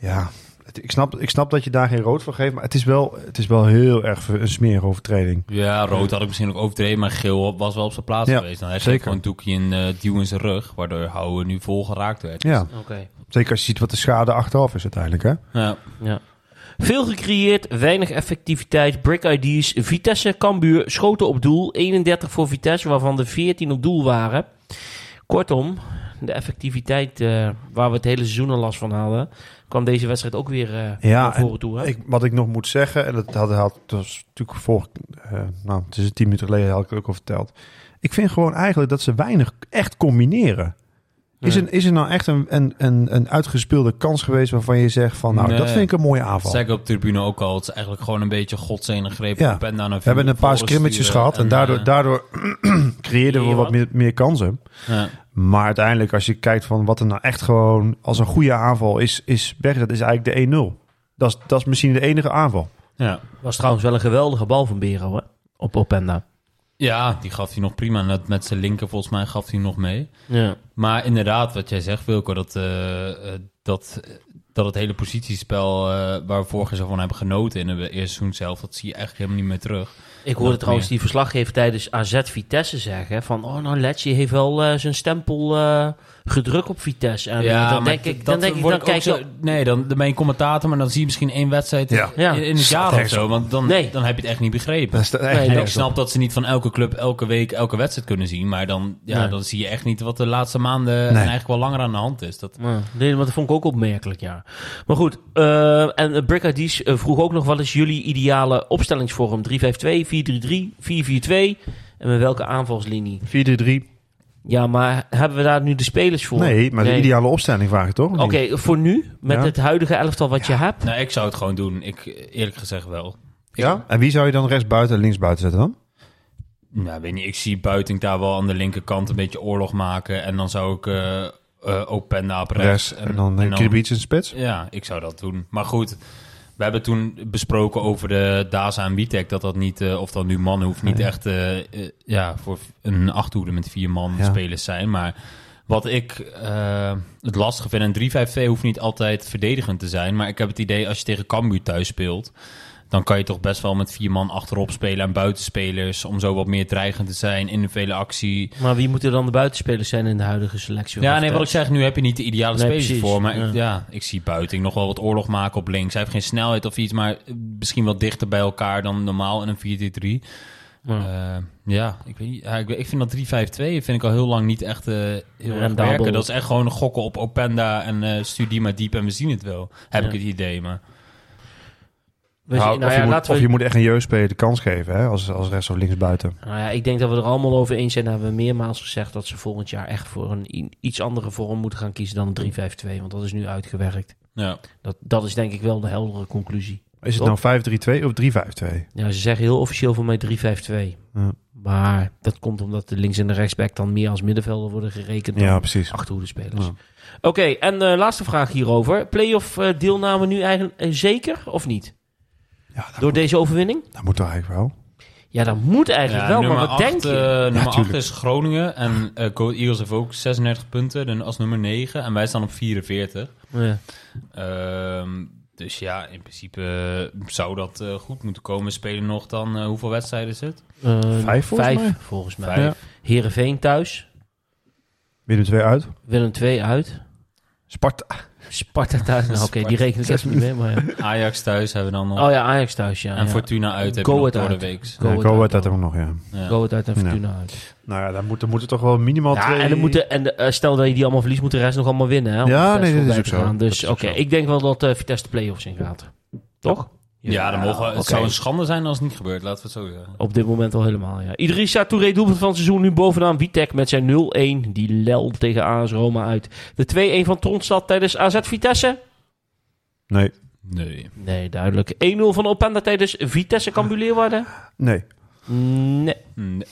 Ja, 0.00 0.30
het, 0.64 0.82
ik, 0.82 0.90
snap, 0.90 1.18
ik 1.18 1.30
snap 1.30 1.50
dat 1.50 1.64
je 1.64 1.70
daar 1.70 1.88
geen 1.88 2.00
rood 2.00 2.22
voor 2.22 2.34
geeft, 2.34 2.54
maar 2.54 2.62
het 2.62 2.74
is 2.74 2.84
wel, 2.84 3.18
het 3.24 3.38
is 3.38 3.46
wel 3.46 3.66
heel 3.66 4.04
erg 4.04 4.28
een 4.28 4.48
smerige 4.48 4.86
overtreding. 4.86 5.42
Ja, 5.46 5.86
rood 5.86 6.10
had 6.10 6.20
ik 6.20 6.26
misschien 6.26 6.48
ook 6.48 6.56
overdreven, 6.56 6.98
maar 6.98 7.10
geel 7.10 7.56
was 7.56 7.74
wel 7.74 7.84
op 7.84 7.92
zijn 7.92 8.04
plaats 8.04 8.30
ja, 8.30 8.38
geweest. 8.38 8.60
Dan 8.60 8.68
hij 8.68 8.78
zeker. 8.78 9.02
gewoon 9.02 9.20
Doekie 9.20 9.54
een 9.54 9.72
uh, 9.72 10.00
duw 10.00 10.18
in 10.18 10.26
zijn 10.26 10.40
rug, 10.40 10.72
waardoor 10.76 11.04
Houwen 11.04 11.46
nu 11.46 11.60
vol 11.60 11.84
geraakt 11.84 12.22
werd. 12.22 12.42
Ja, 12.42 12.60
oké. 12.60 12.78
Okay. 12.78 13.08
Zeker 13.34 13.50
als 13.50 13.60
je 13.60 13.66
ziet 13.66 13.78
wat 13.78 13.90
de 13.90 13.96
schade 13.96 14.32
achteraf 14.32 14.74
is 14.74 14.82
uiteindelijk, 14.82 15.22
hè? 15.22 15.60
Ja. 15.60 15.76
ja. 16.00 16.20
Veel 16.78 17.06
gecreëerd, 17.06 17.78
weinig 17.78 18.10
effectiviteit, 18.10 19.02
brick 19.02 19.24
ID's, 19.24 19.72
Vitesse, 19.76 20.34
Cambuur, 20.38 20.90
schoten 20.90 21.28
op 21.28 21.42
doel, 21.42 21.74
31 21.74 22.30
voor 22.30 22.48
Vitesse, 22.48 22.88
waarvan 22.88 23.18
er 23.18 23.26
14 23.26 23.70
op 23.70 23.82
doel 23.82 24.04
waren. 24.04 24.44
Kortom, 25.26 25.78
de 26.20 26.32
effectiviteit 26.32 27.20
uh, 27.20 27.50
waar 27.72 27.88
we 27.88 27.96
het 27.96 28.04
hele 28.04 28.24
seizoen 28.24 28.50
al 28.50 28.58
last 28.58 28.78
van 28.78 28.92
hadden, 28.92 29.28
kwam 29.68 29.84
deze 29.84 30.06
wedstrijd 30.06 30.34
ook 30.34 30.48
weer 30.48 30.74
uh, 30.74 30.90
ja, 31.00 31.22
naar 31.22 31.34
voren 31.34 31.58
toe. 31.58 31.78
Hè? 31.78 31.86
Ik, 31.86 31.98
wat 32.06 32.24
ik 32.24 32.32
nog 32.32 32.46
moet 32.46 32.68
zeggen, 32.68 33.06
en 33.06 33.14
dat 33.14 33.34
had, 33.34 33.50
had 33.50 33.80
dat 33.86 33.98
was 33.98 34.24
natuurlijk 34.26 34.58
vorig, 34.58 34.86
uh, 35.32 35.40
nou, 35.64 35.82
het 35.86 35.96
is 35.96 36.12
tien 36.12 36.26
minuten 36.26 36.46
geleden 36.46 36.70
had 36.70 36.84
ik 36.84 36.90
het 36.90 36.98
ook 36.98 37.06
al 37.06 37.12
verteld. 37.12 37.52
Ik 38.00 38.12
vind 38.12 38.30
gewoon 38.30 38.54
eigenlijk 38.54 38.90
dat 38.90 39.00
ze 39.00 39.14
weinig 39.14 39.52
echt 39.70 39.96
combineren. 39.96 40.74
Is, 41.44 41.56
er, 41.56 41.72
is 41.72 41.84
er 41.84 41.92
nou 41.92 42.08
echt 42.08 42.26
een, 42.26 42.46
een, 42.48 42.74
een, 42.78 43.14
een 43.14 43.30
uitgespeelde 43.30 43.92
kans 43.92 44.22
geweest 44.22 44.50
waarvan 44.52 44.78
je 44.78 44.88
zegt 44.88 45.16
van, 45.16 45.34
nou, 45.34 45.48
Nee. 45.48 45.58
dat 45.58 45.70
vind 45.70 45.80
ik 45.80 45.92
een 45.92 46.00
mooie 46.00 46.22
aanval. 46.22 46.50
Zeg 46.50 46.62
ik 46.62 46.70
op 46.70 46.78
de 46.78 46.84
tribune 46.84 47.20
ook 47.20 47.40
al. 47.40 47.54
Het 47.54 47.62
is 47.62 47.70
eigenlijk 47.70 48.04
gewoon 48.04 48.20
een 48.20 48.28
beetje 48.28 48.56
godzijdandig 48.56 49.14
greep 49.14 49.38
Ja. 49.38 49.52
op 49.54 49.60
We 49.60 50.00
hebben 50.02 50.28
een 50.28 50.36
paar 50.36 50.58
scrimmages 50.58 51.08
gehad 51.08 51.38
en 51.38 51.48
daardoor, 51.48 51.76
eh, 51.78 51.84
daardoor 51.84 52.24
creëerden 53.00 53.42
we 53.42 53.46
wat 53.54 53.56
wat. 53.56 53.70
meer, 53.70 53.86
meer 53.92 54.12
kansen. 54.12 54.60
ja. 54.86 55.08
Maar 55.32 55.64
uiteindelijk, 55.64 56.12
als 56.12 56.26
je 56.26 56.34
kijkt 56.34 56.64
van 56.64 56.84
wat 56.84 57.00
er 57.00 57.06
nou 57.06 57.18
echt 57.22 57.42
gewoon 57.42 57.96
als 58.00 58.18
een 58.18 58.26
goede 58.26 58.52
aanval 58.52 58.98
is, 58.98 59.22
is 59.24 59.54
Bergert 59.58 59.92
is 59.92 60.00
eigenlijk 60.00 60.36
de 60.50 60.56
1-0. 60.76 60.82
Dat 61.16 61.28
is, 61.28 61.38
dat 61.46 61.58
is 61.60 61.64
misschien 61.64 61.92
de 61.92 62.00
enige 62.00 62.30
aanval. 62.30 62.68
ja. 62.96 63.20
Was 63.40 63.56
trouwens 63.56 63.84
wel 63.84 63.94
een 63.94 64.00
geweldige 64.00 64.46
bal 64.46 64.66
van 64.66 64.78
Bero, 64.78 65.14
hè? 65.14 65.20
Op 65.56 65.76
Openda. 65.76 66.24
Ja, 66.76 67.18
die 67.20 67.30
gaf 67.30 67.52
hij 67.52 67.62
nog 67.62 67.74
prima. 67.74 68.02
Net 68.02 68.28
met 68.28 68.44
zijn 68.44 68.60
linker 68.60 68.88
volgens 68.88 69.12
mij 69.12 69.26
gaf 69.26 69.50
hij 69.50 69.58
nog 69.58 69.76
mee. 69.76 70.10
Ja. 70.26 70.56
Maar 70.74 71.06
inderdaad, 71.06 71.54
wat 71.54 71.68
jij 71.68 71.80
zegt, 71.80 72.04
Wilco, 72.04 72.34
dat, 72.34 72.56
eh, 72.56 73.08
eh, 73.10 73.40
dat, 73.62 74.00
dat 74.52 74.66
het 74.66 74.74
hele 74.74 74.94
positiespel 74.94 75.90
eh, 75.90 76.18
waar 76.26 76.40
we 76.42 76.48
vorig 76.48 76.70
jaar 76.70 76.78
zo 76.78 76.86
van 76.86 76.98
hebben 76.98 77.16
genoten 77.16 77.60
in 77.60 77.68
het 77.68 77.78
eerste 77.78 77.96
seizoen 77.96 78.32
zelf, 78.32 78.60
dat 78.60 78.74
zie 78.74 78.88
je 78.88 78.94
eigenlijk 78.94 79.24
helemaal 79.24 79.48
niet 79.48 79.62
meer 79.62 79.70
terug. 79.70 79.94
Ik 80.24 80.36
hoorde 80.36 80.56
trouwens 80.56 80.88
meer. 80.88 80.98
die 80.98 81.08
verslaggever 81.08 81.52
tijdens 81.52 81.90
AZ 81.90 82.20
Vitesse 82.24 82.78
zeggen 82.78 83.22
van... 83.22 83.44
Oh, 83.44 83.56
nou, 83.56 83.80
Letje 83.80 84.12
heeft 84.12 84.30
wel 84.30 84.78
zijn 84.78 84.94
stempel 84.94 85.56
eh, 86.24 86.32
gedrukt 86.32 86.68
op 86.68 86.80
Vitesse. 86.80 87.30
En 87.30 87.48
eh, 87.48 87.70
dan 87.70 87.84
denk 87.84 88.04
ik, 88.04 88.16
dat 88.16 88.24
dan, 88.26 88.40
denk 88.40 88.54
ik, 88.54 88.62
dan 88.62 88.70
kijk 88.78 88.96
ook 88.96 89.02
je... 89.02 89.10
zo- 89.10 89.18
Nee, 89.40 89.64
dan 89.64 89.84
dan 89.88 89.98
ben 89.98 90.06
je 90.06 90.14
commentator, 90.14 90.68
maar 90.68 90.78
dan 90.78 90.90
zie 90.90 90.98
je 91.00 91.04
misschien 91.06 91.30
één 91.30 91.48
wedstrijd 91.48 91.90
Ja. 91.90 92.10
Ja. 92.16 92.32
in, 92.32 92.44
in 92.46 92.56
het 92.56 92.68
jaar 92.68 93.00
of 93.00 93.08
zo. 93.08 93.28
Want 93.28 93.50
dan, 93.50 93.66
Nee. 93.66 93.90
dan 93.90 94.04
heb 94.04 94.14
je 94.16 94.20
het 94.22 94.30
echt 94.30 94.40
niet 94.40 94.50
begrepen. 94.50 95.02
Nee, 95.20 95.48
ik 95.60 95.66
snap 95.66 95.96
dat 95.96 96.10
ze 96.10 96.18
niet 96.18 96.32
van 96.32 96.44
elke 96.44 96.70
club 96.70 96.92
elke 96.92 97.26
week 97.26 97.52
elke 97.52 97.76
wedstrijd 97.76 98.06
kunnen 98.06 98.28
zien. 98.28 98.48
Maar 98.48 98.66
dan, 98.66 98.96
ja, 99.04 99.18
Nee. 99.18 99.28
dan 99.28 99.42
zie 99.44 99.58
je 99.58 99.68
echt 99.68 99.84
niet 99.84 100.00
wat 100.00 100.16
de 100.16 100.26
laatste 100.26 100.58
maanden 100.58 101.08
en 101.08 101.14
eigenlijk 101.14 101.46
wel 101.46 101.58
langer 101.58 101.78
aan 101.80 101.90
de 101.92 101.96
hand 101.98 102.22
is. 102.22 102.38
Dat, 102.38 102.56
Ja, 102.62 102.80
nee, 102.92 103.14
maar 103.14 103.24
dat 103.24 103.34
vond 103.34 103.48
ik 103.48 103.54
ook 103.54 103.64
opmerkelijk, 103.64 104.20
ja. 104.20 104.44
Maar 104.86 104.96
goed, 104.96 105.18
eh, 105.32 105.98
en 105.98 106.14
uh, 106.14 106.18
Brick 106.26 106.44
Adies 106.44 106.82
eh, 106.82 106.96
vroeg 106.96 107.18
ook 107.18 107.32
nog... 107.32 107.44
wat 107.44 107.60
is 107.60 107.72
jullie 107.72 108.02
ideale 108.02 108.68
opstellingsvorm? 108.68 109.42
3-5-2, 109.50 110.06
4-3-3, 110.06 110.74
4-4-2? 110.80 111.58
En 111.98 112.08
met 112.08 112.18
welke 112.18 112.46
aanvalslinie? 112.46 113.20
4-3-3. 113.26 113.92
Ja, 114.46 114.66
maar 114.66 115.06
hebben 115.10 115.38
we 115.38 115.44
daar 115.44 115.62
nu 115.62 115.74
de 115.74 115.82
spelers 115.84 116.26
voor? 116.26 116.38
Nee, 116.38 116.72
maar 116.72 116.84
de 116.84 116.96
ideale 116.96 117.26
opstelling 117.26 117.68
vraag 117.68 117.88
ik 117.88 117.94
toch? 117.94 118.18
Oké, 118.22 118.58
voor 118.58 118.78
nu, 118.78 119.10
met 119.20 119.36
Ja. 119.36 119.44
het 119.44 119.56
huidige 119.56 119.94
elftal 119.94 120.28
wat 120.28 120.46
je 120.46 120.52
hebt... 120.52 120.84
nou, 120.84 121.00
ik 121.00 121.10
zou 121.10 121.26
het 121.26 121.34
gewoon 121.34 121.54
doen. 121.54 121.82
Ik, 121.82 122.28
eerlijk 122.30 122.56
gezegd 122.56 122.86
wel. 122.86 123.16
Ja? 123.52 123.84
En 123.88 123.98
wie 123.98 124.10
zou 124.10 124.26
je 124.26 124.32
dan 124.32 124.46
rechts 124.48 124.66
buiten 124.66 124.96
en 124.96 125.02
links 125.02 125.18
buiten 125.18 125.42
zetten 125.42 125.60
dan? 125.60 125.76
Nou, 126.84 127.00
weet 127.00 127.12
niet. 127.12 127.26
Ik 127.26 127.34
zie 127.34 127.58
Buiting 127.58 128.00
daar 128.00 128.18
wel 128.18 128.36
aan 128.36 128.46
de 128.46 128.54
linkerkant 128.54 129.08
een 129.08 129.16
beetje 129.16 129.40
oorlog 129.40 129.72
maken. 129.72 130.24
En 130.24 130.36
dan 130.36 130.50
zou 130.50 130.76
ik 130.76 130.86
eh 130.86 131.24
eh 131.24 131.30
Openda 131.86 132.40
op 132.42 132.50
rechts. 132.50 132.94
En, 132.94 133.14
dan, 133.14 133.40
en 133.40 133.50
Kribic 133.50 133.88
in 133.90 133.96
spits? 133.96 134.32
Ja, 134.36 134.66
ik 134.70 134.84
zou 134.84 135.00
dat 135.00 135.18
doen. 135.18 135.46
Maar 135.50 135.64
goed, 135.64 135.96
we 136.56 136.62
hebben 136.62 136.82
toen 136.82 137.18
besproken 137.26 137.82
over 137.82 138.08
de 138.08 138.46
Daza 138.50 138.84
en 138.84 138.94
Witek... 138.94 139.28
dat 139.28 139.40
dat 139.40 139.56
niet, 139.56 139.80
eh, 139.80 140.00
of 140.00 140.10
dan 140.10 140.26
nu 140.26 140.38
mannen 140.38 140.66
hoeft 140.66 140.82
niet 140.82 140.96
Nee. 140.96 141.06
echt... 141.06 141.26
eh, 141.26 141.58
eh, 141.58 141.64
ja, 142.04 142.36
voor 142.36 142.58
een 142.82 143.10
achthoede 143.10 143.52
met 143.52 143.68
vier 143.68 143.90
man 143.90 144.14
Ja. 144.18 144.24
spelers 144.24 144.64
zijn. 144.64 144.90
Maar 144.90 145.14
wat 145.66 145.86
ik 145.86 146.32
het 147.20 147.34
lastige 147.34 147.68
vind... 147.68 147.82
een 147.82 148.28
3-5-2 148.44 148.46
hoeft 148.46 148.62
niet 148.62 148.80
altijd 148.80 149.28
verdedigend 149.28 149.80
te 149.80 149.88
zijn. 149.88 150.16
Maar 150.16 150.28
ik 150.28 150.38
heb 150.38 150.48
het 150.48 150.58
idee, 150.58 150.88
als 150.88 150.98
je 150.98 151.04
tegen 151.04 151.26
Cambuur 151.26 151.62
thuis 151.62 151.86
speelt... 151.86 152.32
dan 152.94 153.02
kan 153.02 153.18
je 153.18 153.24
toch 153.24 153.40
best 153.40 153.60
wel 153.60 153.74
met 153.74 153.92
vier 153.92 154.10
man 154.10 154.30
achterop 154.30 154.70
spelen... 154.70 155.06
en 155.06 155.12
buitenspelers 155.12 156.04
om 156.04 156.20
zo 156.20 156.34
wat 156.34 156.46
meer 156.46 156.66
dreigend 156.66 157.06
te 157.08 157.12
zijn... 157.14 157.48
in 157.48 157.60
de 157.60 157.68
vele 157.68 157.94
actie... 157.94 158.50
Maar 158.60 158.74
wie 158.74 158.88
moeten 158.88 159.12
dan 159.12 159.24
de 159.24 159.30
buitenspelers 159.30 159.88
zijn 159.88 160.06
in 160.06 160.16
de 160.16 160.22
huidige 160.22 160.58
selectie? 160.58 161.02
Ja, 161.02 161.18
nee, 161.18 161.32
wat 161.32 161.42
ik 161.42 161.48
zeg, 161.48 161.70
nu 161.70 161.82
heb 161.82 161.96
je 161.96 162.02
niet 162.02 162.16
de 162.16 162.22
ideale 162.22 162.58
Nee, 162.58 162.80
spelers 162.80 163.00
voor. 163.00 163.22
Maar 163.22 163.36
Ja. 163.38 163.46
ik, 163.46 163.54
ja, 163.54 163.86
ik 163.90 164.02
zie 164.02 164.20
Buiting 164.24 164.62
nog 164.62 164.74
wel 164.74 164.86
wat 164.86 165.00
oorlog 165.00 165.26
maken 165.28 165.60
op 165.60 165.68
links. 165.68 165.92
Hij 165.92 166.02
heeft 166.02 166.14
geen 166.14 166.22
snelheid 166.22 166.64
of 166.64 166.76
iets, 166.76 166.92
maar 166.92 167.16
misschien 167.58 167.84
wat 167.84 168.00
dichter 168.00 168.28
bij 168.28 168.40
elkaar 168.40 168.82
dan 168.82 169.04
normaal 169.04 169.42
in 169.42 169.56
een 169.62 170.20
4-3-3. 170.22 170.26
Ja. 170.86 170.98
Ja. 171.04 171.42
ja, 171.66 171.96
ik, 172.04 172.18
weet 172.18 172.42
ja, 172.42 172.56
ik, 172.56 172.86
vind 172.86 173.00
dat 173.00 173.16
3-5-2 173.16 173.56
vind 173.56 173.88
ik 173.88 174.04
al 174.04 174.10
heel 174.10 174.26
lang 174.26 174.46
niet 174.46 174.62
echt 174.62 174.88
eh, 174.88 174.94
heel 174.94 175.54
erg 175.60 175.74
werken. 175.74 176.12
Dat 176.12 176.22
is 176.22 176.28
echt 176.28 176.44
gewoon 176.46 176.64
een 176.64 176.70
gokken 176.72 177.02
op 177.02 177.16
Openda 177.16 177.82
en 177.82 178.02
eh 178.02 178.22
stuur 178.24 178.48
die 178.48 178.60
maar 178.60 178.74
diep 178.74 178.94
en 178.94 179.04
we 179.04 179.10
zien 179.10 179.30
het 179.30 179.42
wel. 179.42 179.70
Heb 179.88 180.02
Ja. 180.02 180.08
ik 180.08 180.14
het 180.14 180.22
idee, 180.22 180.60
maar... 180.60 180.80
Nou, 182.46 182.60
nou 182.60 182.84
of, 182.84 182.96
ja, 182.96 183.02
je 183.02 183.10
moet, 183.10 183.28
of 183.28 183.38
je 183.38 183.48
moet 183.48 183.60
echt 183.60 183.74
een 183.74 183.80
jeugdspeler 183.80 184.28
de 184.28 184.34
kans 184.34 184.60
geven, 184.60 184.96
hè? 184.96 185.06
Als, 185.06 185.30
als 185.30 185.48
rechts 185.48 185.70
of 185.70 185.76
links 185.76 185.96
buiten. 185.96 186.36
Nou 186.44 186.58
ja, 186.58 186.70
ik 186.70 186.84
denk 186.84 186.98
dat 186.98 187.10
we 187.10 187.16
er 187.16 187.22
allemaal 187.22 187.56
over 187.56 187.76
eens 187.76 187.92
zijn. 187.92 188.04
Dat 188.04 188.14
hebben 188.14 188.30
we 188.30 188.42
meermaals 188.42 188.80
gezegd 188.80 189.12
dat 189.12 189.26
ze 189.26 189.36
volgend 189.36 189.70
jaar 189.70 189.86
echt 189.86 190.08
voor 190.08 190.32
een 190.32 190.72
iets 190.80 191.00
andere 191.00 191.30
vorm 191.30 191.58
moeten 191.58 191.78
gaan 191.78 191.92
kiezen 191.92 192.16
dan 192.16 192.32
een 192.34 192.52
3-5-2. 192.52 192.98
Want 192.98 193.10
dat 193.10 193.24
is 193.24 193.32
nu 193.32 193.46
uitgewerkt. 193.46 194.14
Ja. 194.34 194.58
Dat, 194.82 194.96
dat 195.00 195.24
is 195.24 195.34
denk 195.34 195.52
ik 195.52 195.62
wel 195.62 195.80
de 195.80 195.88
heldere 195.88 196.26
conclusie. 196.26 196.82
Is 197.02 197.18
het 197.18 197.42
nou 197.42 197.60
5-3-2 198.00 198.04
of 198.04 198.12
3-5-2? 198.22 198.76
Ja, 198.94 199.10
ze 199.10 199.18
zeggen 199.18 199.44
heel 199.44 199.60
officieel 199.60 199.94
voor 199.94 200.04
mij 200.04 200.20
3-5-2. 200.26 200.30
Ja. 201.14 201.32
Maar 201.52 202.12
dat 202.20 202.38
komt 202.38 202.60
omdat 202.60 202.88
de 202.88 202.96
links- 202.96 203.18
en 203.18 203.26
de 203.26 203.32
rechtsback 203.32 203.76
dan 203.76 203.92
meer 203.92 204.10
als 204.10 204.22
middenvelder 204.22 204.70
worden 204.70 204.90
gerekend 204.90 205.36
dan 205.36 205.46
Ja, 205.46 205.58
precies. 205.58 205.92
achterhoede-spelers. 205.92 206.66
Ja. 206.66 206.72
Oké, 207.20 207.42
en 207.42 207.78
de 207.78 207.94
laatste 207.96 208.24
vraag 208.24 208.52
hierover. 208.52 209.06
Playoff 209.06 209.58
eh, 209.58 209.78
deelname 209.78 210.26
nu 210.26 210.40
eigenlijk 210.40 210.80
eh, 210.80 210.88
zeker 210.90 211.42
of 211.50 211.66
niet? 211.66 211.94
Ja, 212.74 212.86
Door 212.98 213.12
deze 213.12 213.38
overwinning? 213.38 213.82
dat 213.92 214.02
moet 214.02 214.16
toch 214.16 214.28
eigenlijk 214.30 214.60
wel. 214.60 214.72
Ja, 215.28 215.44
dat 215.44 215.56
moet 215.60 215.88
eigenlijk 215.88 216.28
wel, 216.28 216.40
maar 216.40 216.48
nummer 216.50 216.66
wat 216.68 216.78
denk 216.78 216.94
acht, 216.94 217.02
je? 217.02 217.10
eh, 217.16 217.42
nummer 217.42 217.66
8 217.66 217.74
tuurlijk. 217.74 217.94
is 217.96 218.10
Groningen 218.10 218.76
en 218.76 219.10
eh 219.14 219.30
Go 219.34 219.50
Eagles 219.50 219.78
heeft 219.78 219.90
ook 219.90 220.14
36 220.14 220.68
punten 220.68 221.06
en 221.08 221.20
als 221.22 221.36
nummer 221.38 221.58
9 221.58 222.02
en 222.02 222.12
wij 222.14 222.26
staan 222.26 222.42
op 222.42 222.52
44. 222.52 223.28
Ja. 223.50 223.78
Ehm, 224.34 225.24
dus 225.54 225.78
ja, 225.78 226.06
in 226.06 226.20
principe 226.22 226.62
eh, 227.14 227.20
zou 227.30 227.54
dat 227.56 227.80
eh, 227.80 227.94
goed 227.94 228.22
moeten 228.22 228.42
komen. 228.42 228.64
We 228.64 228.70
spelen 228.70 229.06
nog 229.06 229.26
dan, 229.26 229.62
hoeveel 229.64 229.90
wedstrijden 229.90 230.30
is 230.30 230.40
het? 230.40 230.62
Vijf, 231.24 231.46
volgens 231.46 231.68
vijf, 231.68 231.80
mij. 231.80 231.94
volgens 231.98 232.36
mij. 232.36 232.54
Vijf. 232.54 232.64
Ja. 232.80 233.08
Heerenveen 233.08 233.58
thuis. 233.58 234.08
Binnen 235.24 235.46
twee 235.46 235.60
uit. 235.62 235.86
Willem 236.04 236.32
2 236.32 236.62
uit. 236.64 237.00
Sparta. 237.66 238.06
Sparta 238.48 238.98
thuis. 238.98 239.26
Nou, 239.26 239.42
Oké, 239.44 239.62
die 239.62 239.76
reken 239.76 240.00
ik 240.02 240.08
even 240.08 240.30
niet 240.30 240.38
mee. 240.38 240.54
Maar 240.54 240.70
ja. 240.70 240.82
Ajax 241.04 241.40
thuis 241.42 241.72
hebben 241.72 241.92
we 241.92 241.98
dan 241.98 242.08
nog. 242.08 242.20
Oh 242.20 242.30
ja, 242.30 242.42
Ajax 242.42 242.74
thuis, 242.74 243.02
ja. 243.02 243.16
en 243.16 243.24
ja. 243.24 243.30
Fortuna 243.30 243.74
uit 243.74 243.94
heb 243.96 244.04
Go 244.04 244.12
je 244.12 244.18
nog 244.20 244.28
Ahead 244.28 244.32
door 244.32 244.58
de 244.58 244.66
uit. 244.66 244.72
week. 244.72 244.96
Go 244.98 245.08
Ja, 245.08 245.20
Go 245.20 245.40
uit 245.40 245.66
ook 245.66 245.78
nog, 245.78 245.94
ja. 245.94 246.08
Ja. 246.32 246.46
Go 246.46 246.62
uit 246.62 246.72
en 246.88 246.96
Fortuna 246.96 247.34
uit. 247.40 247.74
Nou 247.84 248.00
ja, 248.02 248.12
dan 248.12 248.26
moeten, 248.26 248.48
moeten 248.48 248.68
toch 248.68 248.80
wel 248.80 248.98
minimaal 248.98 249.34
Ja, 249.34 249.46
twee... 249.46 249.58
en, 249.60 249.68
dan 249.70 249.78
moeten, 249.78 250.10
en 250.10 250.22
de, 250.22 250.34
eh, 250.34 250.50
stel 250.50 250.76
dat 250.76 250.86
je 250.86 250.94
die 250.94 251.02
allemaal 251.02 251.20
verliest, 251.20 251.42
moet 251.42 251.50
de 251.50 251.58
rest 251.58 251.76
nog 251.76 251.86
allemaal 251.86 252.08
winnen. 252.08 252.32
Hè, 252.32 252.42
Ja, 252.42 252.76
nee, 252.78 252.94
dat 253.06 253.12
is 253.12 253.18
ook 253.18 253.26
zo. 253.26 253.38
gaan. 253.38 253.56
Dus 253.56 253.84
oké, 253.84 254.06
ik 254.06 254.30
denk 254.30 254.46
wel 254.46 254.60
dat 254.60 254.82
eh 254.82 254.94
Vitesse 254.94 255.24
de 255.24 255.30
play-offs 255.30 255.66
in 255.66 255.76
gaat. 255.76 256.10
Toch? 256.60 256.88
Ja, 257.32 257.50
dan 257.50 257.60
mogen 257.60 257.90
we, 257.90 257.96
het 257.96 258.06
zou 258.06 258.24
een 258.24 258.30
schande 258.30 258.64
zijn 258.64 258.86
als 258.86 258.98
het 258.98 259.08
niet 259.08 259.16
gebeurt, 259.16 259.42
laten 259.42 259.66
we 259.66 259.72
het 259.72 259.86
zo 259.86 259.94
zeggen. 259.96 260.14
Op 260.16 260.34
dit 260.34 260.46
moment 260.46 260.74
al 260.74 260.84
helemaal, 260.84 261.20
ja. 261.20 261.36
Idrissa 261.36 261.84
Touré 261.84 262.12
doelpunt 262.12 262.38
van 262.38 262.48
het 262.48 262.56
seizoen 262.56 262.80
nu 262.80 262.90
bovenaan. 262.90 263.38
Vitek 263.38 263.74
met 263.74 263.88
zijn 263.88 264.10
0-1. 264.66 264.68
Die 264.72 264.92
lel 264.92 265.30
tegen 265.30 265.64
AS 265.64 265.92
Roma 265.92 266.24
uit. 266.24 266.48
De 266.74 267.22
2-1 267.22 267.26
van 267.26 267.38
Tronstad 267.38 267.86
tijdens 267.86 268.16
AZ 268.16 268.38
Vitesse. 268.42 268.98
Nee. 270.06 270.30
Nee. 270.60 271.10
Nee, 271.14 271.48
duidelijk. 271.48 271.94
1-0 271.94 271.96
van 272.18 272.46
Openda 272.46 272.80
tijdens 272.80 273.16
Vitesse 273.18 273.70
Cambuur 273.70 273.98
Leeuwarden. 273.98 274.46
Nee. 274.76 275.04
Nee. 275.46 276.14
nee. 276.34 276.66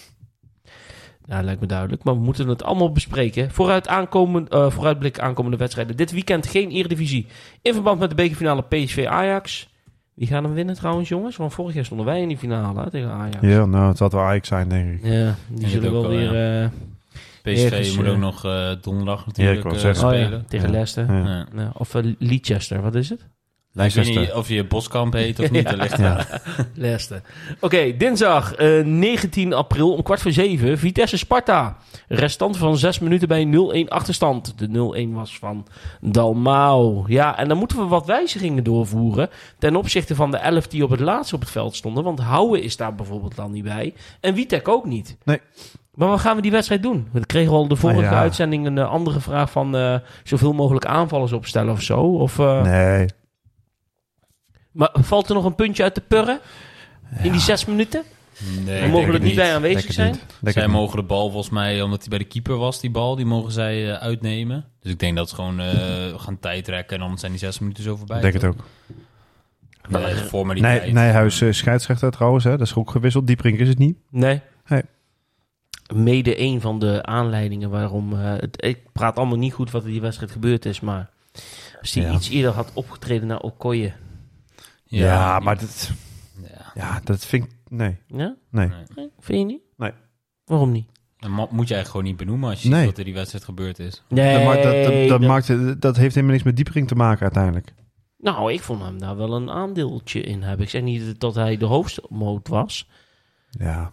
Ja, 1.27 1.43
lijkt 1.43 1.61
me 1.61 1.67
duidelijk. 1.67 2.05
Maar 2.05 2.15
we 2.15 2.21
moeten 2.21 2.49
het 2.49 2.63
allemaal 2.63 2.93
bespreken. 2.93 3.51
Vooruit 3.51 3.89
aankomen, 3.89 4.49
eh, 4.49 4.71
vooruitblik 4.71 5.19
aankomende 5.19 5.57
wedstrijden. 5.57 5.97
Dit 5.97 6.13
weekend 6.13 6.47
geen 6.47 6.71
Eredivisie. 6.71 7.27
In 7.63 7.73
verband 7.73 7.99
met 7.99 8.09
de 8.11 8.17
bekerfinale 8.17 8.63
PSV 8.63 9.07
Ajax. 9.09 9.71
Wie 10.15 10.27
gaan 10.27 10.45
hem 10.45 10.55
winnen 10.55 10.75
trouwens, 10.75 11.09
jongens? 11.09 11.37
Want 11.37 11.53
vorig 11.53 11.75
jaar 11.75 11.85
stonden 11.85 12.07
wij 12.07 12.21
in 12.21 12.29
die 12.29 12.39
finale 12.39 12.81
hè, 12.83 12.91
tegen 12.91 13.11
Ajax. 13.11 13.39
Ja, 13.41 13.65
nou, 13.65 13.89
het 13.89 13.97
zal 13.97 14.11
wel 14.11 14.21
Ajax 14.21 14.49
zijn, 14.49 14.69
denk 14.69 14.93
ik. 14.93 15.05
Ja, 15.13 15.35
die 15.49 15.69
zullen 15.69 15.93
wel 15.93 16.09
weer... 16.09 16.63
eh, 16.63 16.69
PSV 17.43 17.65
Ergens, 17.73 17.97
moet 17.97 18.05
eh, 18.07 18.13
ook 18.13 18.19
nog 18.19 18.45
eh, 18.45 18.71
donderdag 18.81 19.21
Ja, 19.21 19.27
natuurlijk 19.27 19.65
ik 19.67 19.73
eh, 19.73 19.79
zeggen. 19.79 20.09
oh 20.09 20.15
ja, 20.15 20.21
spelen. 20.25 20.47
tegen 20.47 20.67
Ja. 20.67 20.73
Leicester. 20.73 21.13
Ja. 21.13 21.27
Ja. 21.27 21.47
Ja, 21.57 21.71
of 21.75 21.95
uh, 21.95 22.15
Leicester, 22.19 22.83
wat 22.83 22.95
is 22.95 23.09
het? 23.09 23.29
Ik 23.75 23.93
weet 23.93 24.17
niet 24.19 24.33
of 24.33 24.49
je 24.49 24.65
Boskamp 24.65 25.13
heet 25.13 25.39
of 25.41 25.51
niet, 25.57 25.75
Ja. 25.99 26.27
Leicester. 26.75 27.23
Oké, 27.61 27.97
dinsdag 27.97 28.55
eh, 28.55 28.85
19 28.85 29.53
april 29.53 29.93
om 29.93 30.03
kwart 30.03 30.21
voor 30.23 30.33
zeven. 30.33 30.79
Vitesse 30.79 31.17
Sparta. 31.17 31.77
Restant 32.09 32.57
van 32.57 32.77
zes 32.77 32.99
minuten 32.99 33.29
bij 33.29 33.85
0-1 33.85 33.89
achterstand. 33.89 34.59
De 34.59 35.07
0-1 35.09 35.13
was 35.15 35.39
van 35.39 35.67
Dalmau. 36.01 37.05
Ja, 37.07 37.39
en 37.39 37.49
dan 37.49 37.59
moeten 37.59 37.79
we 37.79 37.85
wat 37.85 38.07
wijzigingen 38.07 38.65
doorvoeren. 38.65 39.29
Ten 39.59 39.77
opzichte 39.77 40.15
van 40.15 40.31
de 40.31 40.37
11 40.37 40.67
die 40.67 40.85
op 40.85 40.91
het 40.91 41.01
laatst 41.01 41.33
op 41.33 41.41
het 41.41 41.51
veld 41.51 41.77
stonden. 41.77 42.05
Want 42.05 42.21
Houwe 42.21 42.61
is 42.61 42.77
daar 42.77 42.95
bijvoorbeeld 42.95 43.37
dan 43.37 43.53
niet 43.53 43.65
bij. 43.65 43.95
En 44.21 44.35
Witek 44.35 44.69
ook 44.69 44.85
niet. 44.87 45.17
Nee. 45.25 45.41
Maar 45.95 46.09
wat 46.09 46.21
gaan 46.21 46.37
we 46.37 46.43
die 46.43 46.51
wedstrijd 46.51 46.83
doen? 46.83 47.09
We 47.13 47.27
kregen 47.27 47.53
al 47.53 47.69
de 47.69 47.77
vorige 47.77 48.05
Ah, 48.07 48.11
ja. 48.13 48.19
uitzending 48.21 48.67
een 48.67 48.79
eh, 48.79 48.91
andere 48.91 49.21
vraag 49.21 49.51
van 49.51 49.77
eh, 49.77 49.95
zoveel 50.25 50.53
mogelijk 50.53 50.85
aanvallers 50.87 51.33
opstellen 51.33 51.73
of 51.73 51.83
zo. 51.83 52.01
Of, 52.01 52.39
eh, 52.39 52.63
Nee. 52.63 53.07
Maar 54.73 54.91
valt 54.93 55.29
er 55.29 55.35
nog 55.35 55.45
een 55.45 55.55
puntje 55.55 55.83
uit 55.83 55.95
de 55.95 56.01
purren? 56.01 56.41
In 57.23 57.33
die 57.33 57.41
zes 57.41 57.65
minuten? 57.65 58.03
Nee, 58.65 58.81
We 58.81 58.87
ik 58.87 58.91
mogen 58.93 59.07
er 59.07 59.13
het 59.13 59.23
niet 59.23 59.35
bij 59.35 59.55
aanwezig 59.55 59.77
Lekker 59.77 59.95
zijn. 59.95 60.17
niet. 60.41 60.53
Zij 60.55 60.69
mogen 60.69 60.97
de 60.97 61.03
bal 61.03 61.31
volgens 61.31 61.53
mij, 61.53 61.83
omdat 61.83 62.01
hij 62.01 62.09
bij 62.09 62.19
de 62.19 62.25
keeper 62.25 62.57
was, 62.57 62.81
die 62.81 62.91
bal, 62.91 63.17
die 63.17 63.27
mogen 63.27 63.53
zij 63.53 63.91
eh, 63.91 63.97
uitnemen. 64.03 64.65
Dus 64.81 64.93
ik 64.93 64.99
denk 64.99 65.17
dat 65.17 65.29
ze 65.29 65.35
gewoon 65.35 65.61
eh, 65.61 66.21
gaan 66.21 66.39
tijd 66.41 66.65
trekken 66.65 67.01
en 67.01 67.09
dan 67.09 67.19
zijn 67.19 67.31
die 67.33 67.41
zes 67.41 67.59
minuten 67.59 67.83
zo 67.83 67.97
voorbij. 67.97 68.17
Ik 68.17 68.23
denk 68.23 68.35
het 68.35 68.45
ook. 68.45 68.65
Nee, 69.89 70.15
voor 70.15 70.55
die 70.55 70.63
Nee, 70.63 70.79
tijd. 70.79 70.93
Nijhuis 70.93 71.41
eh, 71.41 71.53
scheidsrechter 71.53 72.11
trouwens, 72.11 72.45
hè. 72.45 72.51
dat 72.51 72.67
is 72.67 72.75
ook 72.75 72.91
gewisseld. 72.91 73.27
Dieprink 73.27 73.59
is 73.59 73.69
het 73.69 73.79
niet. 73.79 73.97
Nee. 74.11 74.41
Nee. 74.69 74.83
Mede 75.95 76.41
een 76.41 76.61
van 76.61 76.79
de 76.79 77.03
aanleidingen 77.03 77.71
waarom... 77.71 78.13
eh, 78.13 78.19
het, 78.37 78.65
ik 78.65 78.79
praat 78.93 79.17
allemaal 79.17 79.39
niet 79.39 79.53
goed 79.53 79.71
wat 79.71 79.83
er 79.85 79.91
die 79.91 80.01
wedstrijd 80.01 80.33
gebeurd 80.33 80.65
is, 80.65 80.81
maar... 80.81 81.11
Als 81.81 81.95
hij 81.95 82.03
Ja. 82.05 82.13
iets 82.13 82.29
eerder 82.29 82.51
had 82.53 82.71
opgetreden 82.75 83.29
naar 83.29 83.41
Okoye... 83.41 83.93
Ja, 84.99 85.39
maar 85.39 85.59
dat, 85.59 85.91
Ja. 86.43 86.71
ja, 86.75 87.01
dat 87.05 87.25
vind 87.25 87.45
ik... 87.45 87.51
Nee, 87.69 87.97
Ja? 88.07 88.35
nee. 88.51 88.69
Nee. 88.95 89.09
Vind 89.19 89.39
je 89.39 89.45
niet? 89.45 89.63
Nee. 89.77 89.93
Waarom 90.45 90.73
niet? 90.73 90.89
Dat 91.19 91.31
ma- 91.31 91.37
moet 91.37 91.69
je 91.69 91.75
eigenlijk 91.75 91.89
gewoon 91.89 92.05
niet 92.05 92.17
benoemen 92.17 92.51
als 92.51 92.63
je 92.63 92.69
Nee. 92.69 92.79
ziet 92.79 92.89
wat 92.89 92.99
er 92.99 93.05
die 93.05 93.15
wedstrijd 93.15 93.45
gebeurd 93.45 93.79
is. 93.79 94.03
Nee, 94.09 94.35
dat, 94.35 94.45
maakt, 94.45 94.63
dat, 94.63 94.73
dat, 94.85 94.93
dat, 94.93 95.09
dat- 95.09 95.21
maakt, 95.21 95.81
dat 95.81 95.97
heeft 95.97 96.15
helemaal 96.15 96.33
niks 96.35 96.45
met 96.47 96.57
Dieprink 96.57 96.89
te 96.89 96.95
maken 96.95 97.23
uiteindelijk. 97.23 97.75
Nou, 98.19 98.53
ik 98.53 98.61
vond 98.61 98.83
hem 98.83 98.99
daar 98.99 99.17
wel 99.17 99.33
een 99.35 99.51
aandeeltje 99.51 100.21
in 100.21 100.43
hebben. 100.43 100.65
Ik 100.65 100.71
zeg 100.71 100.83
niet 100.83 101.21
dat 101.21 101.35
hij 101.35 101.57
de 101.57 101.65
hoofdmoot 101.65 102.49
was. 102.49 102.89
Ja. 103.51 103.93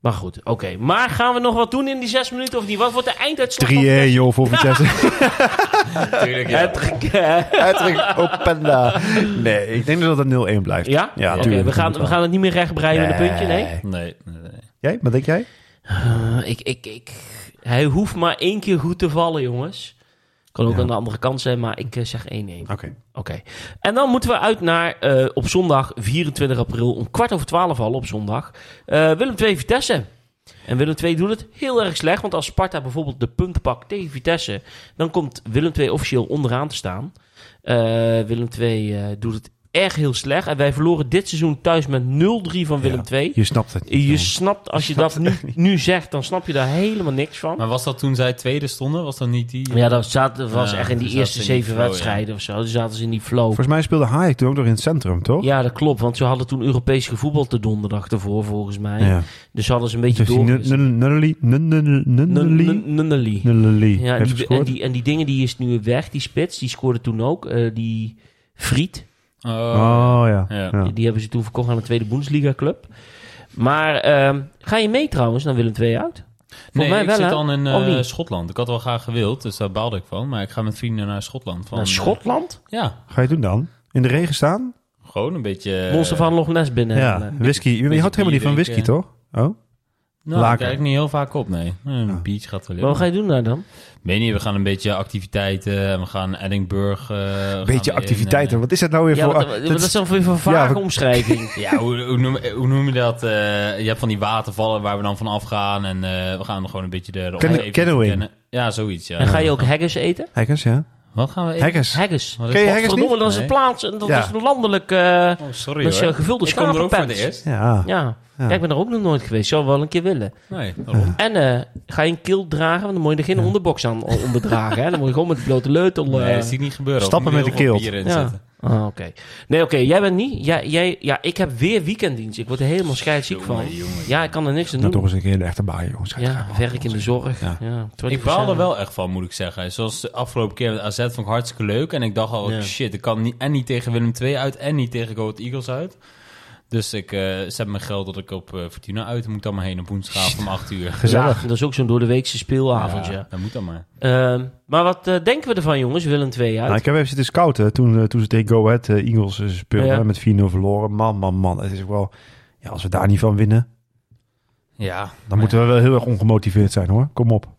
Maar 0.00 0.12
goed, 0.12 0.40
oké. 0.44 0.76
Maar 0.78 1.10
gaan 1.10 1.34
we 1.34 1.40
nog 1.40 1.54
wat 1.54 1.70
doen 1.70 1.88
in 1.88 1.98
die 2.00 2.08
zes 2.08 2.30
minuten 2.30 2.58
of 2.58 2.66
niet? 2.66 2.78
Wat 2.78 2.92
wordt 2.92 3.08
de 3.08 3.14
einduitslag? 3.14 3.68
3-1 3.70 3.74
van 3.74 3.82
de- 3.84 4.12
joh 4.12 4.32
voor 4.32 4.46
Vitesse. 4.52 4.82
Tuurlijk? 6.24 6.50
Hattrick 7.50 8.14
Openda. 8.16 9.00
Nee, 9.42 9.66
ik 9.74 9.86
denk 9.86 10.00
dat 10.00 10.18
het 10.18 10.26
0-1 10.58 10.60
blijft. 10.62 10.86
Ja? 10.88 11.10
Ja, 11.14 11.32
Oké, 11.34 11.42
tuurlijk. 11.42 11.64
we, 11.64 11.72
gaan, 11.72 11.92
we 11.92 12.06
gaan 12.06 12.22
het 12.22 12.30
niet 12.30 12.40
meer 12.40 12.50
rechtbreien 12.52 13.00
met 13.00 13.10
een 13.10 13.16
puntje, 13.28 13.46
nee? 13.46 13.64
Nee, 13.64 13.80
nee, 13.82 14.14
nee. 14.42 14.50
Jij? 14.80 14.98
Wat 15.02 15.12
denk 15.12 15.24
jij? 15.24 15.44
Eh, 15.82 16.38
ik, 16.44 16.60
ik, 16.60 16.86
ik, 16.86 17.10
hij 17.62 17.84
hoeft 17.84 18.14
maar 18.14 18.34
één 18.34 18.60
keer 18.60 18.78
goed 18.78 18.98
te 18.98 19.10
vallen, 19.10 19.42
jongens. 19.42 19.95
Kan 20.56 20.66
ook 20.66 20.74
Ja. 20.74 20.80
aan 20.80 20.86
de 20.86 20.92
andere 20.94 21.18
kant 21.18 21.40
zijn, 21.40 21.60
maar 21.60 21.78
ik 21.78 21.96
eh, 21.96 22.04
zeg 22.04 22.24
1-1. 22.28 22.70
Oké. 22.70 22.94
Oké. 23.12 23.40
En 23.80 23.94
dan 23.94 24.10
moeten 24.10 24.30
we 24.30 24.38
uit 24.38 24.60
naar 24.60 24.98
eh, 24.98 25.28
op 25.34 25.48
zondag 25.48 25.92
24 25.94 26.58
april 26.58 26.94
om 26.94 27.10
kwart 27.10 27.32
over 27.32 27.46
twaalf 27.46 27.80
al 27.80 27.92
op 27.92 28.06
zondag. 28.06 28.50
eh, 28.86 29.12
Willem 29.12 29.34
II 29.42 29.56
Vitesse. 29.56 30.04
En 30.66 30.76
Willem 30.76 30.94
II 31.02 31.16
doet 31.16 31.30
het 31.30 31.46
heel 31.52 31.84
erg 31.84 31.96
slecht. 31.96 32.22
Want 32.22 32.34
als 32.34 32.46
Sparta 32.46 32.80
bijvoorbeeld 32.80 33.20
de 33.20 33.26
punten 33.28 33.62
pakt 33.62 33.88
tegen 33.88 34.10
Vitesse... 34.10 34.60
dan 34.96 35.10
komt 35.10 35.42
Willem 35.50 35.72
II 35.76 35.88
officieel 35.90 36.24
onderaan 36.24 36.68
te 36.68 36.74
staan. 36.74 37.12
Willem 38.26 38.48
II 38.58 38.94
eh, 38.96 39.04
doet 39.18 39.34
het 39.34 39.50
erg 39.76 39.94
heel 39.94 40.14
slecht. 40.14 40.46
En 40.48 40.56
wij 40.56 40.72
verloren 40.72 41.08
dit 41.08 41.28
seizoen 41.28 41.60
thuis 41.60 41.86
met 41.86 42.02
0-3 42.02 42.66
van 42.66 42.80
Willem 42.80 43.00
Ja. 43.04 43.16
II. 43.16 43.32
Je 43.34 43.44
snapt 43.44 43.72
het. 43.72 43.90
niet, 43.90 44.04
Je 44.08 44.16
snapt, 44.16 44.70
als 44.70 44.86
je 44.86 44.92
snapt 44.92 45.14
dat 45.14 45.22
nu, 45.22 45.52
nu 45.54 45.78
zegt, 45.78 46.10
dan 46.10 46.22
snap 46.24 46.46
je 46.46 46.52
daar 46.52 46.68
helemaal 46.68 47.12
niks 47.12 47.38
van. 47.38 47.56
Maar 47.56 47.66
was 47.68 47.84
dat 47.84 47.98
toen 47.98 48.14
zij 48.14 48.32
tweede 48.32 48.66
stonden? 48.66 49.04
Was 49.04 49.18
dat 49.18 49.28
niet 49.28 49.50
die... 49.50 49.74
Ja, 49.74 49.88
dat 49.88 50.06
zat, 50.06 50.36
dat 50.36 50.50
was 50.50 50.70
Ja, 50.70 50.78
echt 50.78 50.90
in 50.90 50.98
die 50.98 51.08
eerste 51.08 51.32
zaten 51.38 51.44
zeven 51.54 51.74
flow, 51.74 51.86
wedstrijden 51.86 52.34
of 52.34 52.40
zo. 52.40 52.54
Toen 52.56 52.66
zaten 52.66 52.96
ze 52.96 53.02
in 53.02 53.10
die 53.10 53.20
flow. 53.20 53.44
Volgens 53.44 53.66
mij 53.66 53.82
speelde 53.82 54.04
Hayek 54.04 54.36
toen 54.36 54.48
ook 54.48 54.56
nog 54.56 54.64
in 54.64 54.70
het 54.70 54.80
centrum, 54.80 55.22
toch? 55.22 55.44
Ja, 55.44 55.62
dat 55.62 55.72
klopt. 55.72 56.00
Want 56.00 56.16
ze 56.16 56.24
hadden 56.24 56.46
toen 56.46 56.62
Europees 56.62 57.08
gevoetbald 57.08 57.50
de 57.50 57.60
donderdag 57.60 58.06
ervoor, 58.08 58.44
volgens 58.44 58.78
mij. 58.78 59.00
Ja. 59.02 59.22
Dus 59.52 59.68
hadden 59.68 59.88
ze 59.88 59.94
een 59.94 60.00
beetje 60.00 60.24
Dus 60.24 60.34
door... 60.34 60.44
Ja, 64.00 64.16
en, 64.48 64.64
die, 64.64 64.82
en 64.82 64.92
die 64.92 65.02
dingen 65.02 65.26
die 65.26 65.42
is 65.42 65.58
nu 65.58 65.80
weg, 65.82 66.08
die 66.08 66.20
spits. 66.20 66.58
Die 66.58 66.68
scoorde 66.68 67.00
toen 67.00 67.22
ook. 67.22 67.46
eh, 67.46 67.70
die 67.74 68.16
Friet. 68.54 69.04
Oh, 69.46 69.52
Oh 69.52 70.24
ja. 70.28 70.46
Ja. 70.48 70.68
ja. 70.72 70.82
Die, 70.82 70.92
die 70.92 71.04
hebben 71.04 71.22
ze 71.22 71.28
toen 71.28 71.42
verkocht 71.42 71.68
aan 71.68 71.76
de 71.76 71.82
tweede 71.82 72.04
Bundesliga 72.04 72.52
club. 72.54 72.86
Maar 73.50 73.94
ehm, 73.94 74.40
ga 74.58 74.76
je 74.76 74.88
mee 74.88 75.08
trouwens 75.08 75.44
naar 75.44 75.54
Willem 75.54 75.72
II 75.80 75.96
uit? 75.98 76.24
Volgens 76.48 76.70
Nee, 76.72 76.88
mij 76.88 77.00
ik 77.00 77.06
wel, 77.06 77.16
zit 77.16 77.28
dan 77.28 77.50
in 77.50 77.66
eh? 77.66 78.02
Schotland. 78.02 78.50
Ik 78.50 78.56
had 78.56 78.66
wel 78.66 78.78
graag 78.78 79.04
gewild, 79.04 79.42
dus 79.42 79.56
daar 79.56 79.70
baalde 79.70 79.96
ik 79.96 80.02
van. 80.08 80.28
Maar 80.28 80.42
ik 80.42 80.50
ga 80.50 80.62
met 80.62 80.78
vrienden 80.78 81.06
naar 81.06 81.22
Schotland. 81.22 81.68
Van, 81.68 81.78
naar 81.78 81.86
eh, 81.86 81.92
Schotland? 81.92 82.62
ja, 82.66 82.94
Ga 83.06 83.22
je 83.22 83.28
doen 83.28 83.40
dan? 83.40 83.68
In 83.90 84.02
de 84.02 84.08
regen 84.08 84.34
staan? 84.34 84.72
gewoon 85.04 85.34
een 85.34 85.42
beetje... 85.42 85.90
Monster 85.92 86.16
van 86.16 86.32
Loch 86.34 86.48
Ness 86.48 86.72
binnen. 86.72 86.96
ja, 86.96 87.20
Eh, 87.20 87.28
whisky. 87.38 87.68
Je, 87.68 87.88
je 87.88 88.00
houdt 88.00 88.16
helemaal 88.16 88.38
niet 88.38 88.46
van 88.46 88.54
whisky, 88.54 88.82
toch? 88.82 89.04
Oh? 89.32 89.40
Nou, 89.42 89.54
Laken. 90.22 90.40
daar 90.40 90.56
kijk 90.56 90.72
ik 90.72 90.78
niet 90.80 90.92
heel 90.92 91.08
vaak 91.08 91.34
op, 91.34 91.48
nee. 91.48 91.72
Een 91.84 92.06
Ja. 92.06 92.20
beach 92.22 92.48
gaat 92.48 92.66
wel 92.66 92.76
Maar 92.76 92.86
wat 92.86 92.96
ga 92.96 93.04
je 93.04 93.12
doen 93.12 93.28
daar 93.28 93.42
dan? 93.42 93.64
Weet 94.06 94.20
niet, 94.20 94.32
we 94.32 94.40
gaan 94.40 94.54
een 94.54 94.62
beetje 94.62 94.94
activiteiten. 94.94 95.88
en 95.88 96.00
We 96.00 96.06
gaan 96.06 96.34
Edinburgh... 96.34 97.10
eh, 97.10 97.16
gaan 97.50 97.64
Beetje 97.64 97.90
in, 97.90 97.96
activiteiten. 97.96 98.54
eh, 98.54 98.60
Wat 98.60 98.72
is 98.72 98.80
dat 98.80 98.90
nou 98.90 99.04
weer 99.06 99.16
Ja, 99.16 99.24
voor... 99.24 99.32
wat, 99.34 99.46
wat, 99.46 99.58
dat 99.58 99.66
dat 99.68 99.80
is- 99.82 99.92
dan 99.92 100.06
voor 100.06 100.16
een 100.16 100.38
vage 100.38 100.78
omschrijving. 100.78 101.54
ja, 101.66 101.76
hoe, 101.76 102.02
hoe, 102.02 102.18
noem, 102.18 102.38
hoe 102.54 102.66
noem 102.66 102.86
je 102.86 102.92
dat? 102.92 103.22
Eh, 103.22 103.30
je 103.80 103.86
hebt 103.86 103.98
van 103.98 104.08
die 104.08 104.18
watervallen 104.18 104.82
waar 104.82 104.96
we 104.96 105.02
dan 105.02 105.16
van 105.16 105.26
afgaan. 105.26 105.84
En 105.84 105.96
eh, 106.04 106.38
we 106.38 106.44
gaan 106.44 106.62
er 106.62 106.68
gewoon 106.68 106.84
een 106.84 106.90
beetje 106.90 107.12
de, 107.12 107.28
de 107.30 107.36
Ken- 107.36 107.48
omgeving 107.50 107.72
canoeing. 107.74 108.08
kennen. 108.10 108.30
Ja, 108.50 108.70
zoiets, 108.70 109.06
ja. 109.06 109.18
En 109.18 109.26
ga 109.26 109.38
je 109.38 109.50
ook 109.50 109.62
haggis 109.62 109.94
eten? 109.94 110.26
Hackers, 110.32 110.62
ja. 110.62 110.84
Wat 111.16 111.30
gaan 111.30 111.46
we 111.46 111.52
eten? 111.52 111.66
Haggis. 111.66 112.36
Wat 112.38 112.48
is 112.48 112.52
Ken 112.54 112.60
je 112.60 112.66
dat? 112.66 112.74
haggis 112.74 112.88
Verdomme, 112.92 113.18
dat 113.18 113.30
is 113.30 113.36
een 113.36 113.46
plaats. 113.46 113.82
Dat 113.82 114.06
Ja. 114.06 114.18
is 114.18 114.24
een 114.34 114.42
landelijk... 114.42 114.90
eh, 114.90 114.98
Oh, 115.40 115.46
sorry 115.50 115.84
dat 115.84 115.92
is 115.92 116.00
een 116.00 116.14
gevulde 116.14 116.46
Ik 116.48 116.54
kom 116.54 116.64
er 116.68 116.80
ook 116.80 116.94
voor 116.94 116.98
het 117.04 117.16
eerst. 117.16 117.44
Ja. 117.44 117.82
Ja. 117.86 118.16
Ja. 118.38 118.48
ja, 118.48 118.54
ik 118.54 118.60
ben 118.60 118.70
er 118.70 118.76
ook 118.76 118.88
nog 118.88 119.00
nooit 119.02 119.22
geweest. 119.22 119.48
Zou 119.48 119.66
wel 119.66 119.80
een 119.82 119.88
keer 119.88 120.02
willen. 120.02 120.32
Nee, 120.46 120.74
waarom? 120.84 121.14
En 121.16 121.36
eh, 121.36 121.60
ga 121.86 122.02
je 122.02 122.10
een 122.10 122.20
kilt 122.20 122.50
dragen, 122.50 122.80
want 122.82 122.92
dan 122.92 123.02
moet 123.02 123.12
je 123.12 123.18
er 123.18 123.24
geen 123.24 123.38
onderbox 123.40 123.86
aan 123.86 124.02
onder 124.02 124.40
dragen. 124.40 124.82
Hè? 124.82 124.90
Dan 124.90 124.98
moet 124.98 125.08
je 125.08 125.14
gewoon 125.14 125.28
met 125.28 125.36
de 125.36 125.42
blote 125.42 125.70
leutel... 125.70 126.04
eh, 126.04 126.10
Nee, 126.10 126.34
dat 126.34 126.44
zie 126.44 126.54
ik 126.54 126.60
niet 126.60 126.74
gebeuren. 126.74 127.02
Stappen 127.02 127.32
met 127.32 127.44
de 127.44 127.50
kilt. 127.50 127.82
Ah, 128.70 128.86
oké. 128.86 129.12
Nee, 129.48 129.62
oké. 129.62 129.76
Jij 129.76 130.00
bent 130.00 130.16
niet... 130.16 130.44
Jij, 130.46 130.66
jij, 130.66 130.96
ja, 131.00 131.18
ik 131.22 131.36
heb 131.36 131.58
weer 131.58 131.84
weekenddienst. 131.84 132.38
Ik 132.38 132.48
word 132.48 132.60
er 132.60 132.66
helemaal 132.66 132.94
scheidsziek 132.94 133.42
van. 133.42 133.56
Jongen, 133.56 133.74
jongen. 133.76 134.04
Ja, 134.08 134.22
ik 134.24 134.30
kan 134.30 134.46
er 134.46 134.52
niks 134.52 134.74
aan 134.74 134.80
Dat 134.80 134.92
doen. 134.92 135.00
toch 135.02 135.02
eens 135.02 135.12
een 135.12 135.30
keer 135.30 135.38
de 135.38 135.44
echte 135.44 135.62
baai, 135.62 135.90
jongens. 135.90 136.14
Ja, 136.18 136.46
werk 136.58 136.84
in 136.84 136.90
de 136.90 137.00
zorg. 137.00 137.40
Ja. 137.40 137.56
Ja. 137.60 137.88
Ik 138.08 138.22
baal 138.22 138.48
er 138.50 138.56
wel 138.56 138.78
echt 138.78 138.94
van, 138.94 139.10
moet 139.10 139.24
ik 139.24 139.32
zeggen. 139.32 139.72
Zoals 139.72 140.00
de 140.00 140.12
afgelopen 140.12 140.54
keer 140.56 140.70
met 140.72 140.80
AZ 140.80 140.96
vond 140.98 141.18
ik 141.18 141.24
hartstikke 141.26 141.64
leuk. 141.64 141.92
En 141.92 142.02
ik 142.02 142.14
dacht 142.14 142.32
al, 142.32 142.50
Ja. 142.50 142.62
shit, 142.62 142.94
ik 142.94 143.00
kan 143.00 143.22
niet, 143.22 143.34
en 143.38 143.52
niet 143.52 143.66
tegen 143.66 143.92
Willem 143.92 144.12
II 144.20 144.36
uit 144.36 144.56
en 144.56 144.74
niet 144.74 144.90
tegen 144.90 145.16
Go 145.16 145.22
Ahead 145.22 145.38
Eagles 145.38 145.68
uit. 145.68 145.96
Dus 146.68 146.94
ik 146.94 147.12
eh, 147.12 147.38
zet 147.48 147.66
mijn 147.66 147.82
geld 147.82 148.06
dat 148.06 148.16
ik 148.16 148.30
op 148.30 148.54
eh, 148.54 148.60
Fortuna 148.60 149.04
uit 149.04 149.28
moet 149.28 149.42
dan 149.42 149.54
maar 149.54 149.64
heen 149.64 149.80
op 149.80 149.88
woensdagavond 149.88 150.38
om 150.38 150.48
8 150.48 150.70
uur. 150.70 150.92
Gezellig. 151.02 151.42
Ja, 151.42 151.48
dat 151.48 151.56
is 151.56 151.62
ook 151.62 151.74
zo'n 151.74 151.86
door 151.86 151.98
de 151.98 152.06
weekse 152.06 152.38
speelavond, 152.38 153.06
ja. 153.06 153.26
Dat 153.30 153.40
moet 153.40 153.52
dan 153.52 153.64
maar. 153.64 153.86
Ehm, 153.98 154.44
maar 154.66 154.82
wat 154.84 155.06
eh, 155.06 155.24
denken 155.24 155.48
we 155.48 155.54
ervan, 155.54 155.78
jongens? 155.78 156.04
Willem 156.04 156.30
2 156.30 156.58
uit. 156.58 156.66
Nou, 156.66 156.78
ik 156.78 156.84
heb 156.84 156.94
even 156.94 157.06
zitten 157.06 157.24
scouten 157.24 157.72
toen, 157.72 158.06
toen 158.08 158.20
ze 158.20 158.26
tegen 158.26 158.48
Go 158.48 158.66
Ahead 158.66 158.88
Eagles 158.88 159.42
speelden. 159.58 159.88
Ja. 159.96 160.02
Met 160.02 160.18
4-0 160.18 160.22
verloren. 160.44 160.92
Man, 160.92 161.18
man, 161.18 161.34
man. 161.34 161.62
Het 161.62 161.72
is 161.72 161.82
ook 161.82 161.88
wel... 161.88 162.12
Ja, 162.60 162.70
als 162.70 162.82
we 162.82 162.88
daar 162.88 163.06
niet 163.06 163.18
van 163.18 163.36
winnen, 163.36 163.68
Ja. 164.76 165.10
dan 165.28 165.38
moeten 165.38 165.60
we 165.60 165.66
wel 165.66 165.78
heel 165.80 165.94
erg 165.94 166.04
ongemotiveerd 166.04 166.72
zijn, 166.72 166.88
hoor. 166.88 167.08
Kom 167.12 167.30
op. 167.30 167.55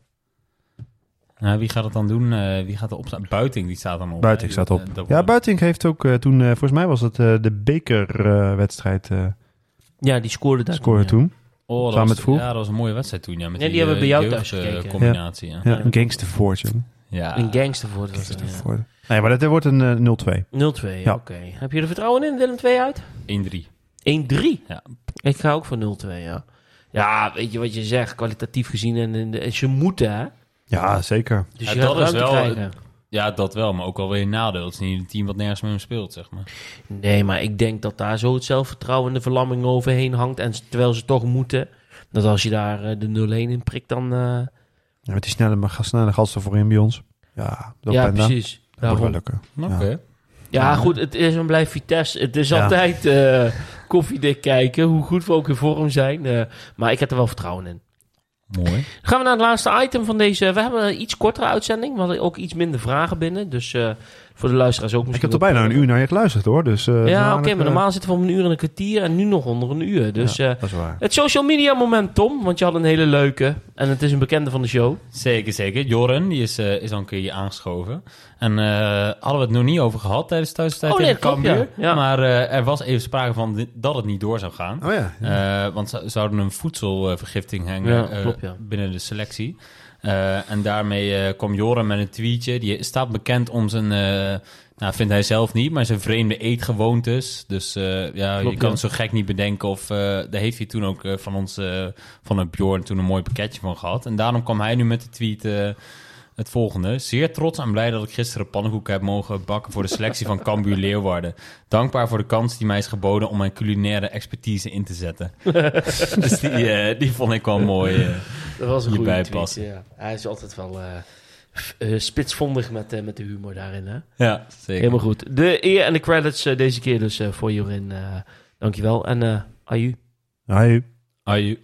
Nou, 1.40 1.60
wie 1.60 1.70
gaat 1.70 1.84
het 1.84 1.94
dan 1.94 2.08
doen? 2.08 2.34
Eh, 2.34 2.66
wie 2.66 2.78
gaat 2.78 2.92
er 2.92 2.98
opstaan? 2.98 3.26
Buiting, 3.30 3.68
die 3.68 3.76
staat 3.78 4.00
dan 4.00 4.12
op. 4.14 4.22
Buiting 4.22 4.52
staat 4.52 4.70
op. 4.72 4.82
Dat 4.94 5.08
Ja, 5.08 5.24
Buiting 5.24 5.60
heeft 5.60 5.86
ook 5.86 6.06
eh, 6.06 6.14
toen... 6.14 6.40
eh, 6.42 6.48
volgens 6.48 6.72
mij 6.72 6.88
was 6.88 7.02
het 7.02 7.20
eh, 7.20 7.36
de 7.42 7.52
bekerwedstrijd 7.52 9.10
eh 9.12 9.26
ja, 10.00 10.20
die 10.20 10.30
scoorde 10.30 10.64
daar. 10.64 10.80
ja. 10.84 11.04
toen. 11.04 11.32
Oh, 11.66 11.84
dat 11.84 11.94
Samen 11.94 12.08
was, 12.08 12.16
met 12.16 12.20
Vroeg. 12.26 12.38
Ja, 12.38 12.46
dat 12.48 12.56
was 12.56 12.68
een 12.68 12.74
mooie 12.74 12.94
wedstrijd 12.94 13.24
toen, 13.24 13.40
ja. 13.40 13.50
Met 13.50 13.62
Ja, 13.62 13.68
die 13.68 13.78
hebben 13.78 13.98
bij 14.00 14.08
jou 14.08 14.30
thuis 14.30 14.52
eh, 14.52 14.60
gekeken. 14.62 14.90
combinatie, 14.90 15.50
ja. 15.50 15.62
Ja, 15.64 15.80
een 15.80 15.94
gangstervoortje. 15.94 16.70
Ja. 17.08 17.38
Een 17.38 17.54
gangster. 17.54 17.90
Ja. 18.66 18.86
Nee, 19.08 19.22
maar 19.22 19.30
dat 19.40 19.44
wordt 19.50 19.66
een 19.66 19.82
eh, 19.82 20.36
0-2. 20.36 20.44
0-2, 21.00 21.04
Ja. 21.04 21.14
oké. 21.14 21.36
Heb 21.54 21.72
je 21.72 21.82
er 21.82 21.86
vertrouwen 21.88 22.24
in, 22.24 22.38
Willem 22.38 22.56
2 22.58 22.80
uit? 22.82 23.02
1-3. 23.26 23.68
1-3? 24.04 24.66
Ja. 24.68 24.84
Ik 25.22 25.38
ga 25.38 25.52
ook 25.52 25.66
voor 25.66 25.78
0-2, 25.78 26.08
ja. 26.24 26.44
Ja, 26.92 27.32
weet 27.36 27.52
je 27.52 27.60
wat 27.60 27.74
je 27.74 27.84
zegt, 27.84 28.16
kwalitatief 28.16 28.70
gezien. 28.70 28.98
En, 28.98 29.16
en, 29.16 29.42
en 29.42 29.54
ze 29.54 29.68
moeten, 29.68 30.12
hè? 30.18 30.26
Ja, 30.70 31.02
zeker. 31.02 31.46
Dus 31.58 31.68
Ja, 31.68 31.74
je 31.74 31.80
dat 31.80 32.00
is 32.00 32.12
wel- 32.12 32.30
krijgen. 32.30 32.72
Ja, 33.10 33.32
dat 33.32 33.54
wel, 33.54 33.74
maar 33.74 33.86
ook 33.86 33.98
wel 33.98 34.10
weer 34.10 34.22
een 34.22 34.30
nadeel. 34.30 34.66
Het 34.66 34.74
is 34.74 34.80
niet 34.80 35.00
een 35.00 35.08
team 35.08 35.26
wat 35.26 35.36
nergens 35.36 35.62
mee 35.62 35.78
speelt, 35.80 36.14
zeg 36.14 36.30
maar. 36.32 36.44
Nee, 36.88 37.24
maar 37.24 37.42
ik 37.42 37.58
denk 37.58 37.82
dat 37.82 37.98
daar 37.98 38.18
zo 38.20 38.34
het 38.34 38.44
zelfvertrouwen 38.44 39.08
en 39.08 39.14
de 39.14 39.22
verlamming 39.22 39.64
overheen 39.64 40.14
hangt. 40.14 40.40
En 40.40 40.52
terwijl 40.70 40.94
ze 40.94 41.06
toch 41.06 41.24
moeten, 41.24 41.68
dat 42.12 42.24
als 42.26 42.44
je 42.44 42.50
daar 42.50 42.84
eh, 42.84 42.96
de 43.00 43.08
0-1 43.08 43.52
in 43.52 43.64
prikt, 43.64 43.90
dan... 43.90 44.14
eh, 44.14 44.40
Ja, 45.02 45.14
met 45.14 45.22
die 45.24 45.32
snelle, 45.32 45.56
maar 45.56 45.78
snelle 45.82 46.14
gasten 46.14 46.42
voorin 46.42 46.68
bij 46.68 46.78
ons. 46.78 47.02
Ja, 47.36 47.74
dat 47.82 47.94
ja, 47.94 48.06
Penda. 48.06 48.26
precies. 48.26 48.62
Dat 48.80 48.98
wordt 48.98 49.14
wel 49.14 49.22
Daarom. 49.22 49.42
lukken. 49.72 49.86
Oké. 49.88 49.90
Ja. 49.90 49.98
Ja, 50.50 50.76
goed, 50.76 50.96
het 50.96 51.16
is 51.16 51.36
en 51.36 51.46
blijft 51.46 51.72
Vitesse. 51.72 52.20
Het 52.20 52.36
is 52.36 52.50
Ja. 52.50 52.64
altijd 52.64 53.06
eh, 53.06 53.46
koffiedik 53.88 54.42
kijken, 54.42 54.84
hoe 54.84 55.04
goed 55.04 55.26
we 55.26 55.34
ook 55.34 55.50
in 55.50 55.56
vorm 55.56 55.90
zijn. 55.90 56.26
eh, 56.26 56.42
maar 56.76 56.92
ik 56.92 57.00
heb 57.00 57.10
er 57.12 57.18
wel 57.18 57.28
vertrouwen 57.28 57.66
in. 57.66 57.82
Mooi. 58.48 58.72
Dan 58.72 58.84
gaan 59.02 59.18
we 59.18 59.24
naar 59.24 59.34
het 59.34 59.42
laatste 59.42 59.82
item 59.84 60.06
van 60.06 60.18
deze. 60.18 60.54
We 60.54 60.62
hebben 60.62 60.88
een 60.88 61.02
iets 61.02 61.18
kortere 61.18 61.46
uitzending. 61.46 61.94
We 61.94 62.00
hadden 62.00 62.22
ook 62.22 62.38
iets 62.38 62.54
minder 62.54 62.80
vragen 62.80 63.18
binnen. 63.18 63.50
Dus 63.50 63.74
eh, 63.74 63.90
voor 64.34 64.50
de 64.50 64.56
luisteraars 64.56 64.94
ook 64.94 65.08
Ik 65.08 65.22
heb 65.22 65.34
er 65.34 65.40
bijna 65.40 65.64
een 65.66 65.72
uur 65.72 65.86
naar 65.86 66.00
je 66.00 66.08
geluisterd 66.08 66.46
hoor. 66.46 66.64
Dus, 66.64 66.88
eh, 66.88 67.08
Ja, 67.08 67.26
nou, 67.26 67.40
oké, 67.40 67.50
maar 67.50 67.58
eh, 67.60 67.64
normaal 67.66 67.92
zitten 67.92 68.10
we 68.10 68.16
om 68.16 68.22
een 68.24 68.30
uur 68.30 68.44
en 68.46 68.52
een 68.52 68.58
kwartier 68.58 69.04
en 69.04 69.16
nu 69.16 69.24
nog 69.24 69.46
onder 69.46 69.70
een 69.72 69.82
uur. 69.82 70.14
Dus 70.14 70.36
ja, 70.36 70.50
eh, 70.50 70.60
dat 70.60 70.70
is 70.70 70.76
waar. 70.76 70.96
het 71.00 71.14
social 71.14 71.44
media 71.44 71.74
moment, 71.74 72.16
Tom, 72.16 72.44
want 72.44 72.60
je 72.60 72.66
had 72.66 72.76
een 72.76 72.84
hele 72.84 73.06
leuke 73.06 73.56
en 73.76 73.90
het 73.90 74.02
is 74.02 74.12
een 74.12 74.20
bekende 74.20 74.50
van 74.52 74.62
de 74.62 74.68
show. 74.68 74.96
Zeker, 75.10 75.54
zeker. 75.54 75.86
Joren, 75.86 76.28
die 76.28 76.42
is, 76.42 76.58
eh, 76.58 76.82
is 76.82 76.92
al 76.92 76.98
een 76.98 77.06
keer 77.06 77.32
aangeschoven. 77.32 78.04
En 78.38 78.60
eh, 78.60 78.66
hadden 79.20 79.40
we 79.40 79.46
het 79.46 79.50
nog 79.50 79.64
niet 79.64 79.80
over 79.80 80.00
gehad 80.00 80.28
tijdens 80.28 80.50
de 80.50 80.56
thuistijd 80.56 80.94
Oh, 80.94 80.98
nee, 81.00 81.08
tegen 81.08 81.22
Cambuur. 81.22 81.56
ja. 81.58 81.68
Ja. 81.76 81.94
Maar 81.96 82.20
eh, 82.20 82.54
er 82.54 82.64
was 82.64 82.82
even 82.82 83.02
sprake 83.02 83.34
van 83.34 83.68
dat 83.74 83.96
het 83.96 84.06
niet 84.06 84.20
door 84.20 84.40
zou 84.40 84.52
gaan. 84.54 84.80
Oh 84.86 84.94
ja. 84.94 85.14
ja. 85.22 85.66
Eh, 85.68 85.74
want 85.74 85.90
ze 85.90 86.02
zouden 86.06 86.40
een 86.40 86.52
voedselvergiftiging 86.52 87.68
hangen 87.70 87.94
Ja, 87.94 88.10
eh, 88.10 88.22
klopt, 88.22 88.42
ja. 88.42 88.56
binnen 88.60 88.92
de 88.92 89.00
selectie. 89.00 89.56
Eh, 90.02 90.52
en 90.52 90.62
daarmee 90.62 91.16
eh, 91.18 91.38
kwam 91.38 91.54
Joren 91.54 91.88
met 91.88 92.00
een 92.00 92.10
tweetje. 92.10 92.60
Die 92.60 92.84
staat 92.84 93.10
bekend 93.10 93.50
om 93.50 93.70
zijn, 93.70 93.92
eh, 93.92 94.40
nou 94.78 94.94
vindt 94.94 95.12
hij 95.12 95.24
zelf 95.24 95.54
niet, 95.54 95.72
maar 95.72 95.86
zijn 95.86 96.00
vreemde 96.02 96.38
eetgewoontes. 96.38 97.44
Dus 97.48 97.76
eh, 97.76 98.14
ja, 98.14 98.40
Klopt, 98.40 98.52
je 98.54 98.58
kan 98.60 98.68
ja. 98.68 98.74
het 98.74 98.80
zo 98.80 98.90
gek 98.92 99.12
niet 99.12 99.26
bedenken. 99.26 99.70
Of 99.70 99.90
eh, 99.90 99.98
daar 99.98 100.28
heeft 100.42 100.58
hij 100.58 100.68
toen 100.68 100.86
ook 100.86 101.02
van 101.16 101.36
ons, 101.36 101.58
eh, 101.58 101.86
van 102.24 102.38
een 102.38 102.50
Bjorn, 102.50 102.84
toen 102.84 102.98
een 102.98 103.06
mooi 103.06 103.22
pakketje 103.24 103.60
van 103.62 103.78
gehad. 103.78 104.06
En 104.06 104.16
daarom 104.16 104.44
kwam 104.44 104.62
hij 104.62 104.76
nu 104.76 104.86
met 104.86 105.02
de 105.02 105.10
tweet... 105.10 105.76
het 106.38 106.50
volgende. 106.50 107.00
Zeer 107.00 107.34
trots 107.34 107.60
en 107.60 107.72
blij 107.72 107.90
dat 107.92 108.04
ik 108.04 108.10
gisteren 108.14 108.50
pannenkoeken 108.50 108.94
heb 108.94 109.02
mogen 109.02 109.46
bakken 109.46 109.72
voor 109.72 109.82
de 109.82 109.88
selectie 109.90 110.26
van 110.26 110.42
Cambuur 110.44 110.76
Leeuwarden. 110.86 111.34
Dankbaar 111.68 112.08
voor 112.08 112.18
de 112.18 112.26
kans 112.26 112.58
die 112.58 112.68
mij 112.68 112.78
is 112.78 112.88
geboden 112.88 113.30
om 113.30 113.38
mijn 113.38 113.54
culinaire 113.54 114.08
expertise 114.08 114.70
in 114.72 114.84
te 114.84 114.94
zetten. 114.94 115.32
dus 116.20 116.40
die, 116.40 116.72
eh, 116.72 117.00
die 117.00 117.12
vond 117.12 117.34
ik 117.34 117.46
wel 117.46 117.60
mooi. 117.60 118.04
eh. 118.04 118.16
Dat 118.60 118.68
was 118.68 118.86
een 118.86 118.92
Hierbij 118.92 119.14
goede 119.14 119.30
tweet, 119.30 119.42
passen. 119.42 119.64
ja. 119.64 119.84
Hij 119.96 120.14
is 120.14 120.28
altijd 120.28 120.56
wel 120.56 120.80
eh, 121.78 121.98
spitsvondig 122.00 122.72
met, 122.72 123.04
met 123.06 123.18
de 123.18 123.24
humor 123.24 123.54
daarin, 123.54 123.88
hè? 123.88 123.98
Ja, 124.26 124.46
zeker. 124.58 124.76
Helemaal 124.76 125.00
goed. 125.06 125.36
De 125.36 125.66
eer 125.66 125.84
en 125.84 125.94
de 125.94 126.00
credits 126.00 126.44
deze 126.44 126.80
keer 126.80 127.00
dus 127.00 127.20
eh, 127.20 127.32
voor 127.32 127.52
Jorin. 127.52 127.92
eh 127.92 128.16
dankjewel 128.58 129.06
en 129.06 129.24
eh 129.24 129.42
aju. 129.64 129.96
Hoi. 130.46 130.84
Aju. 131.24 131.58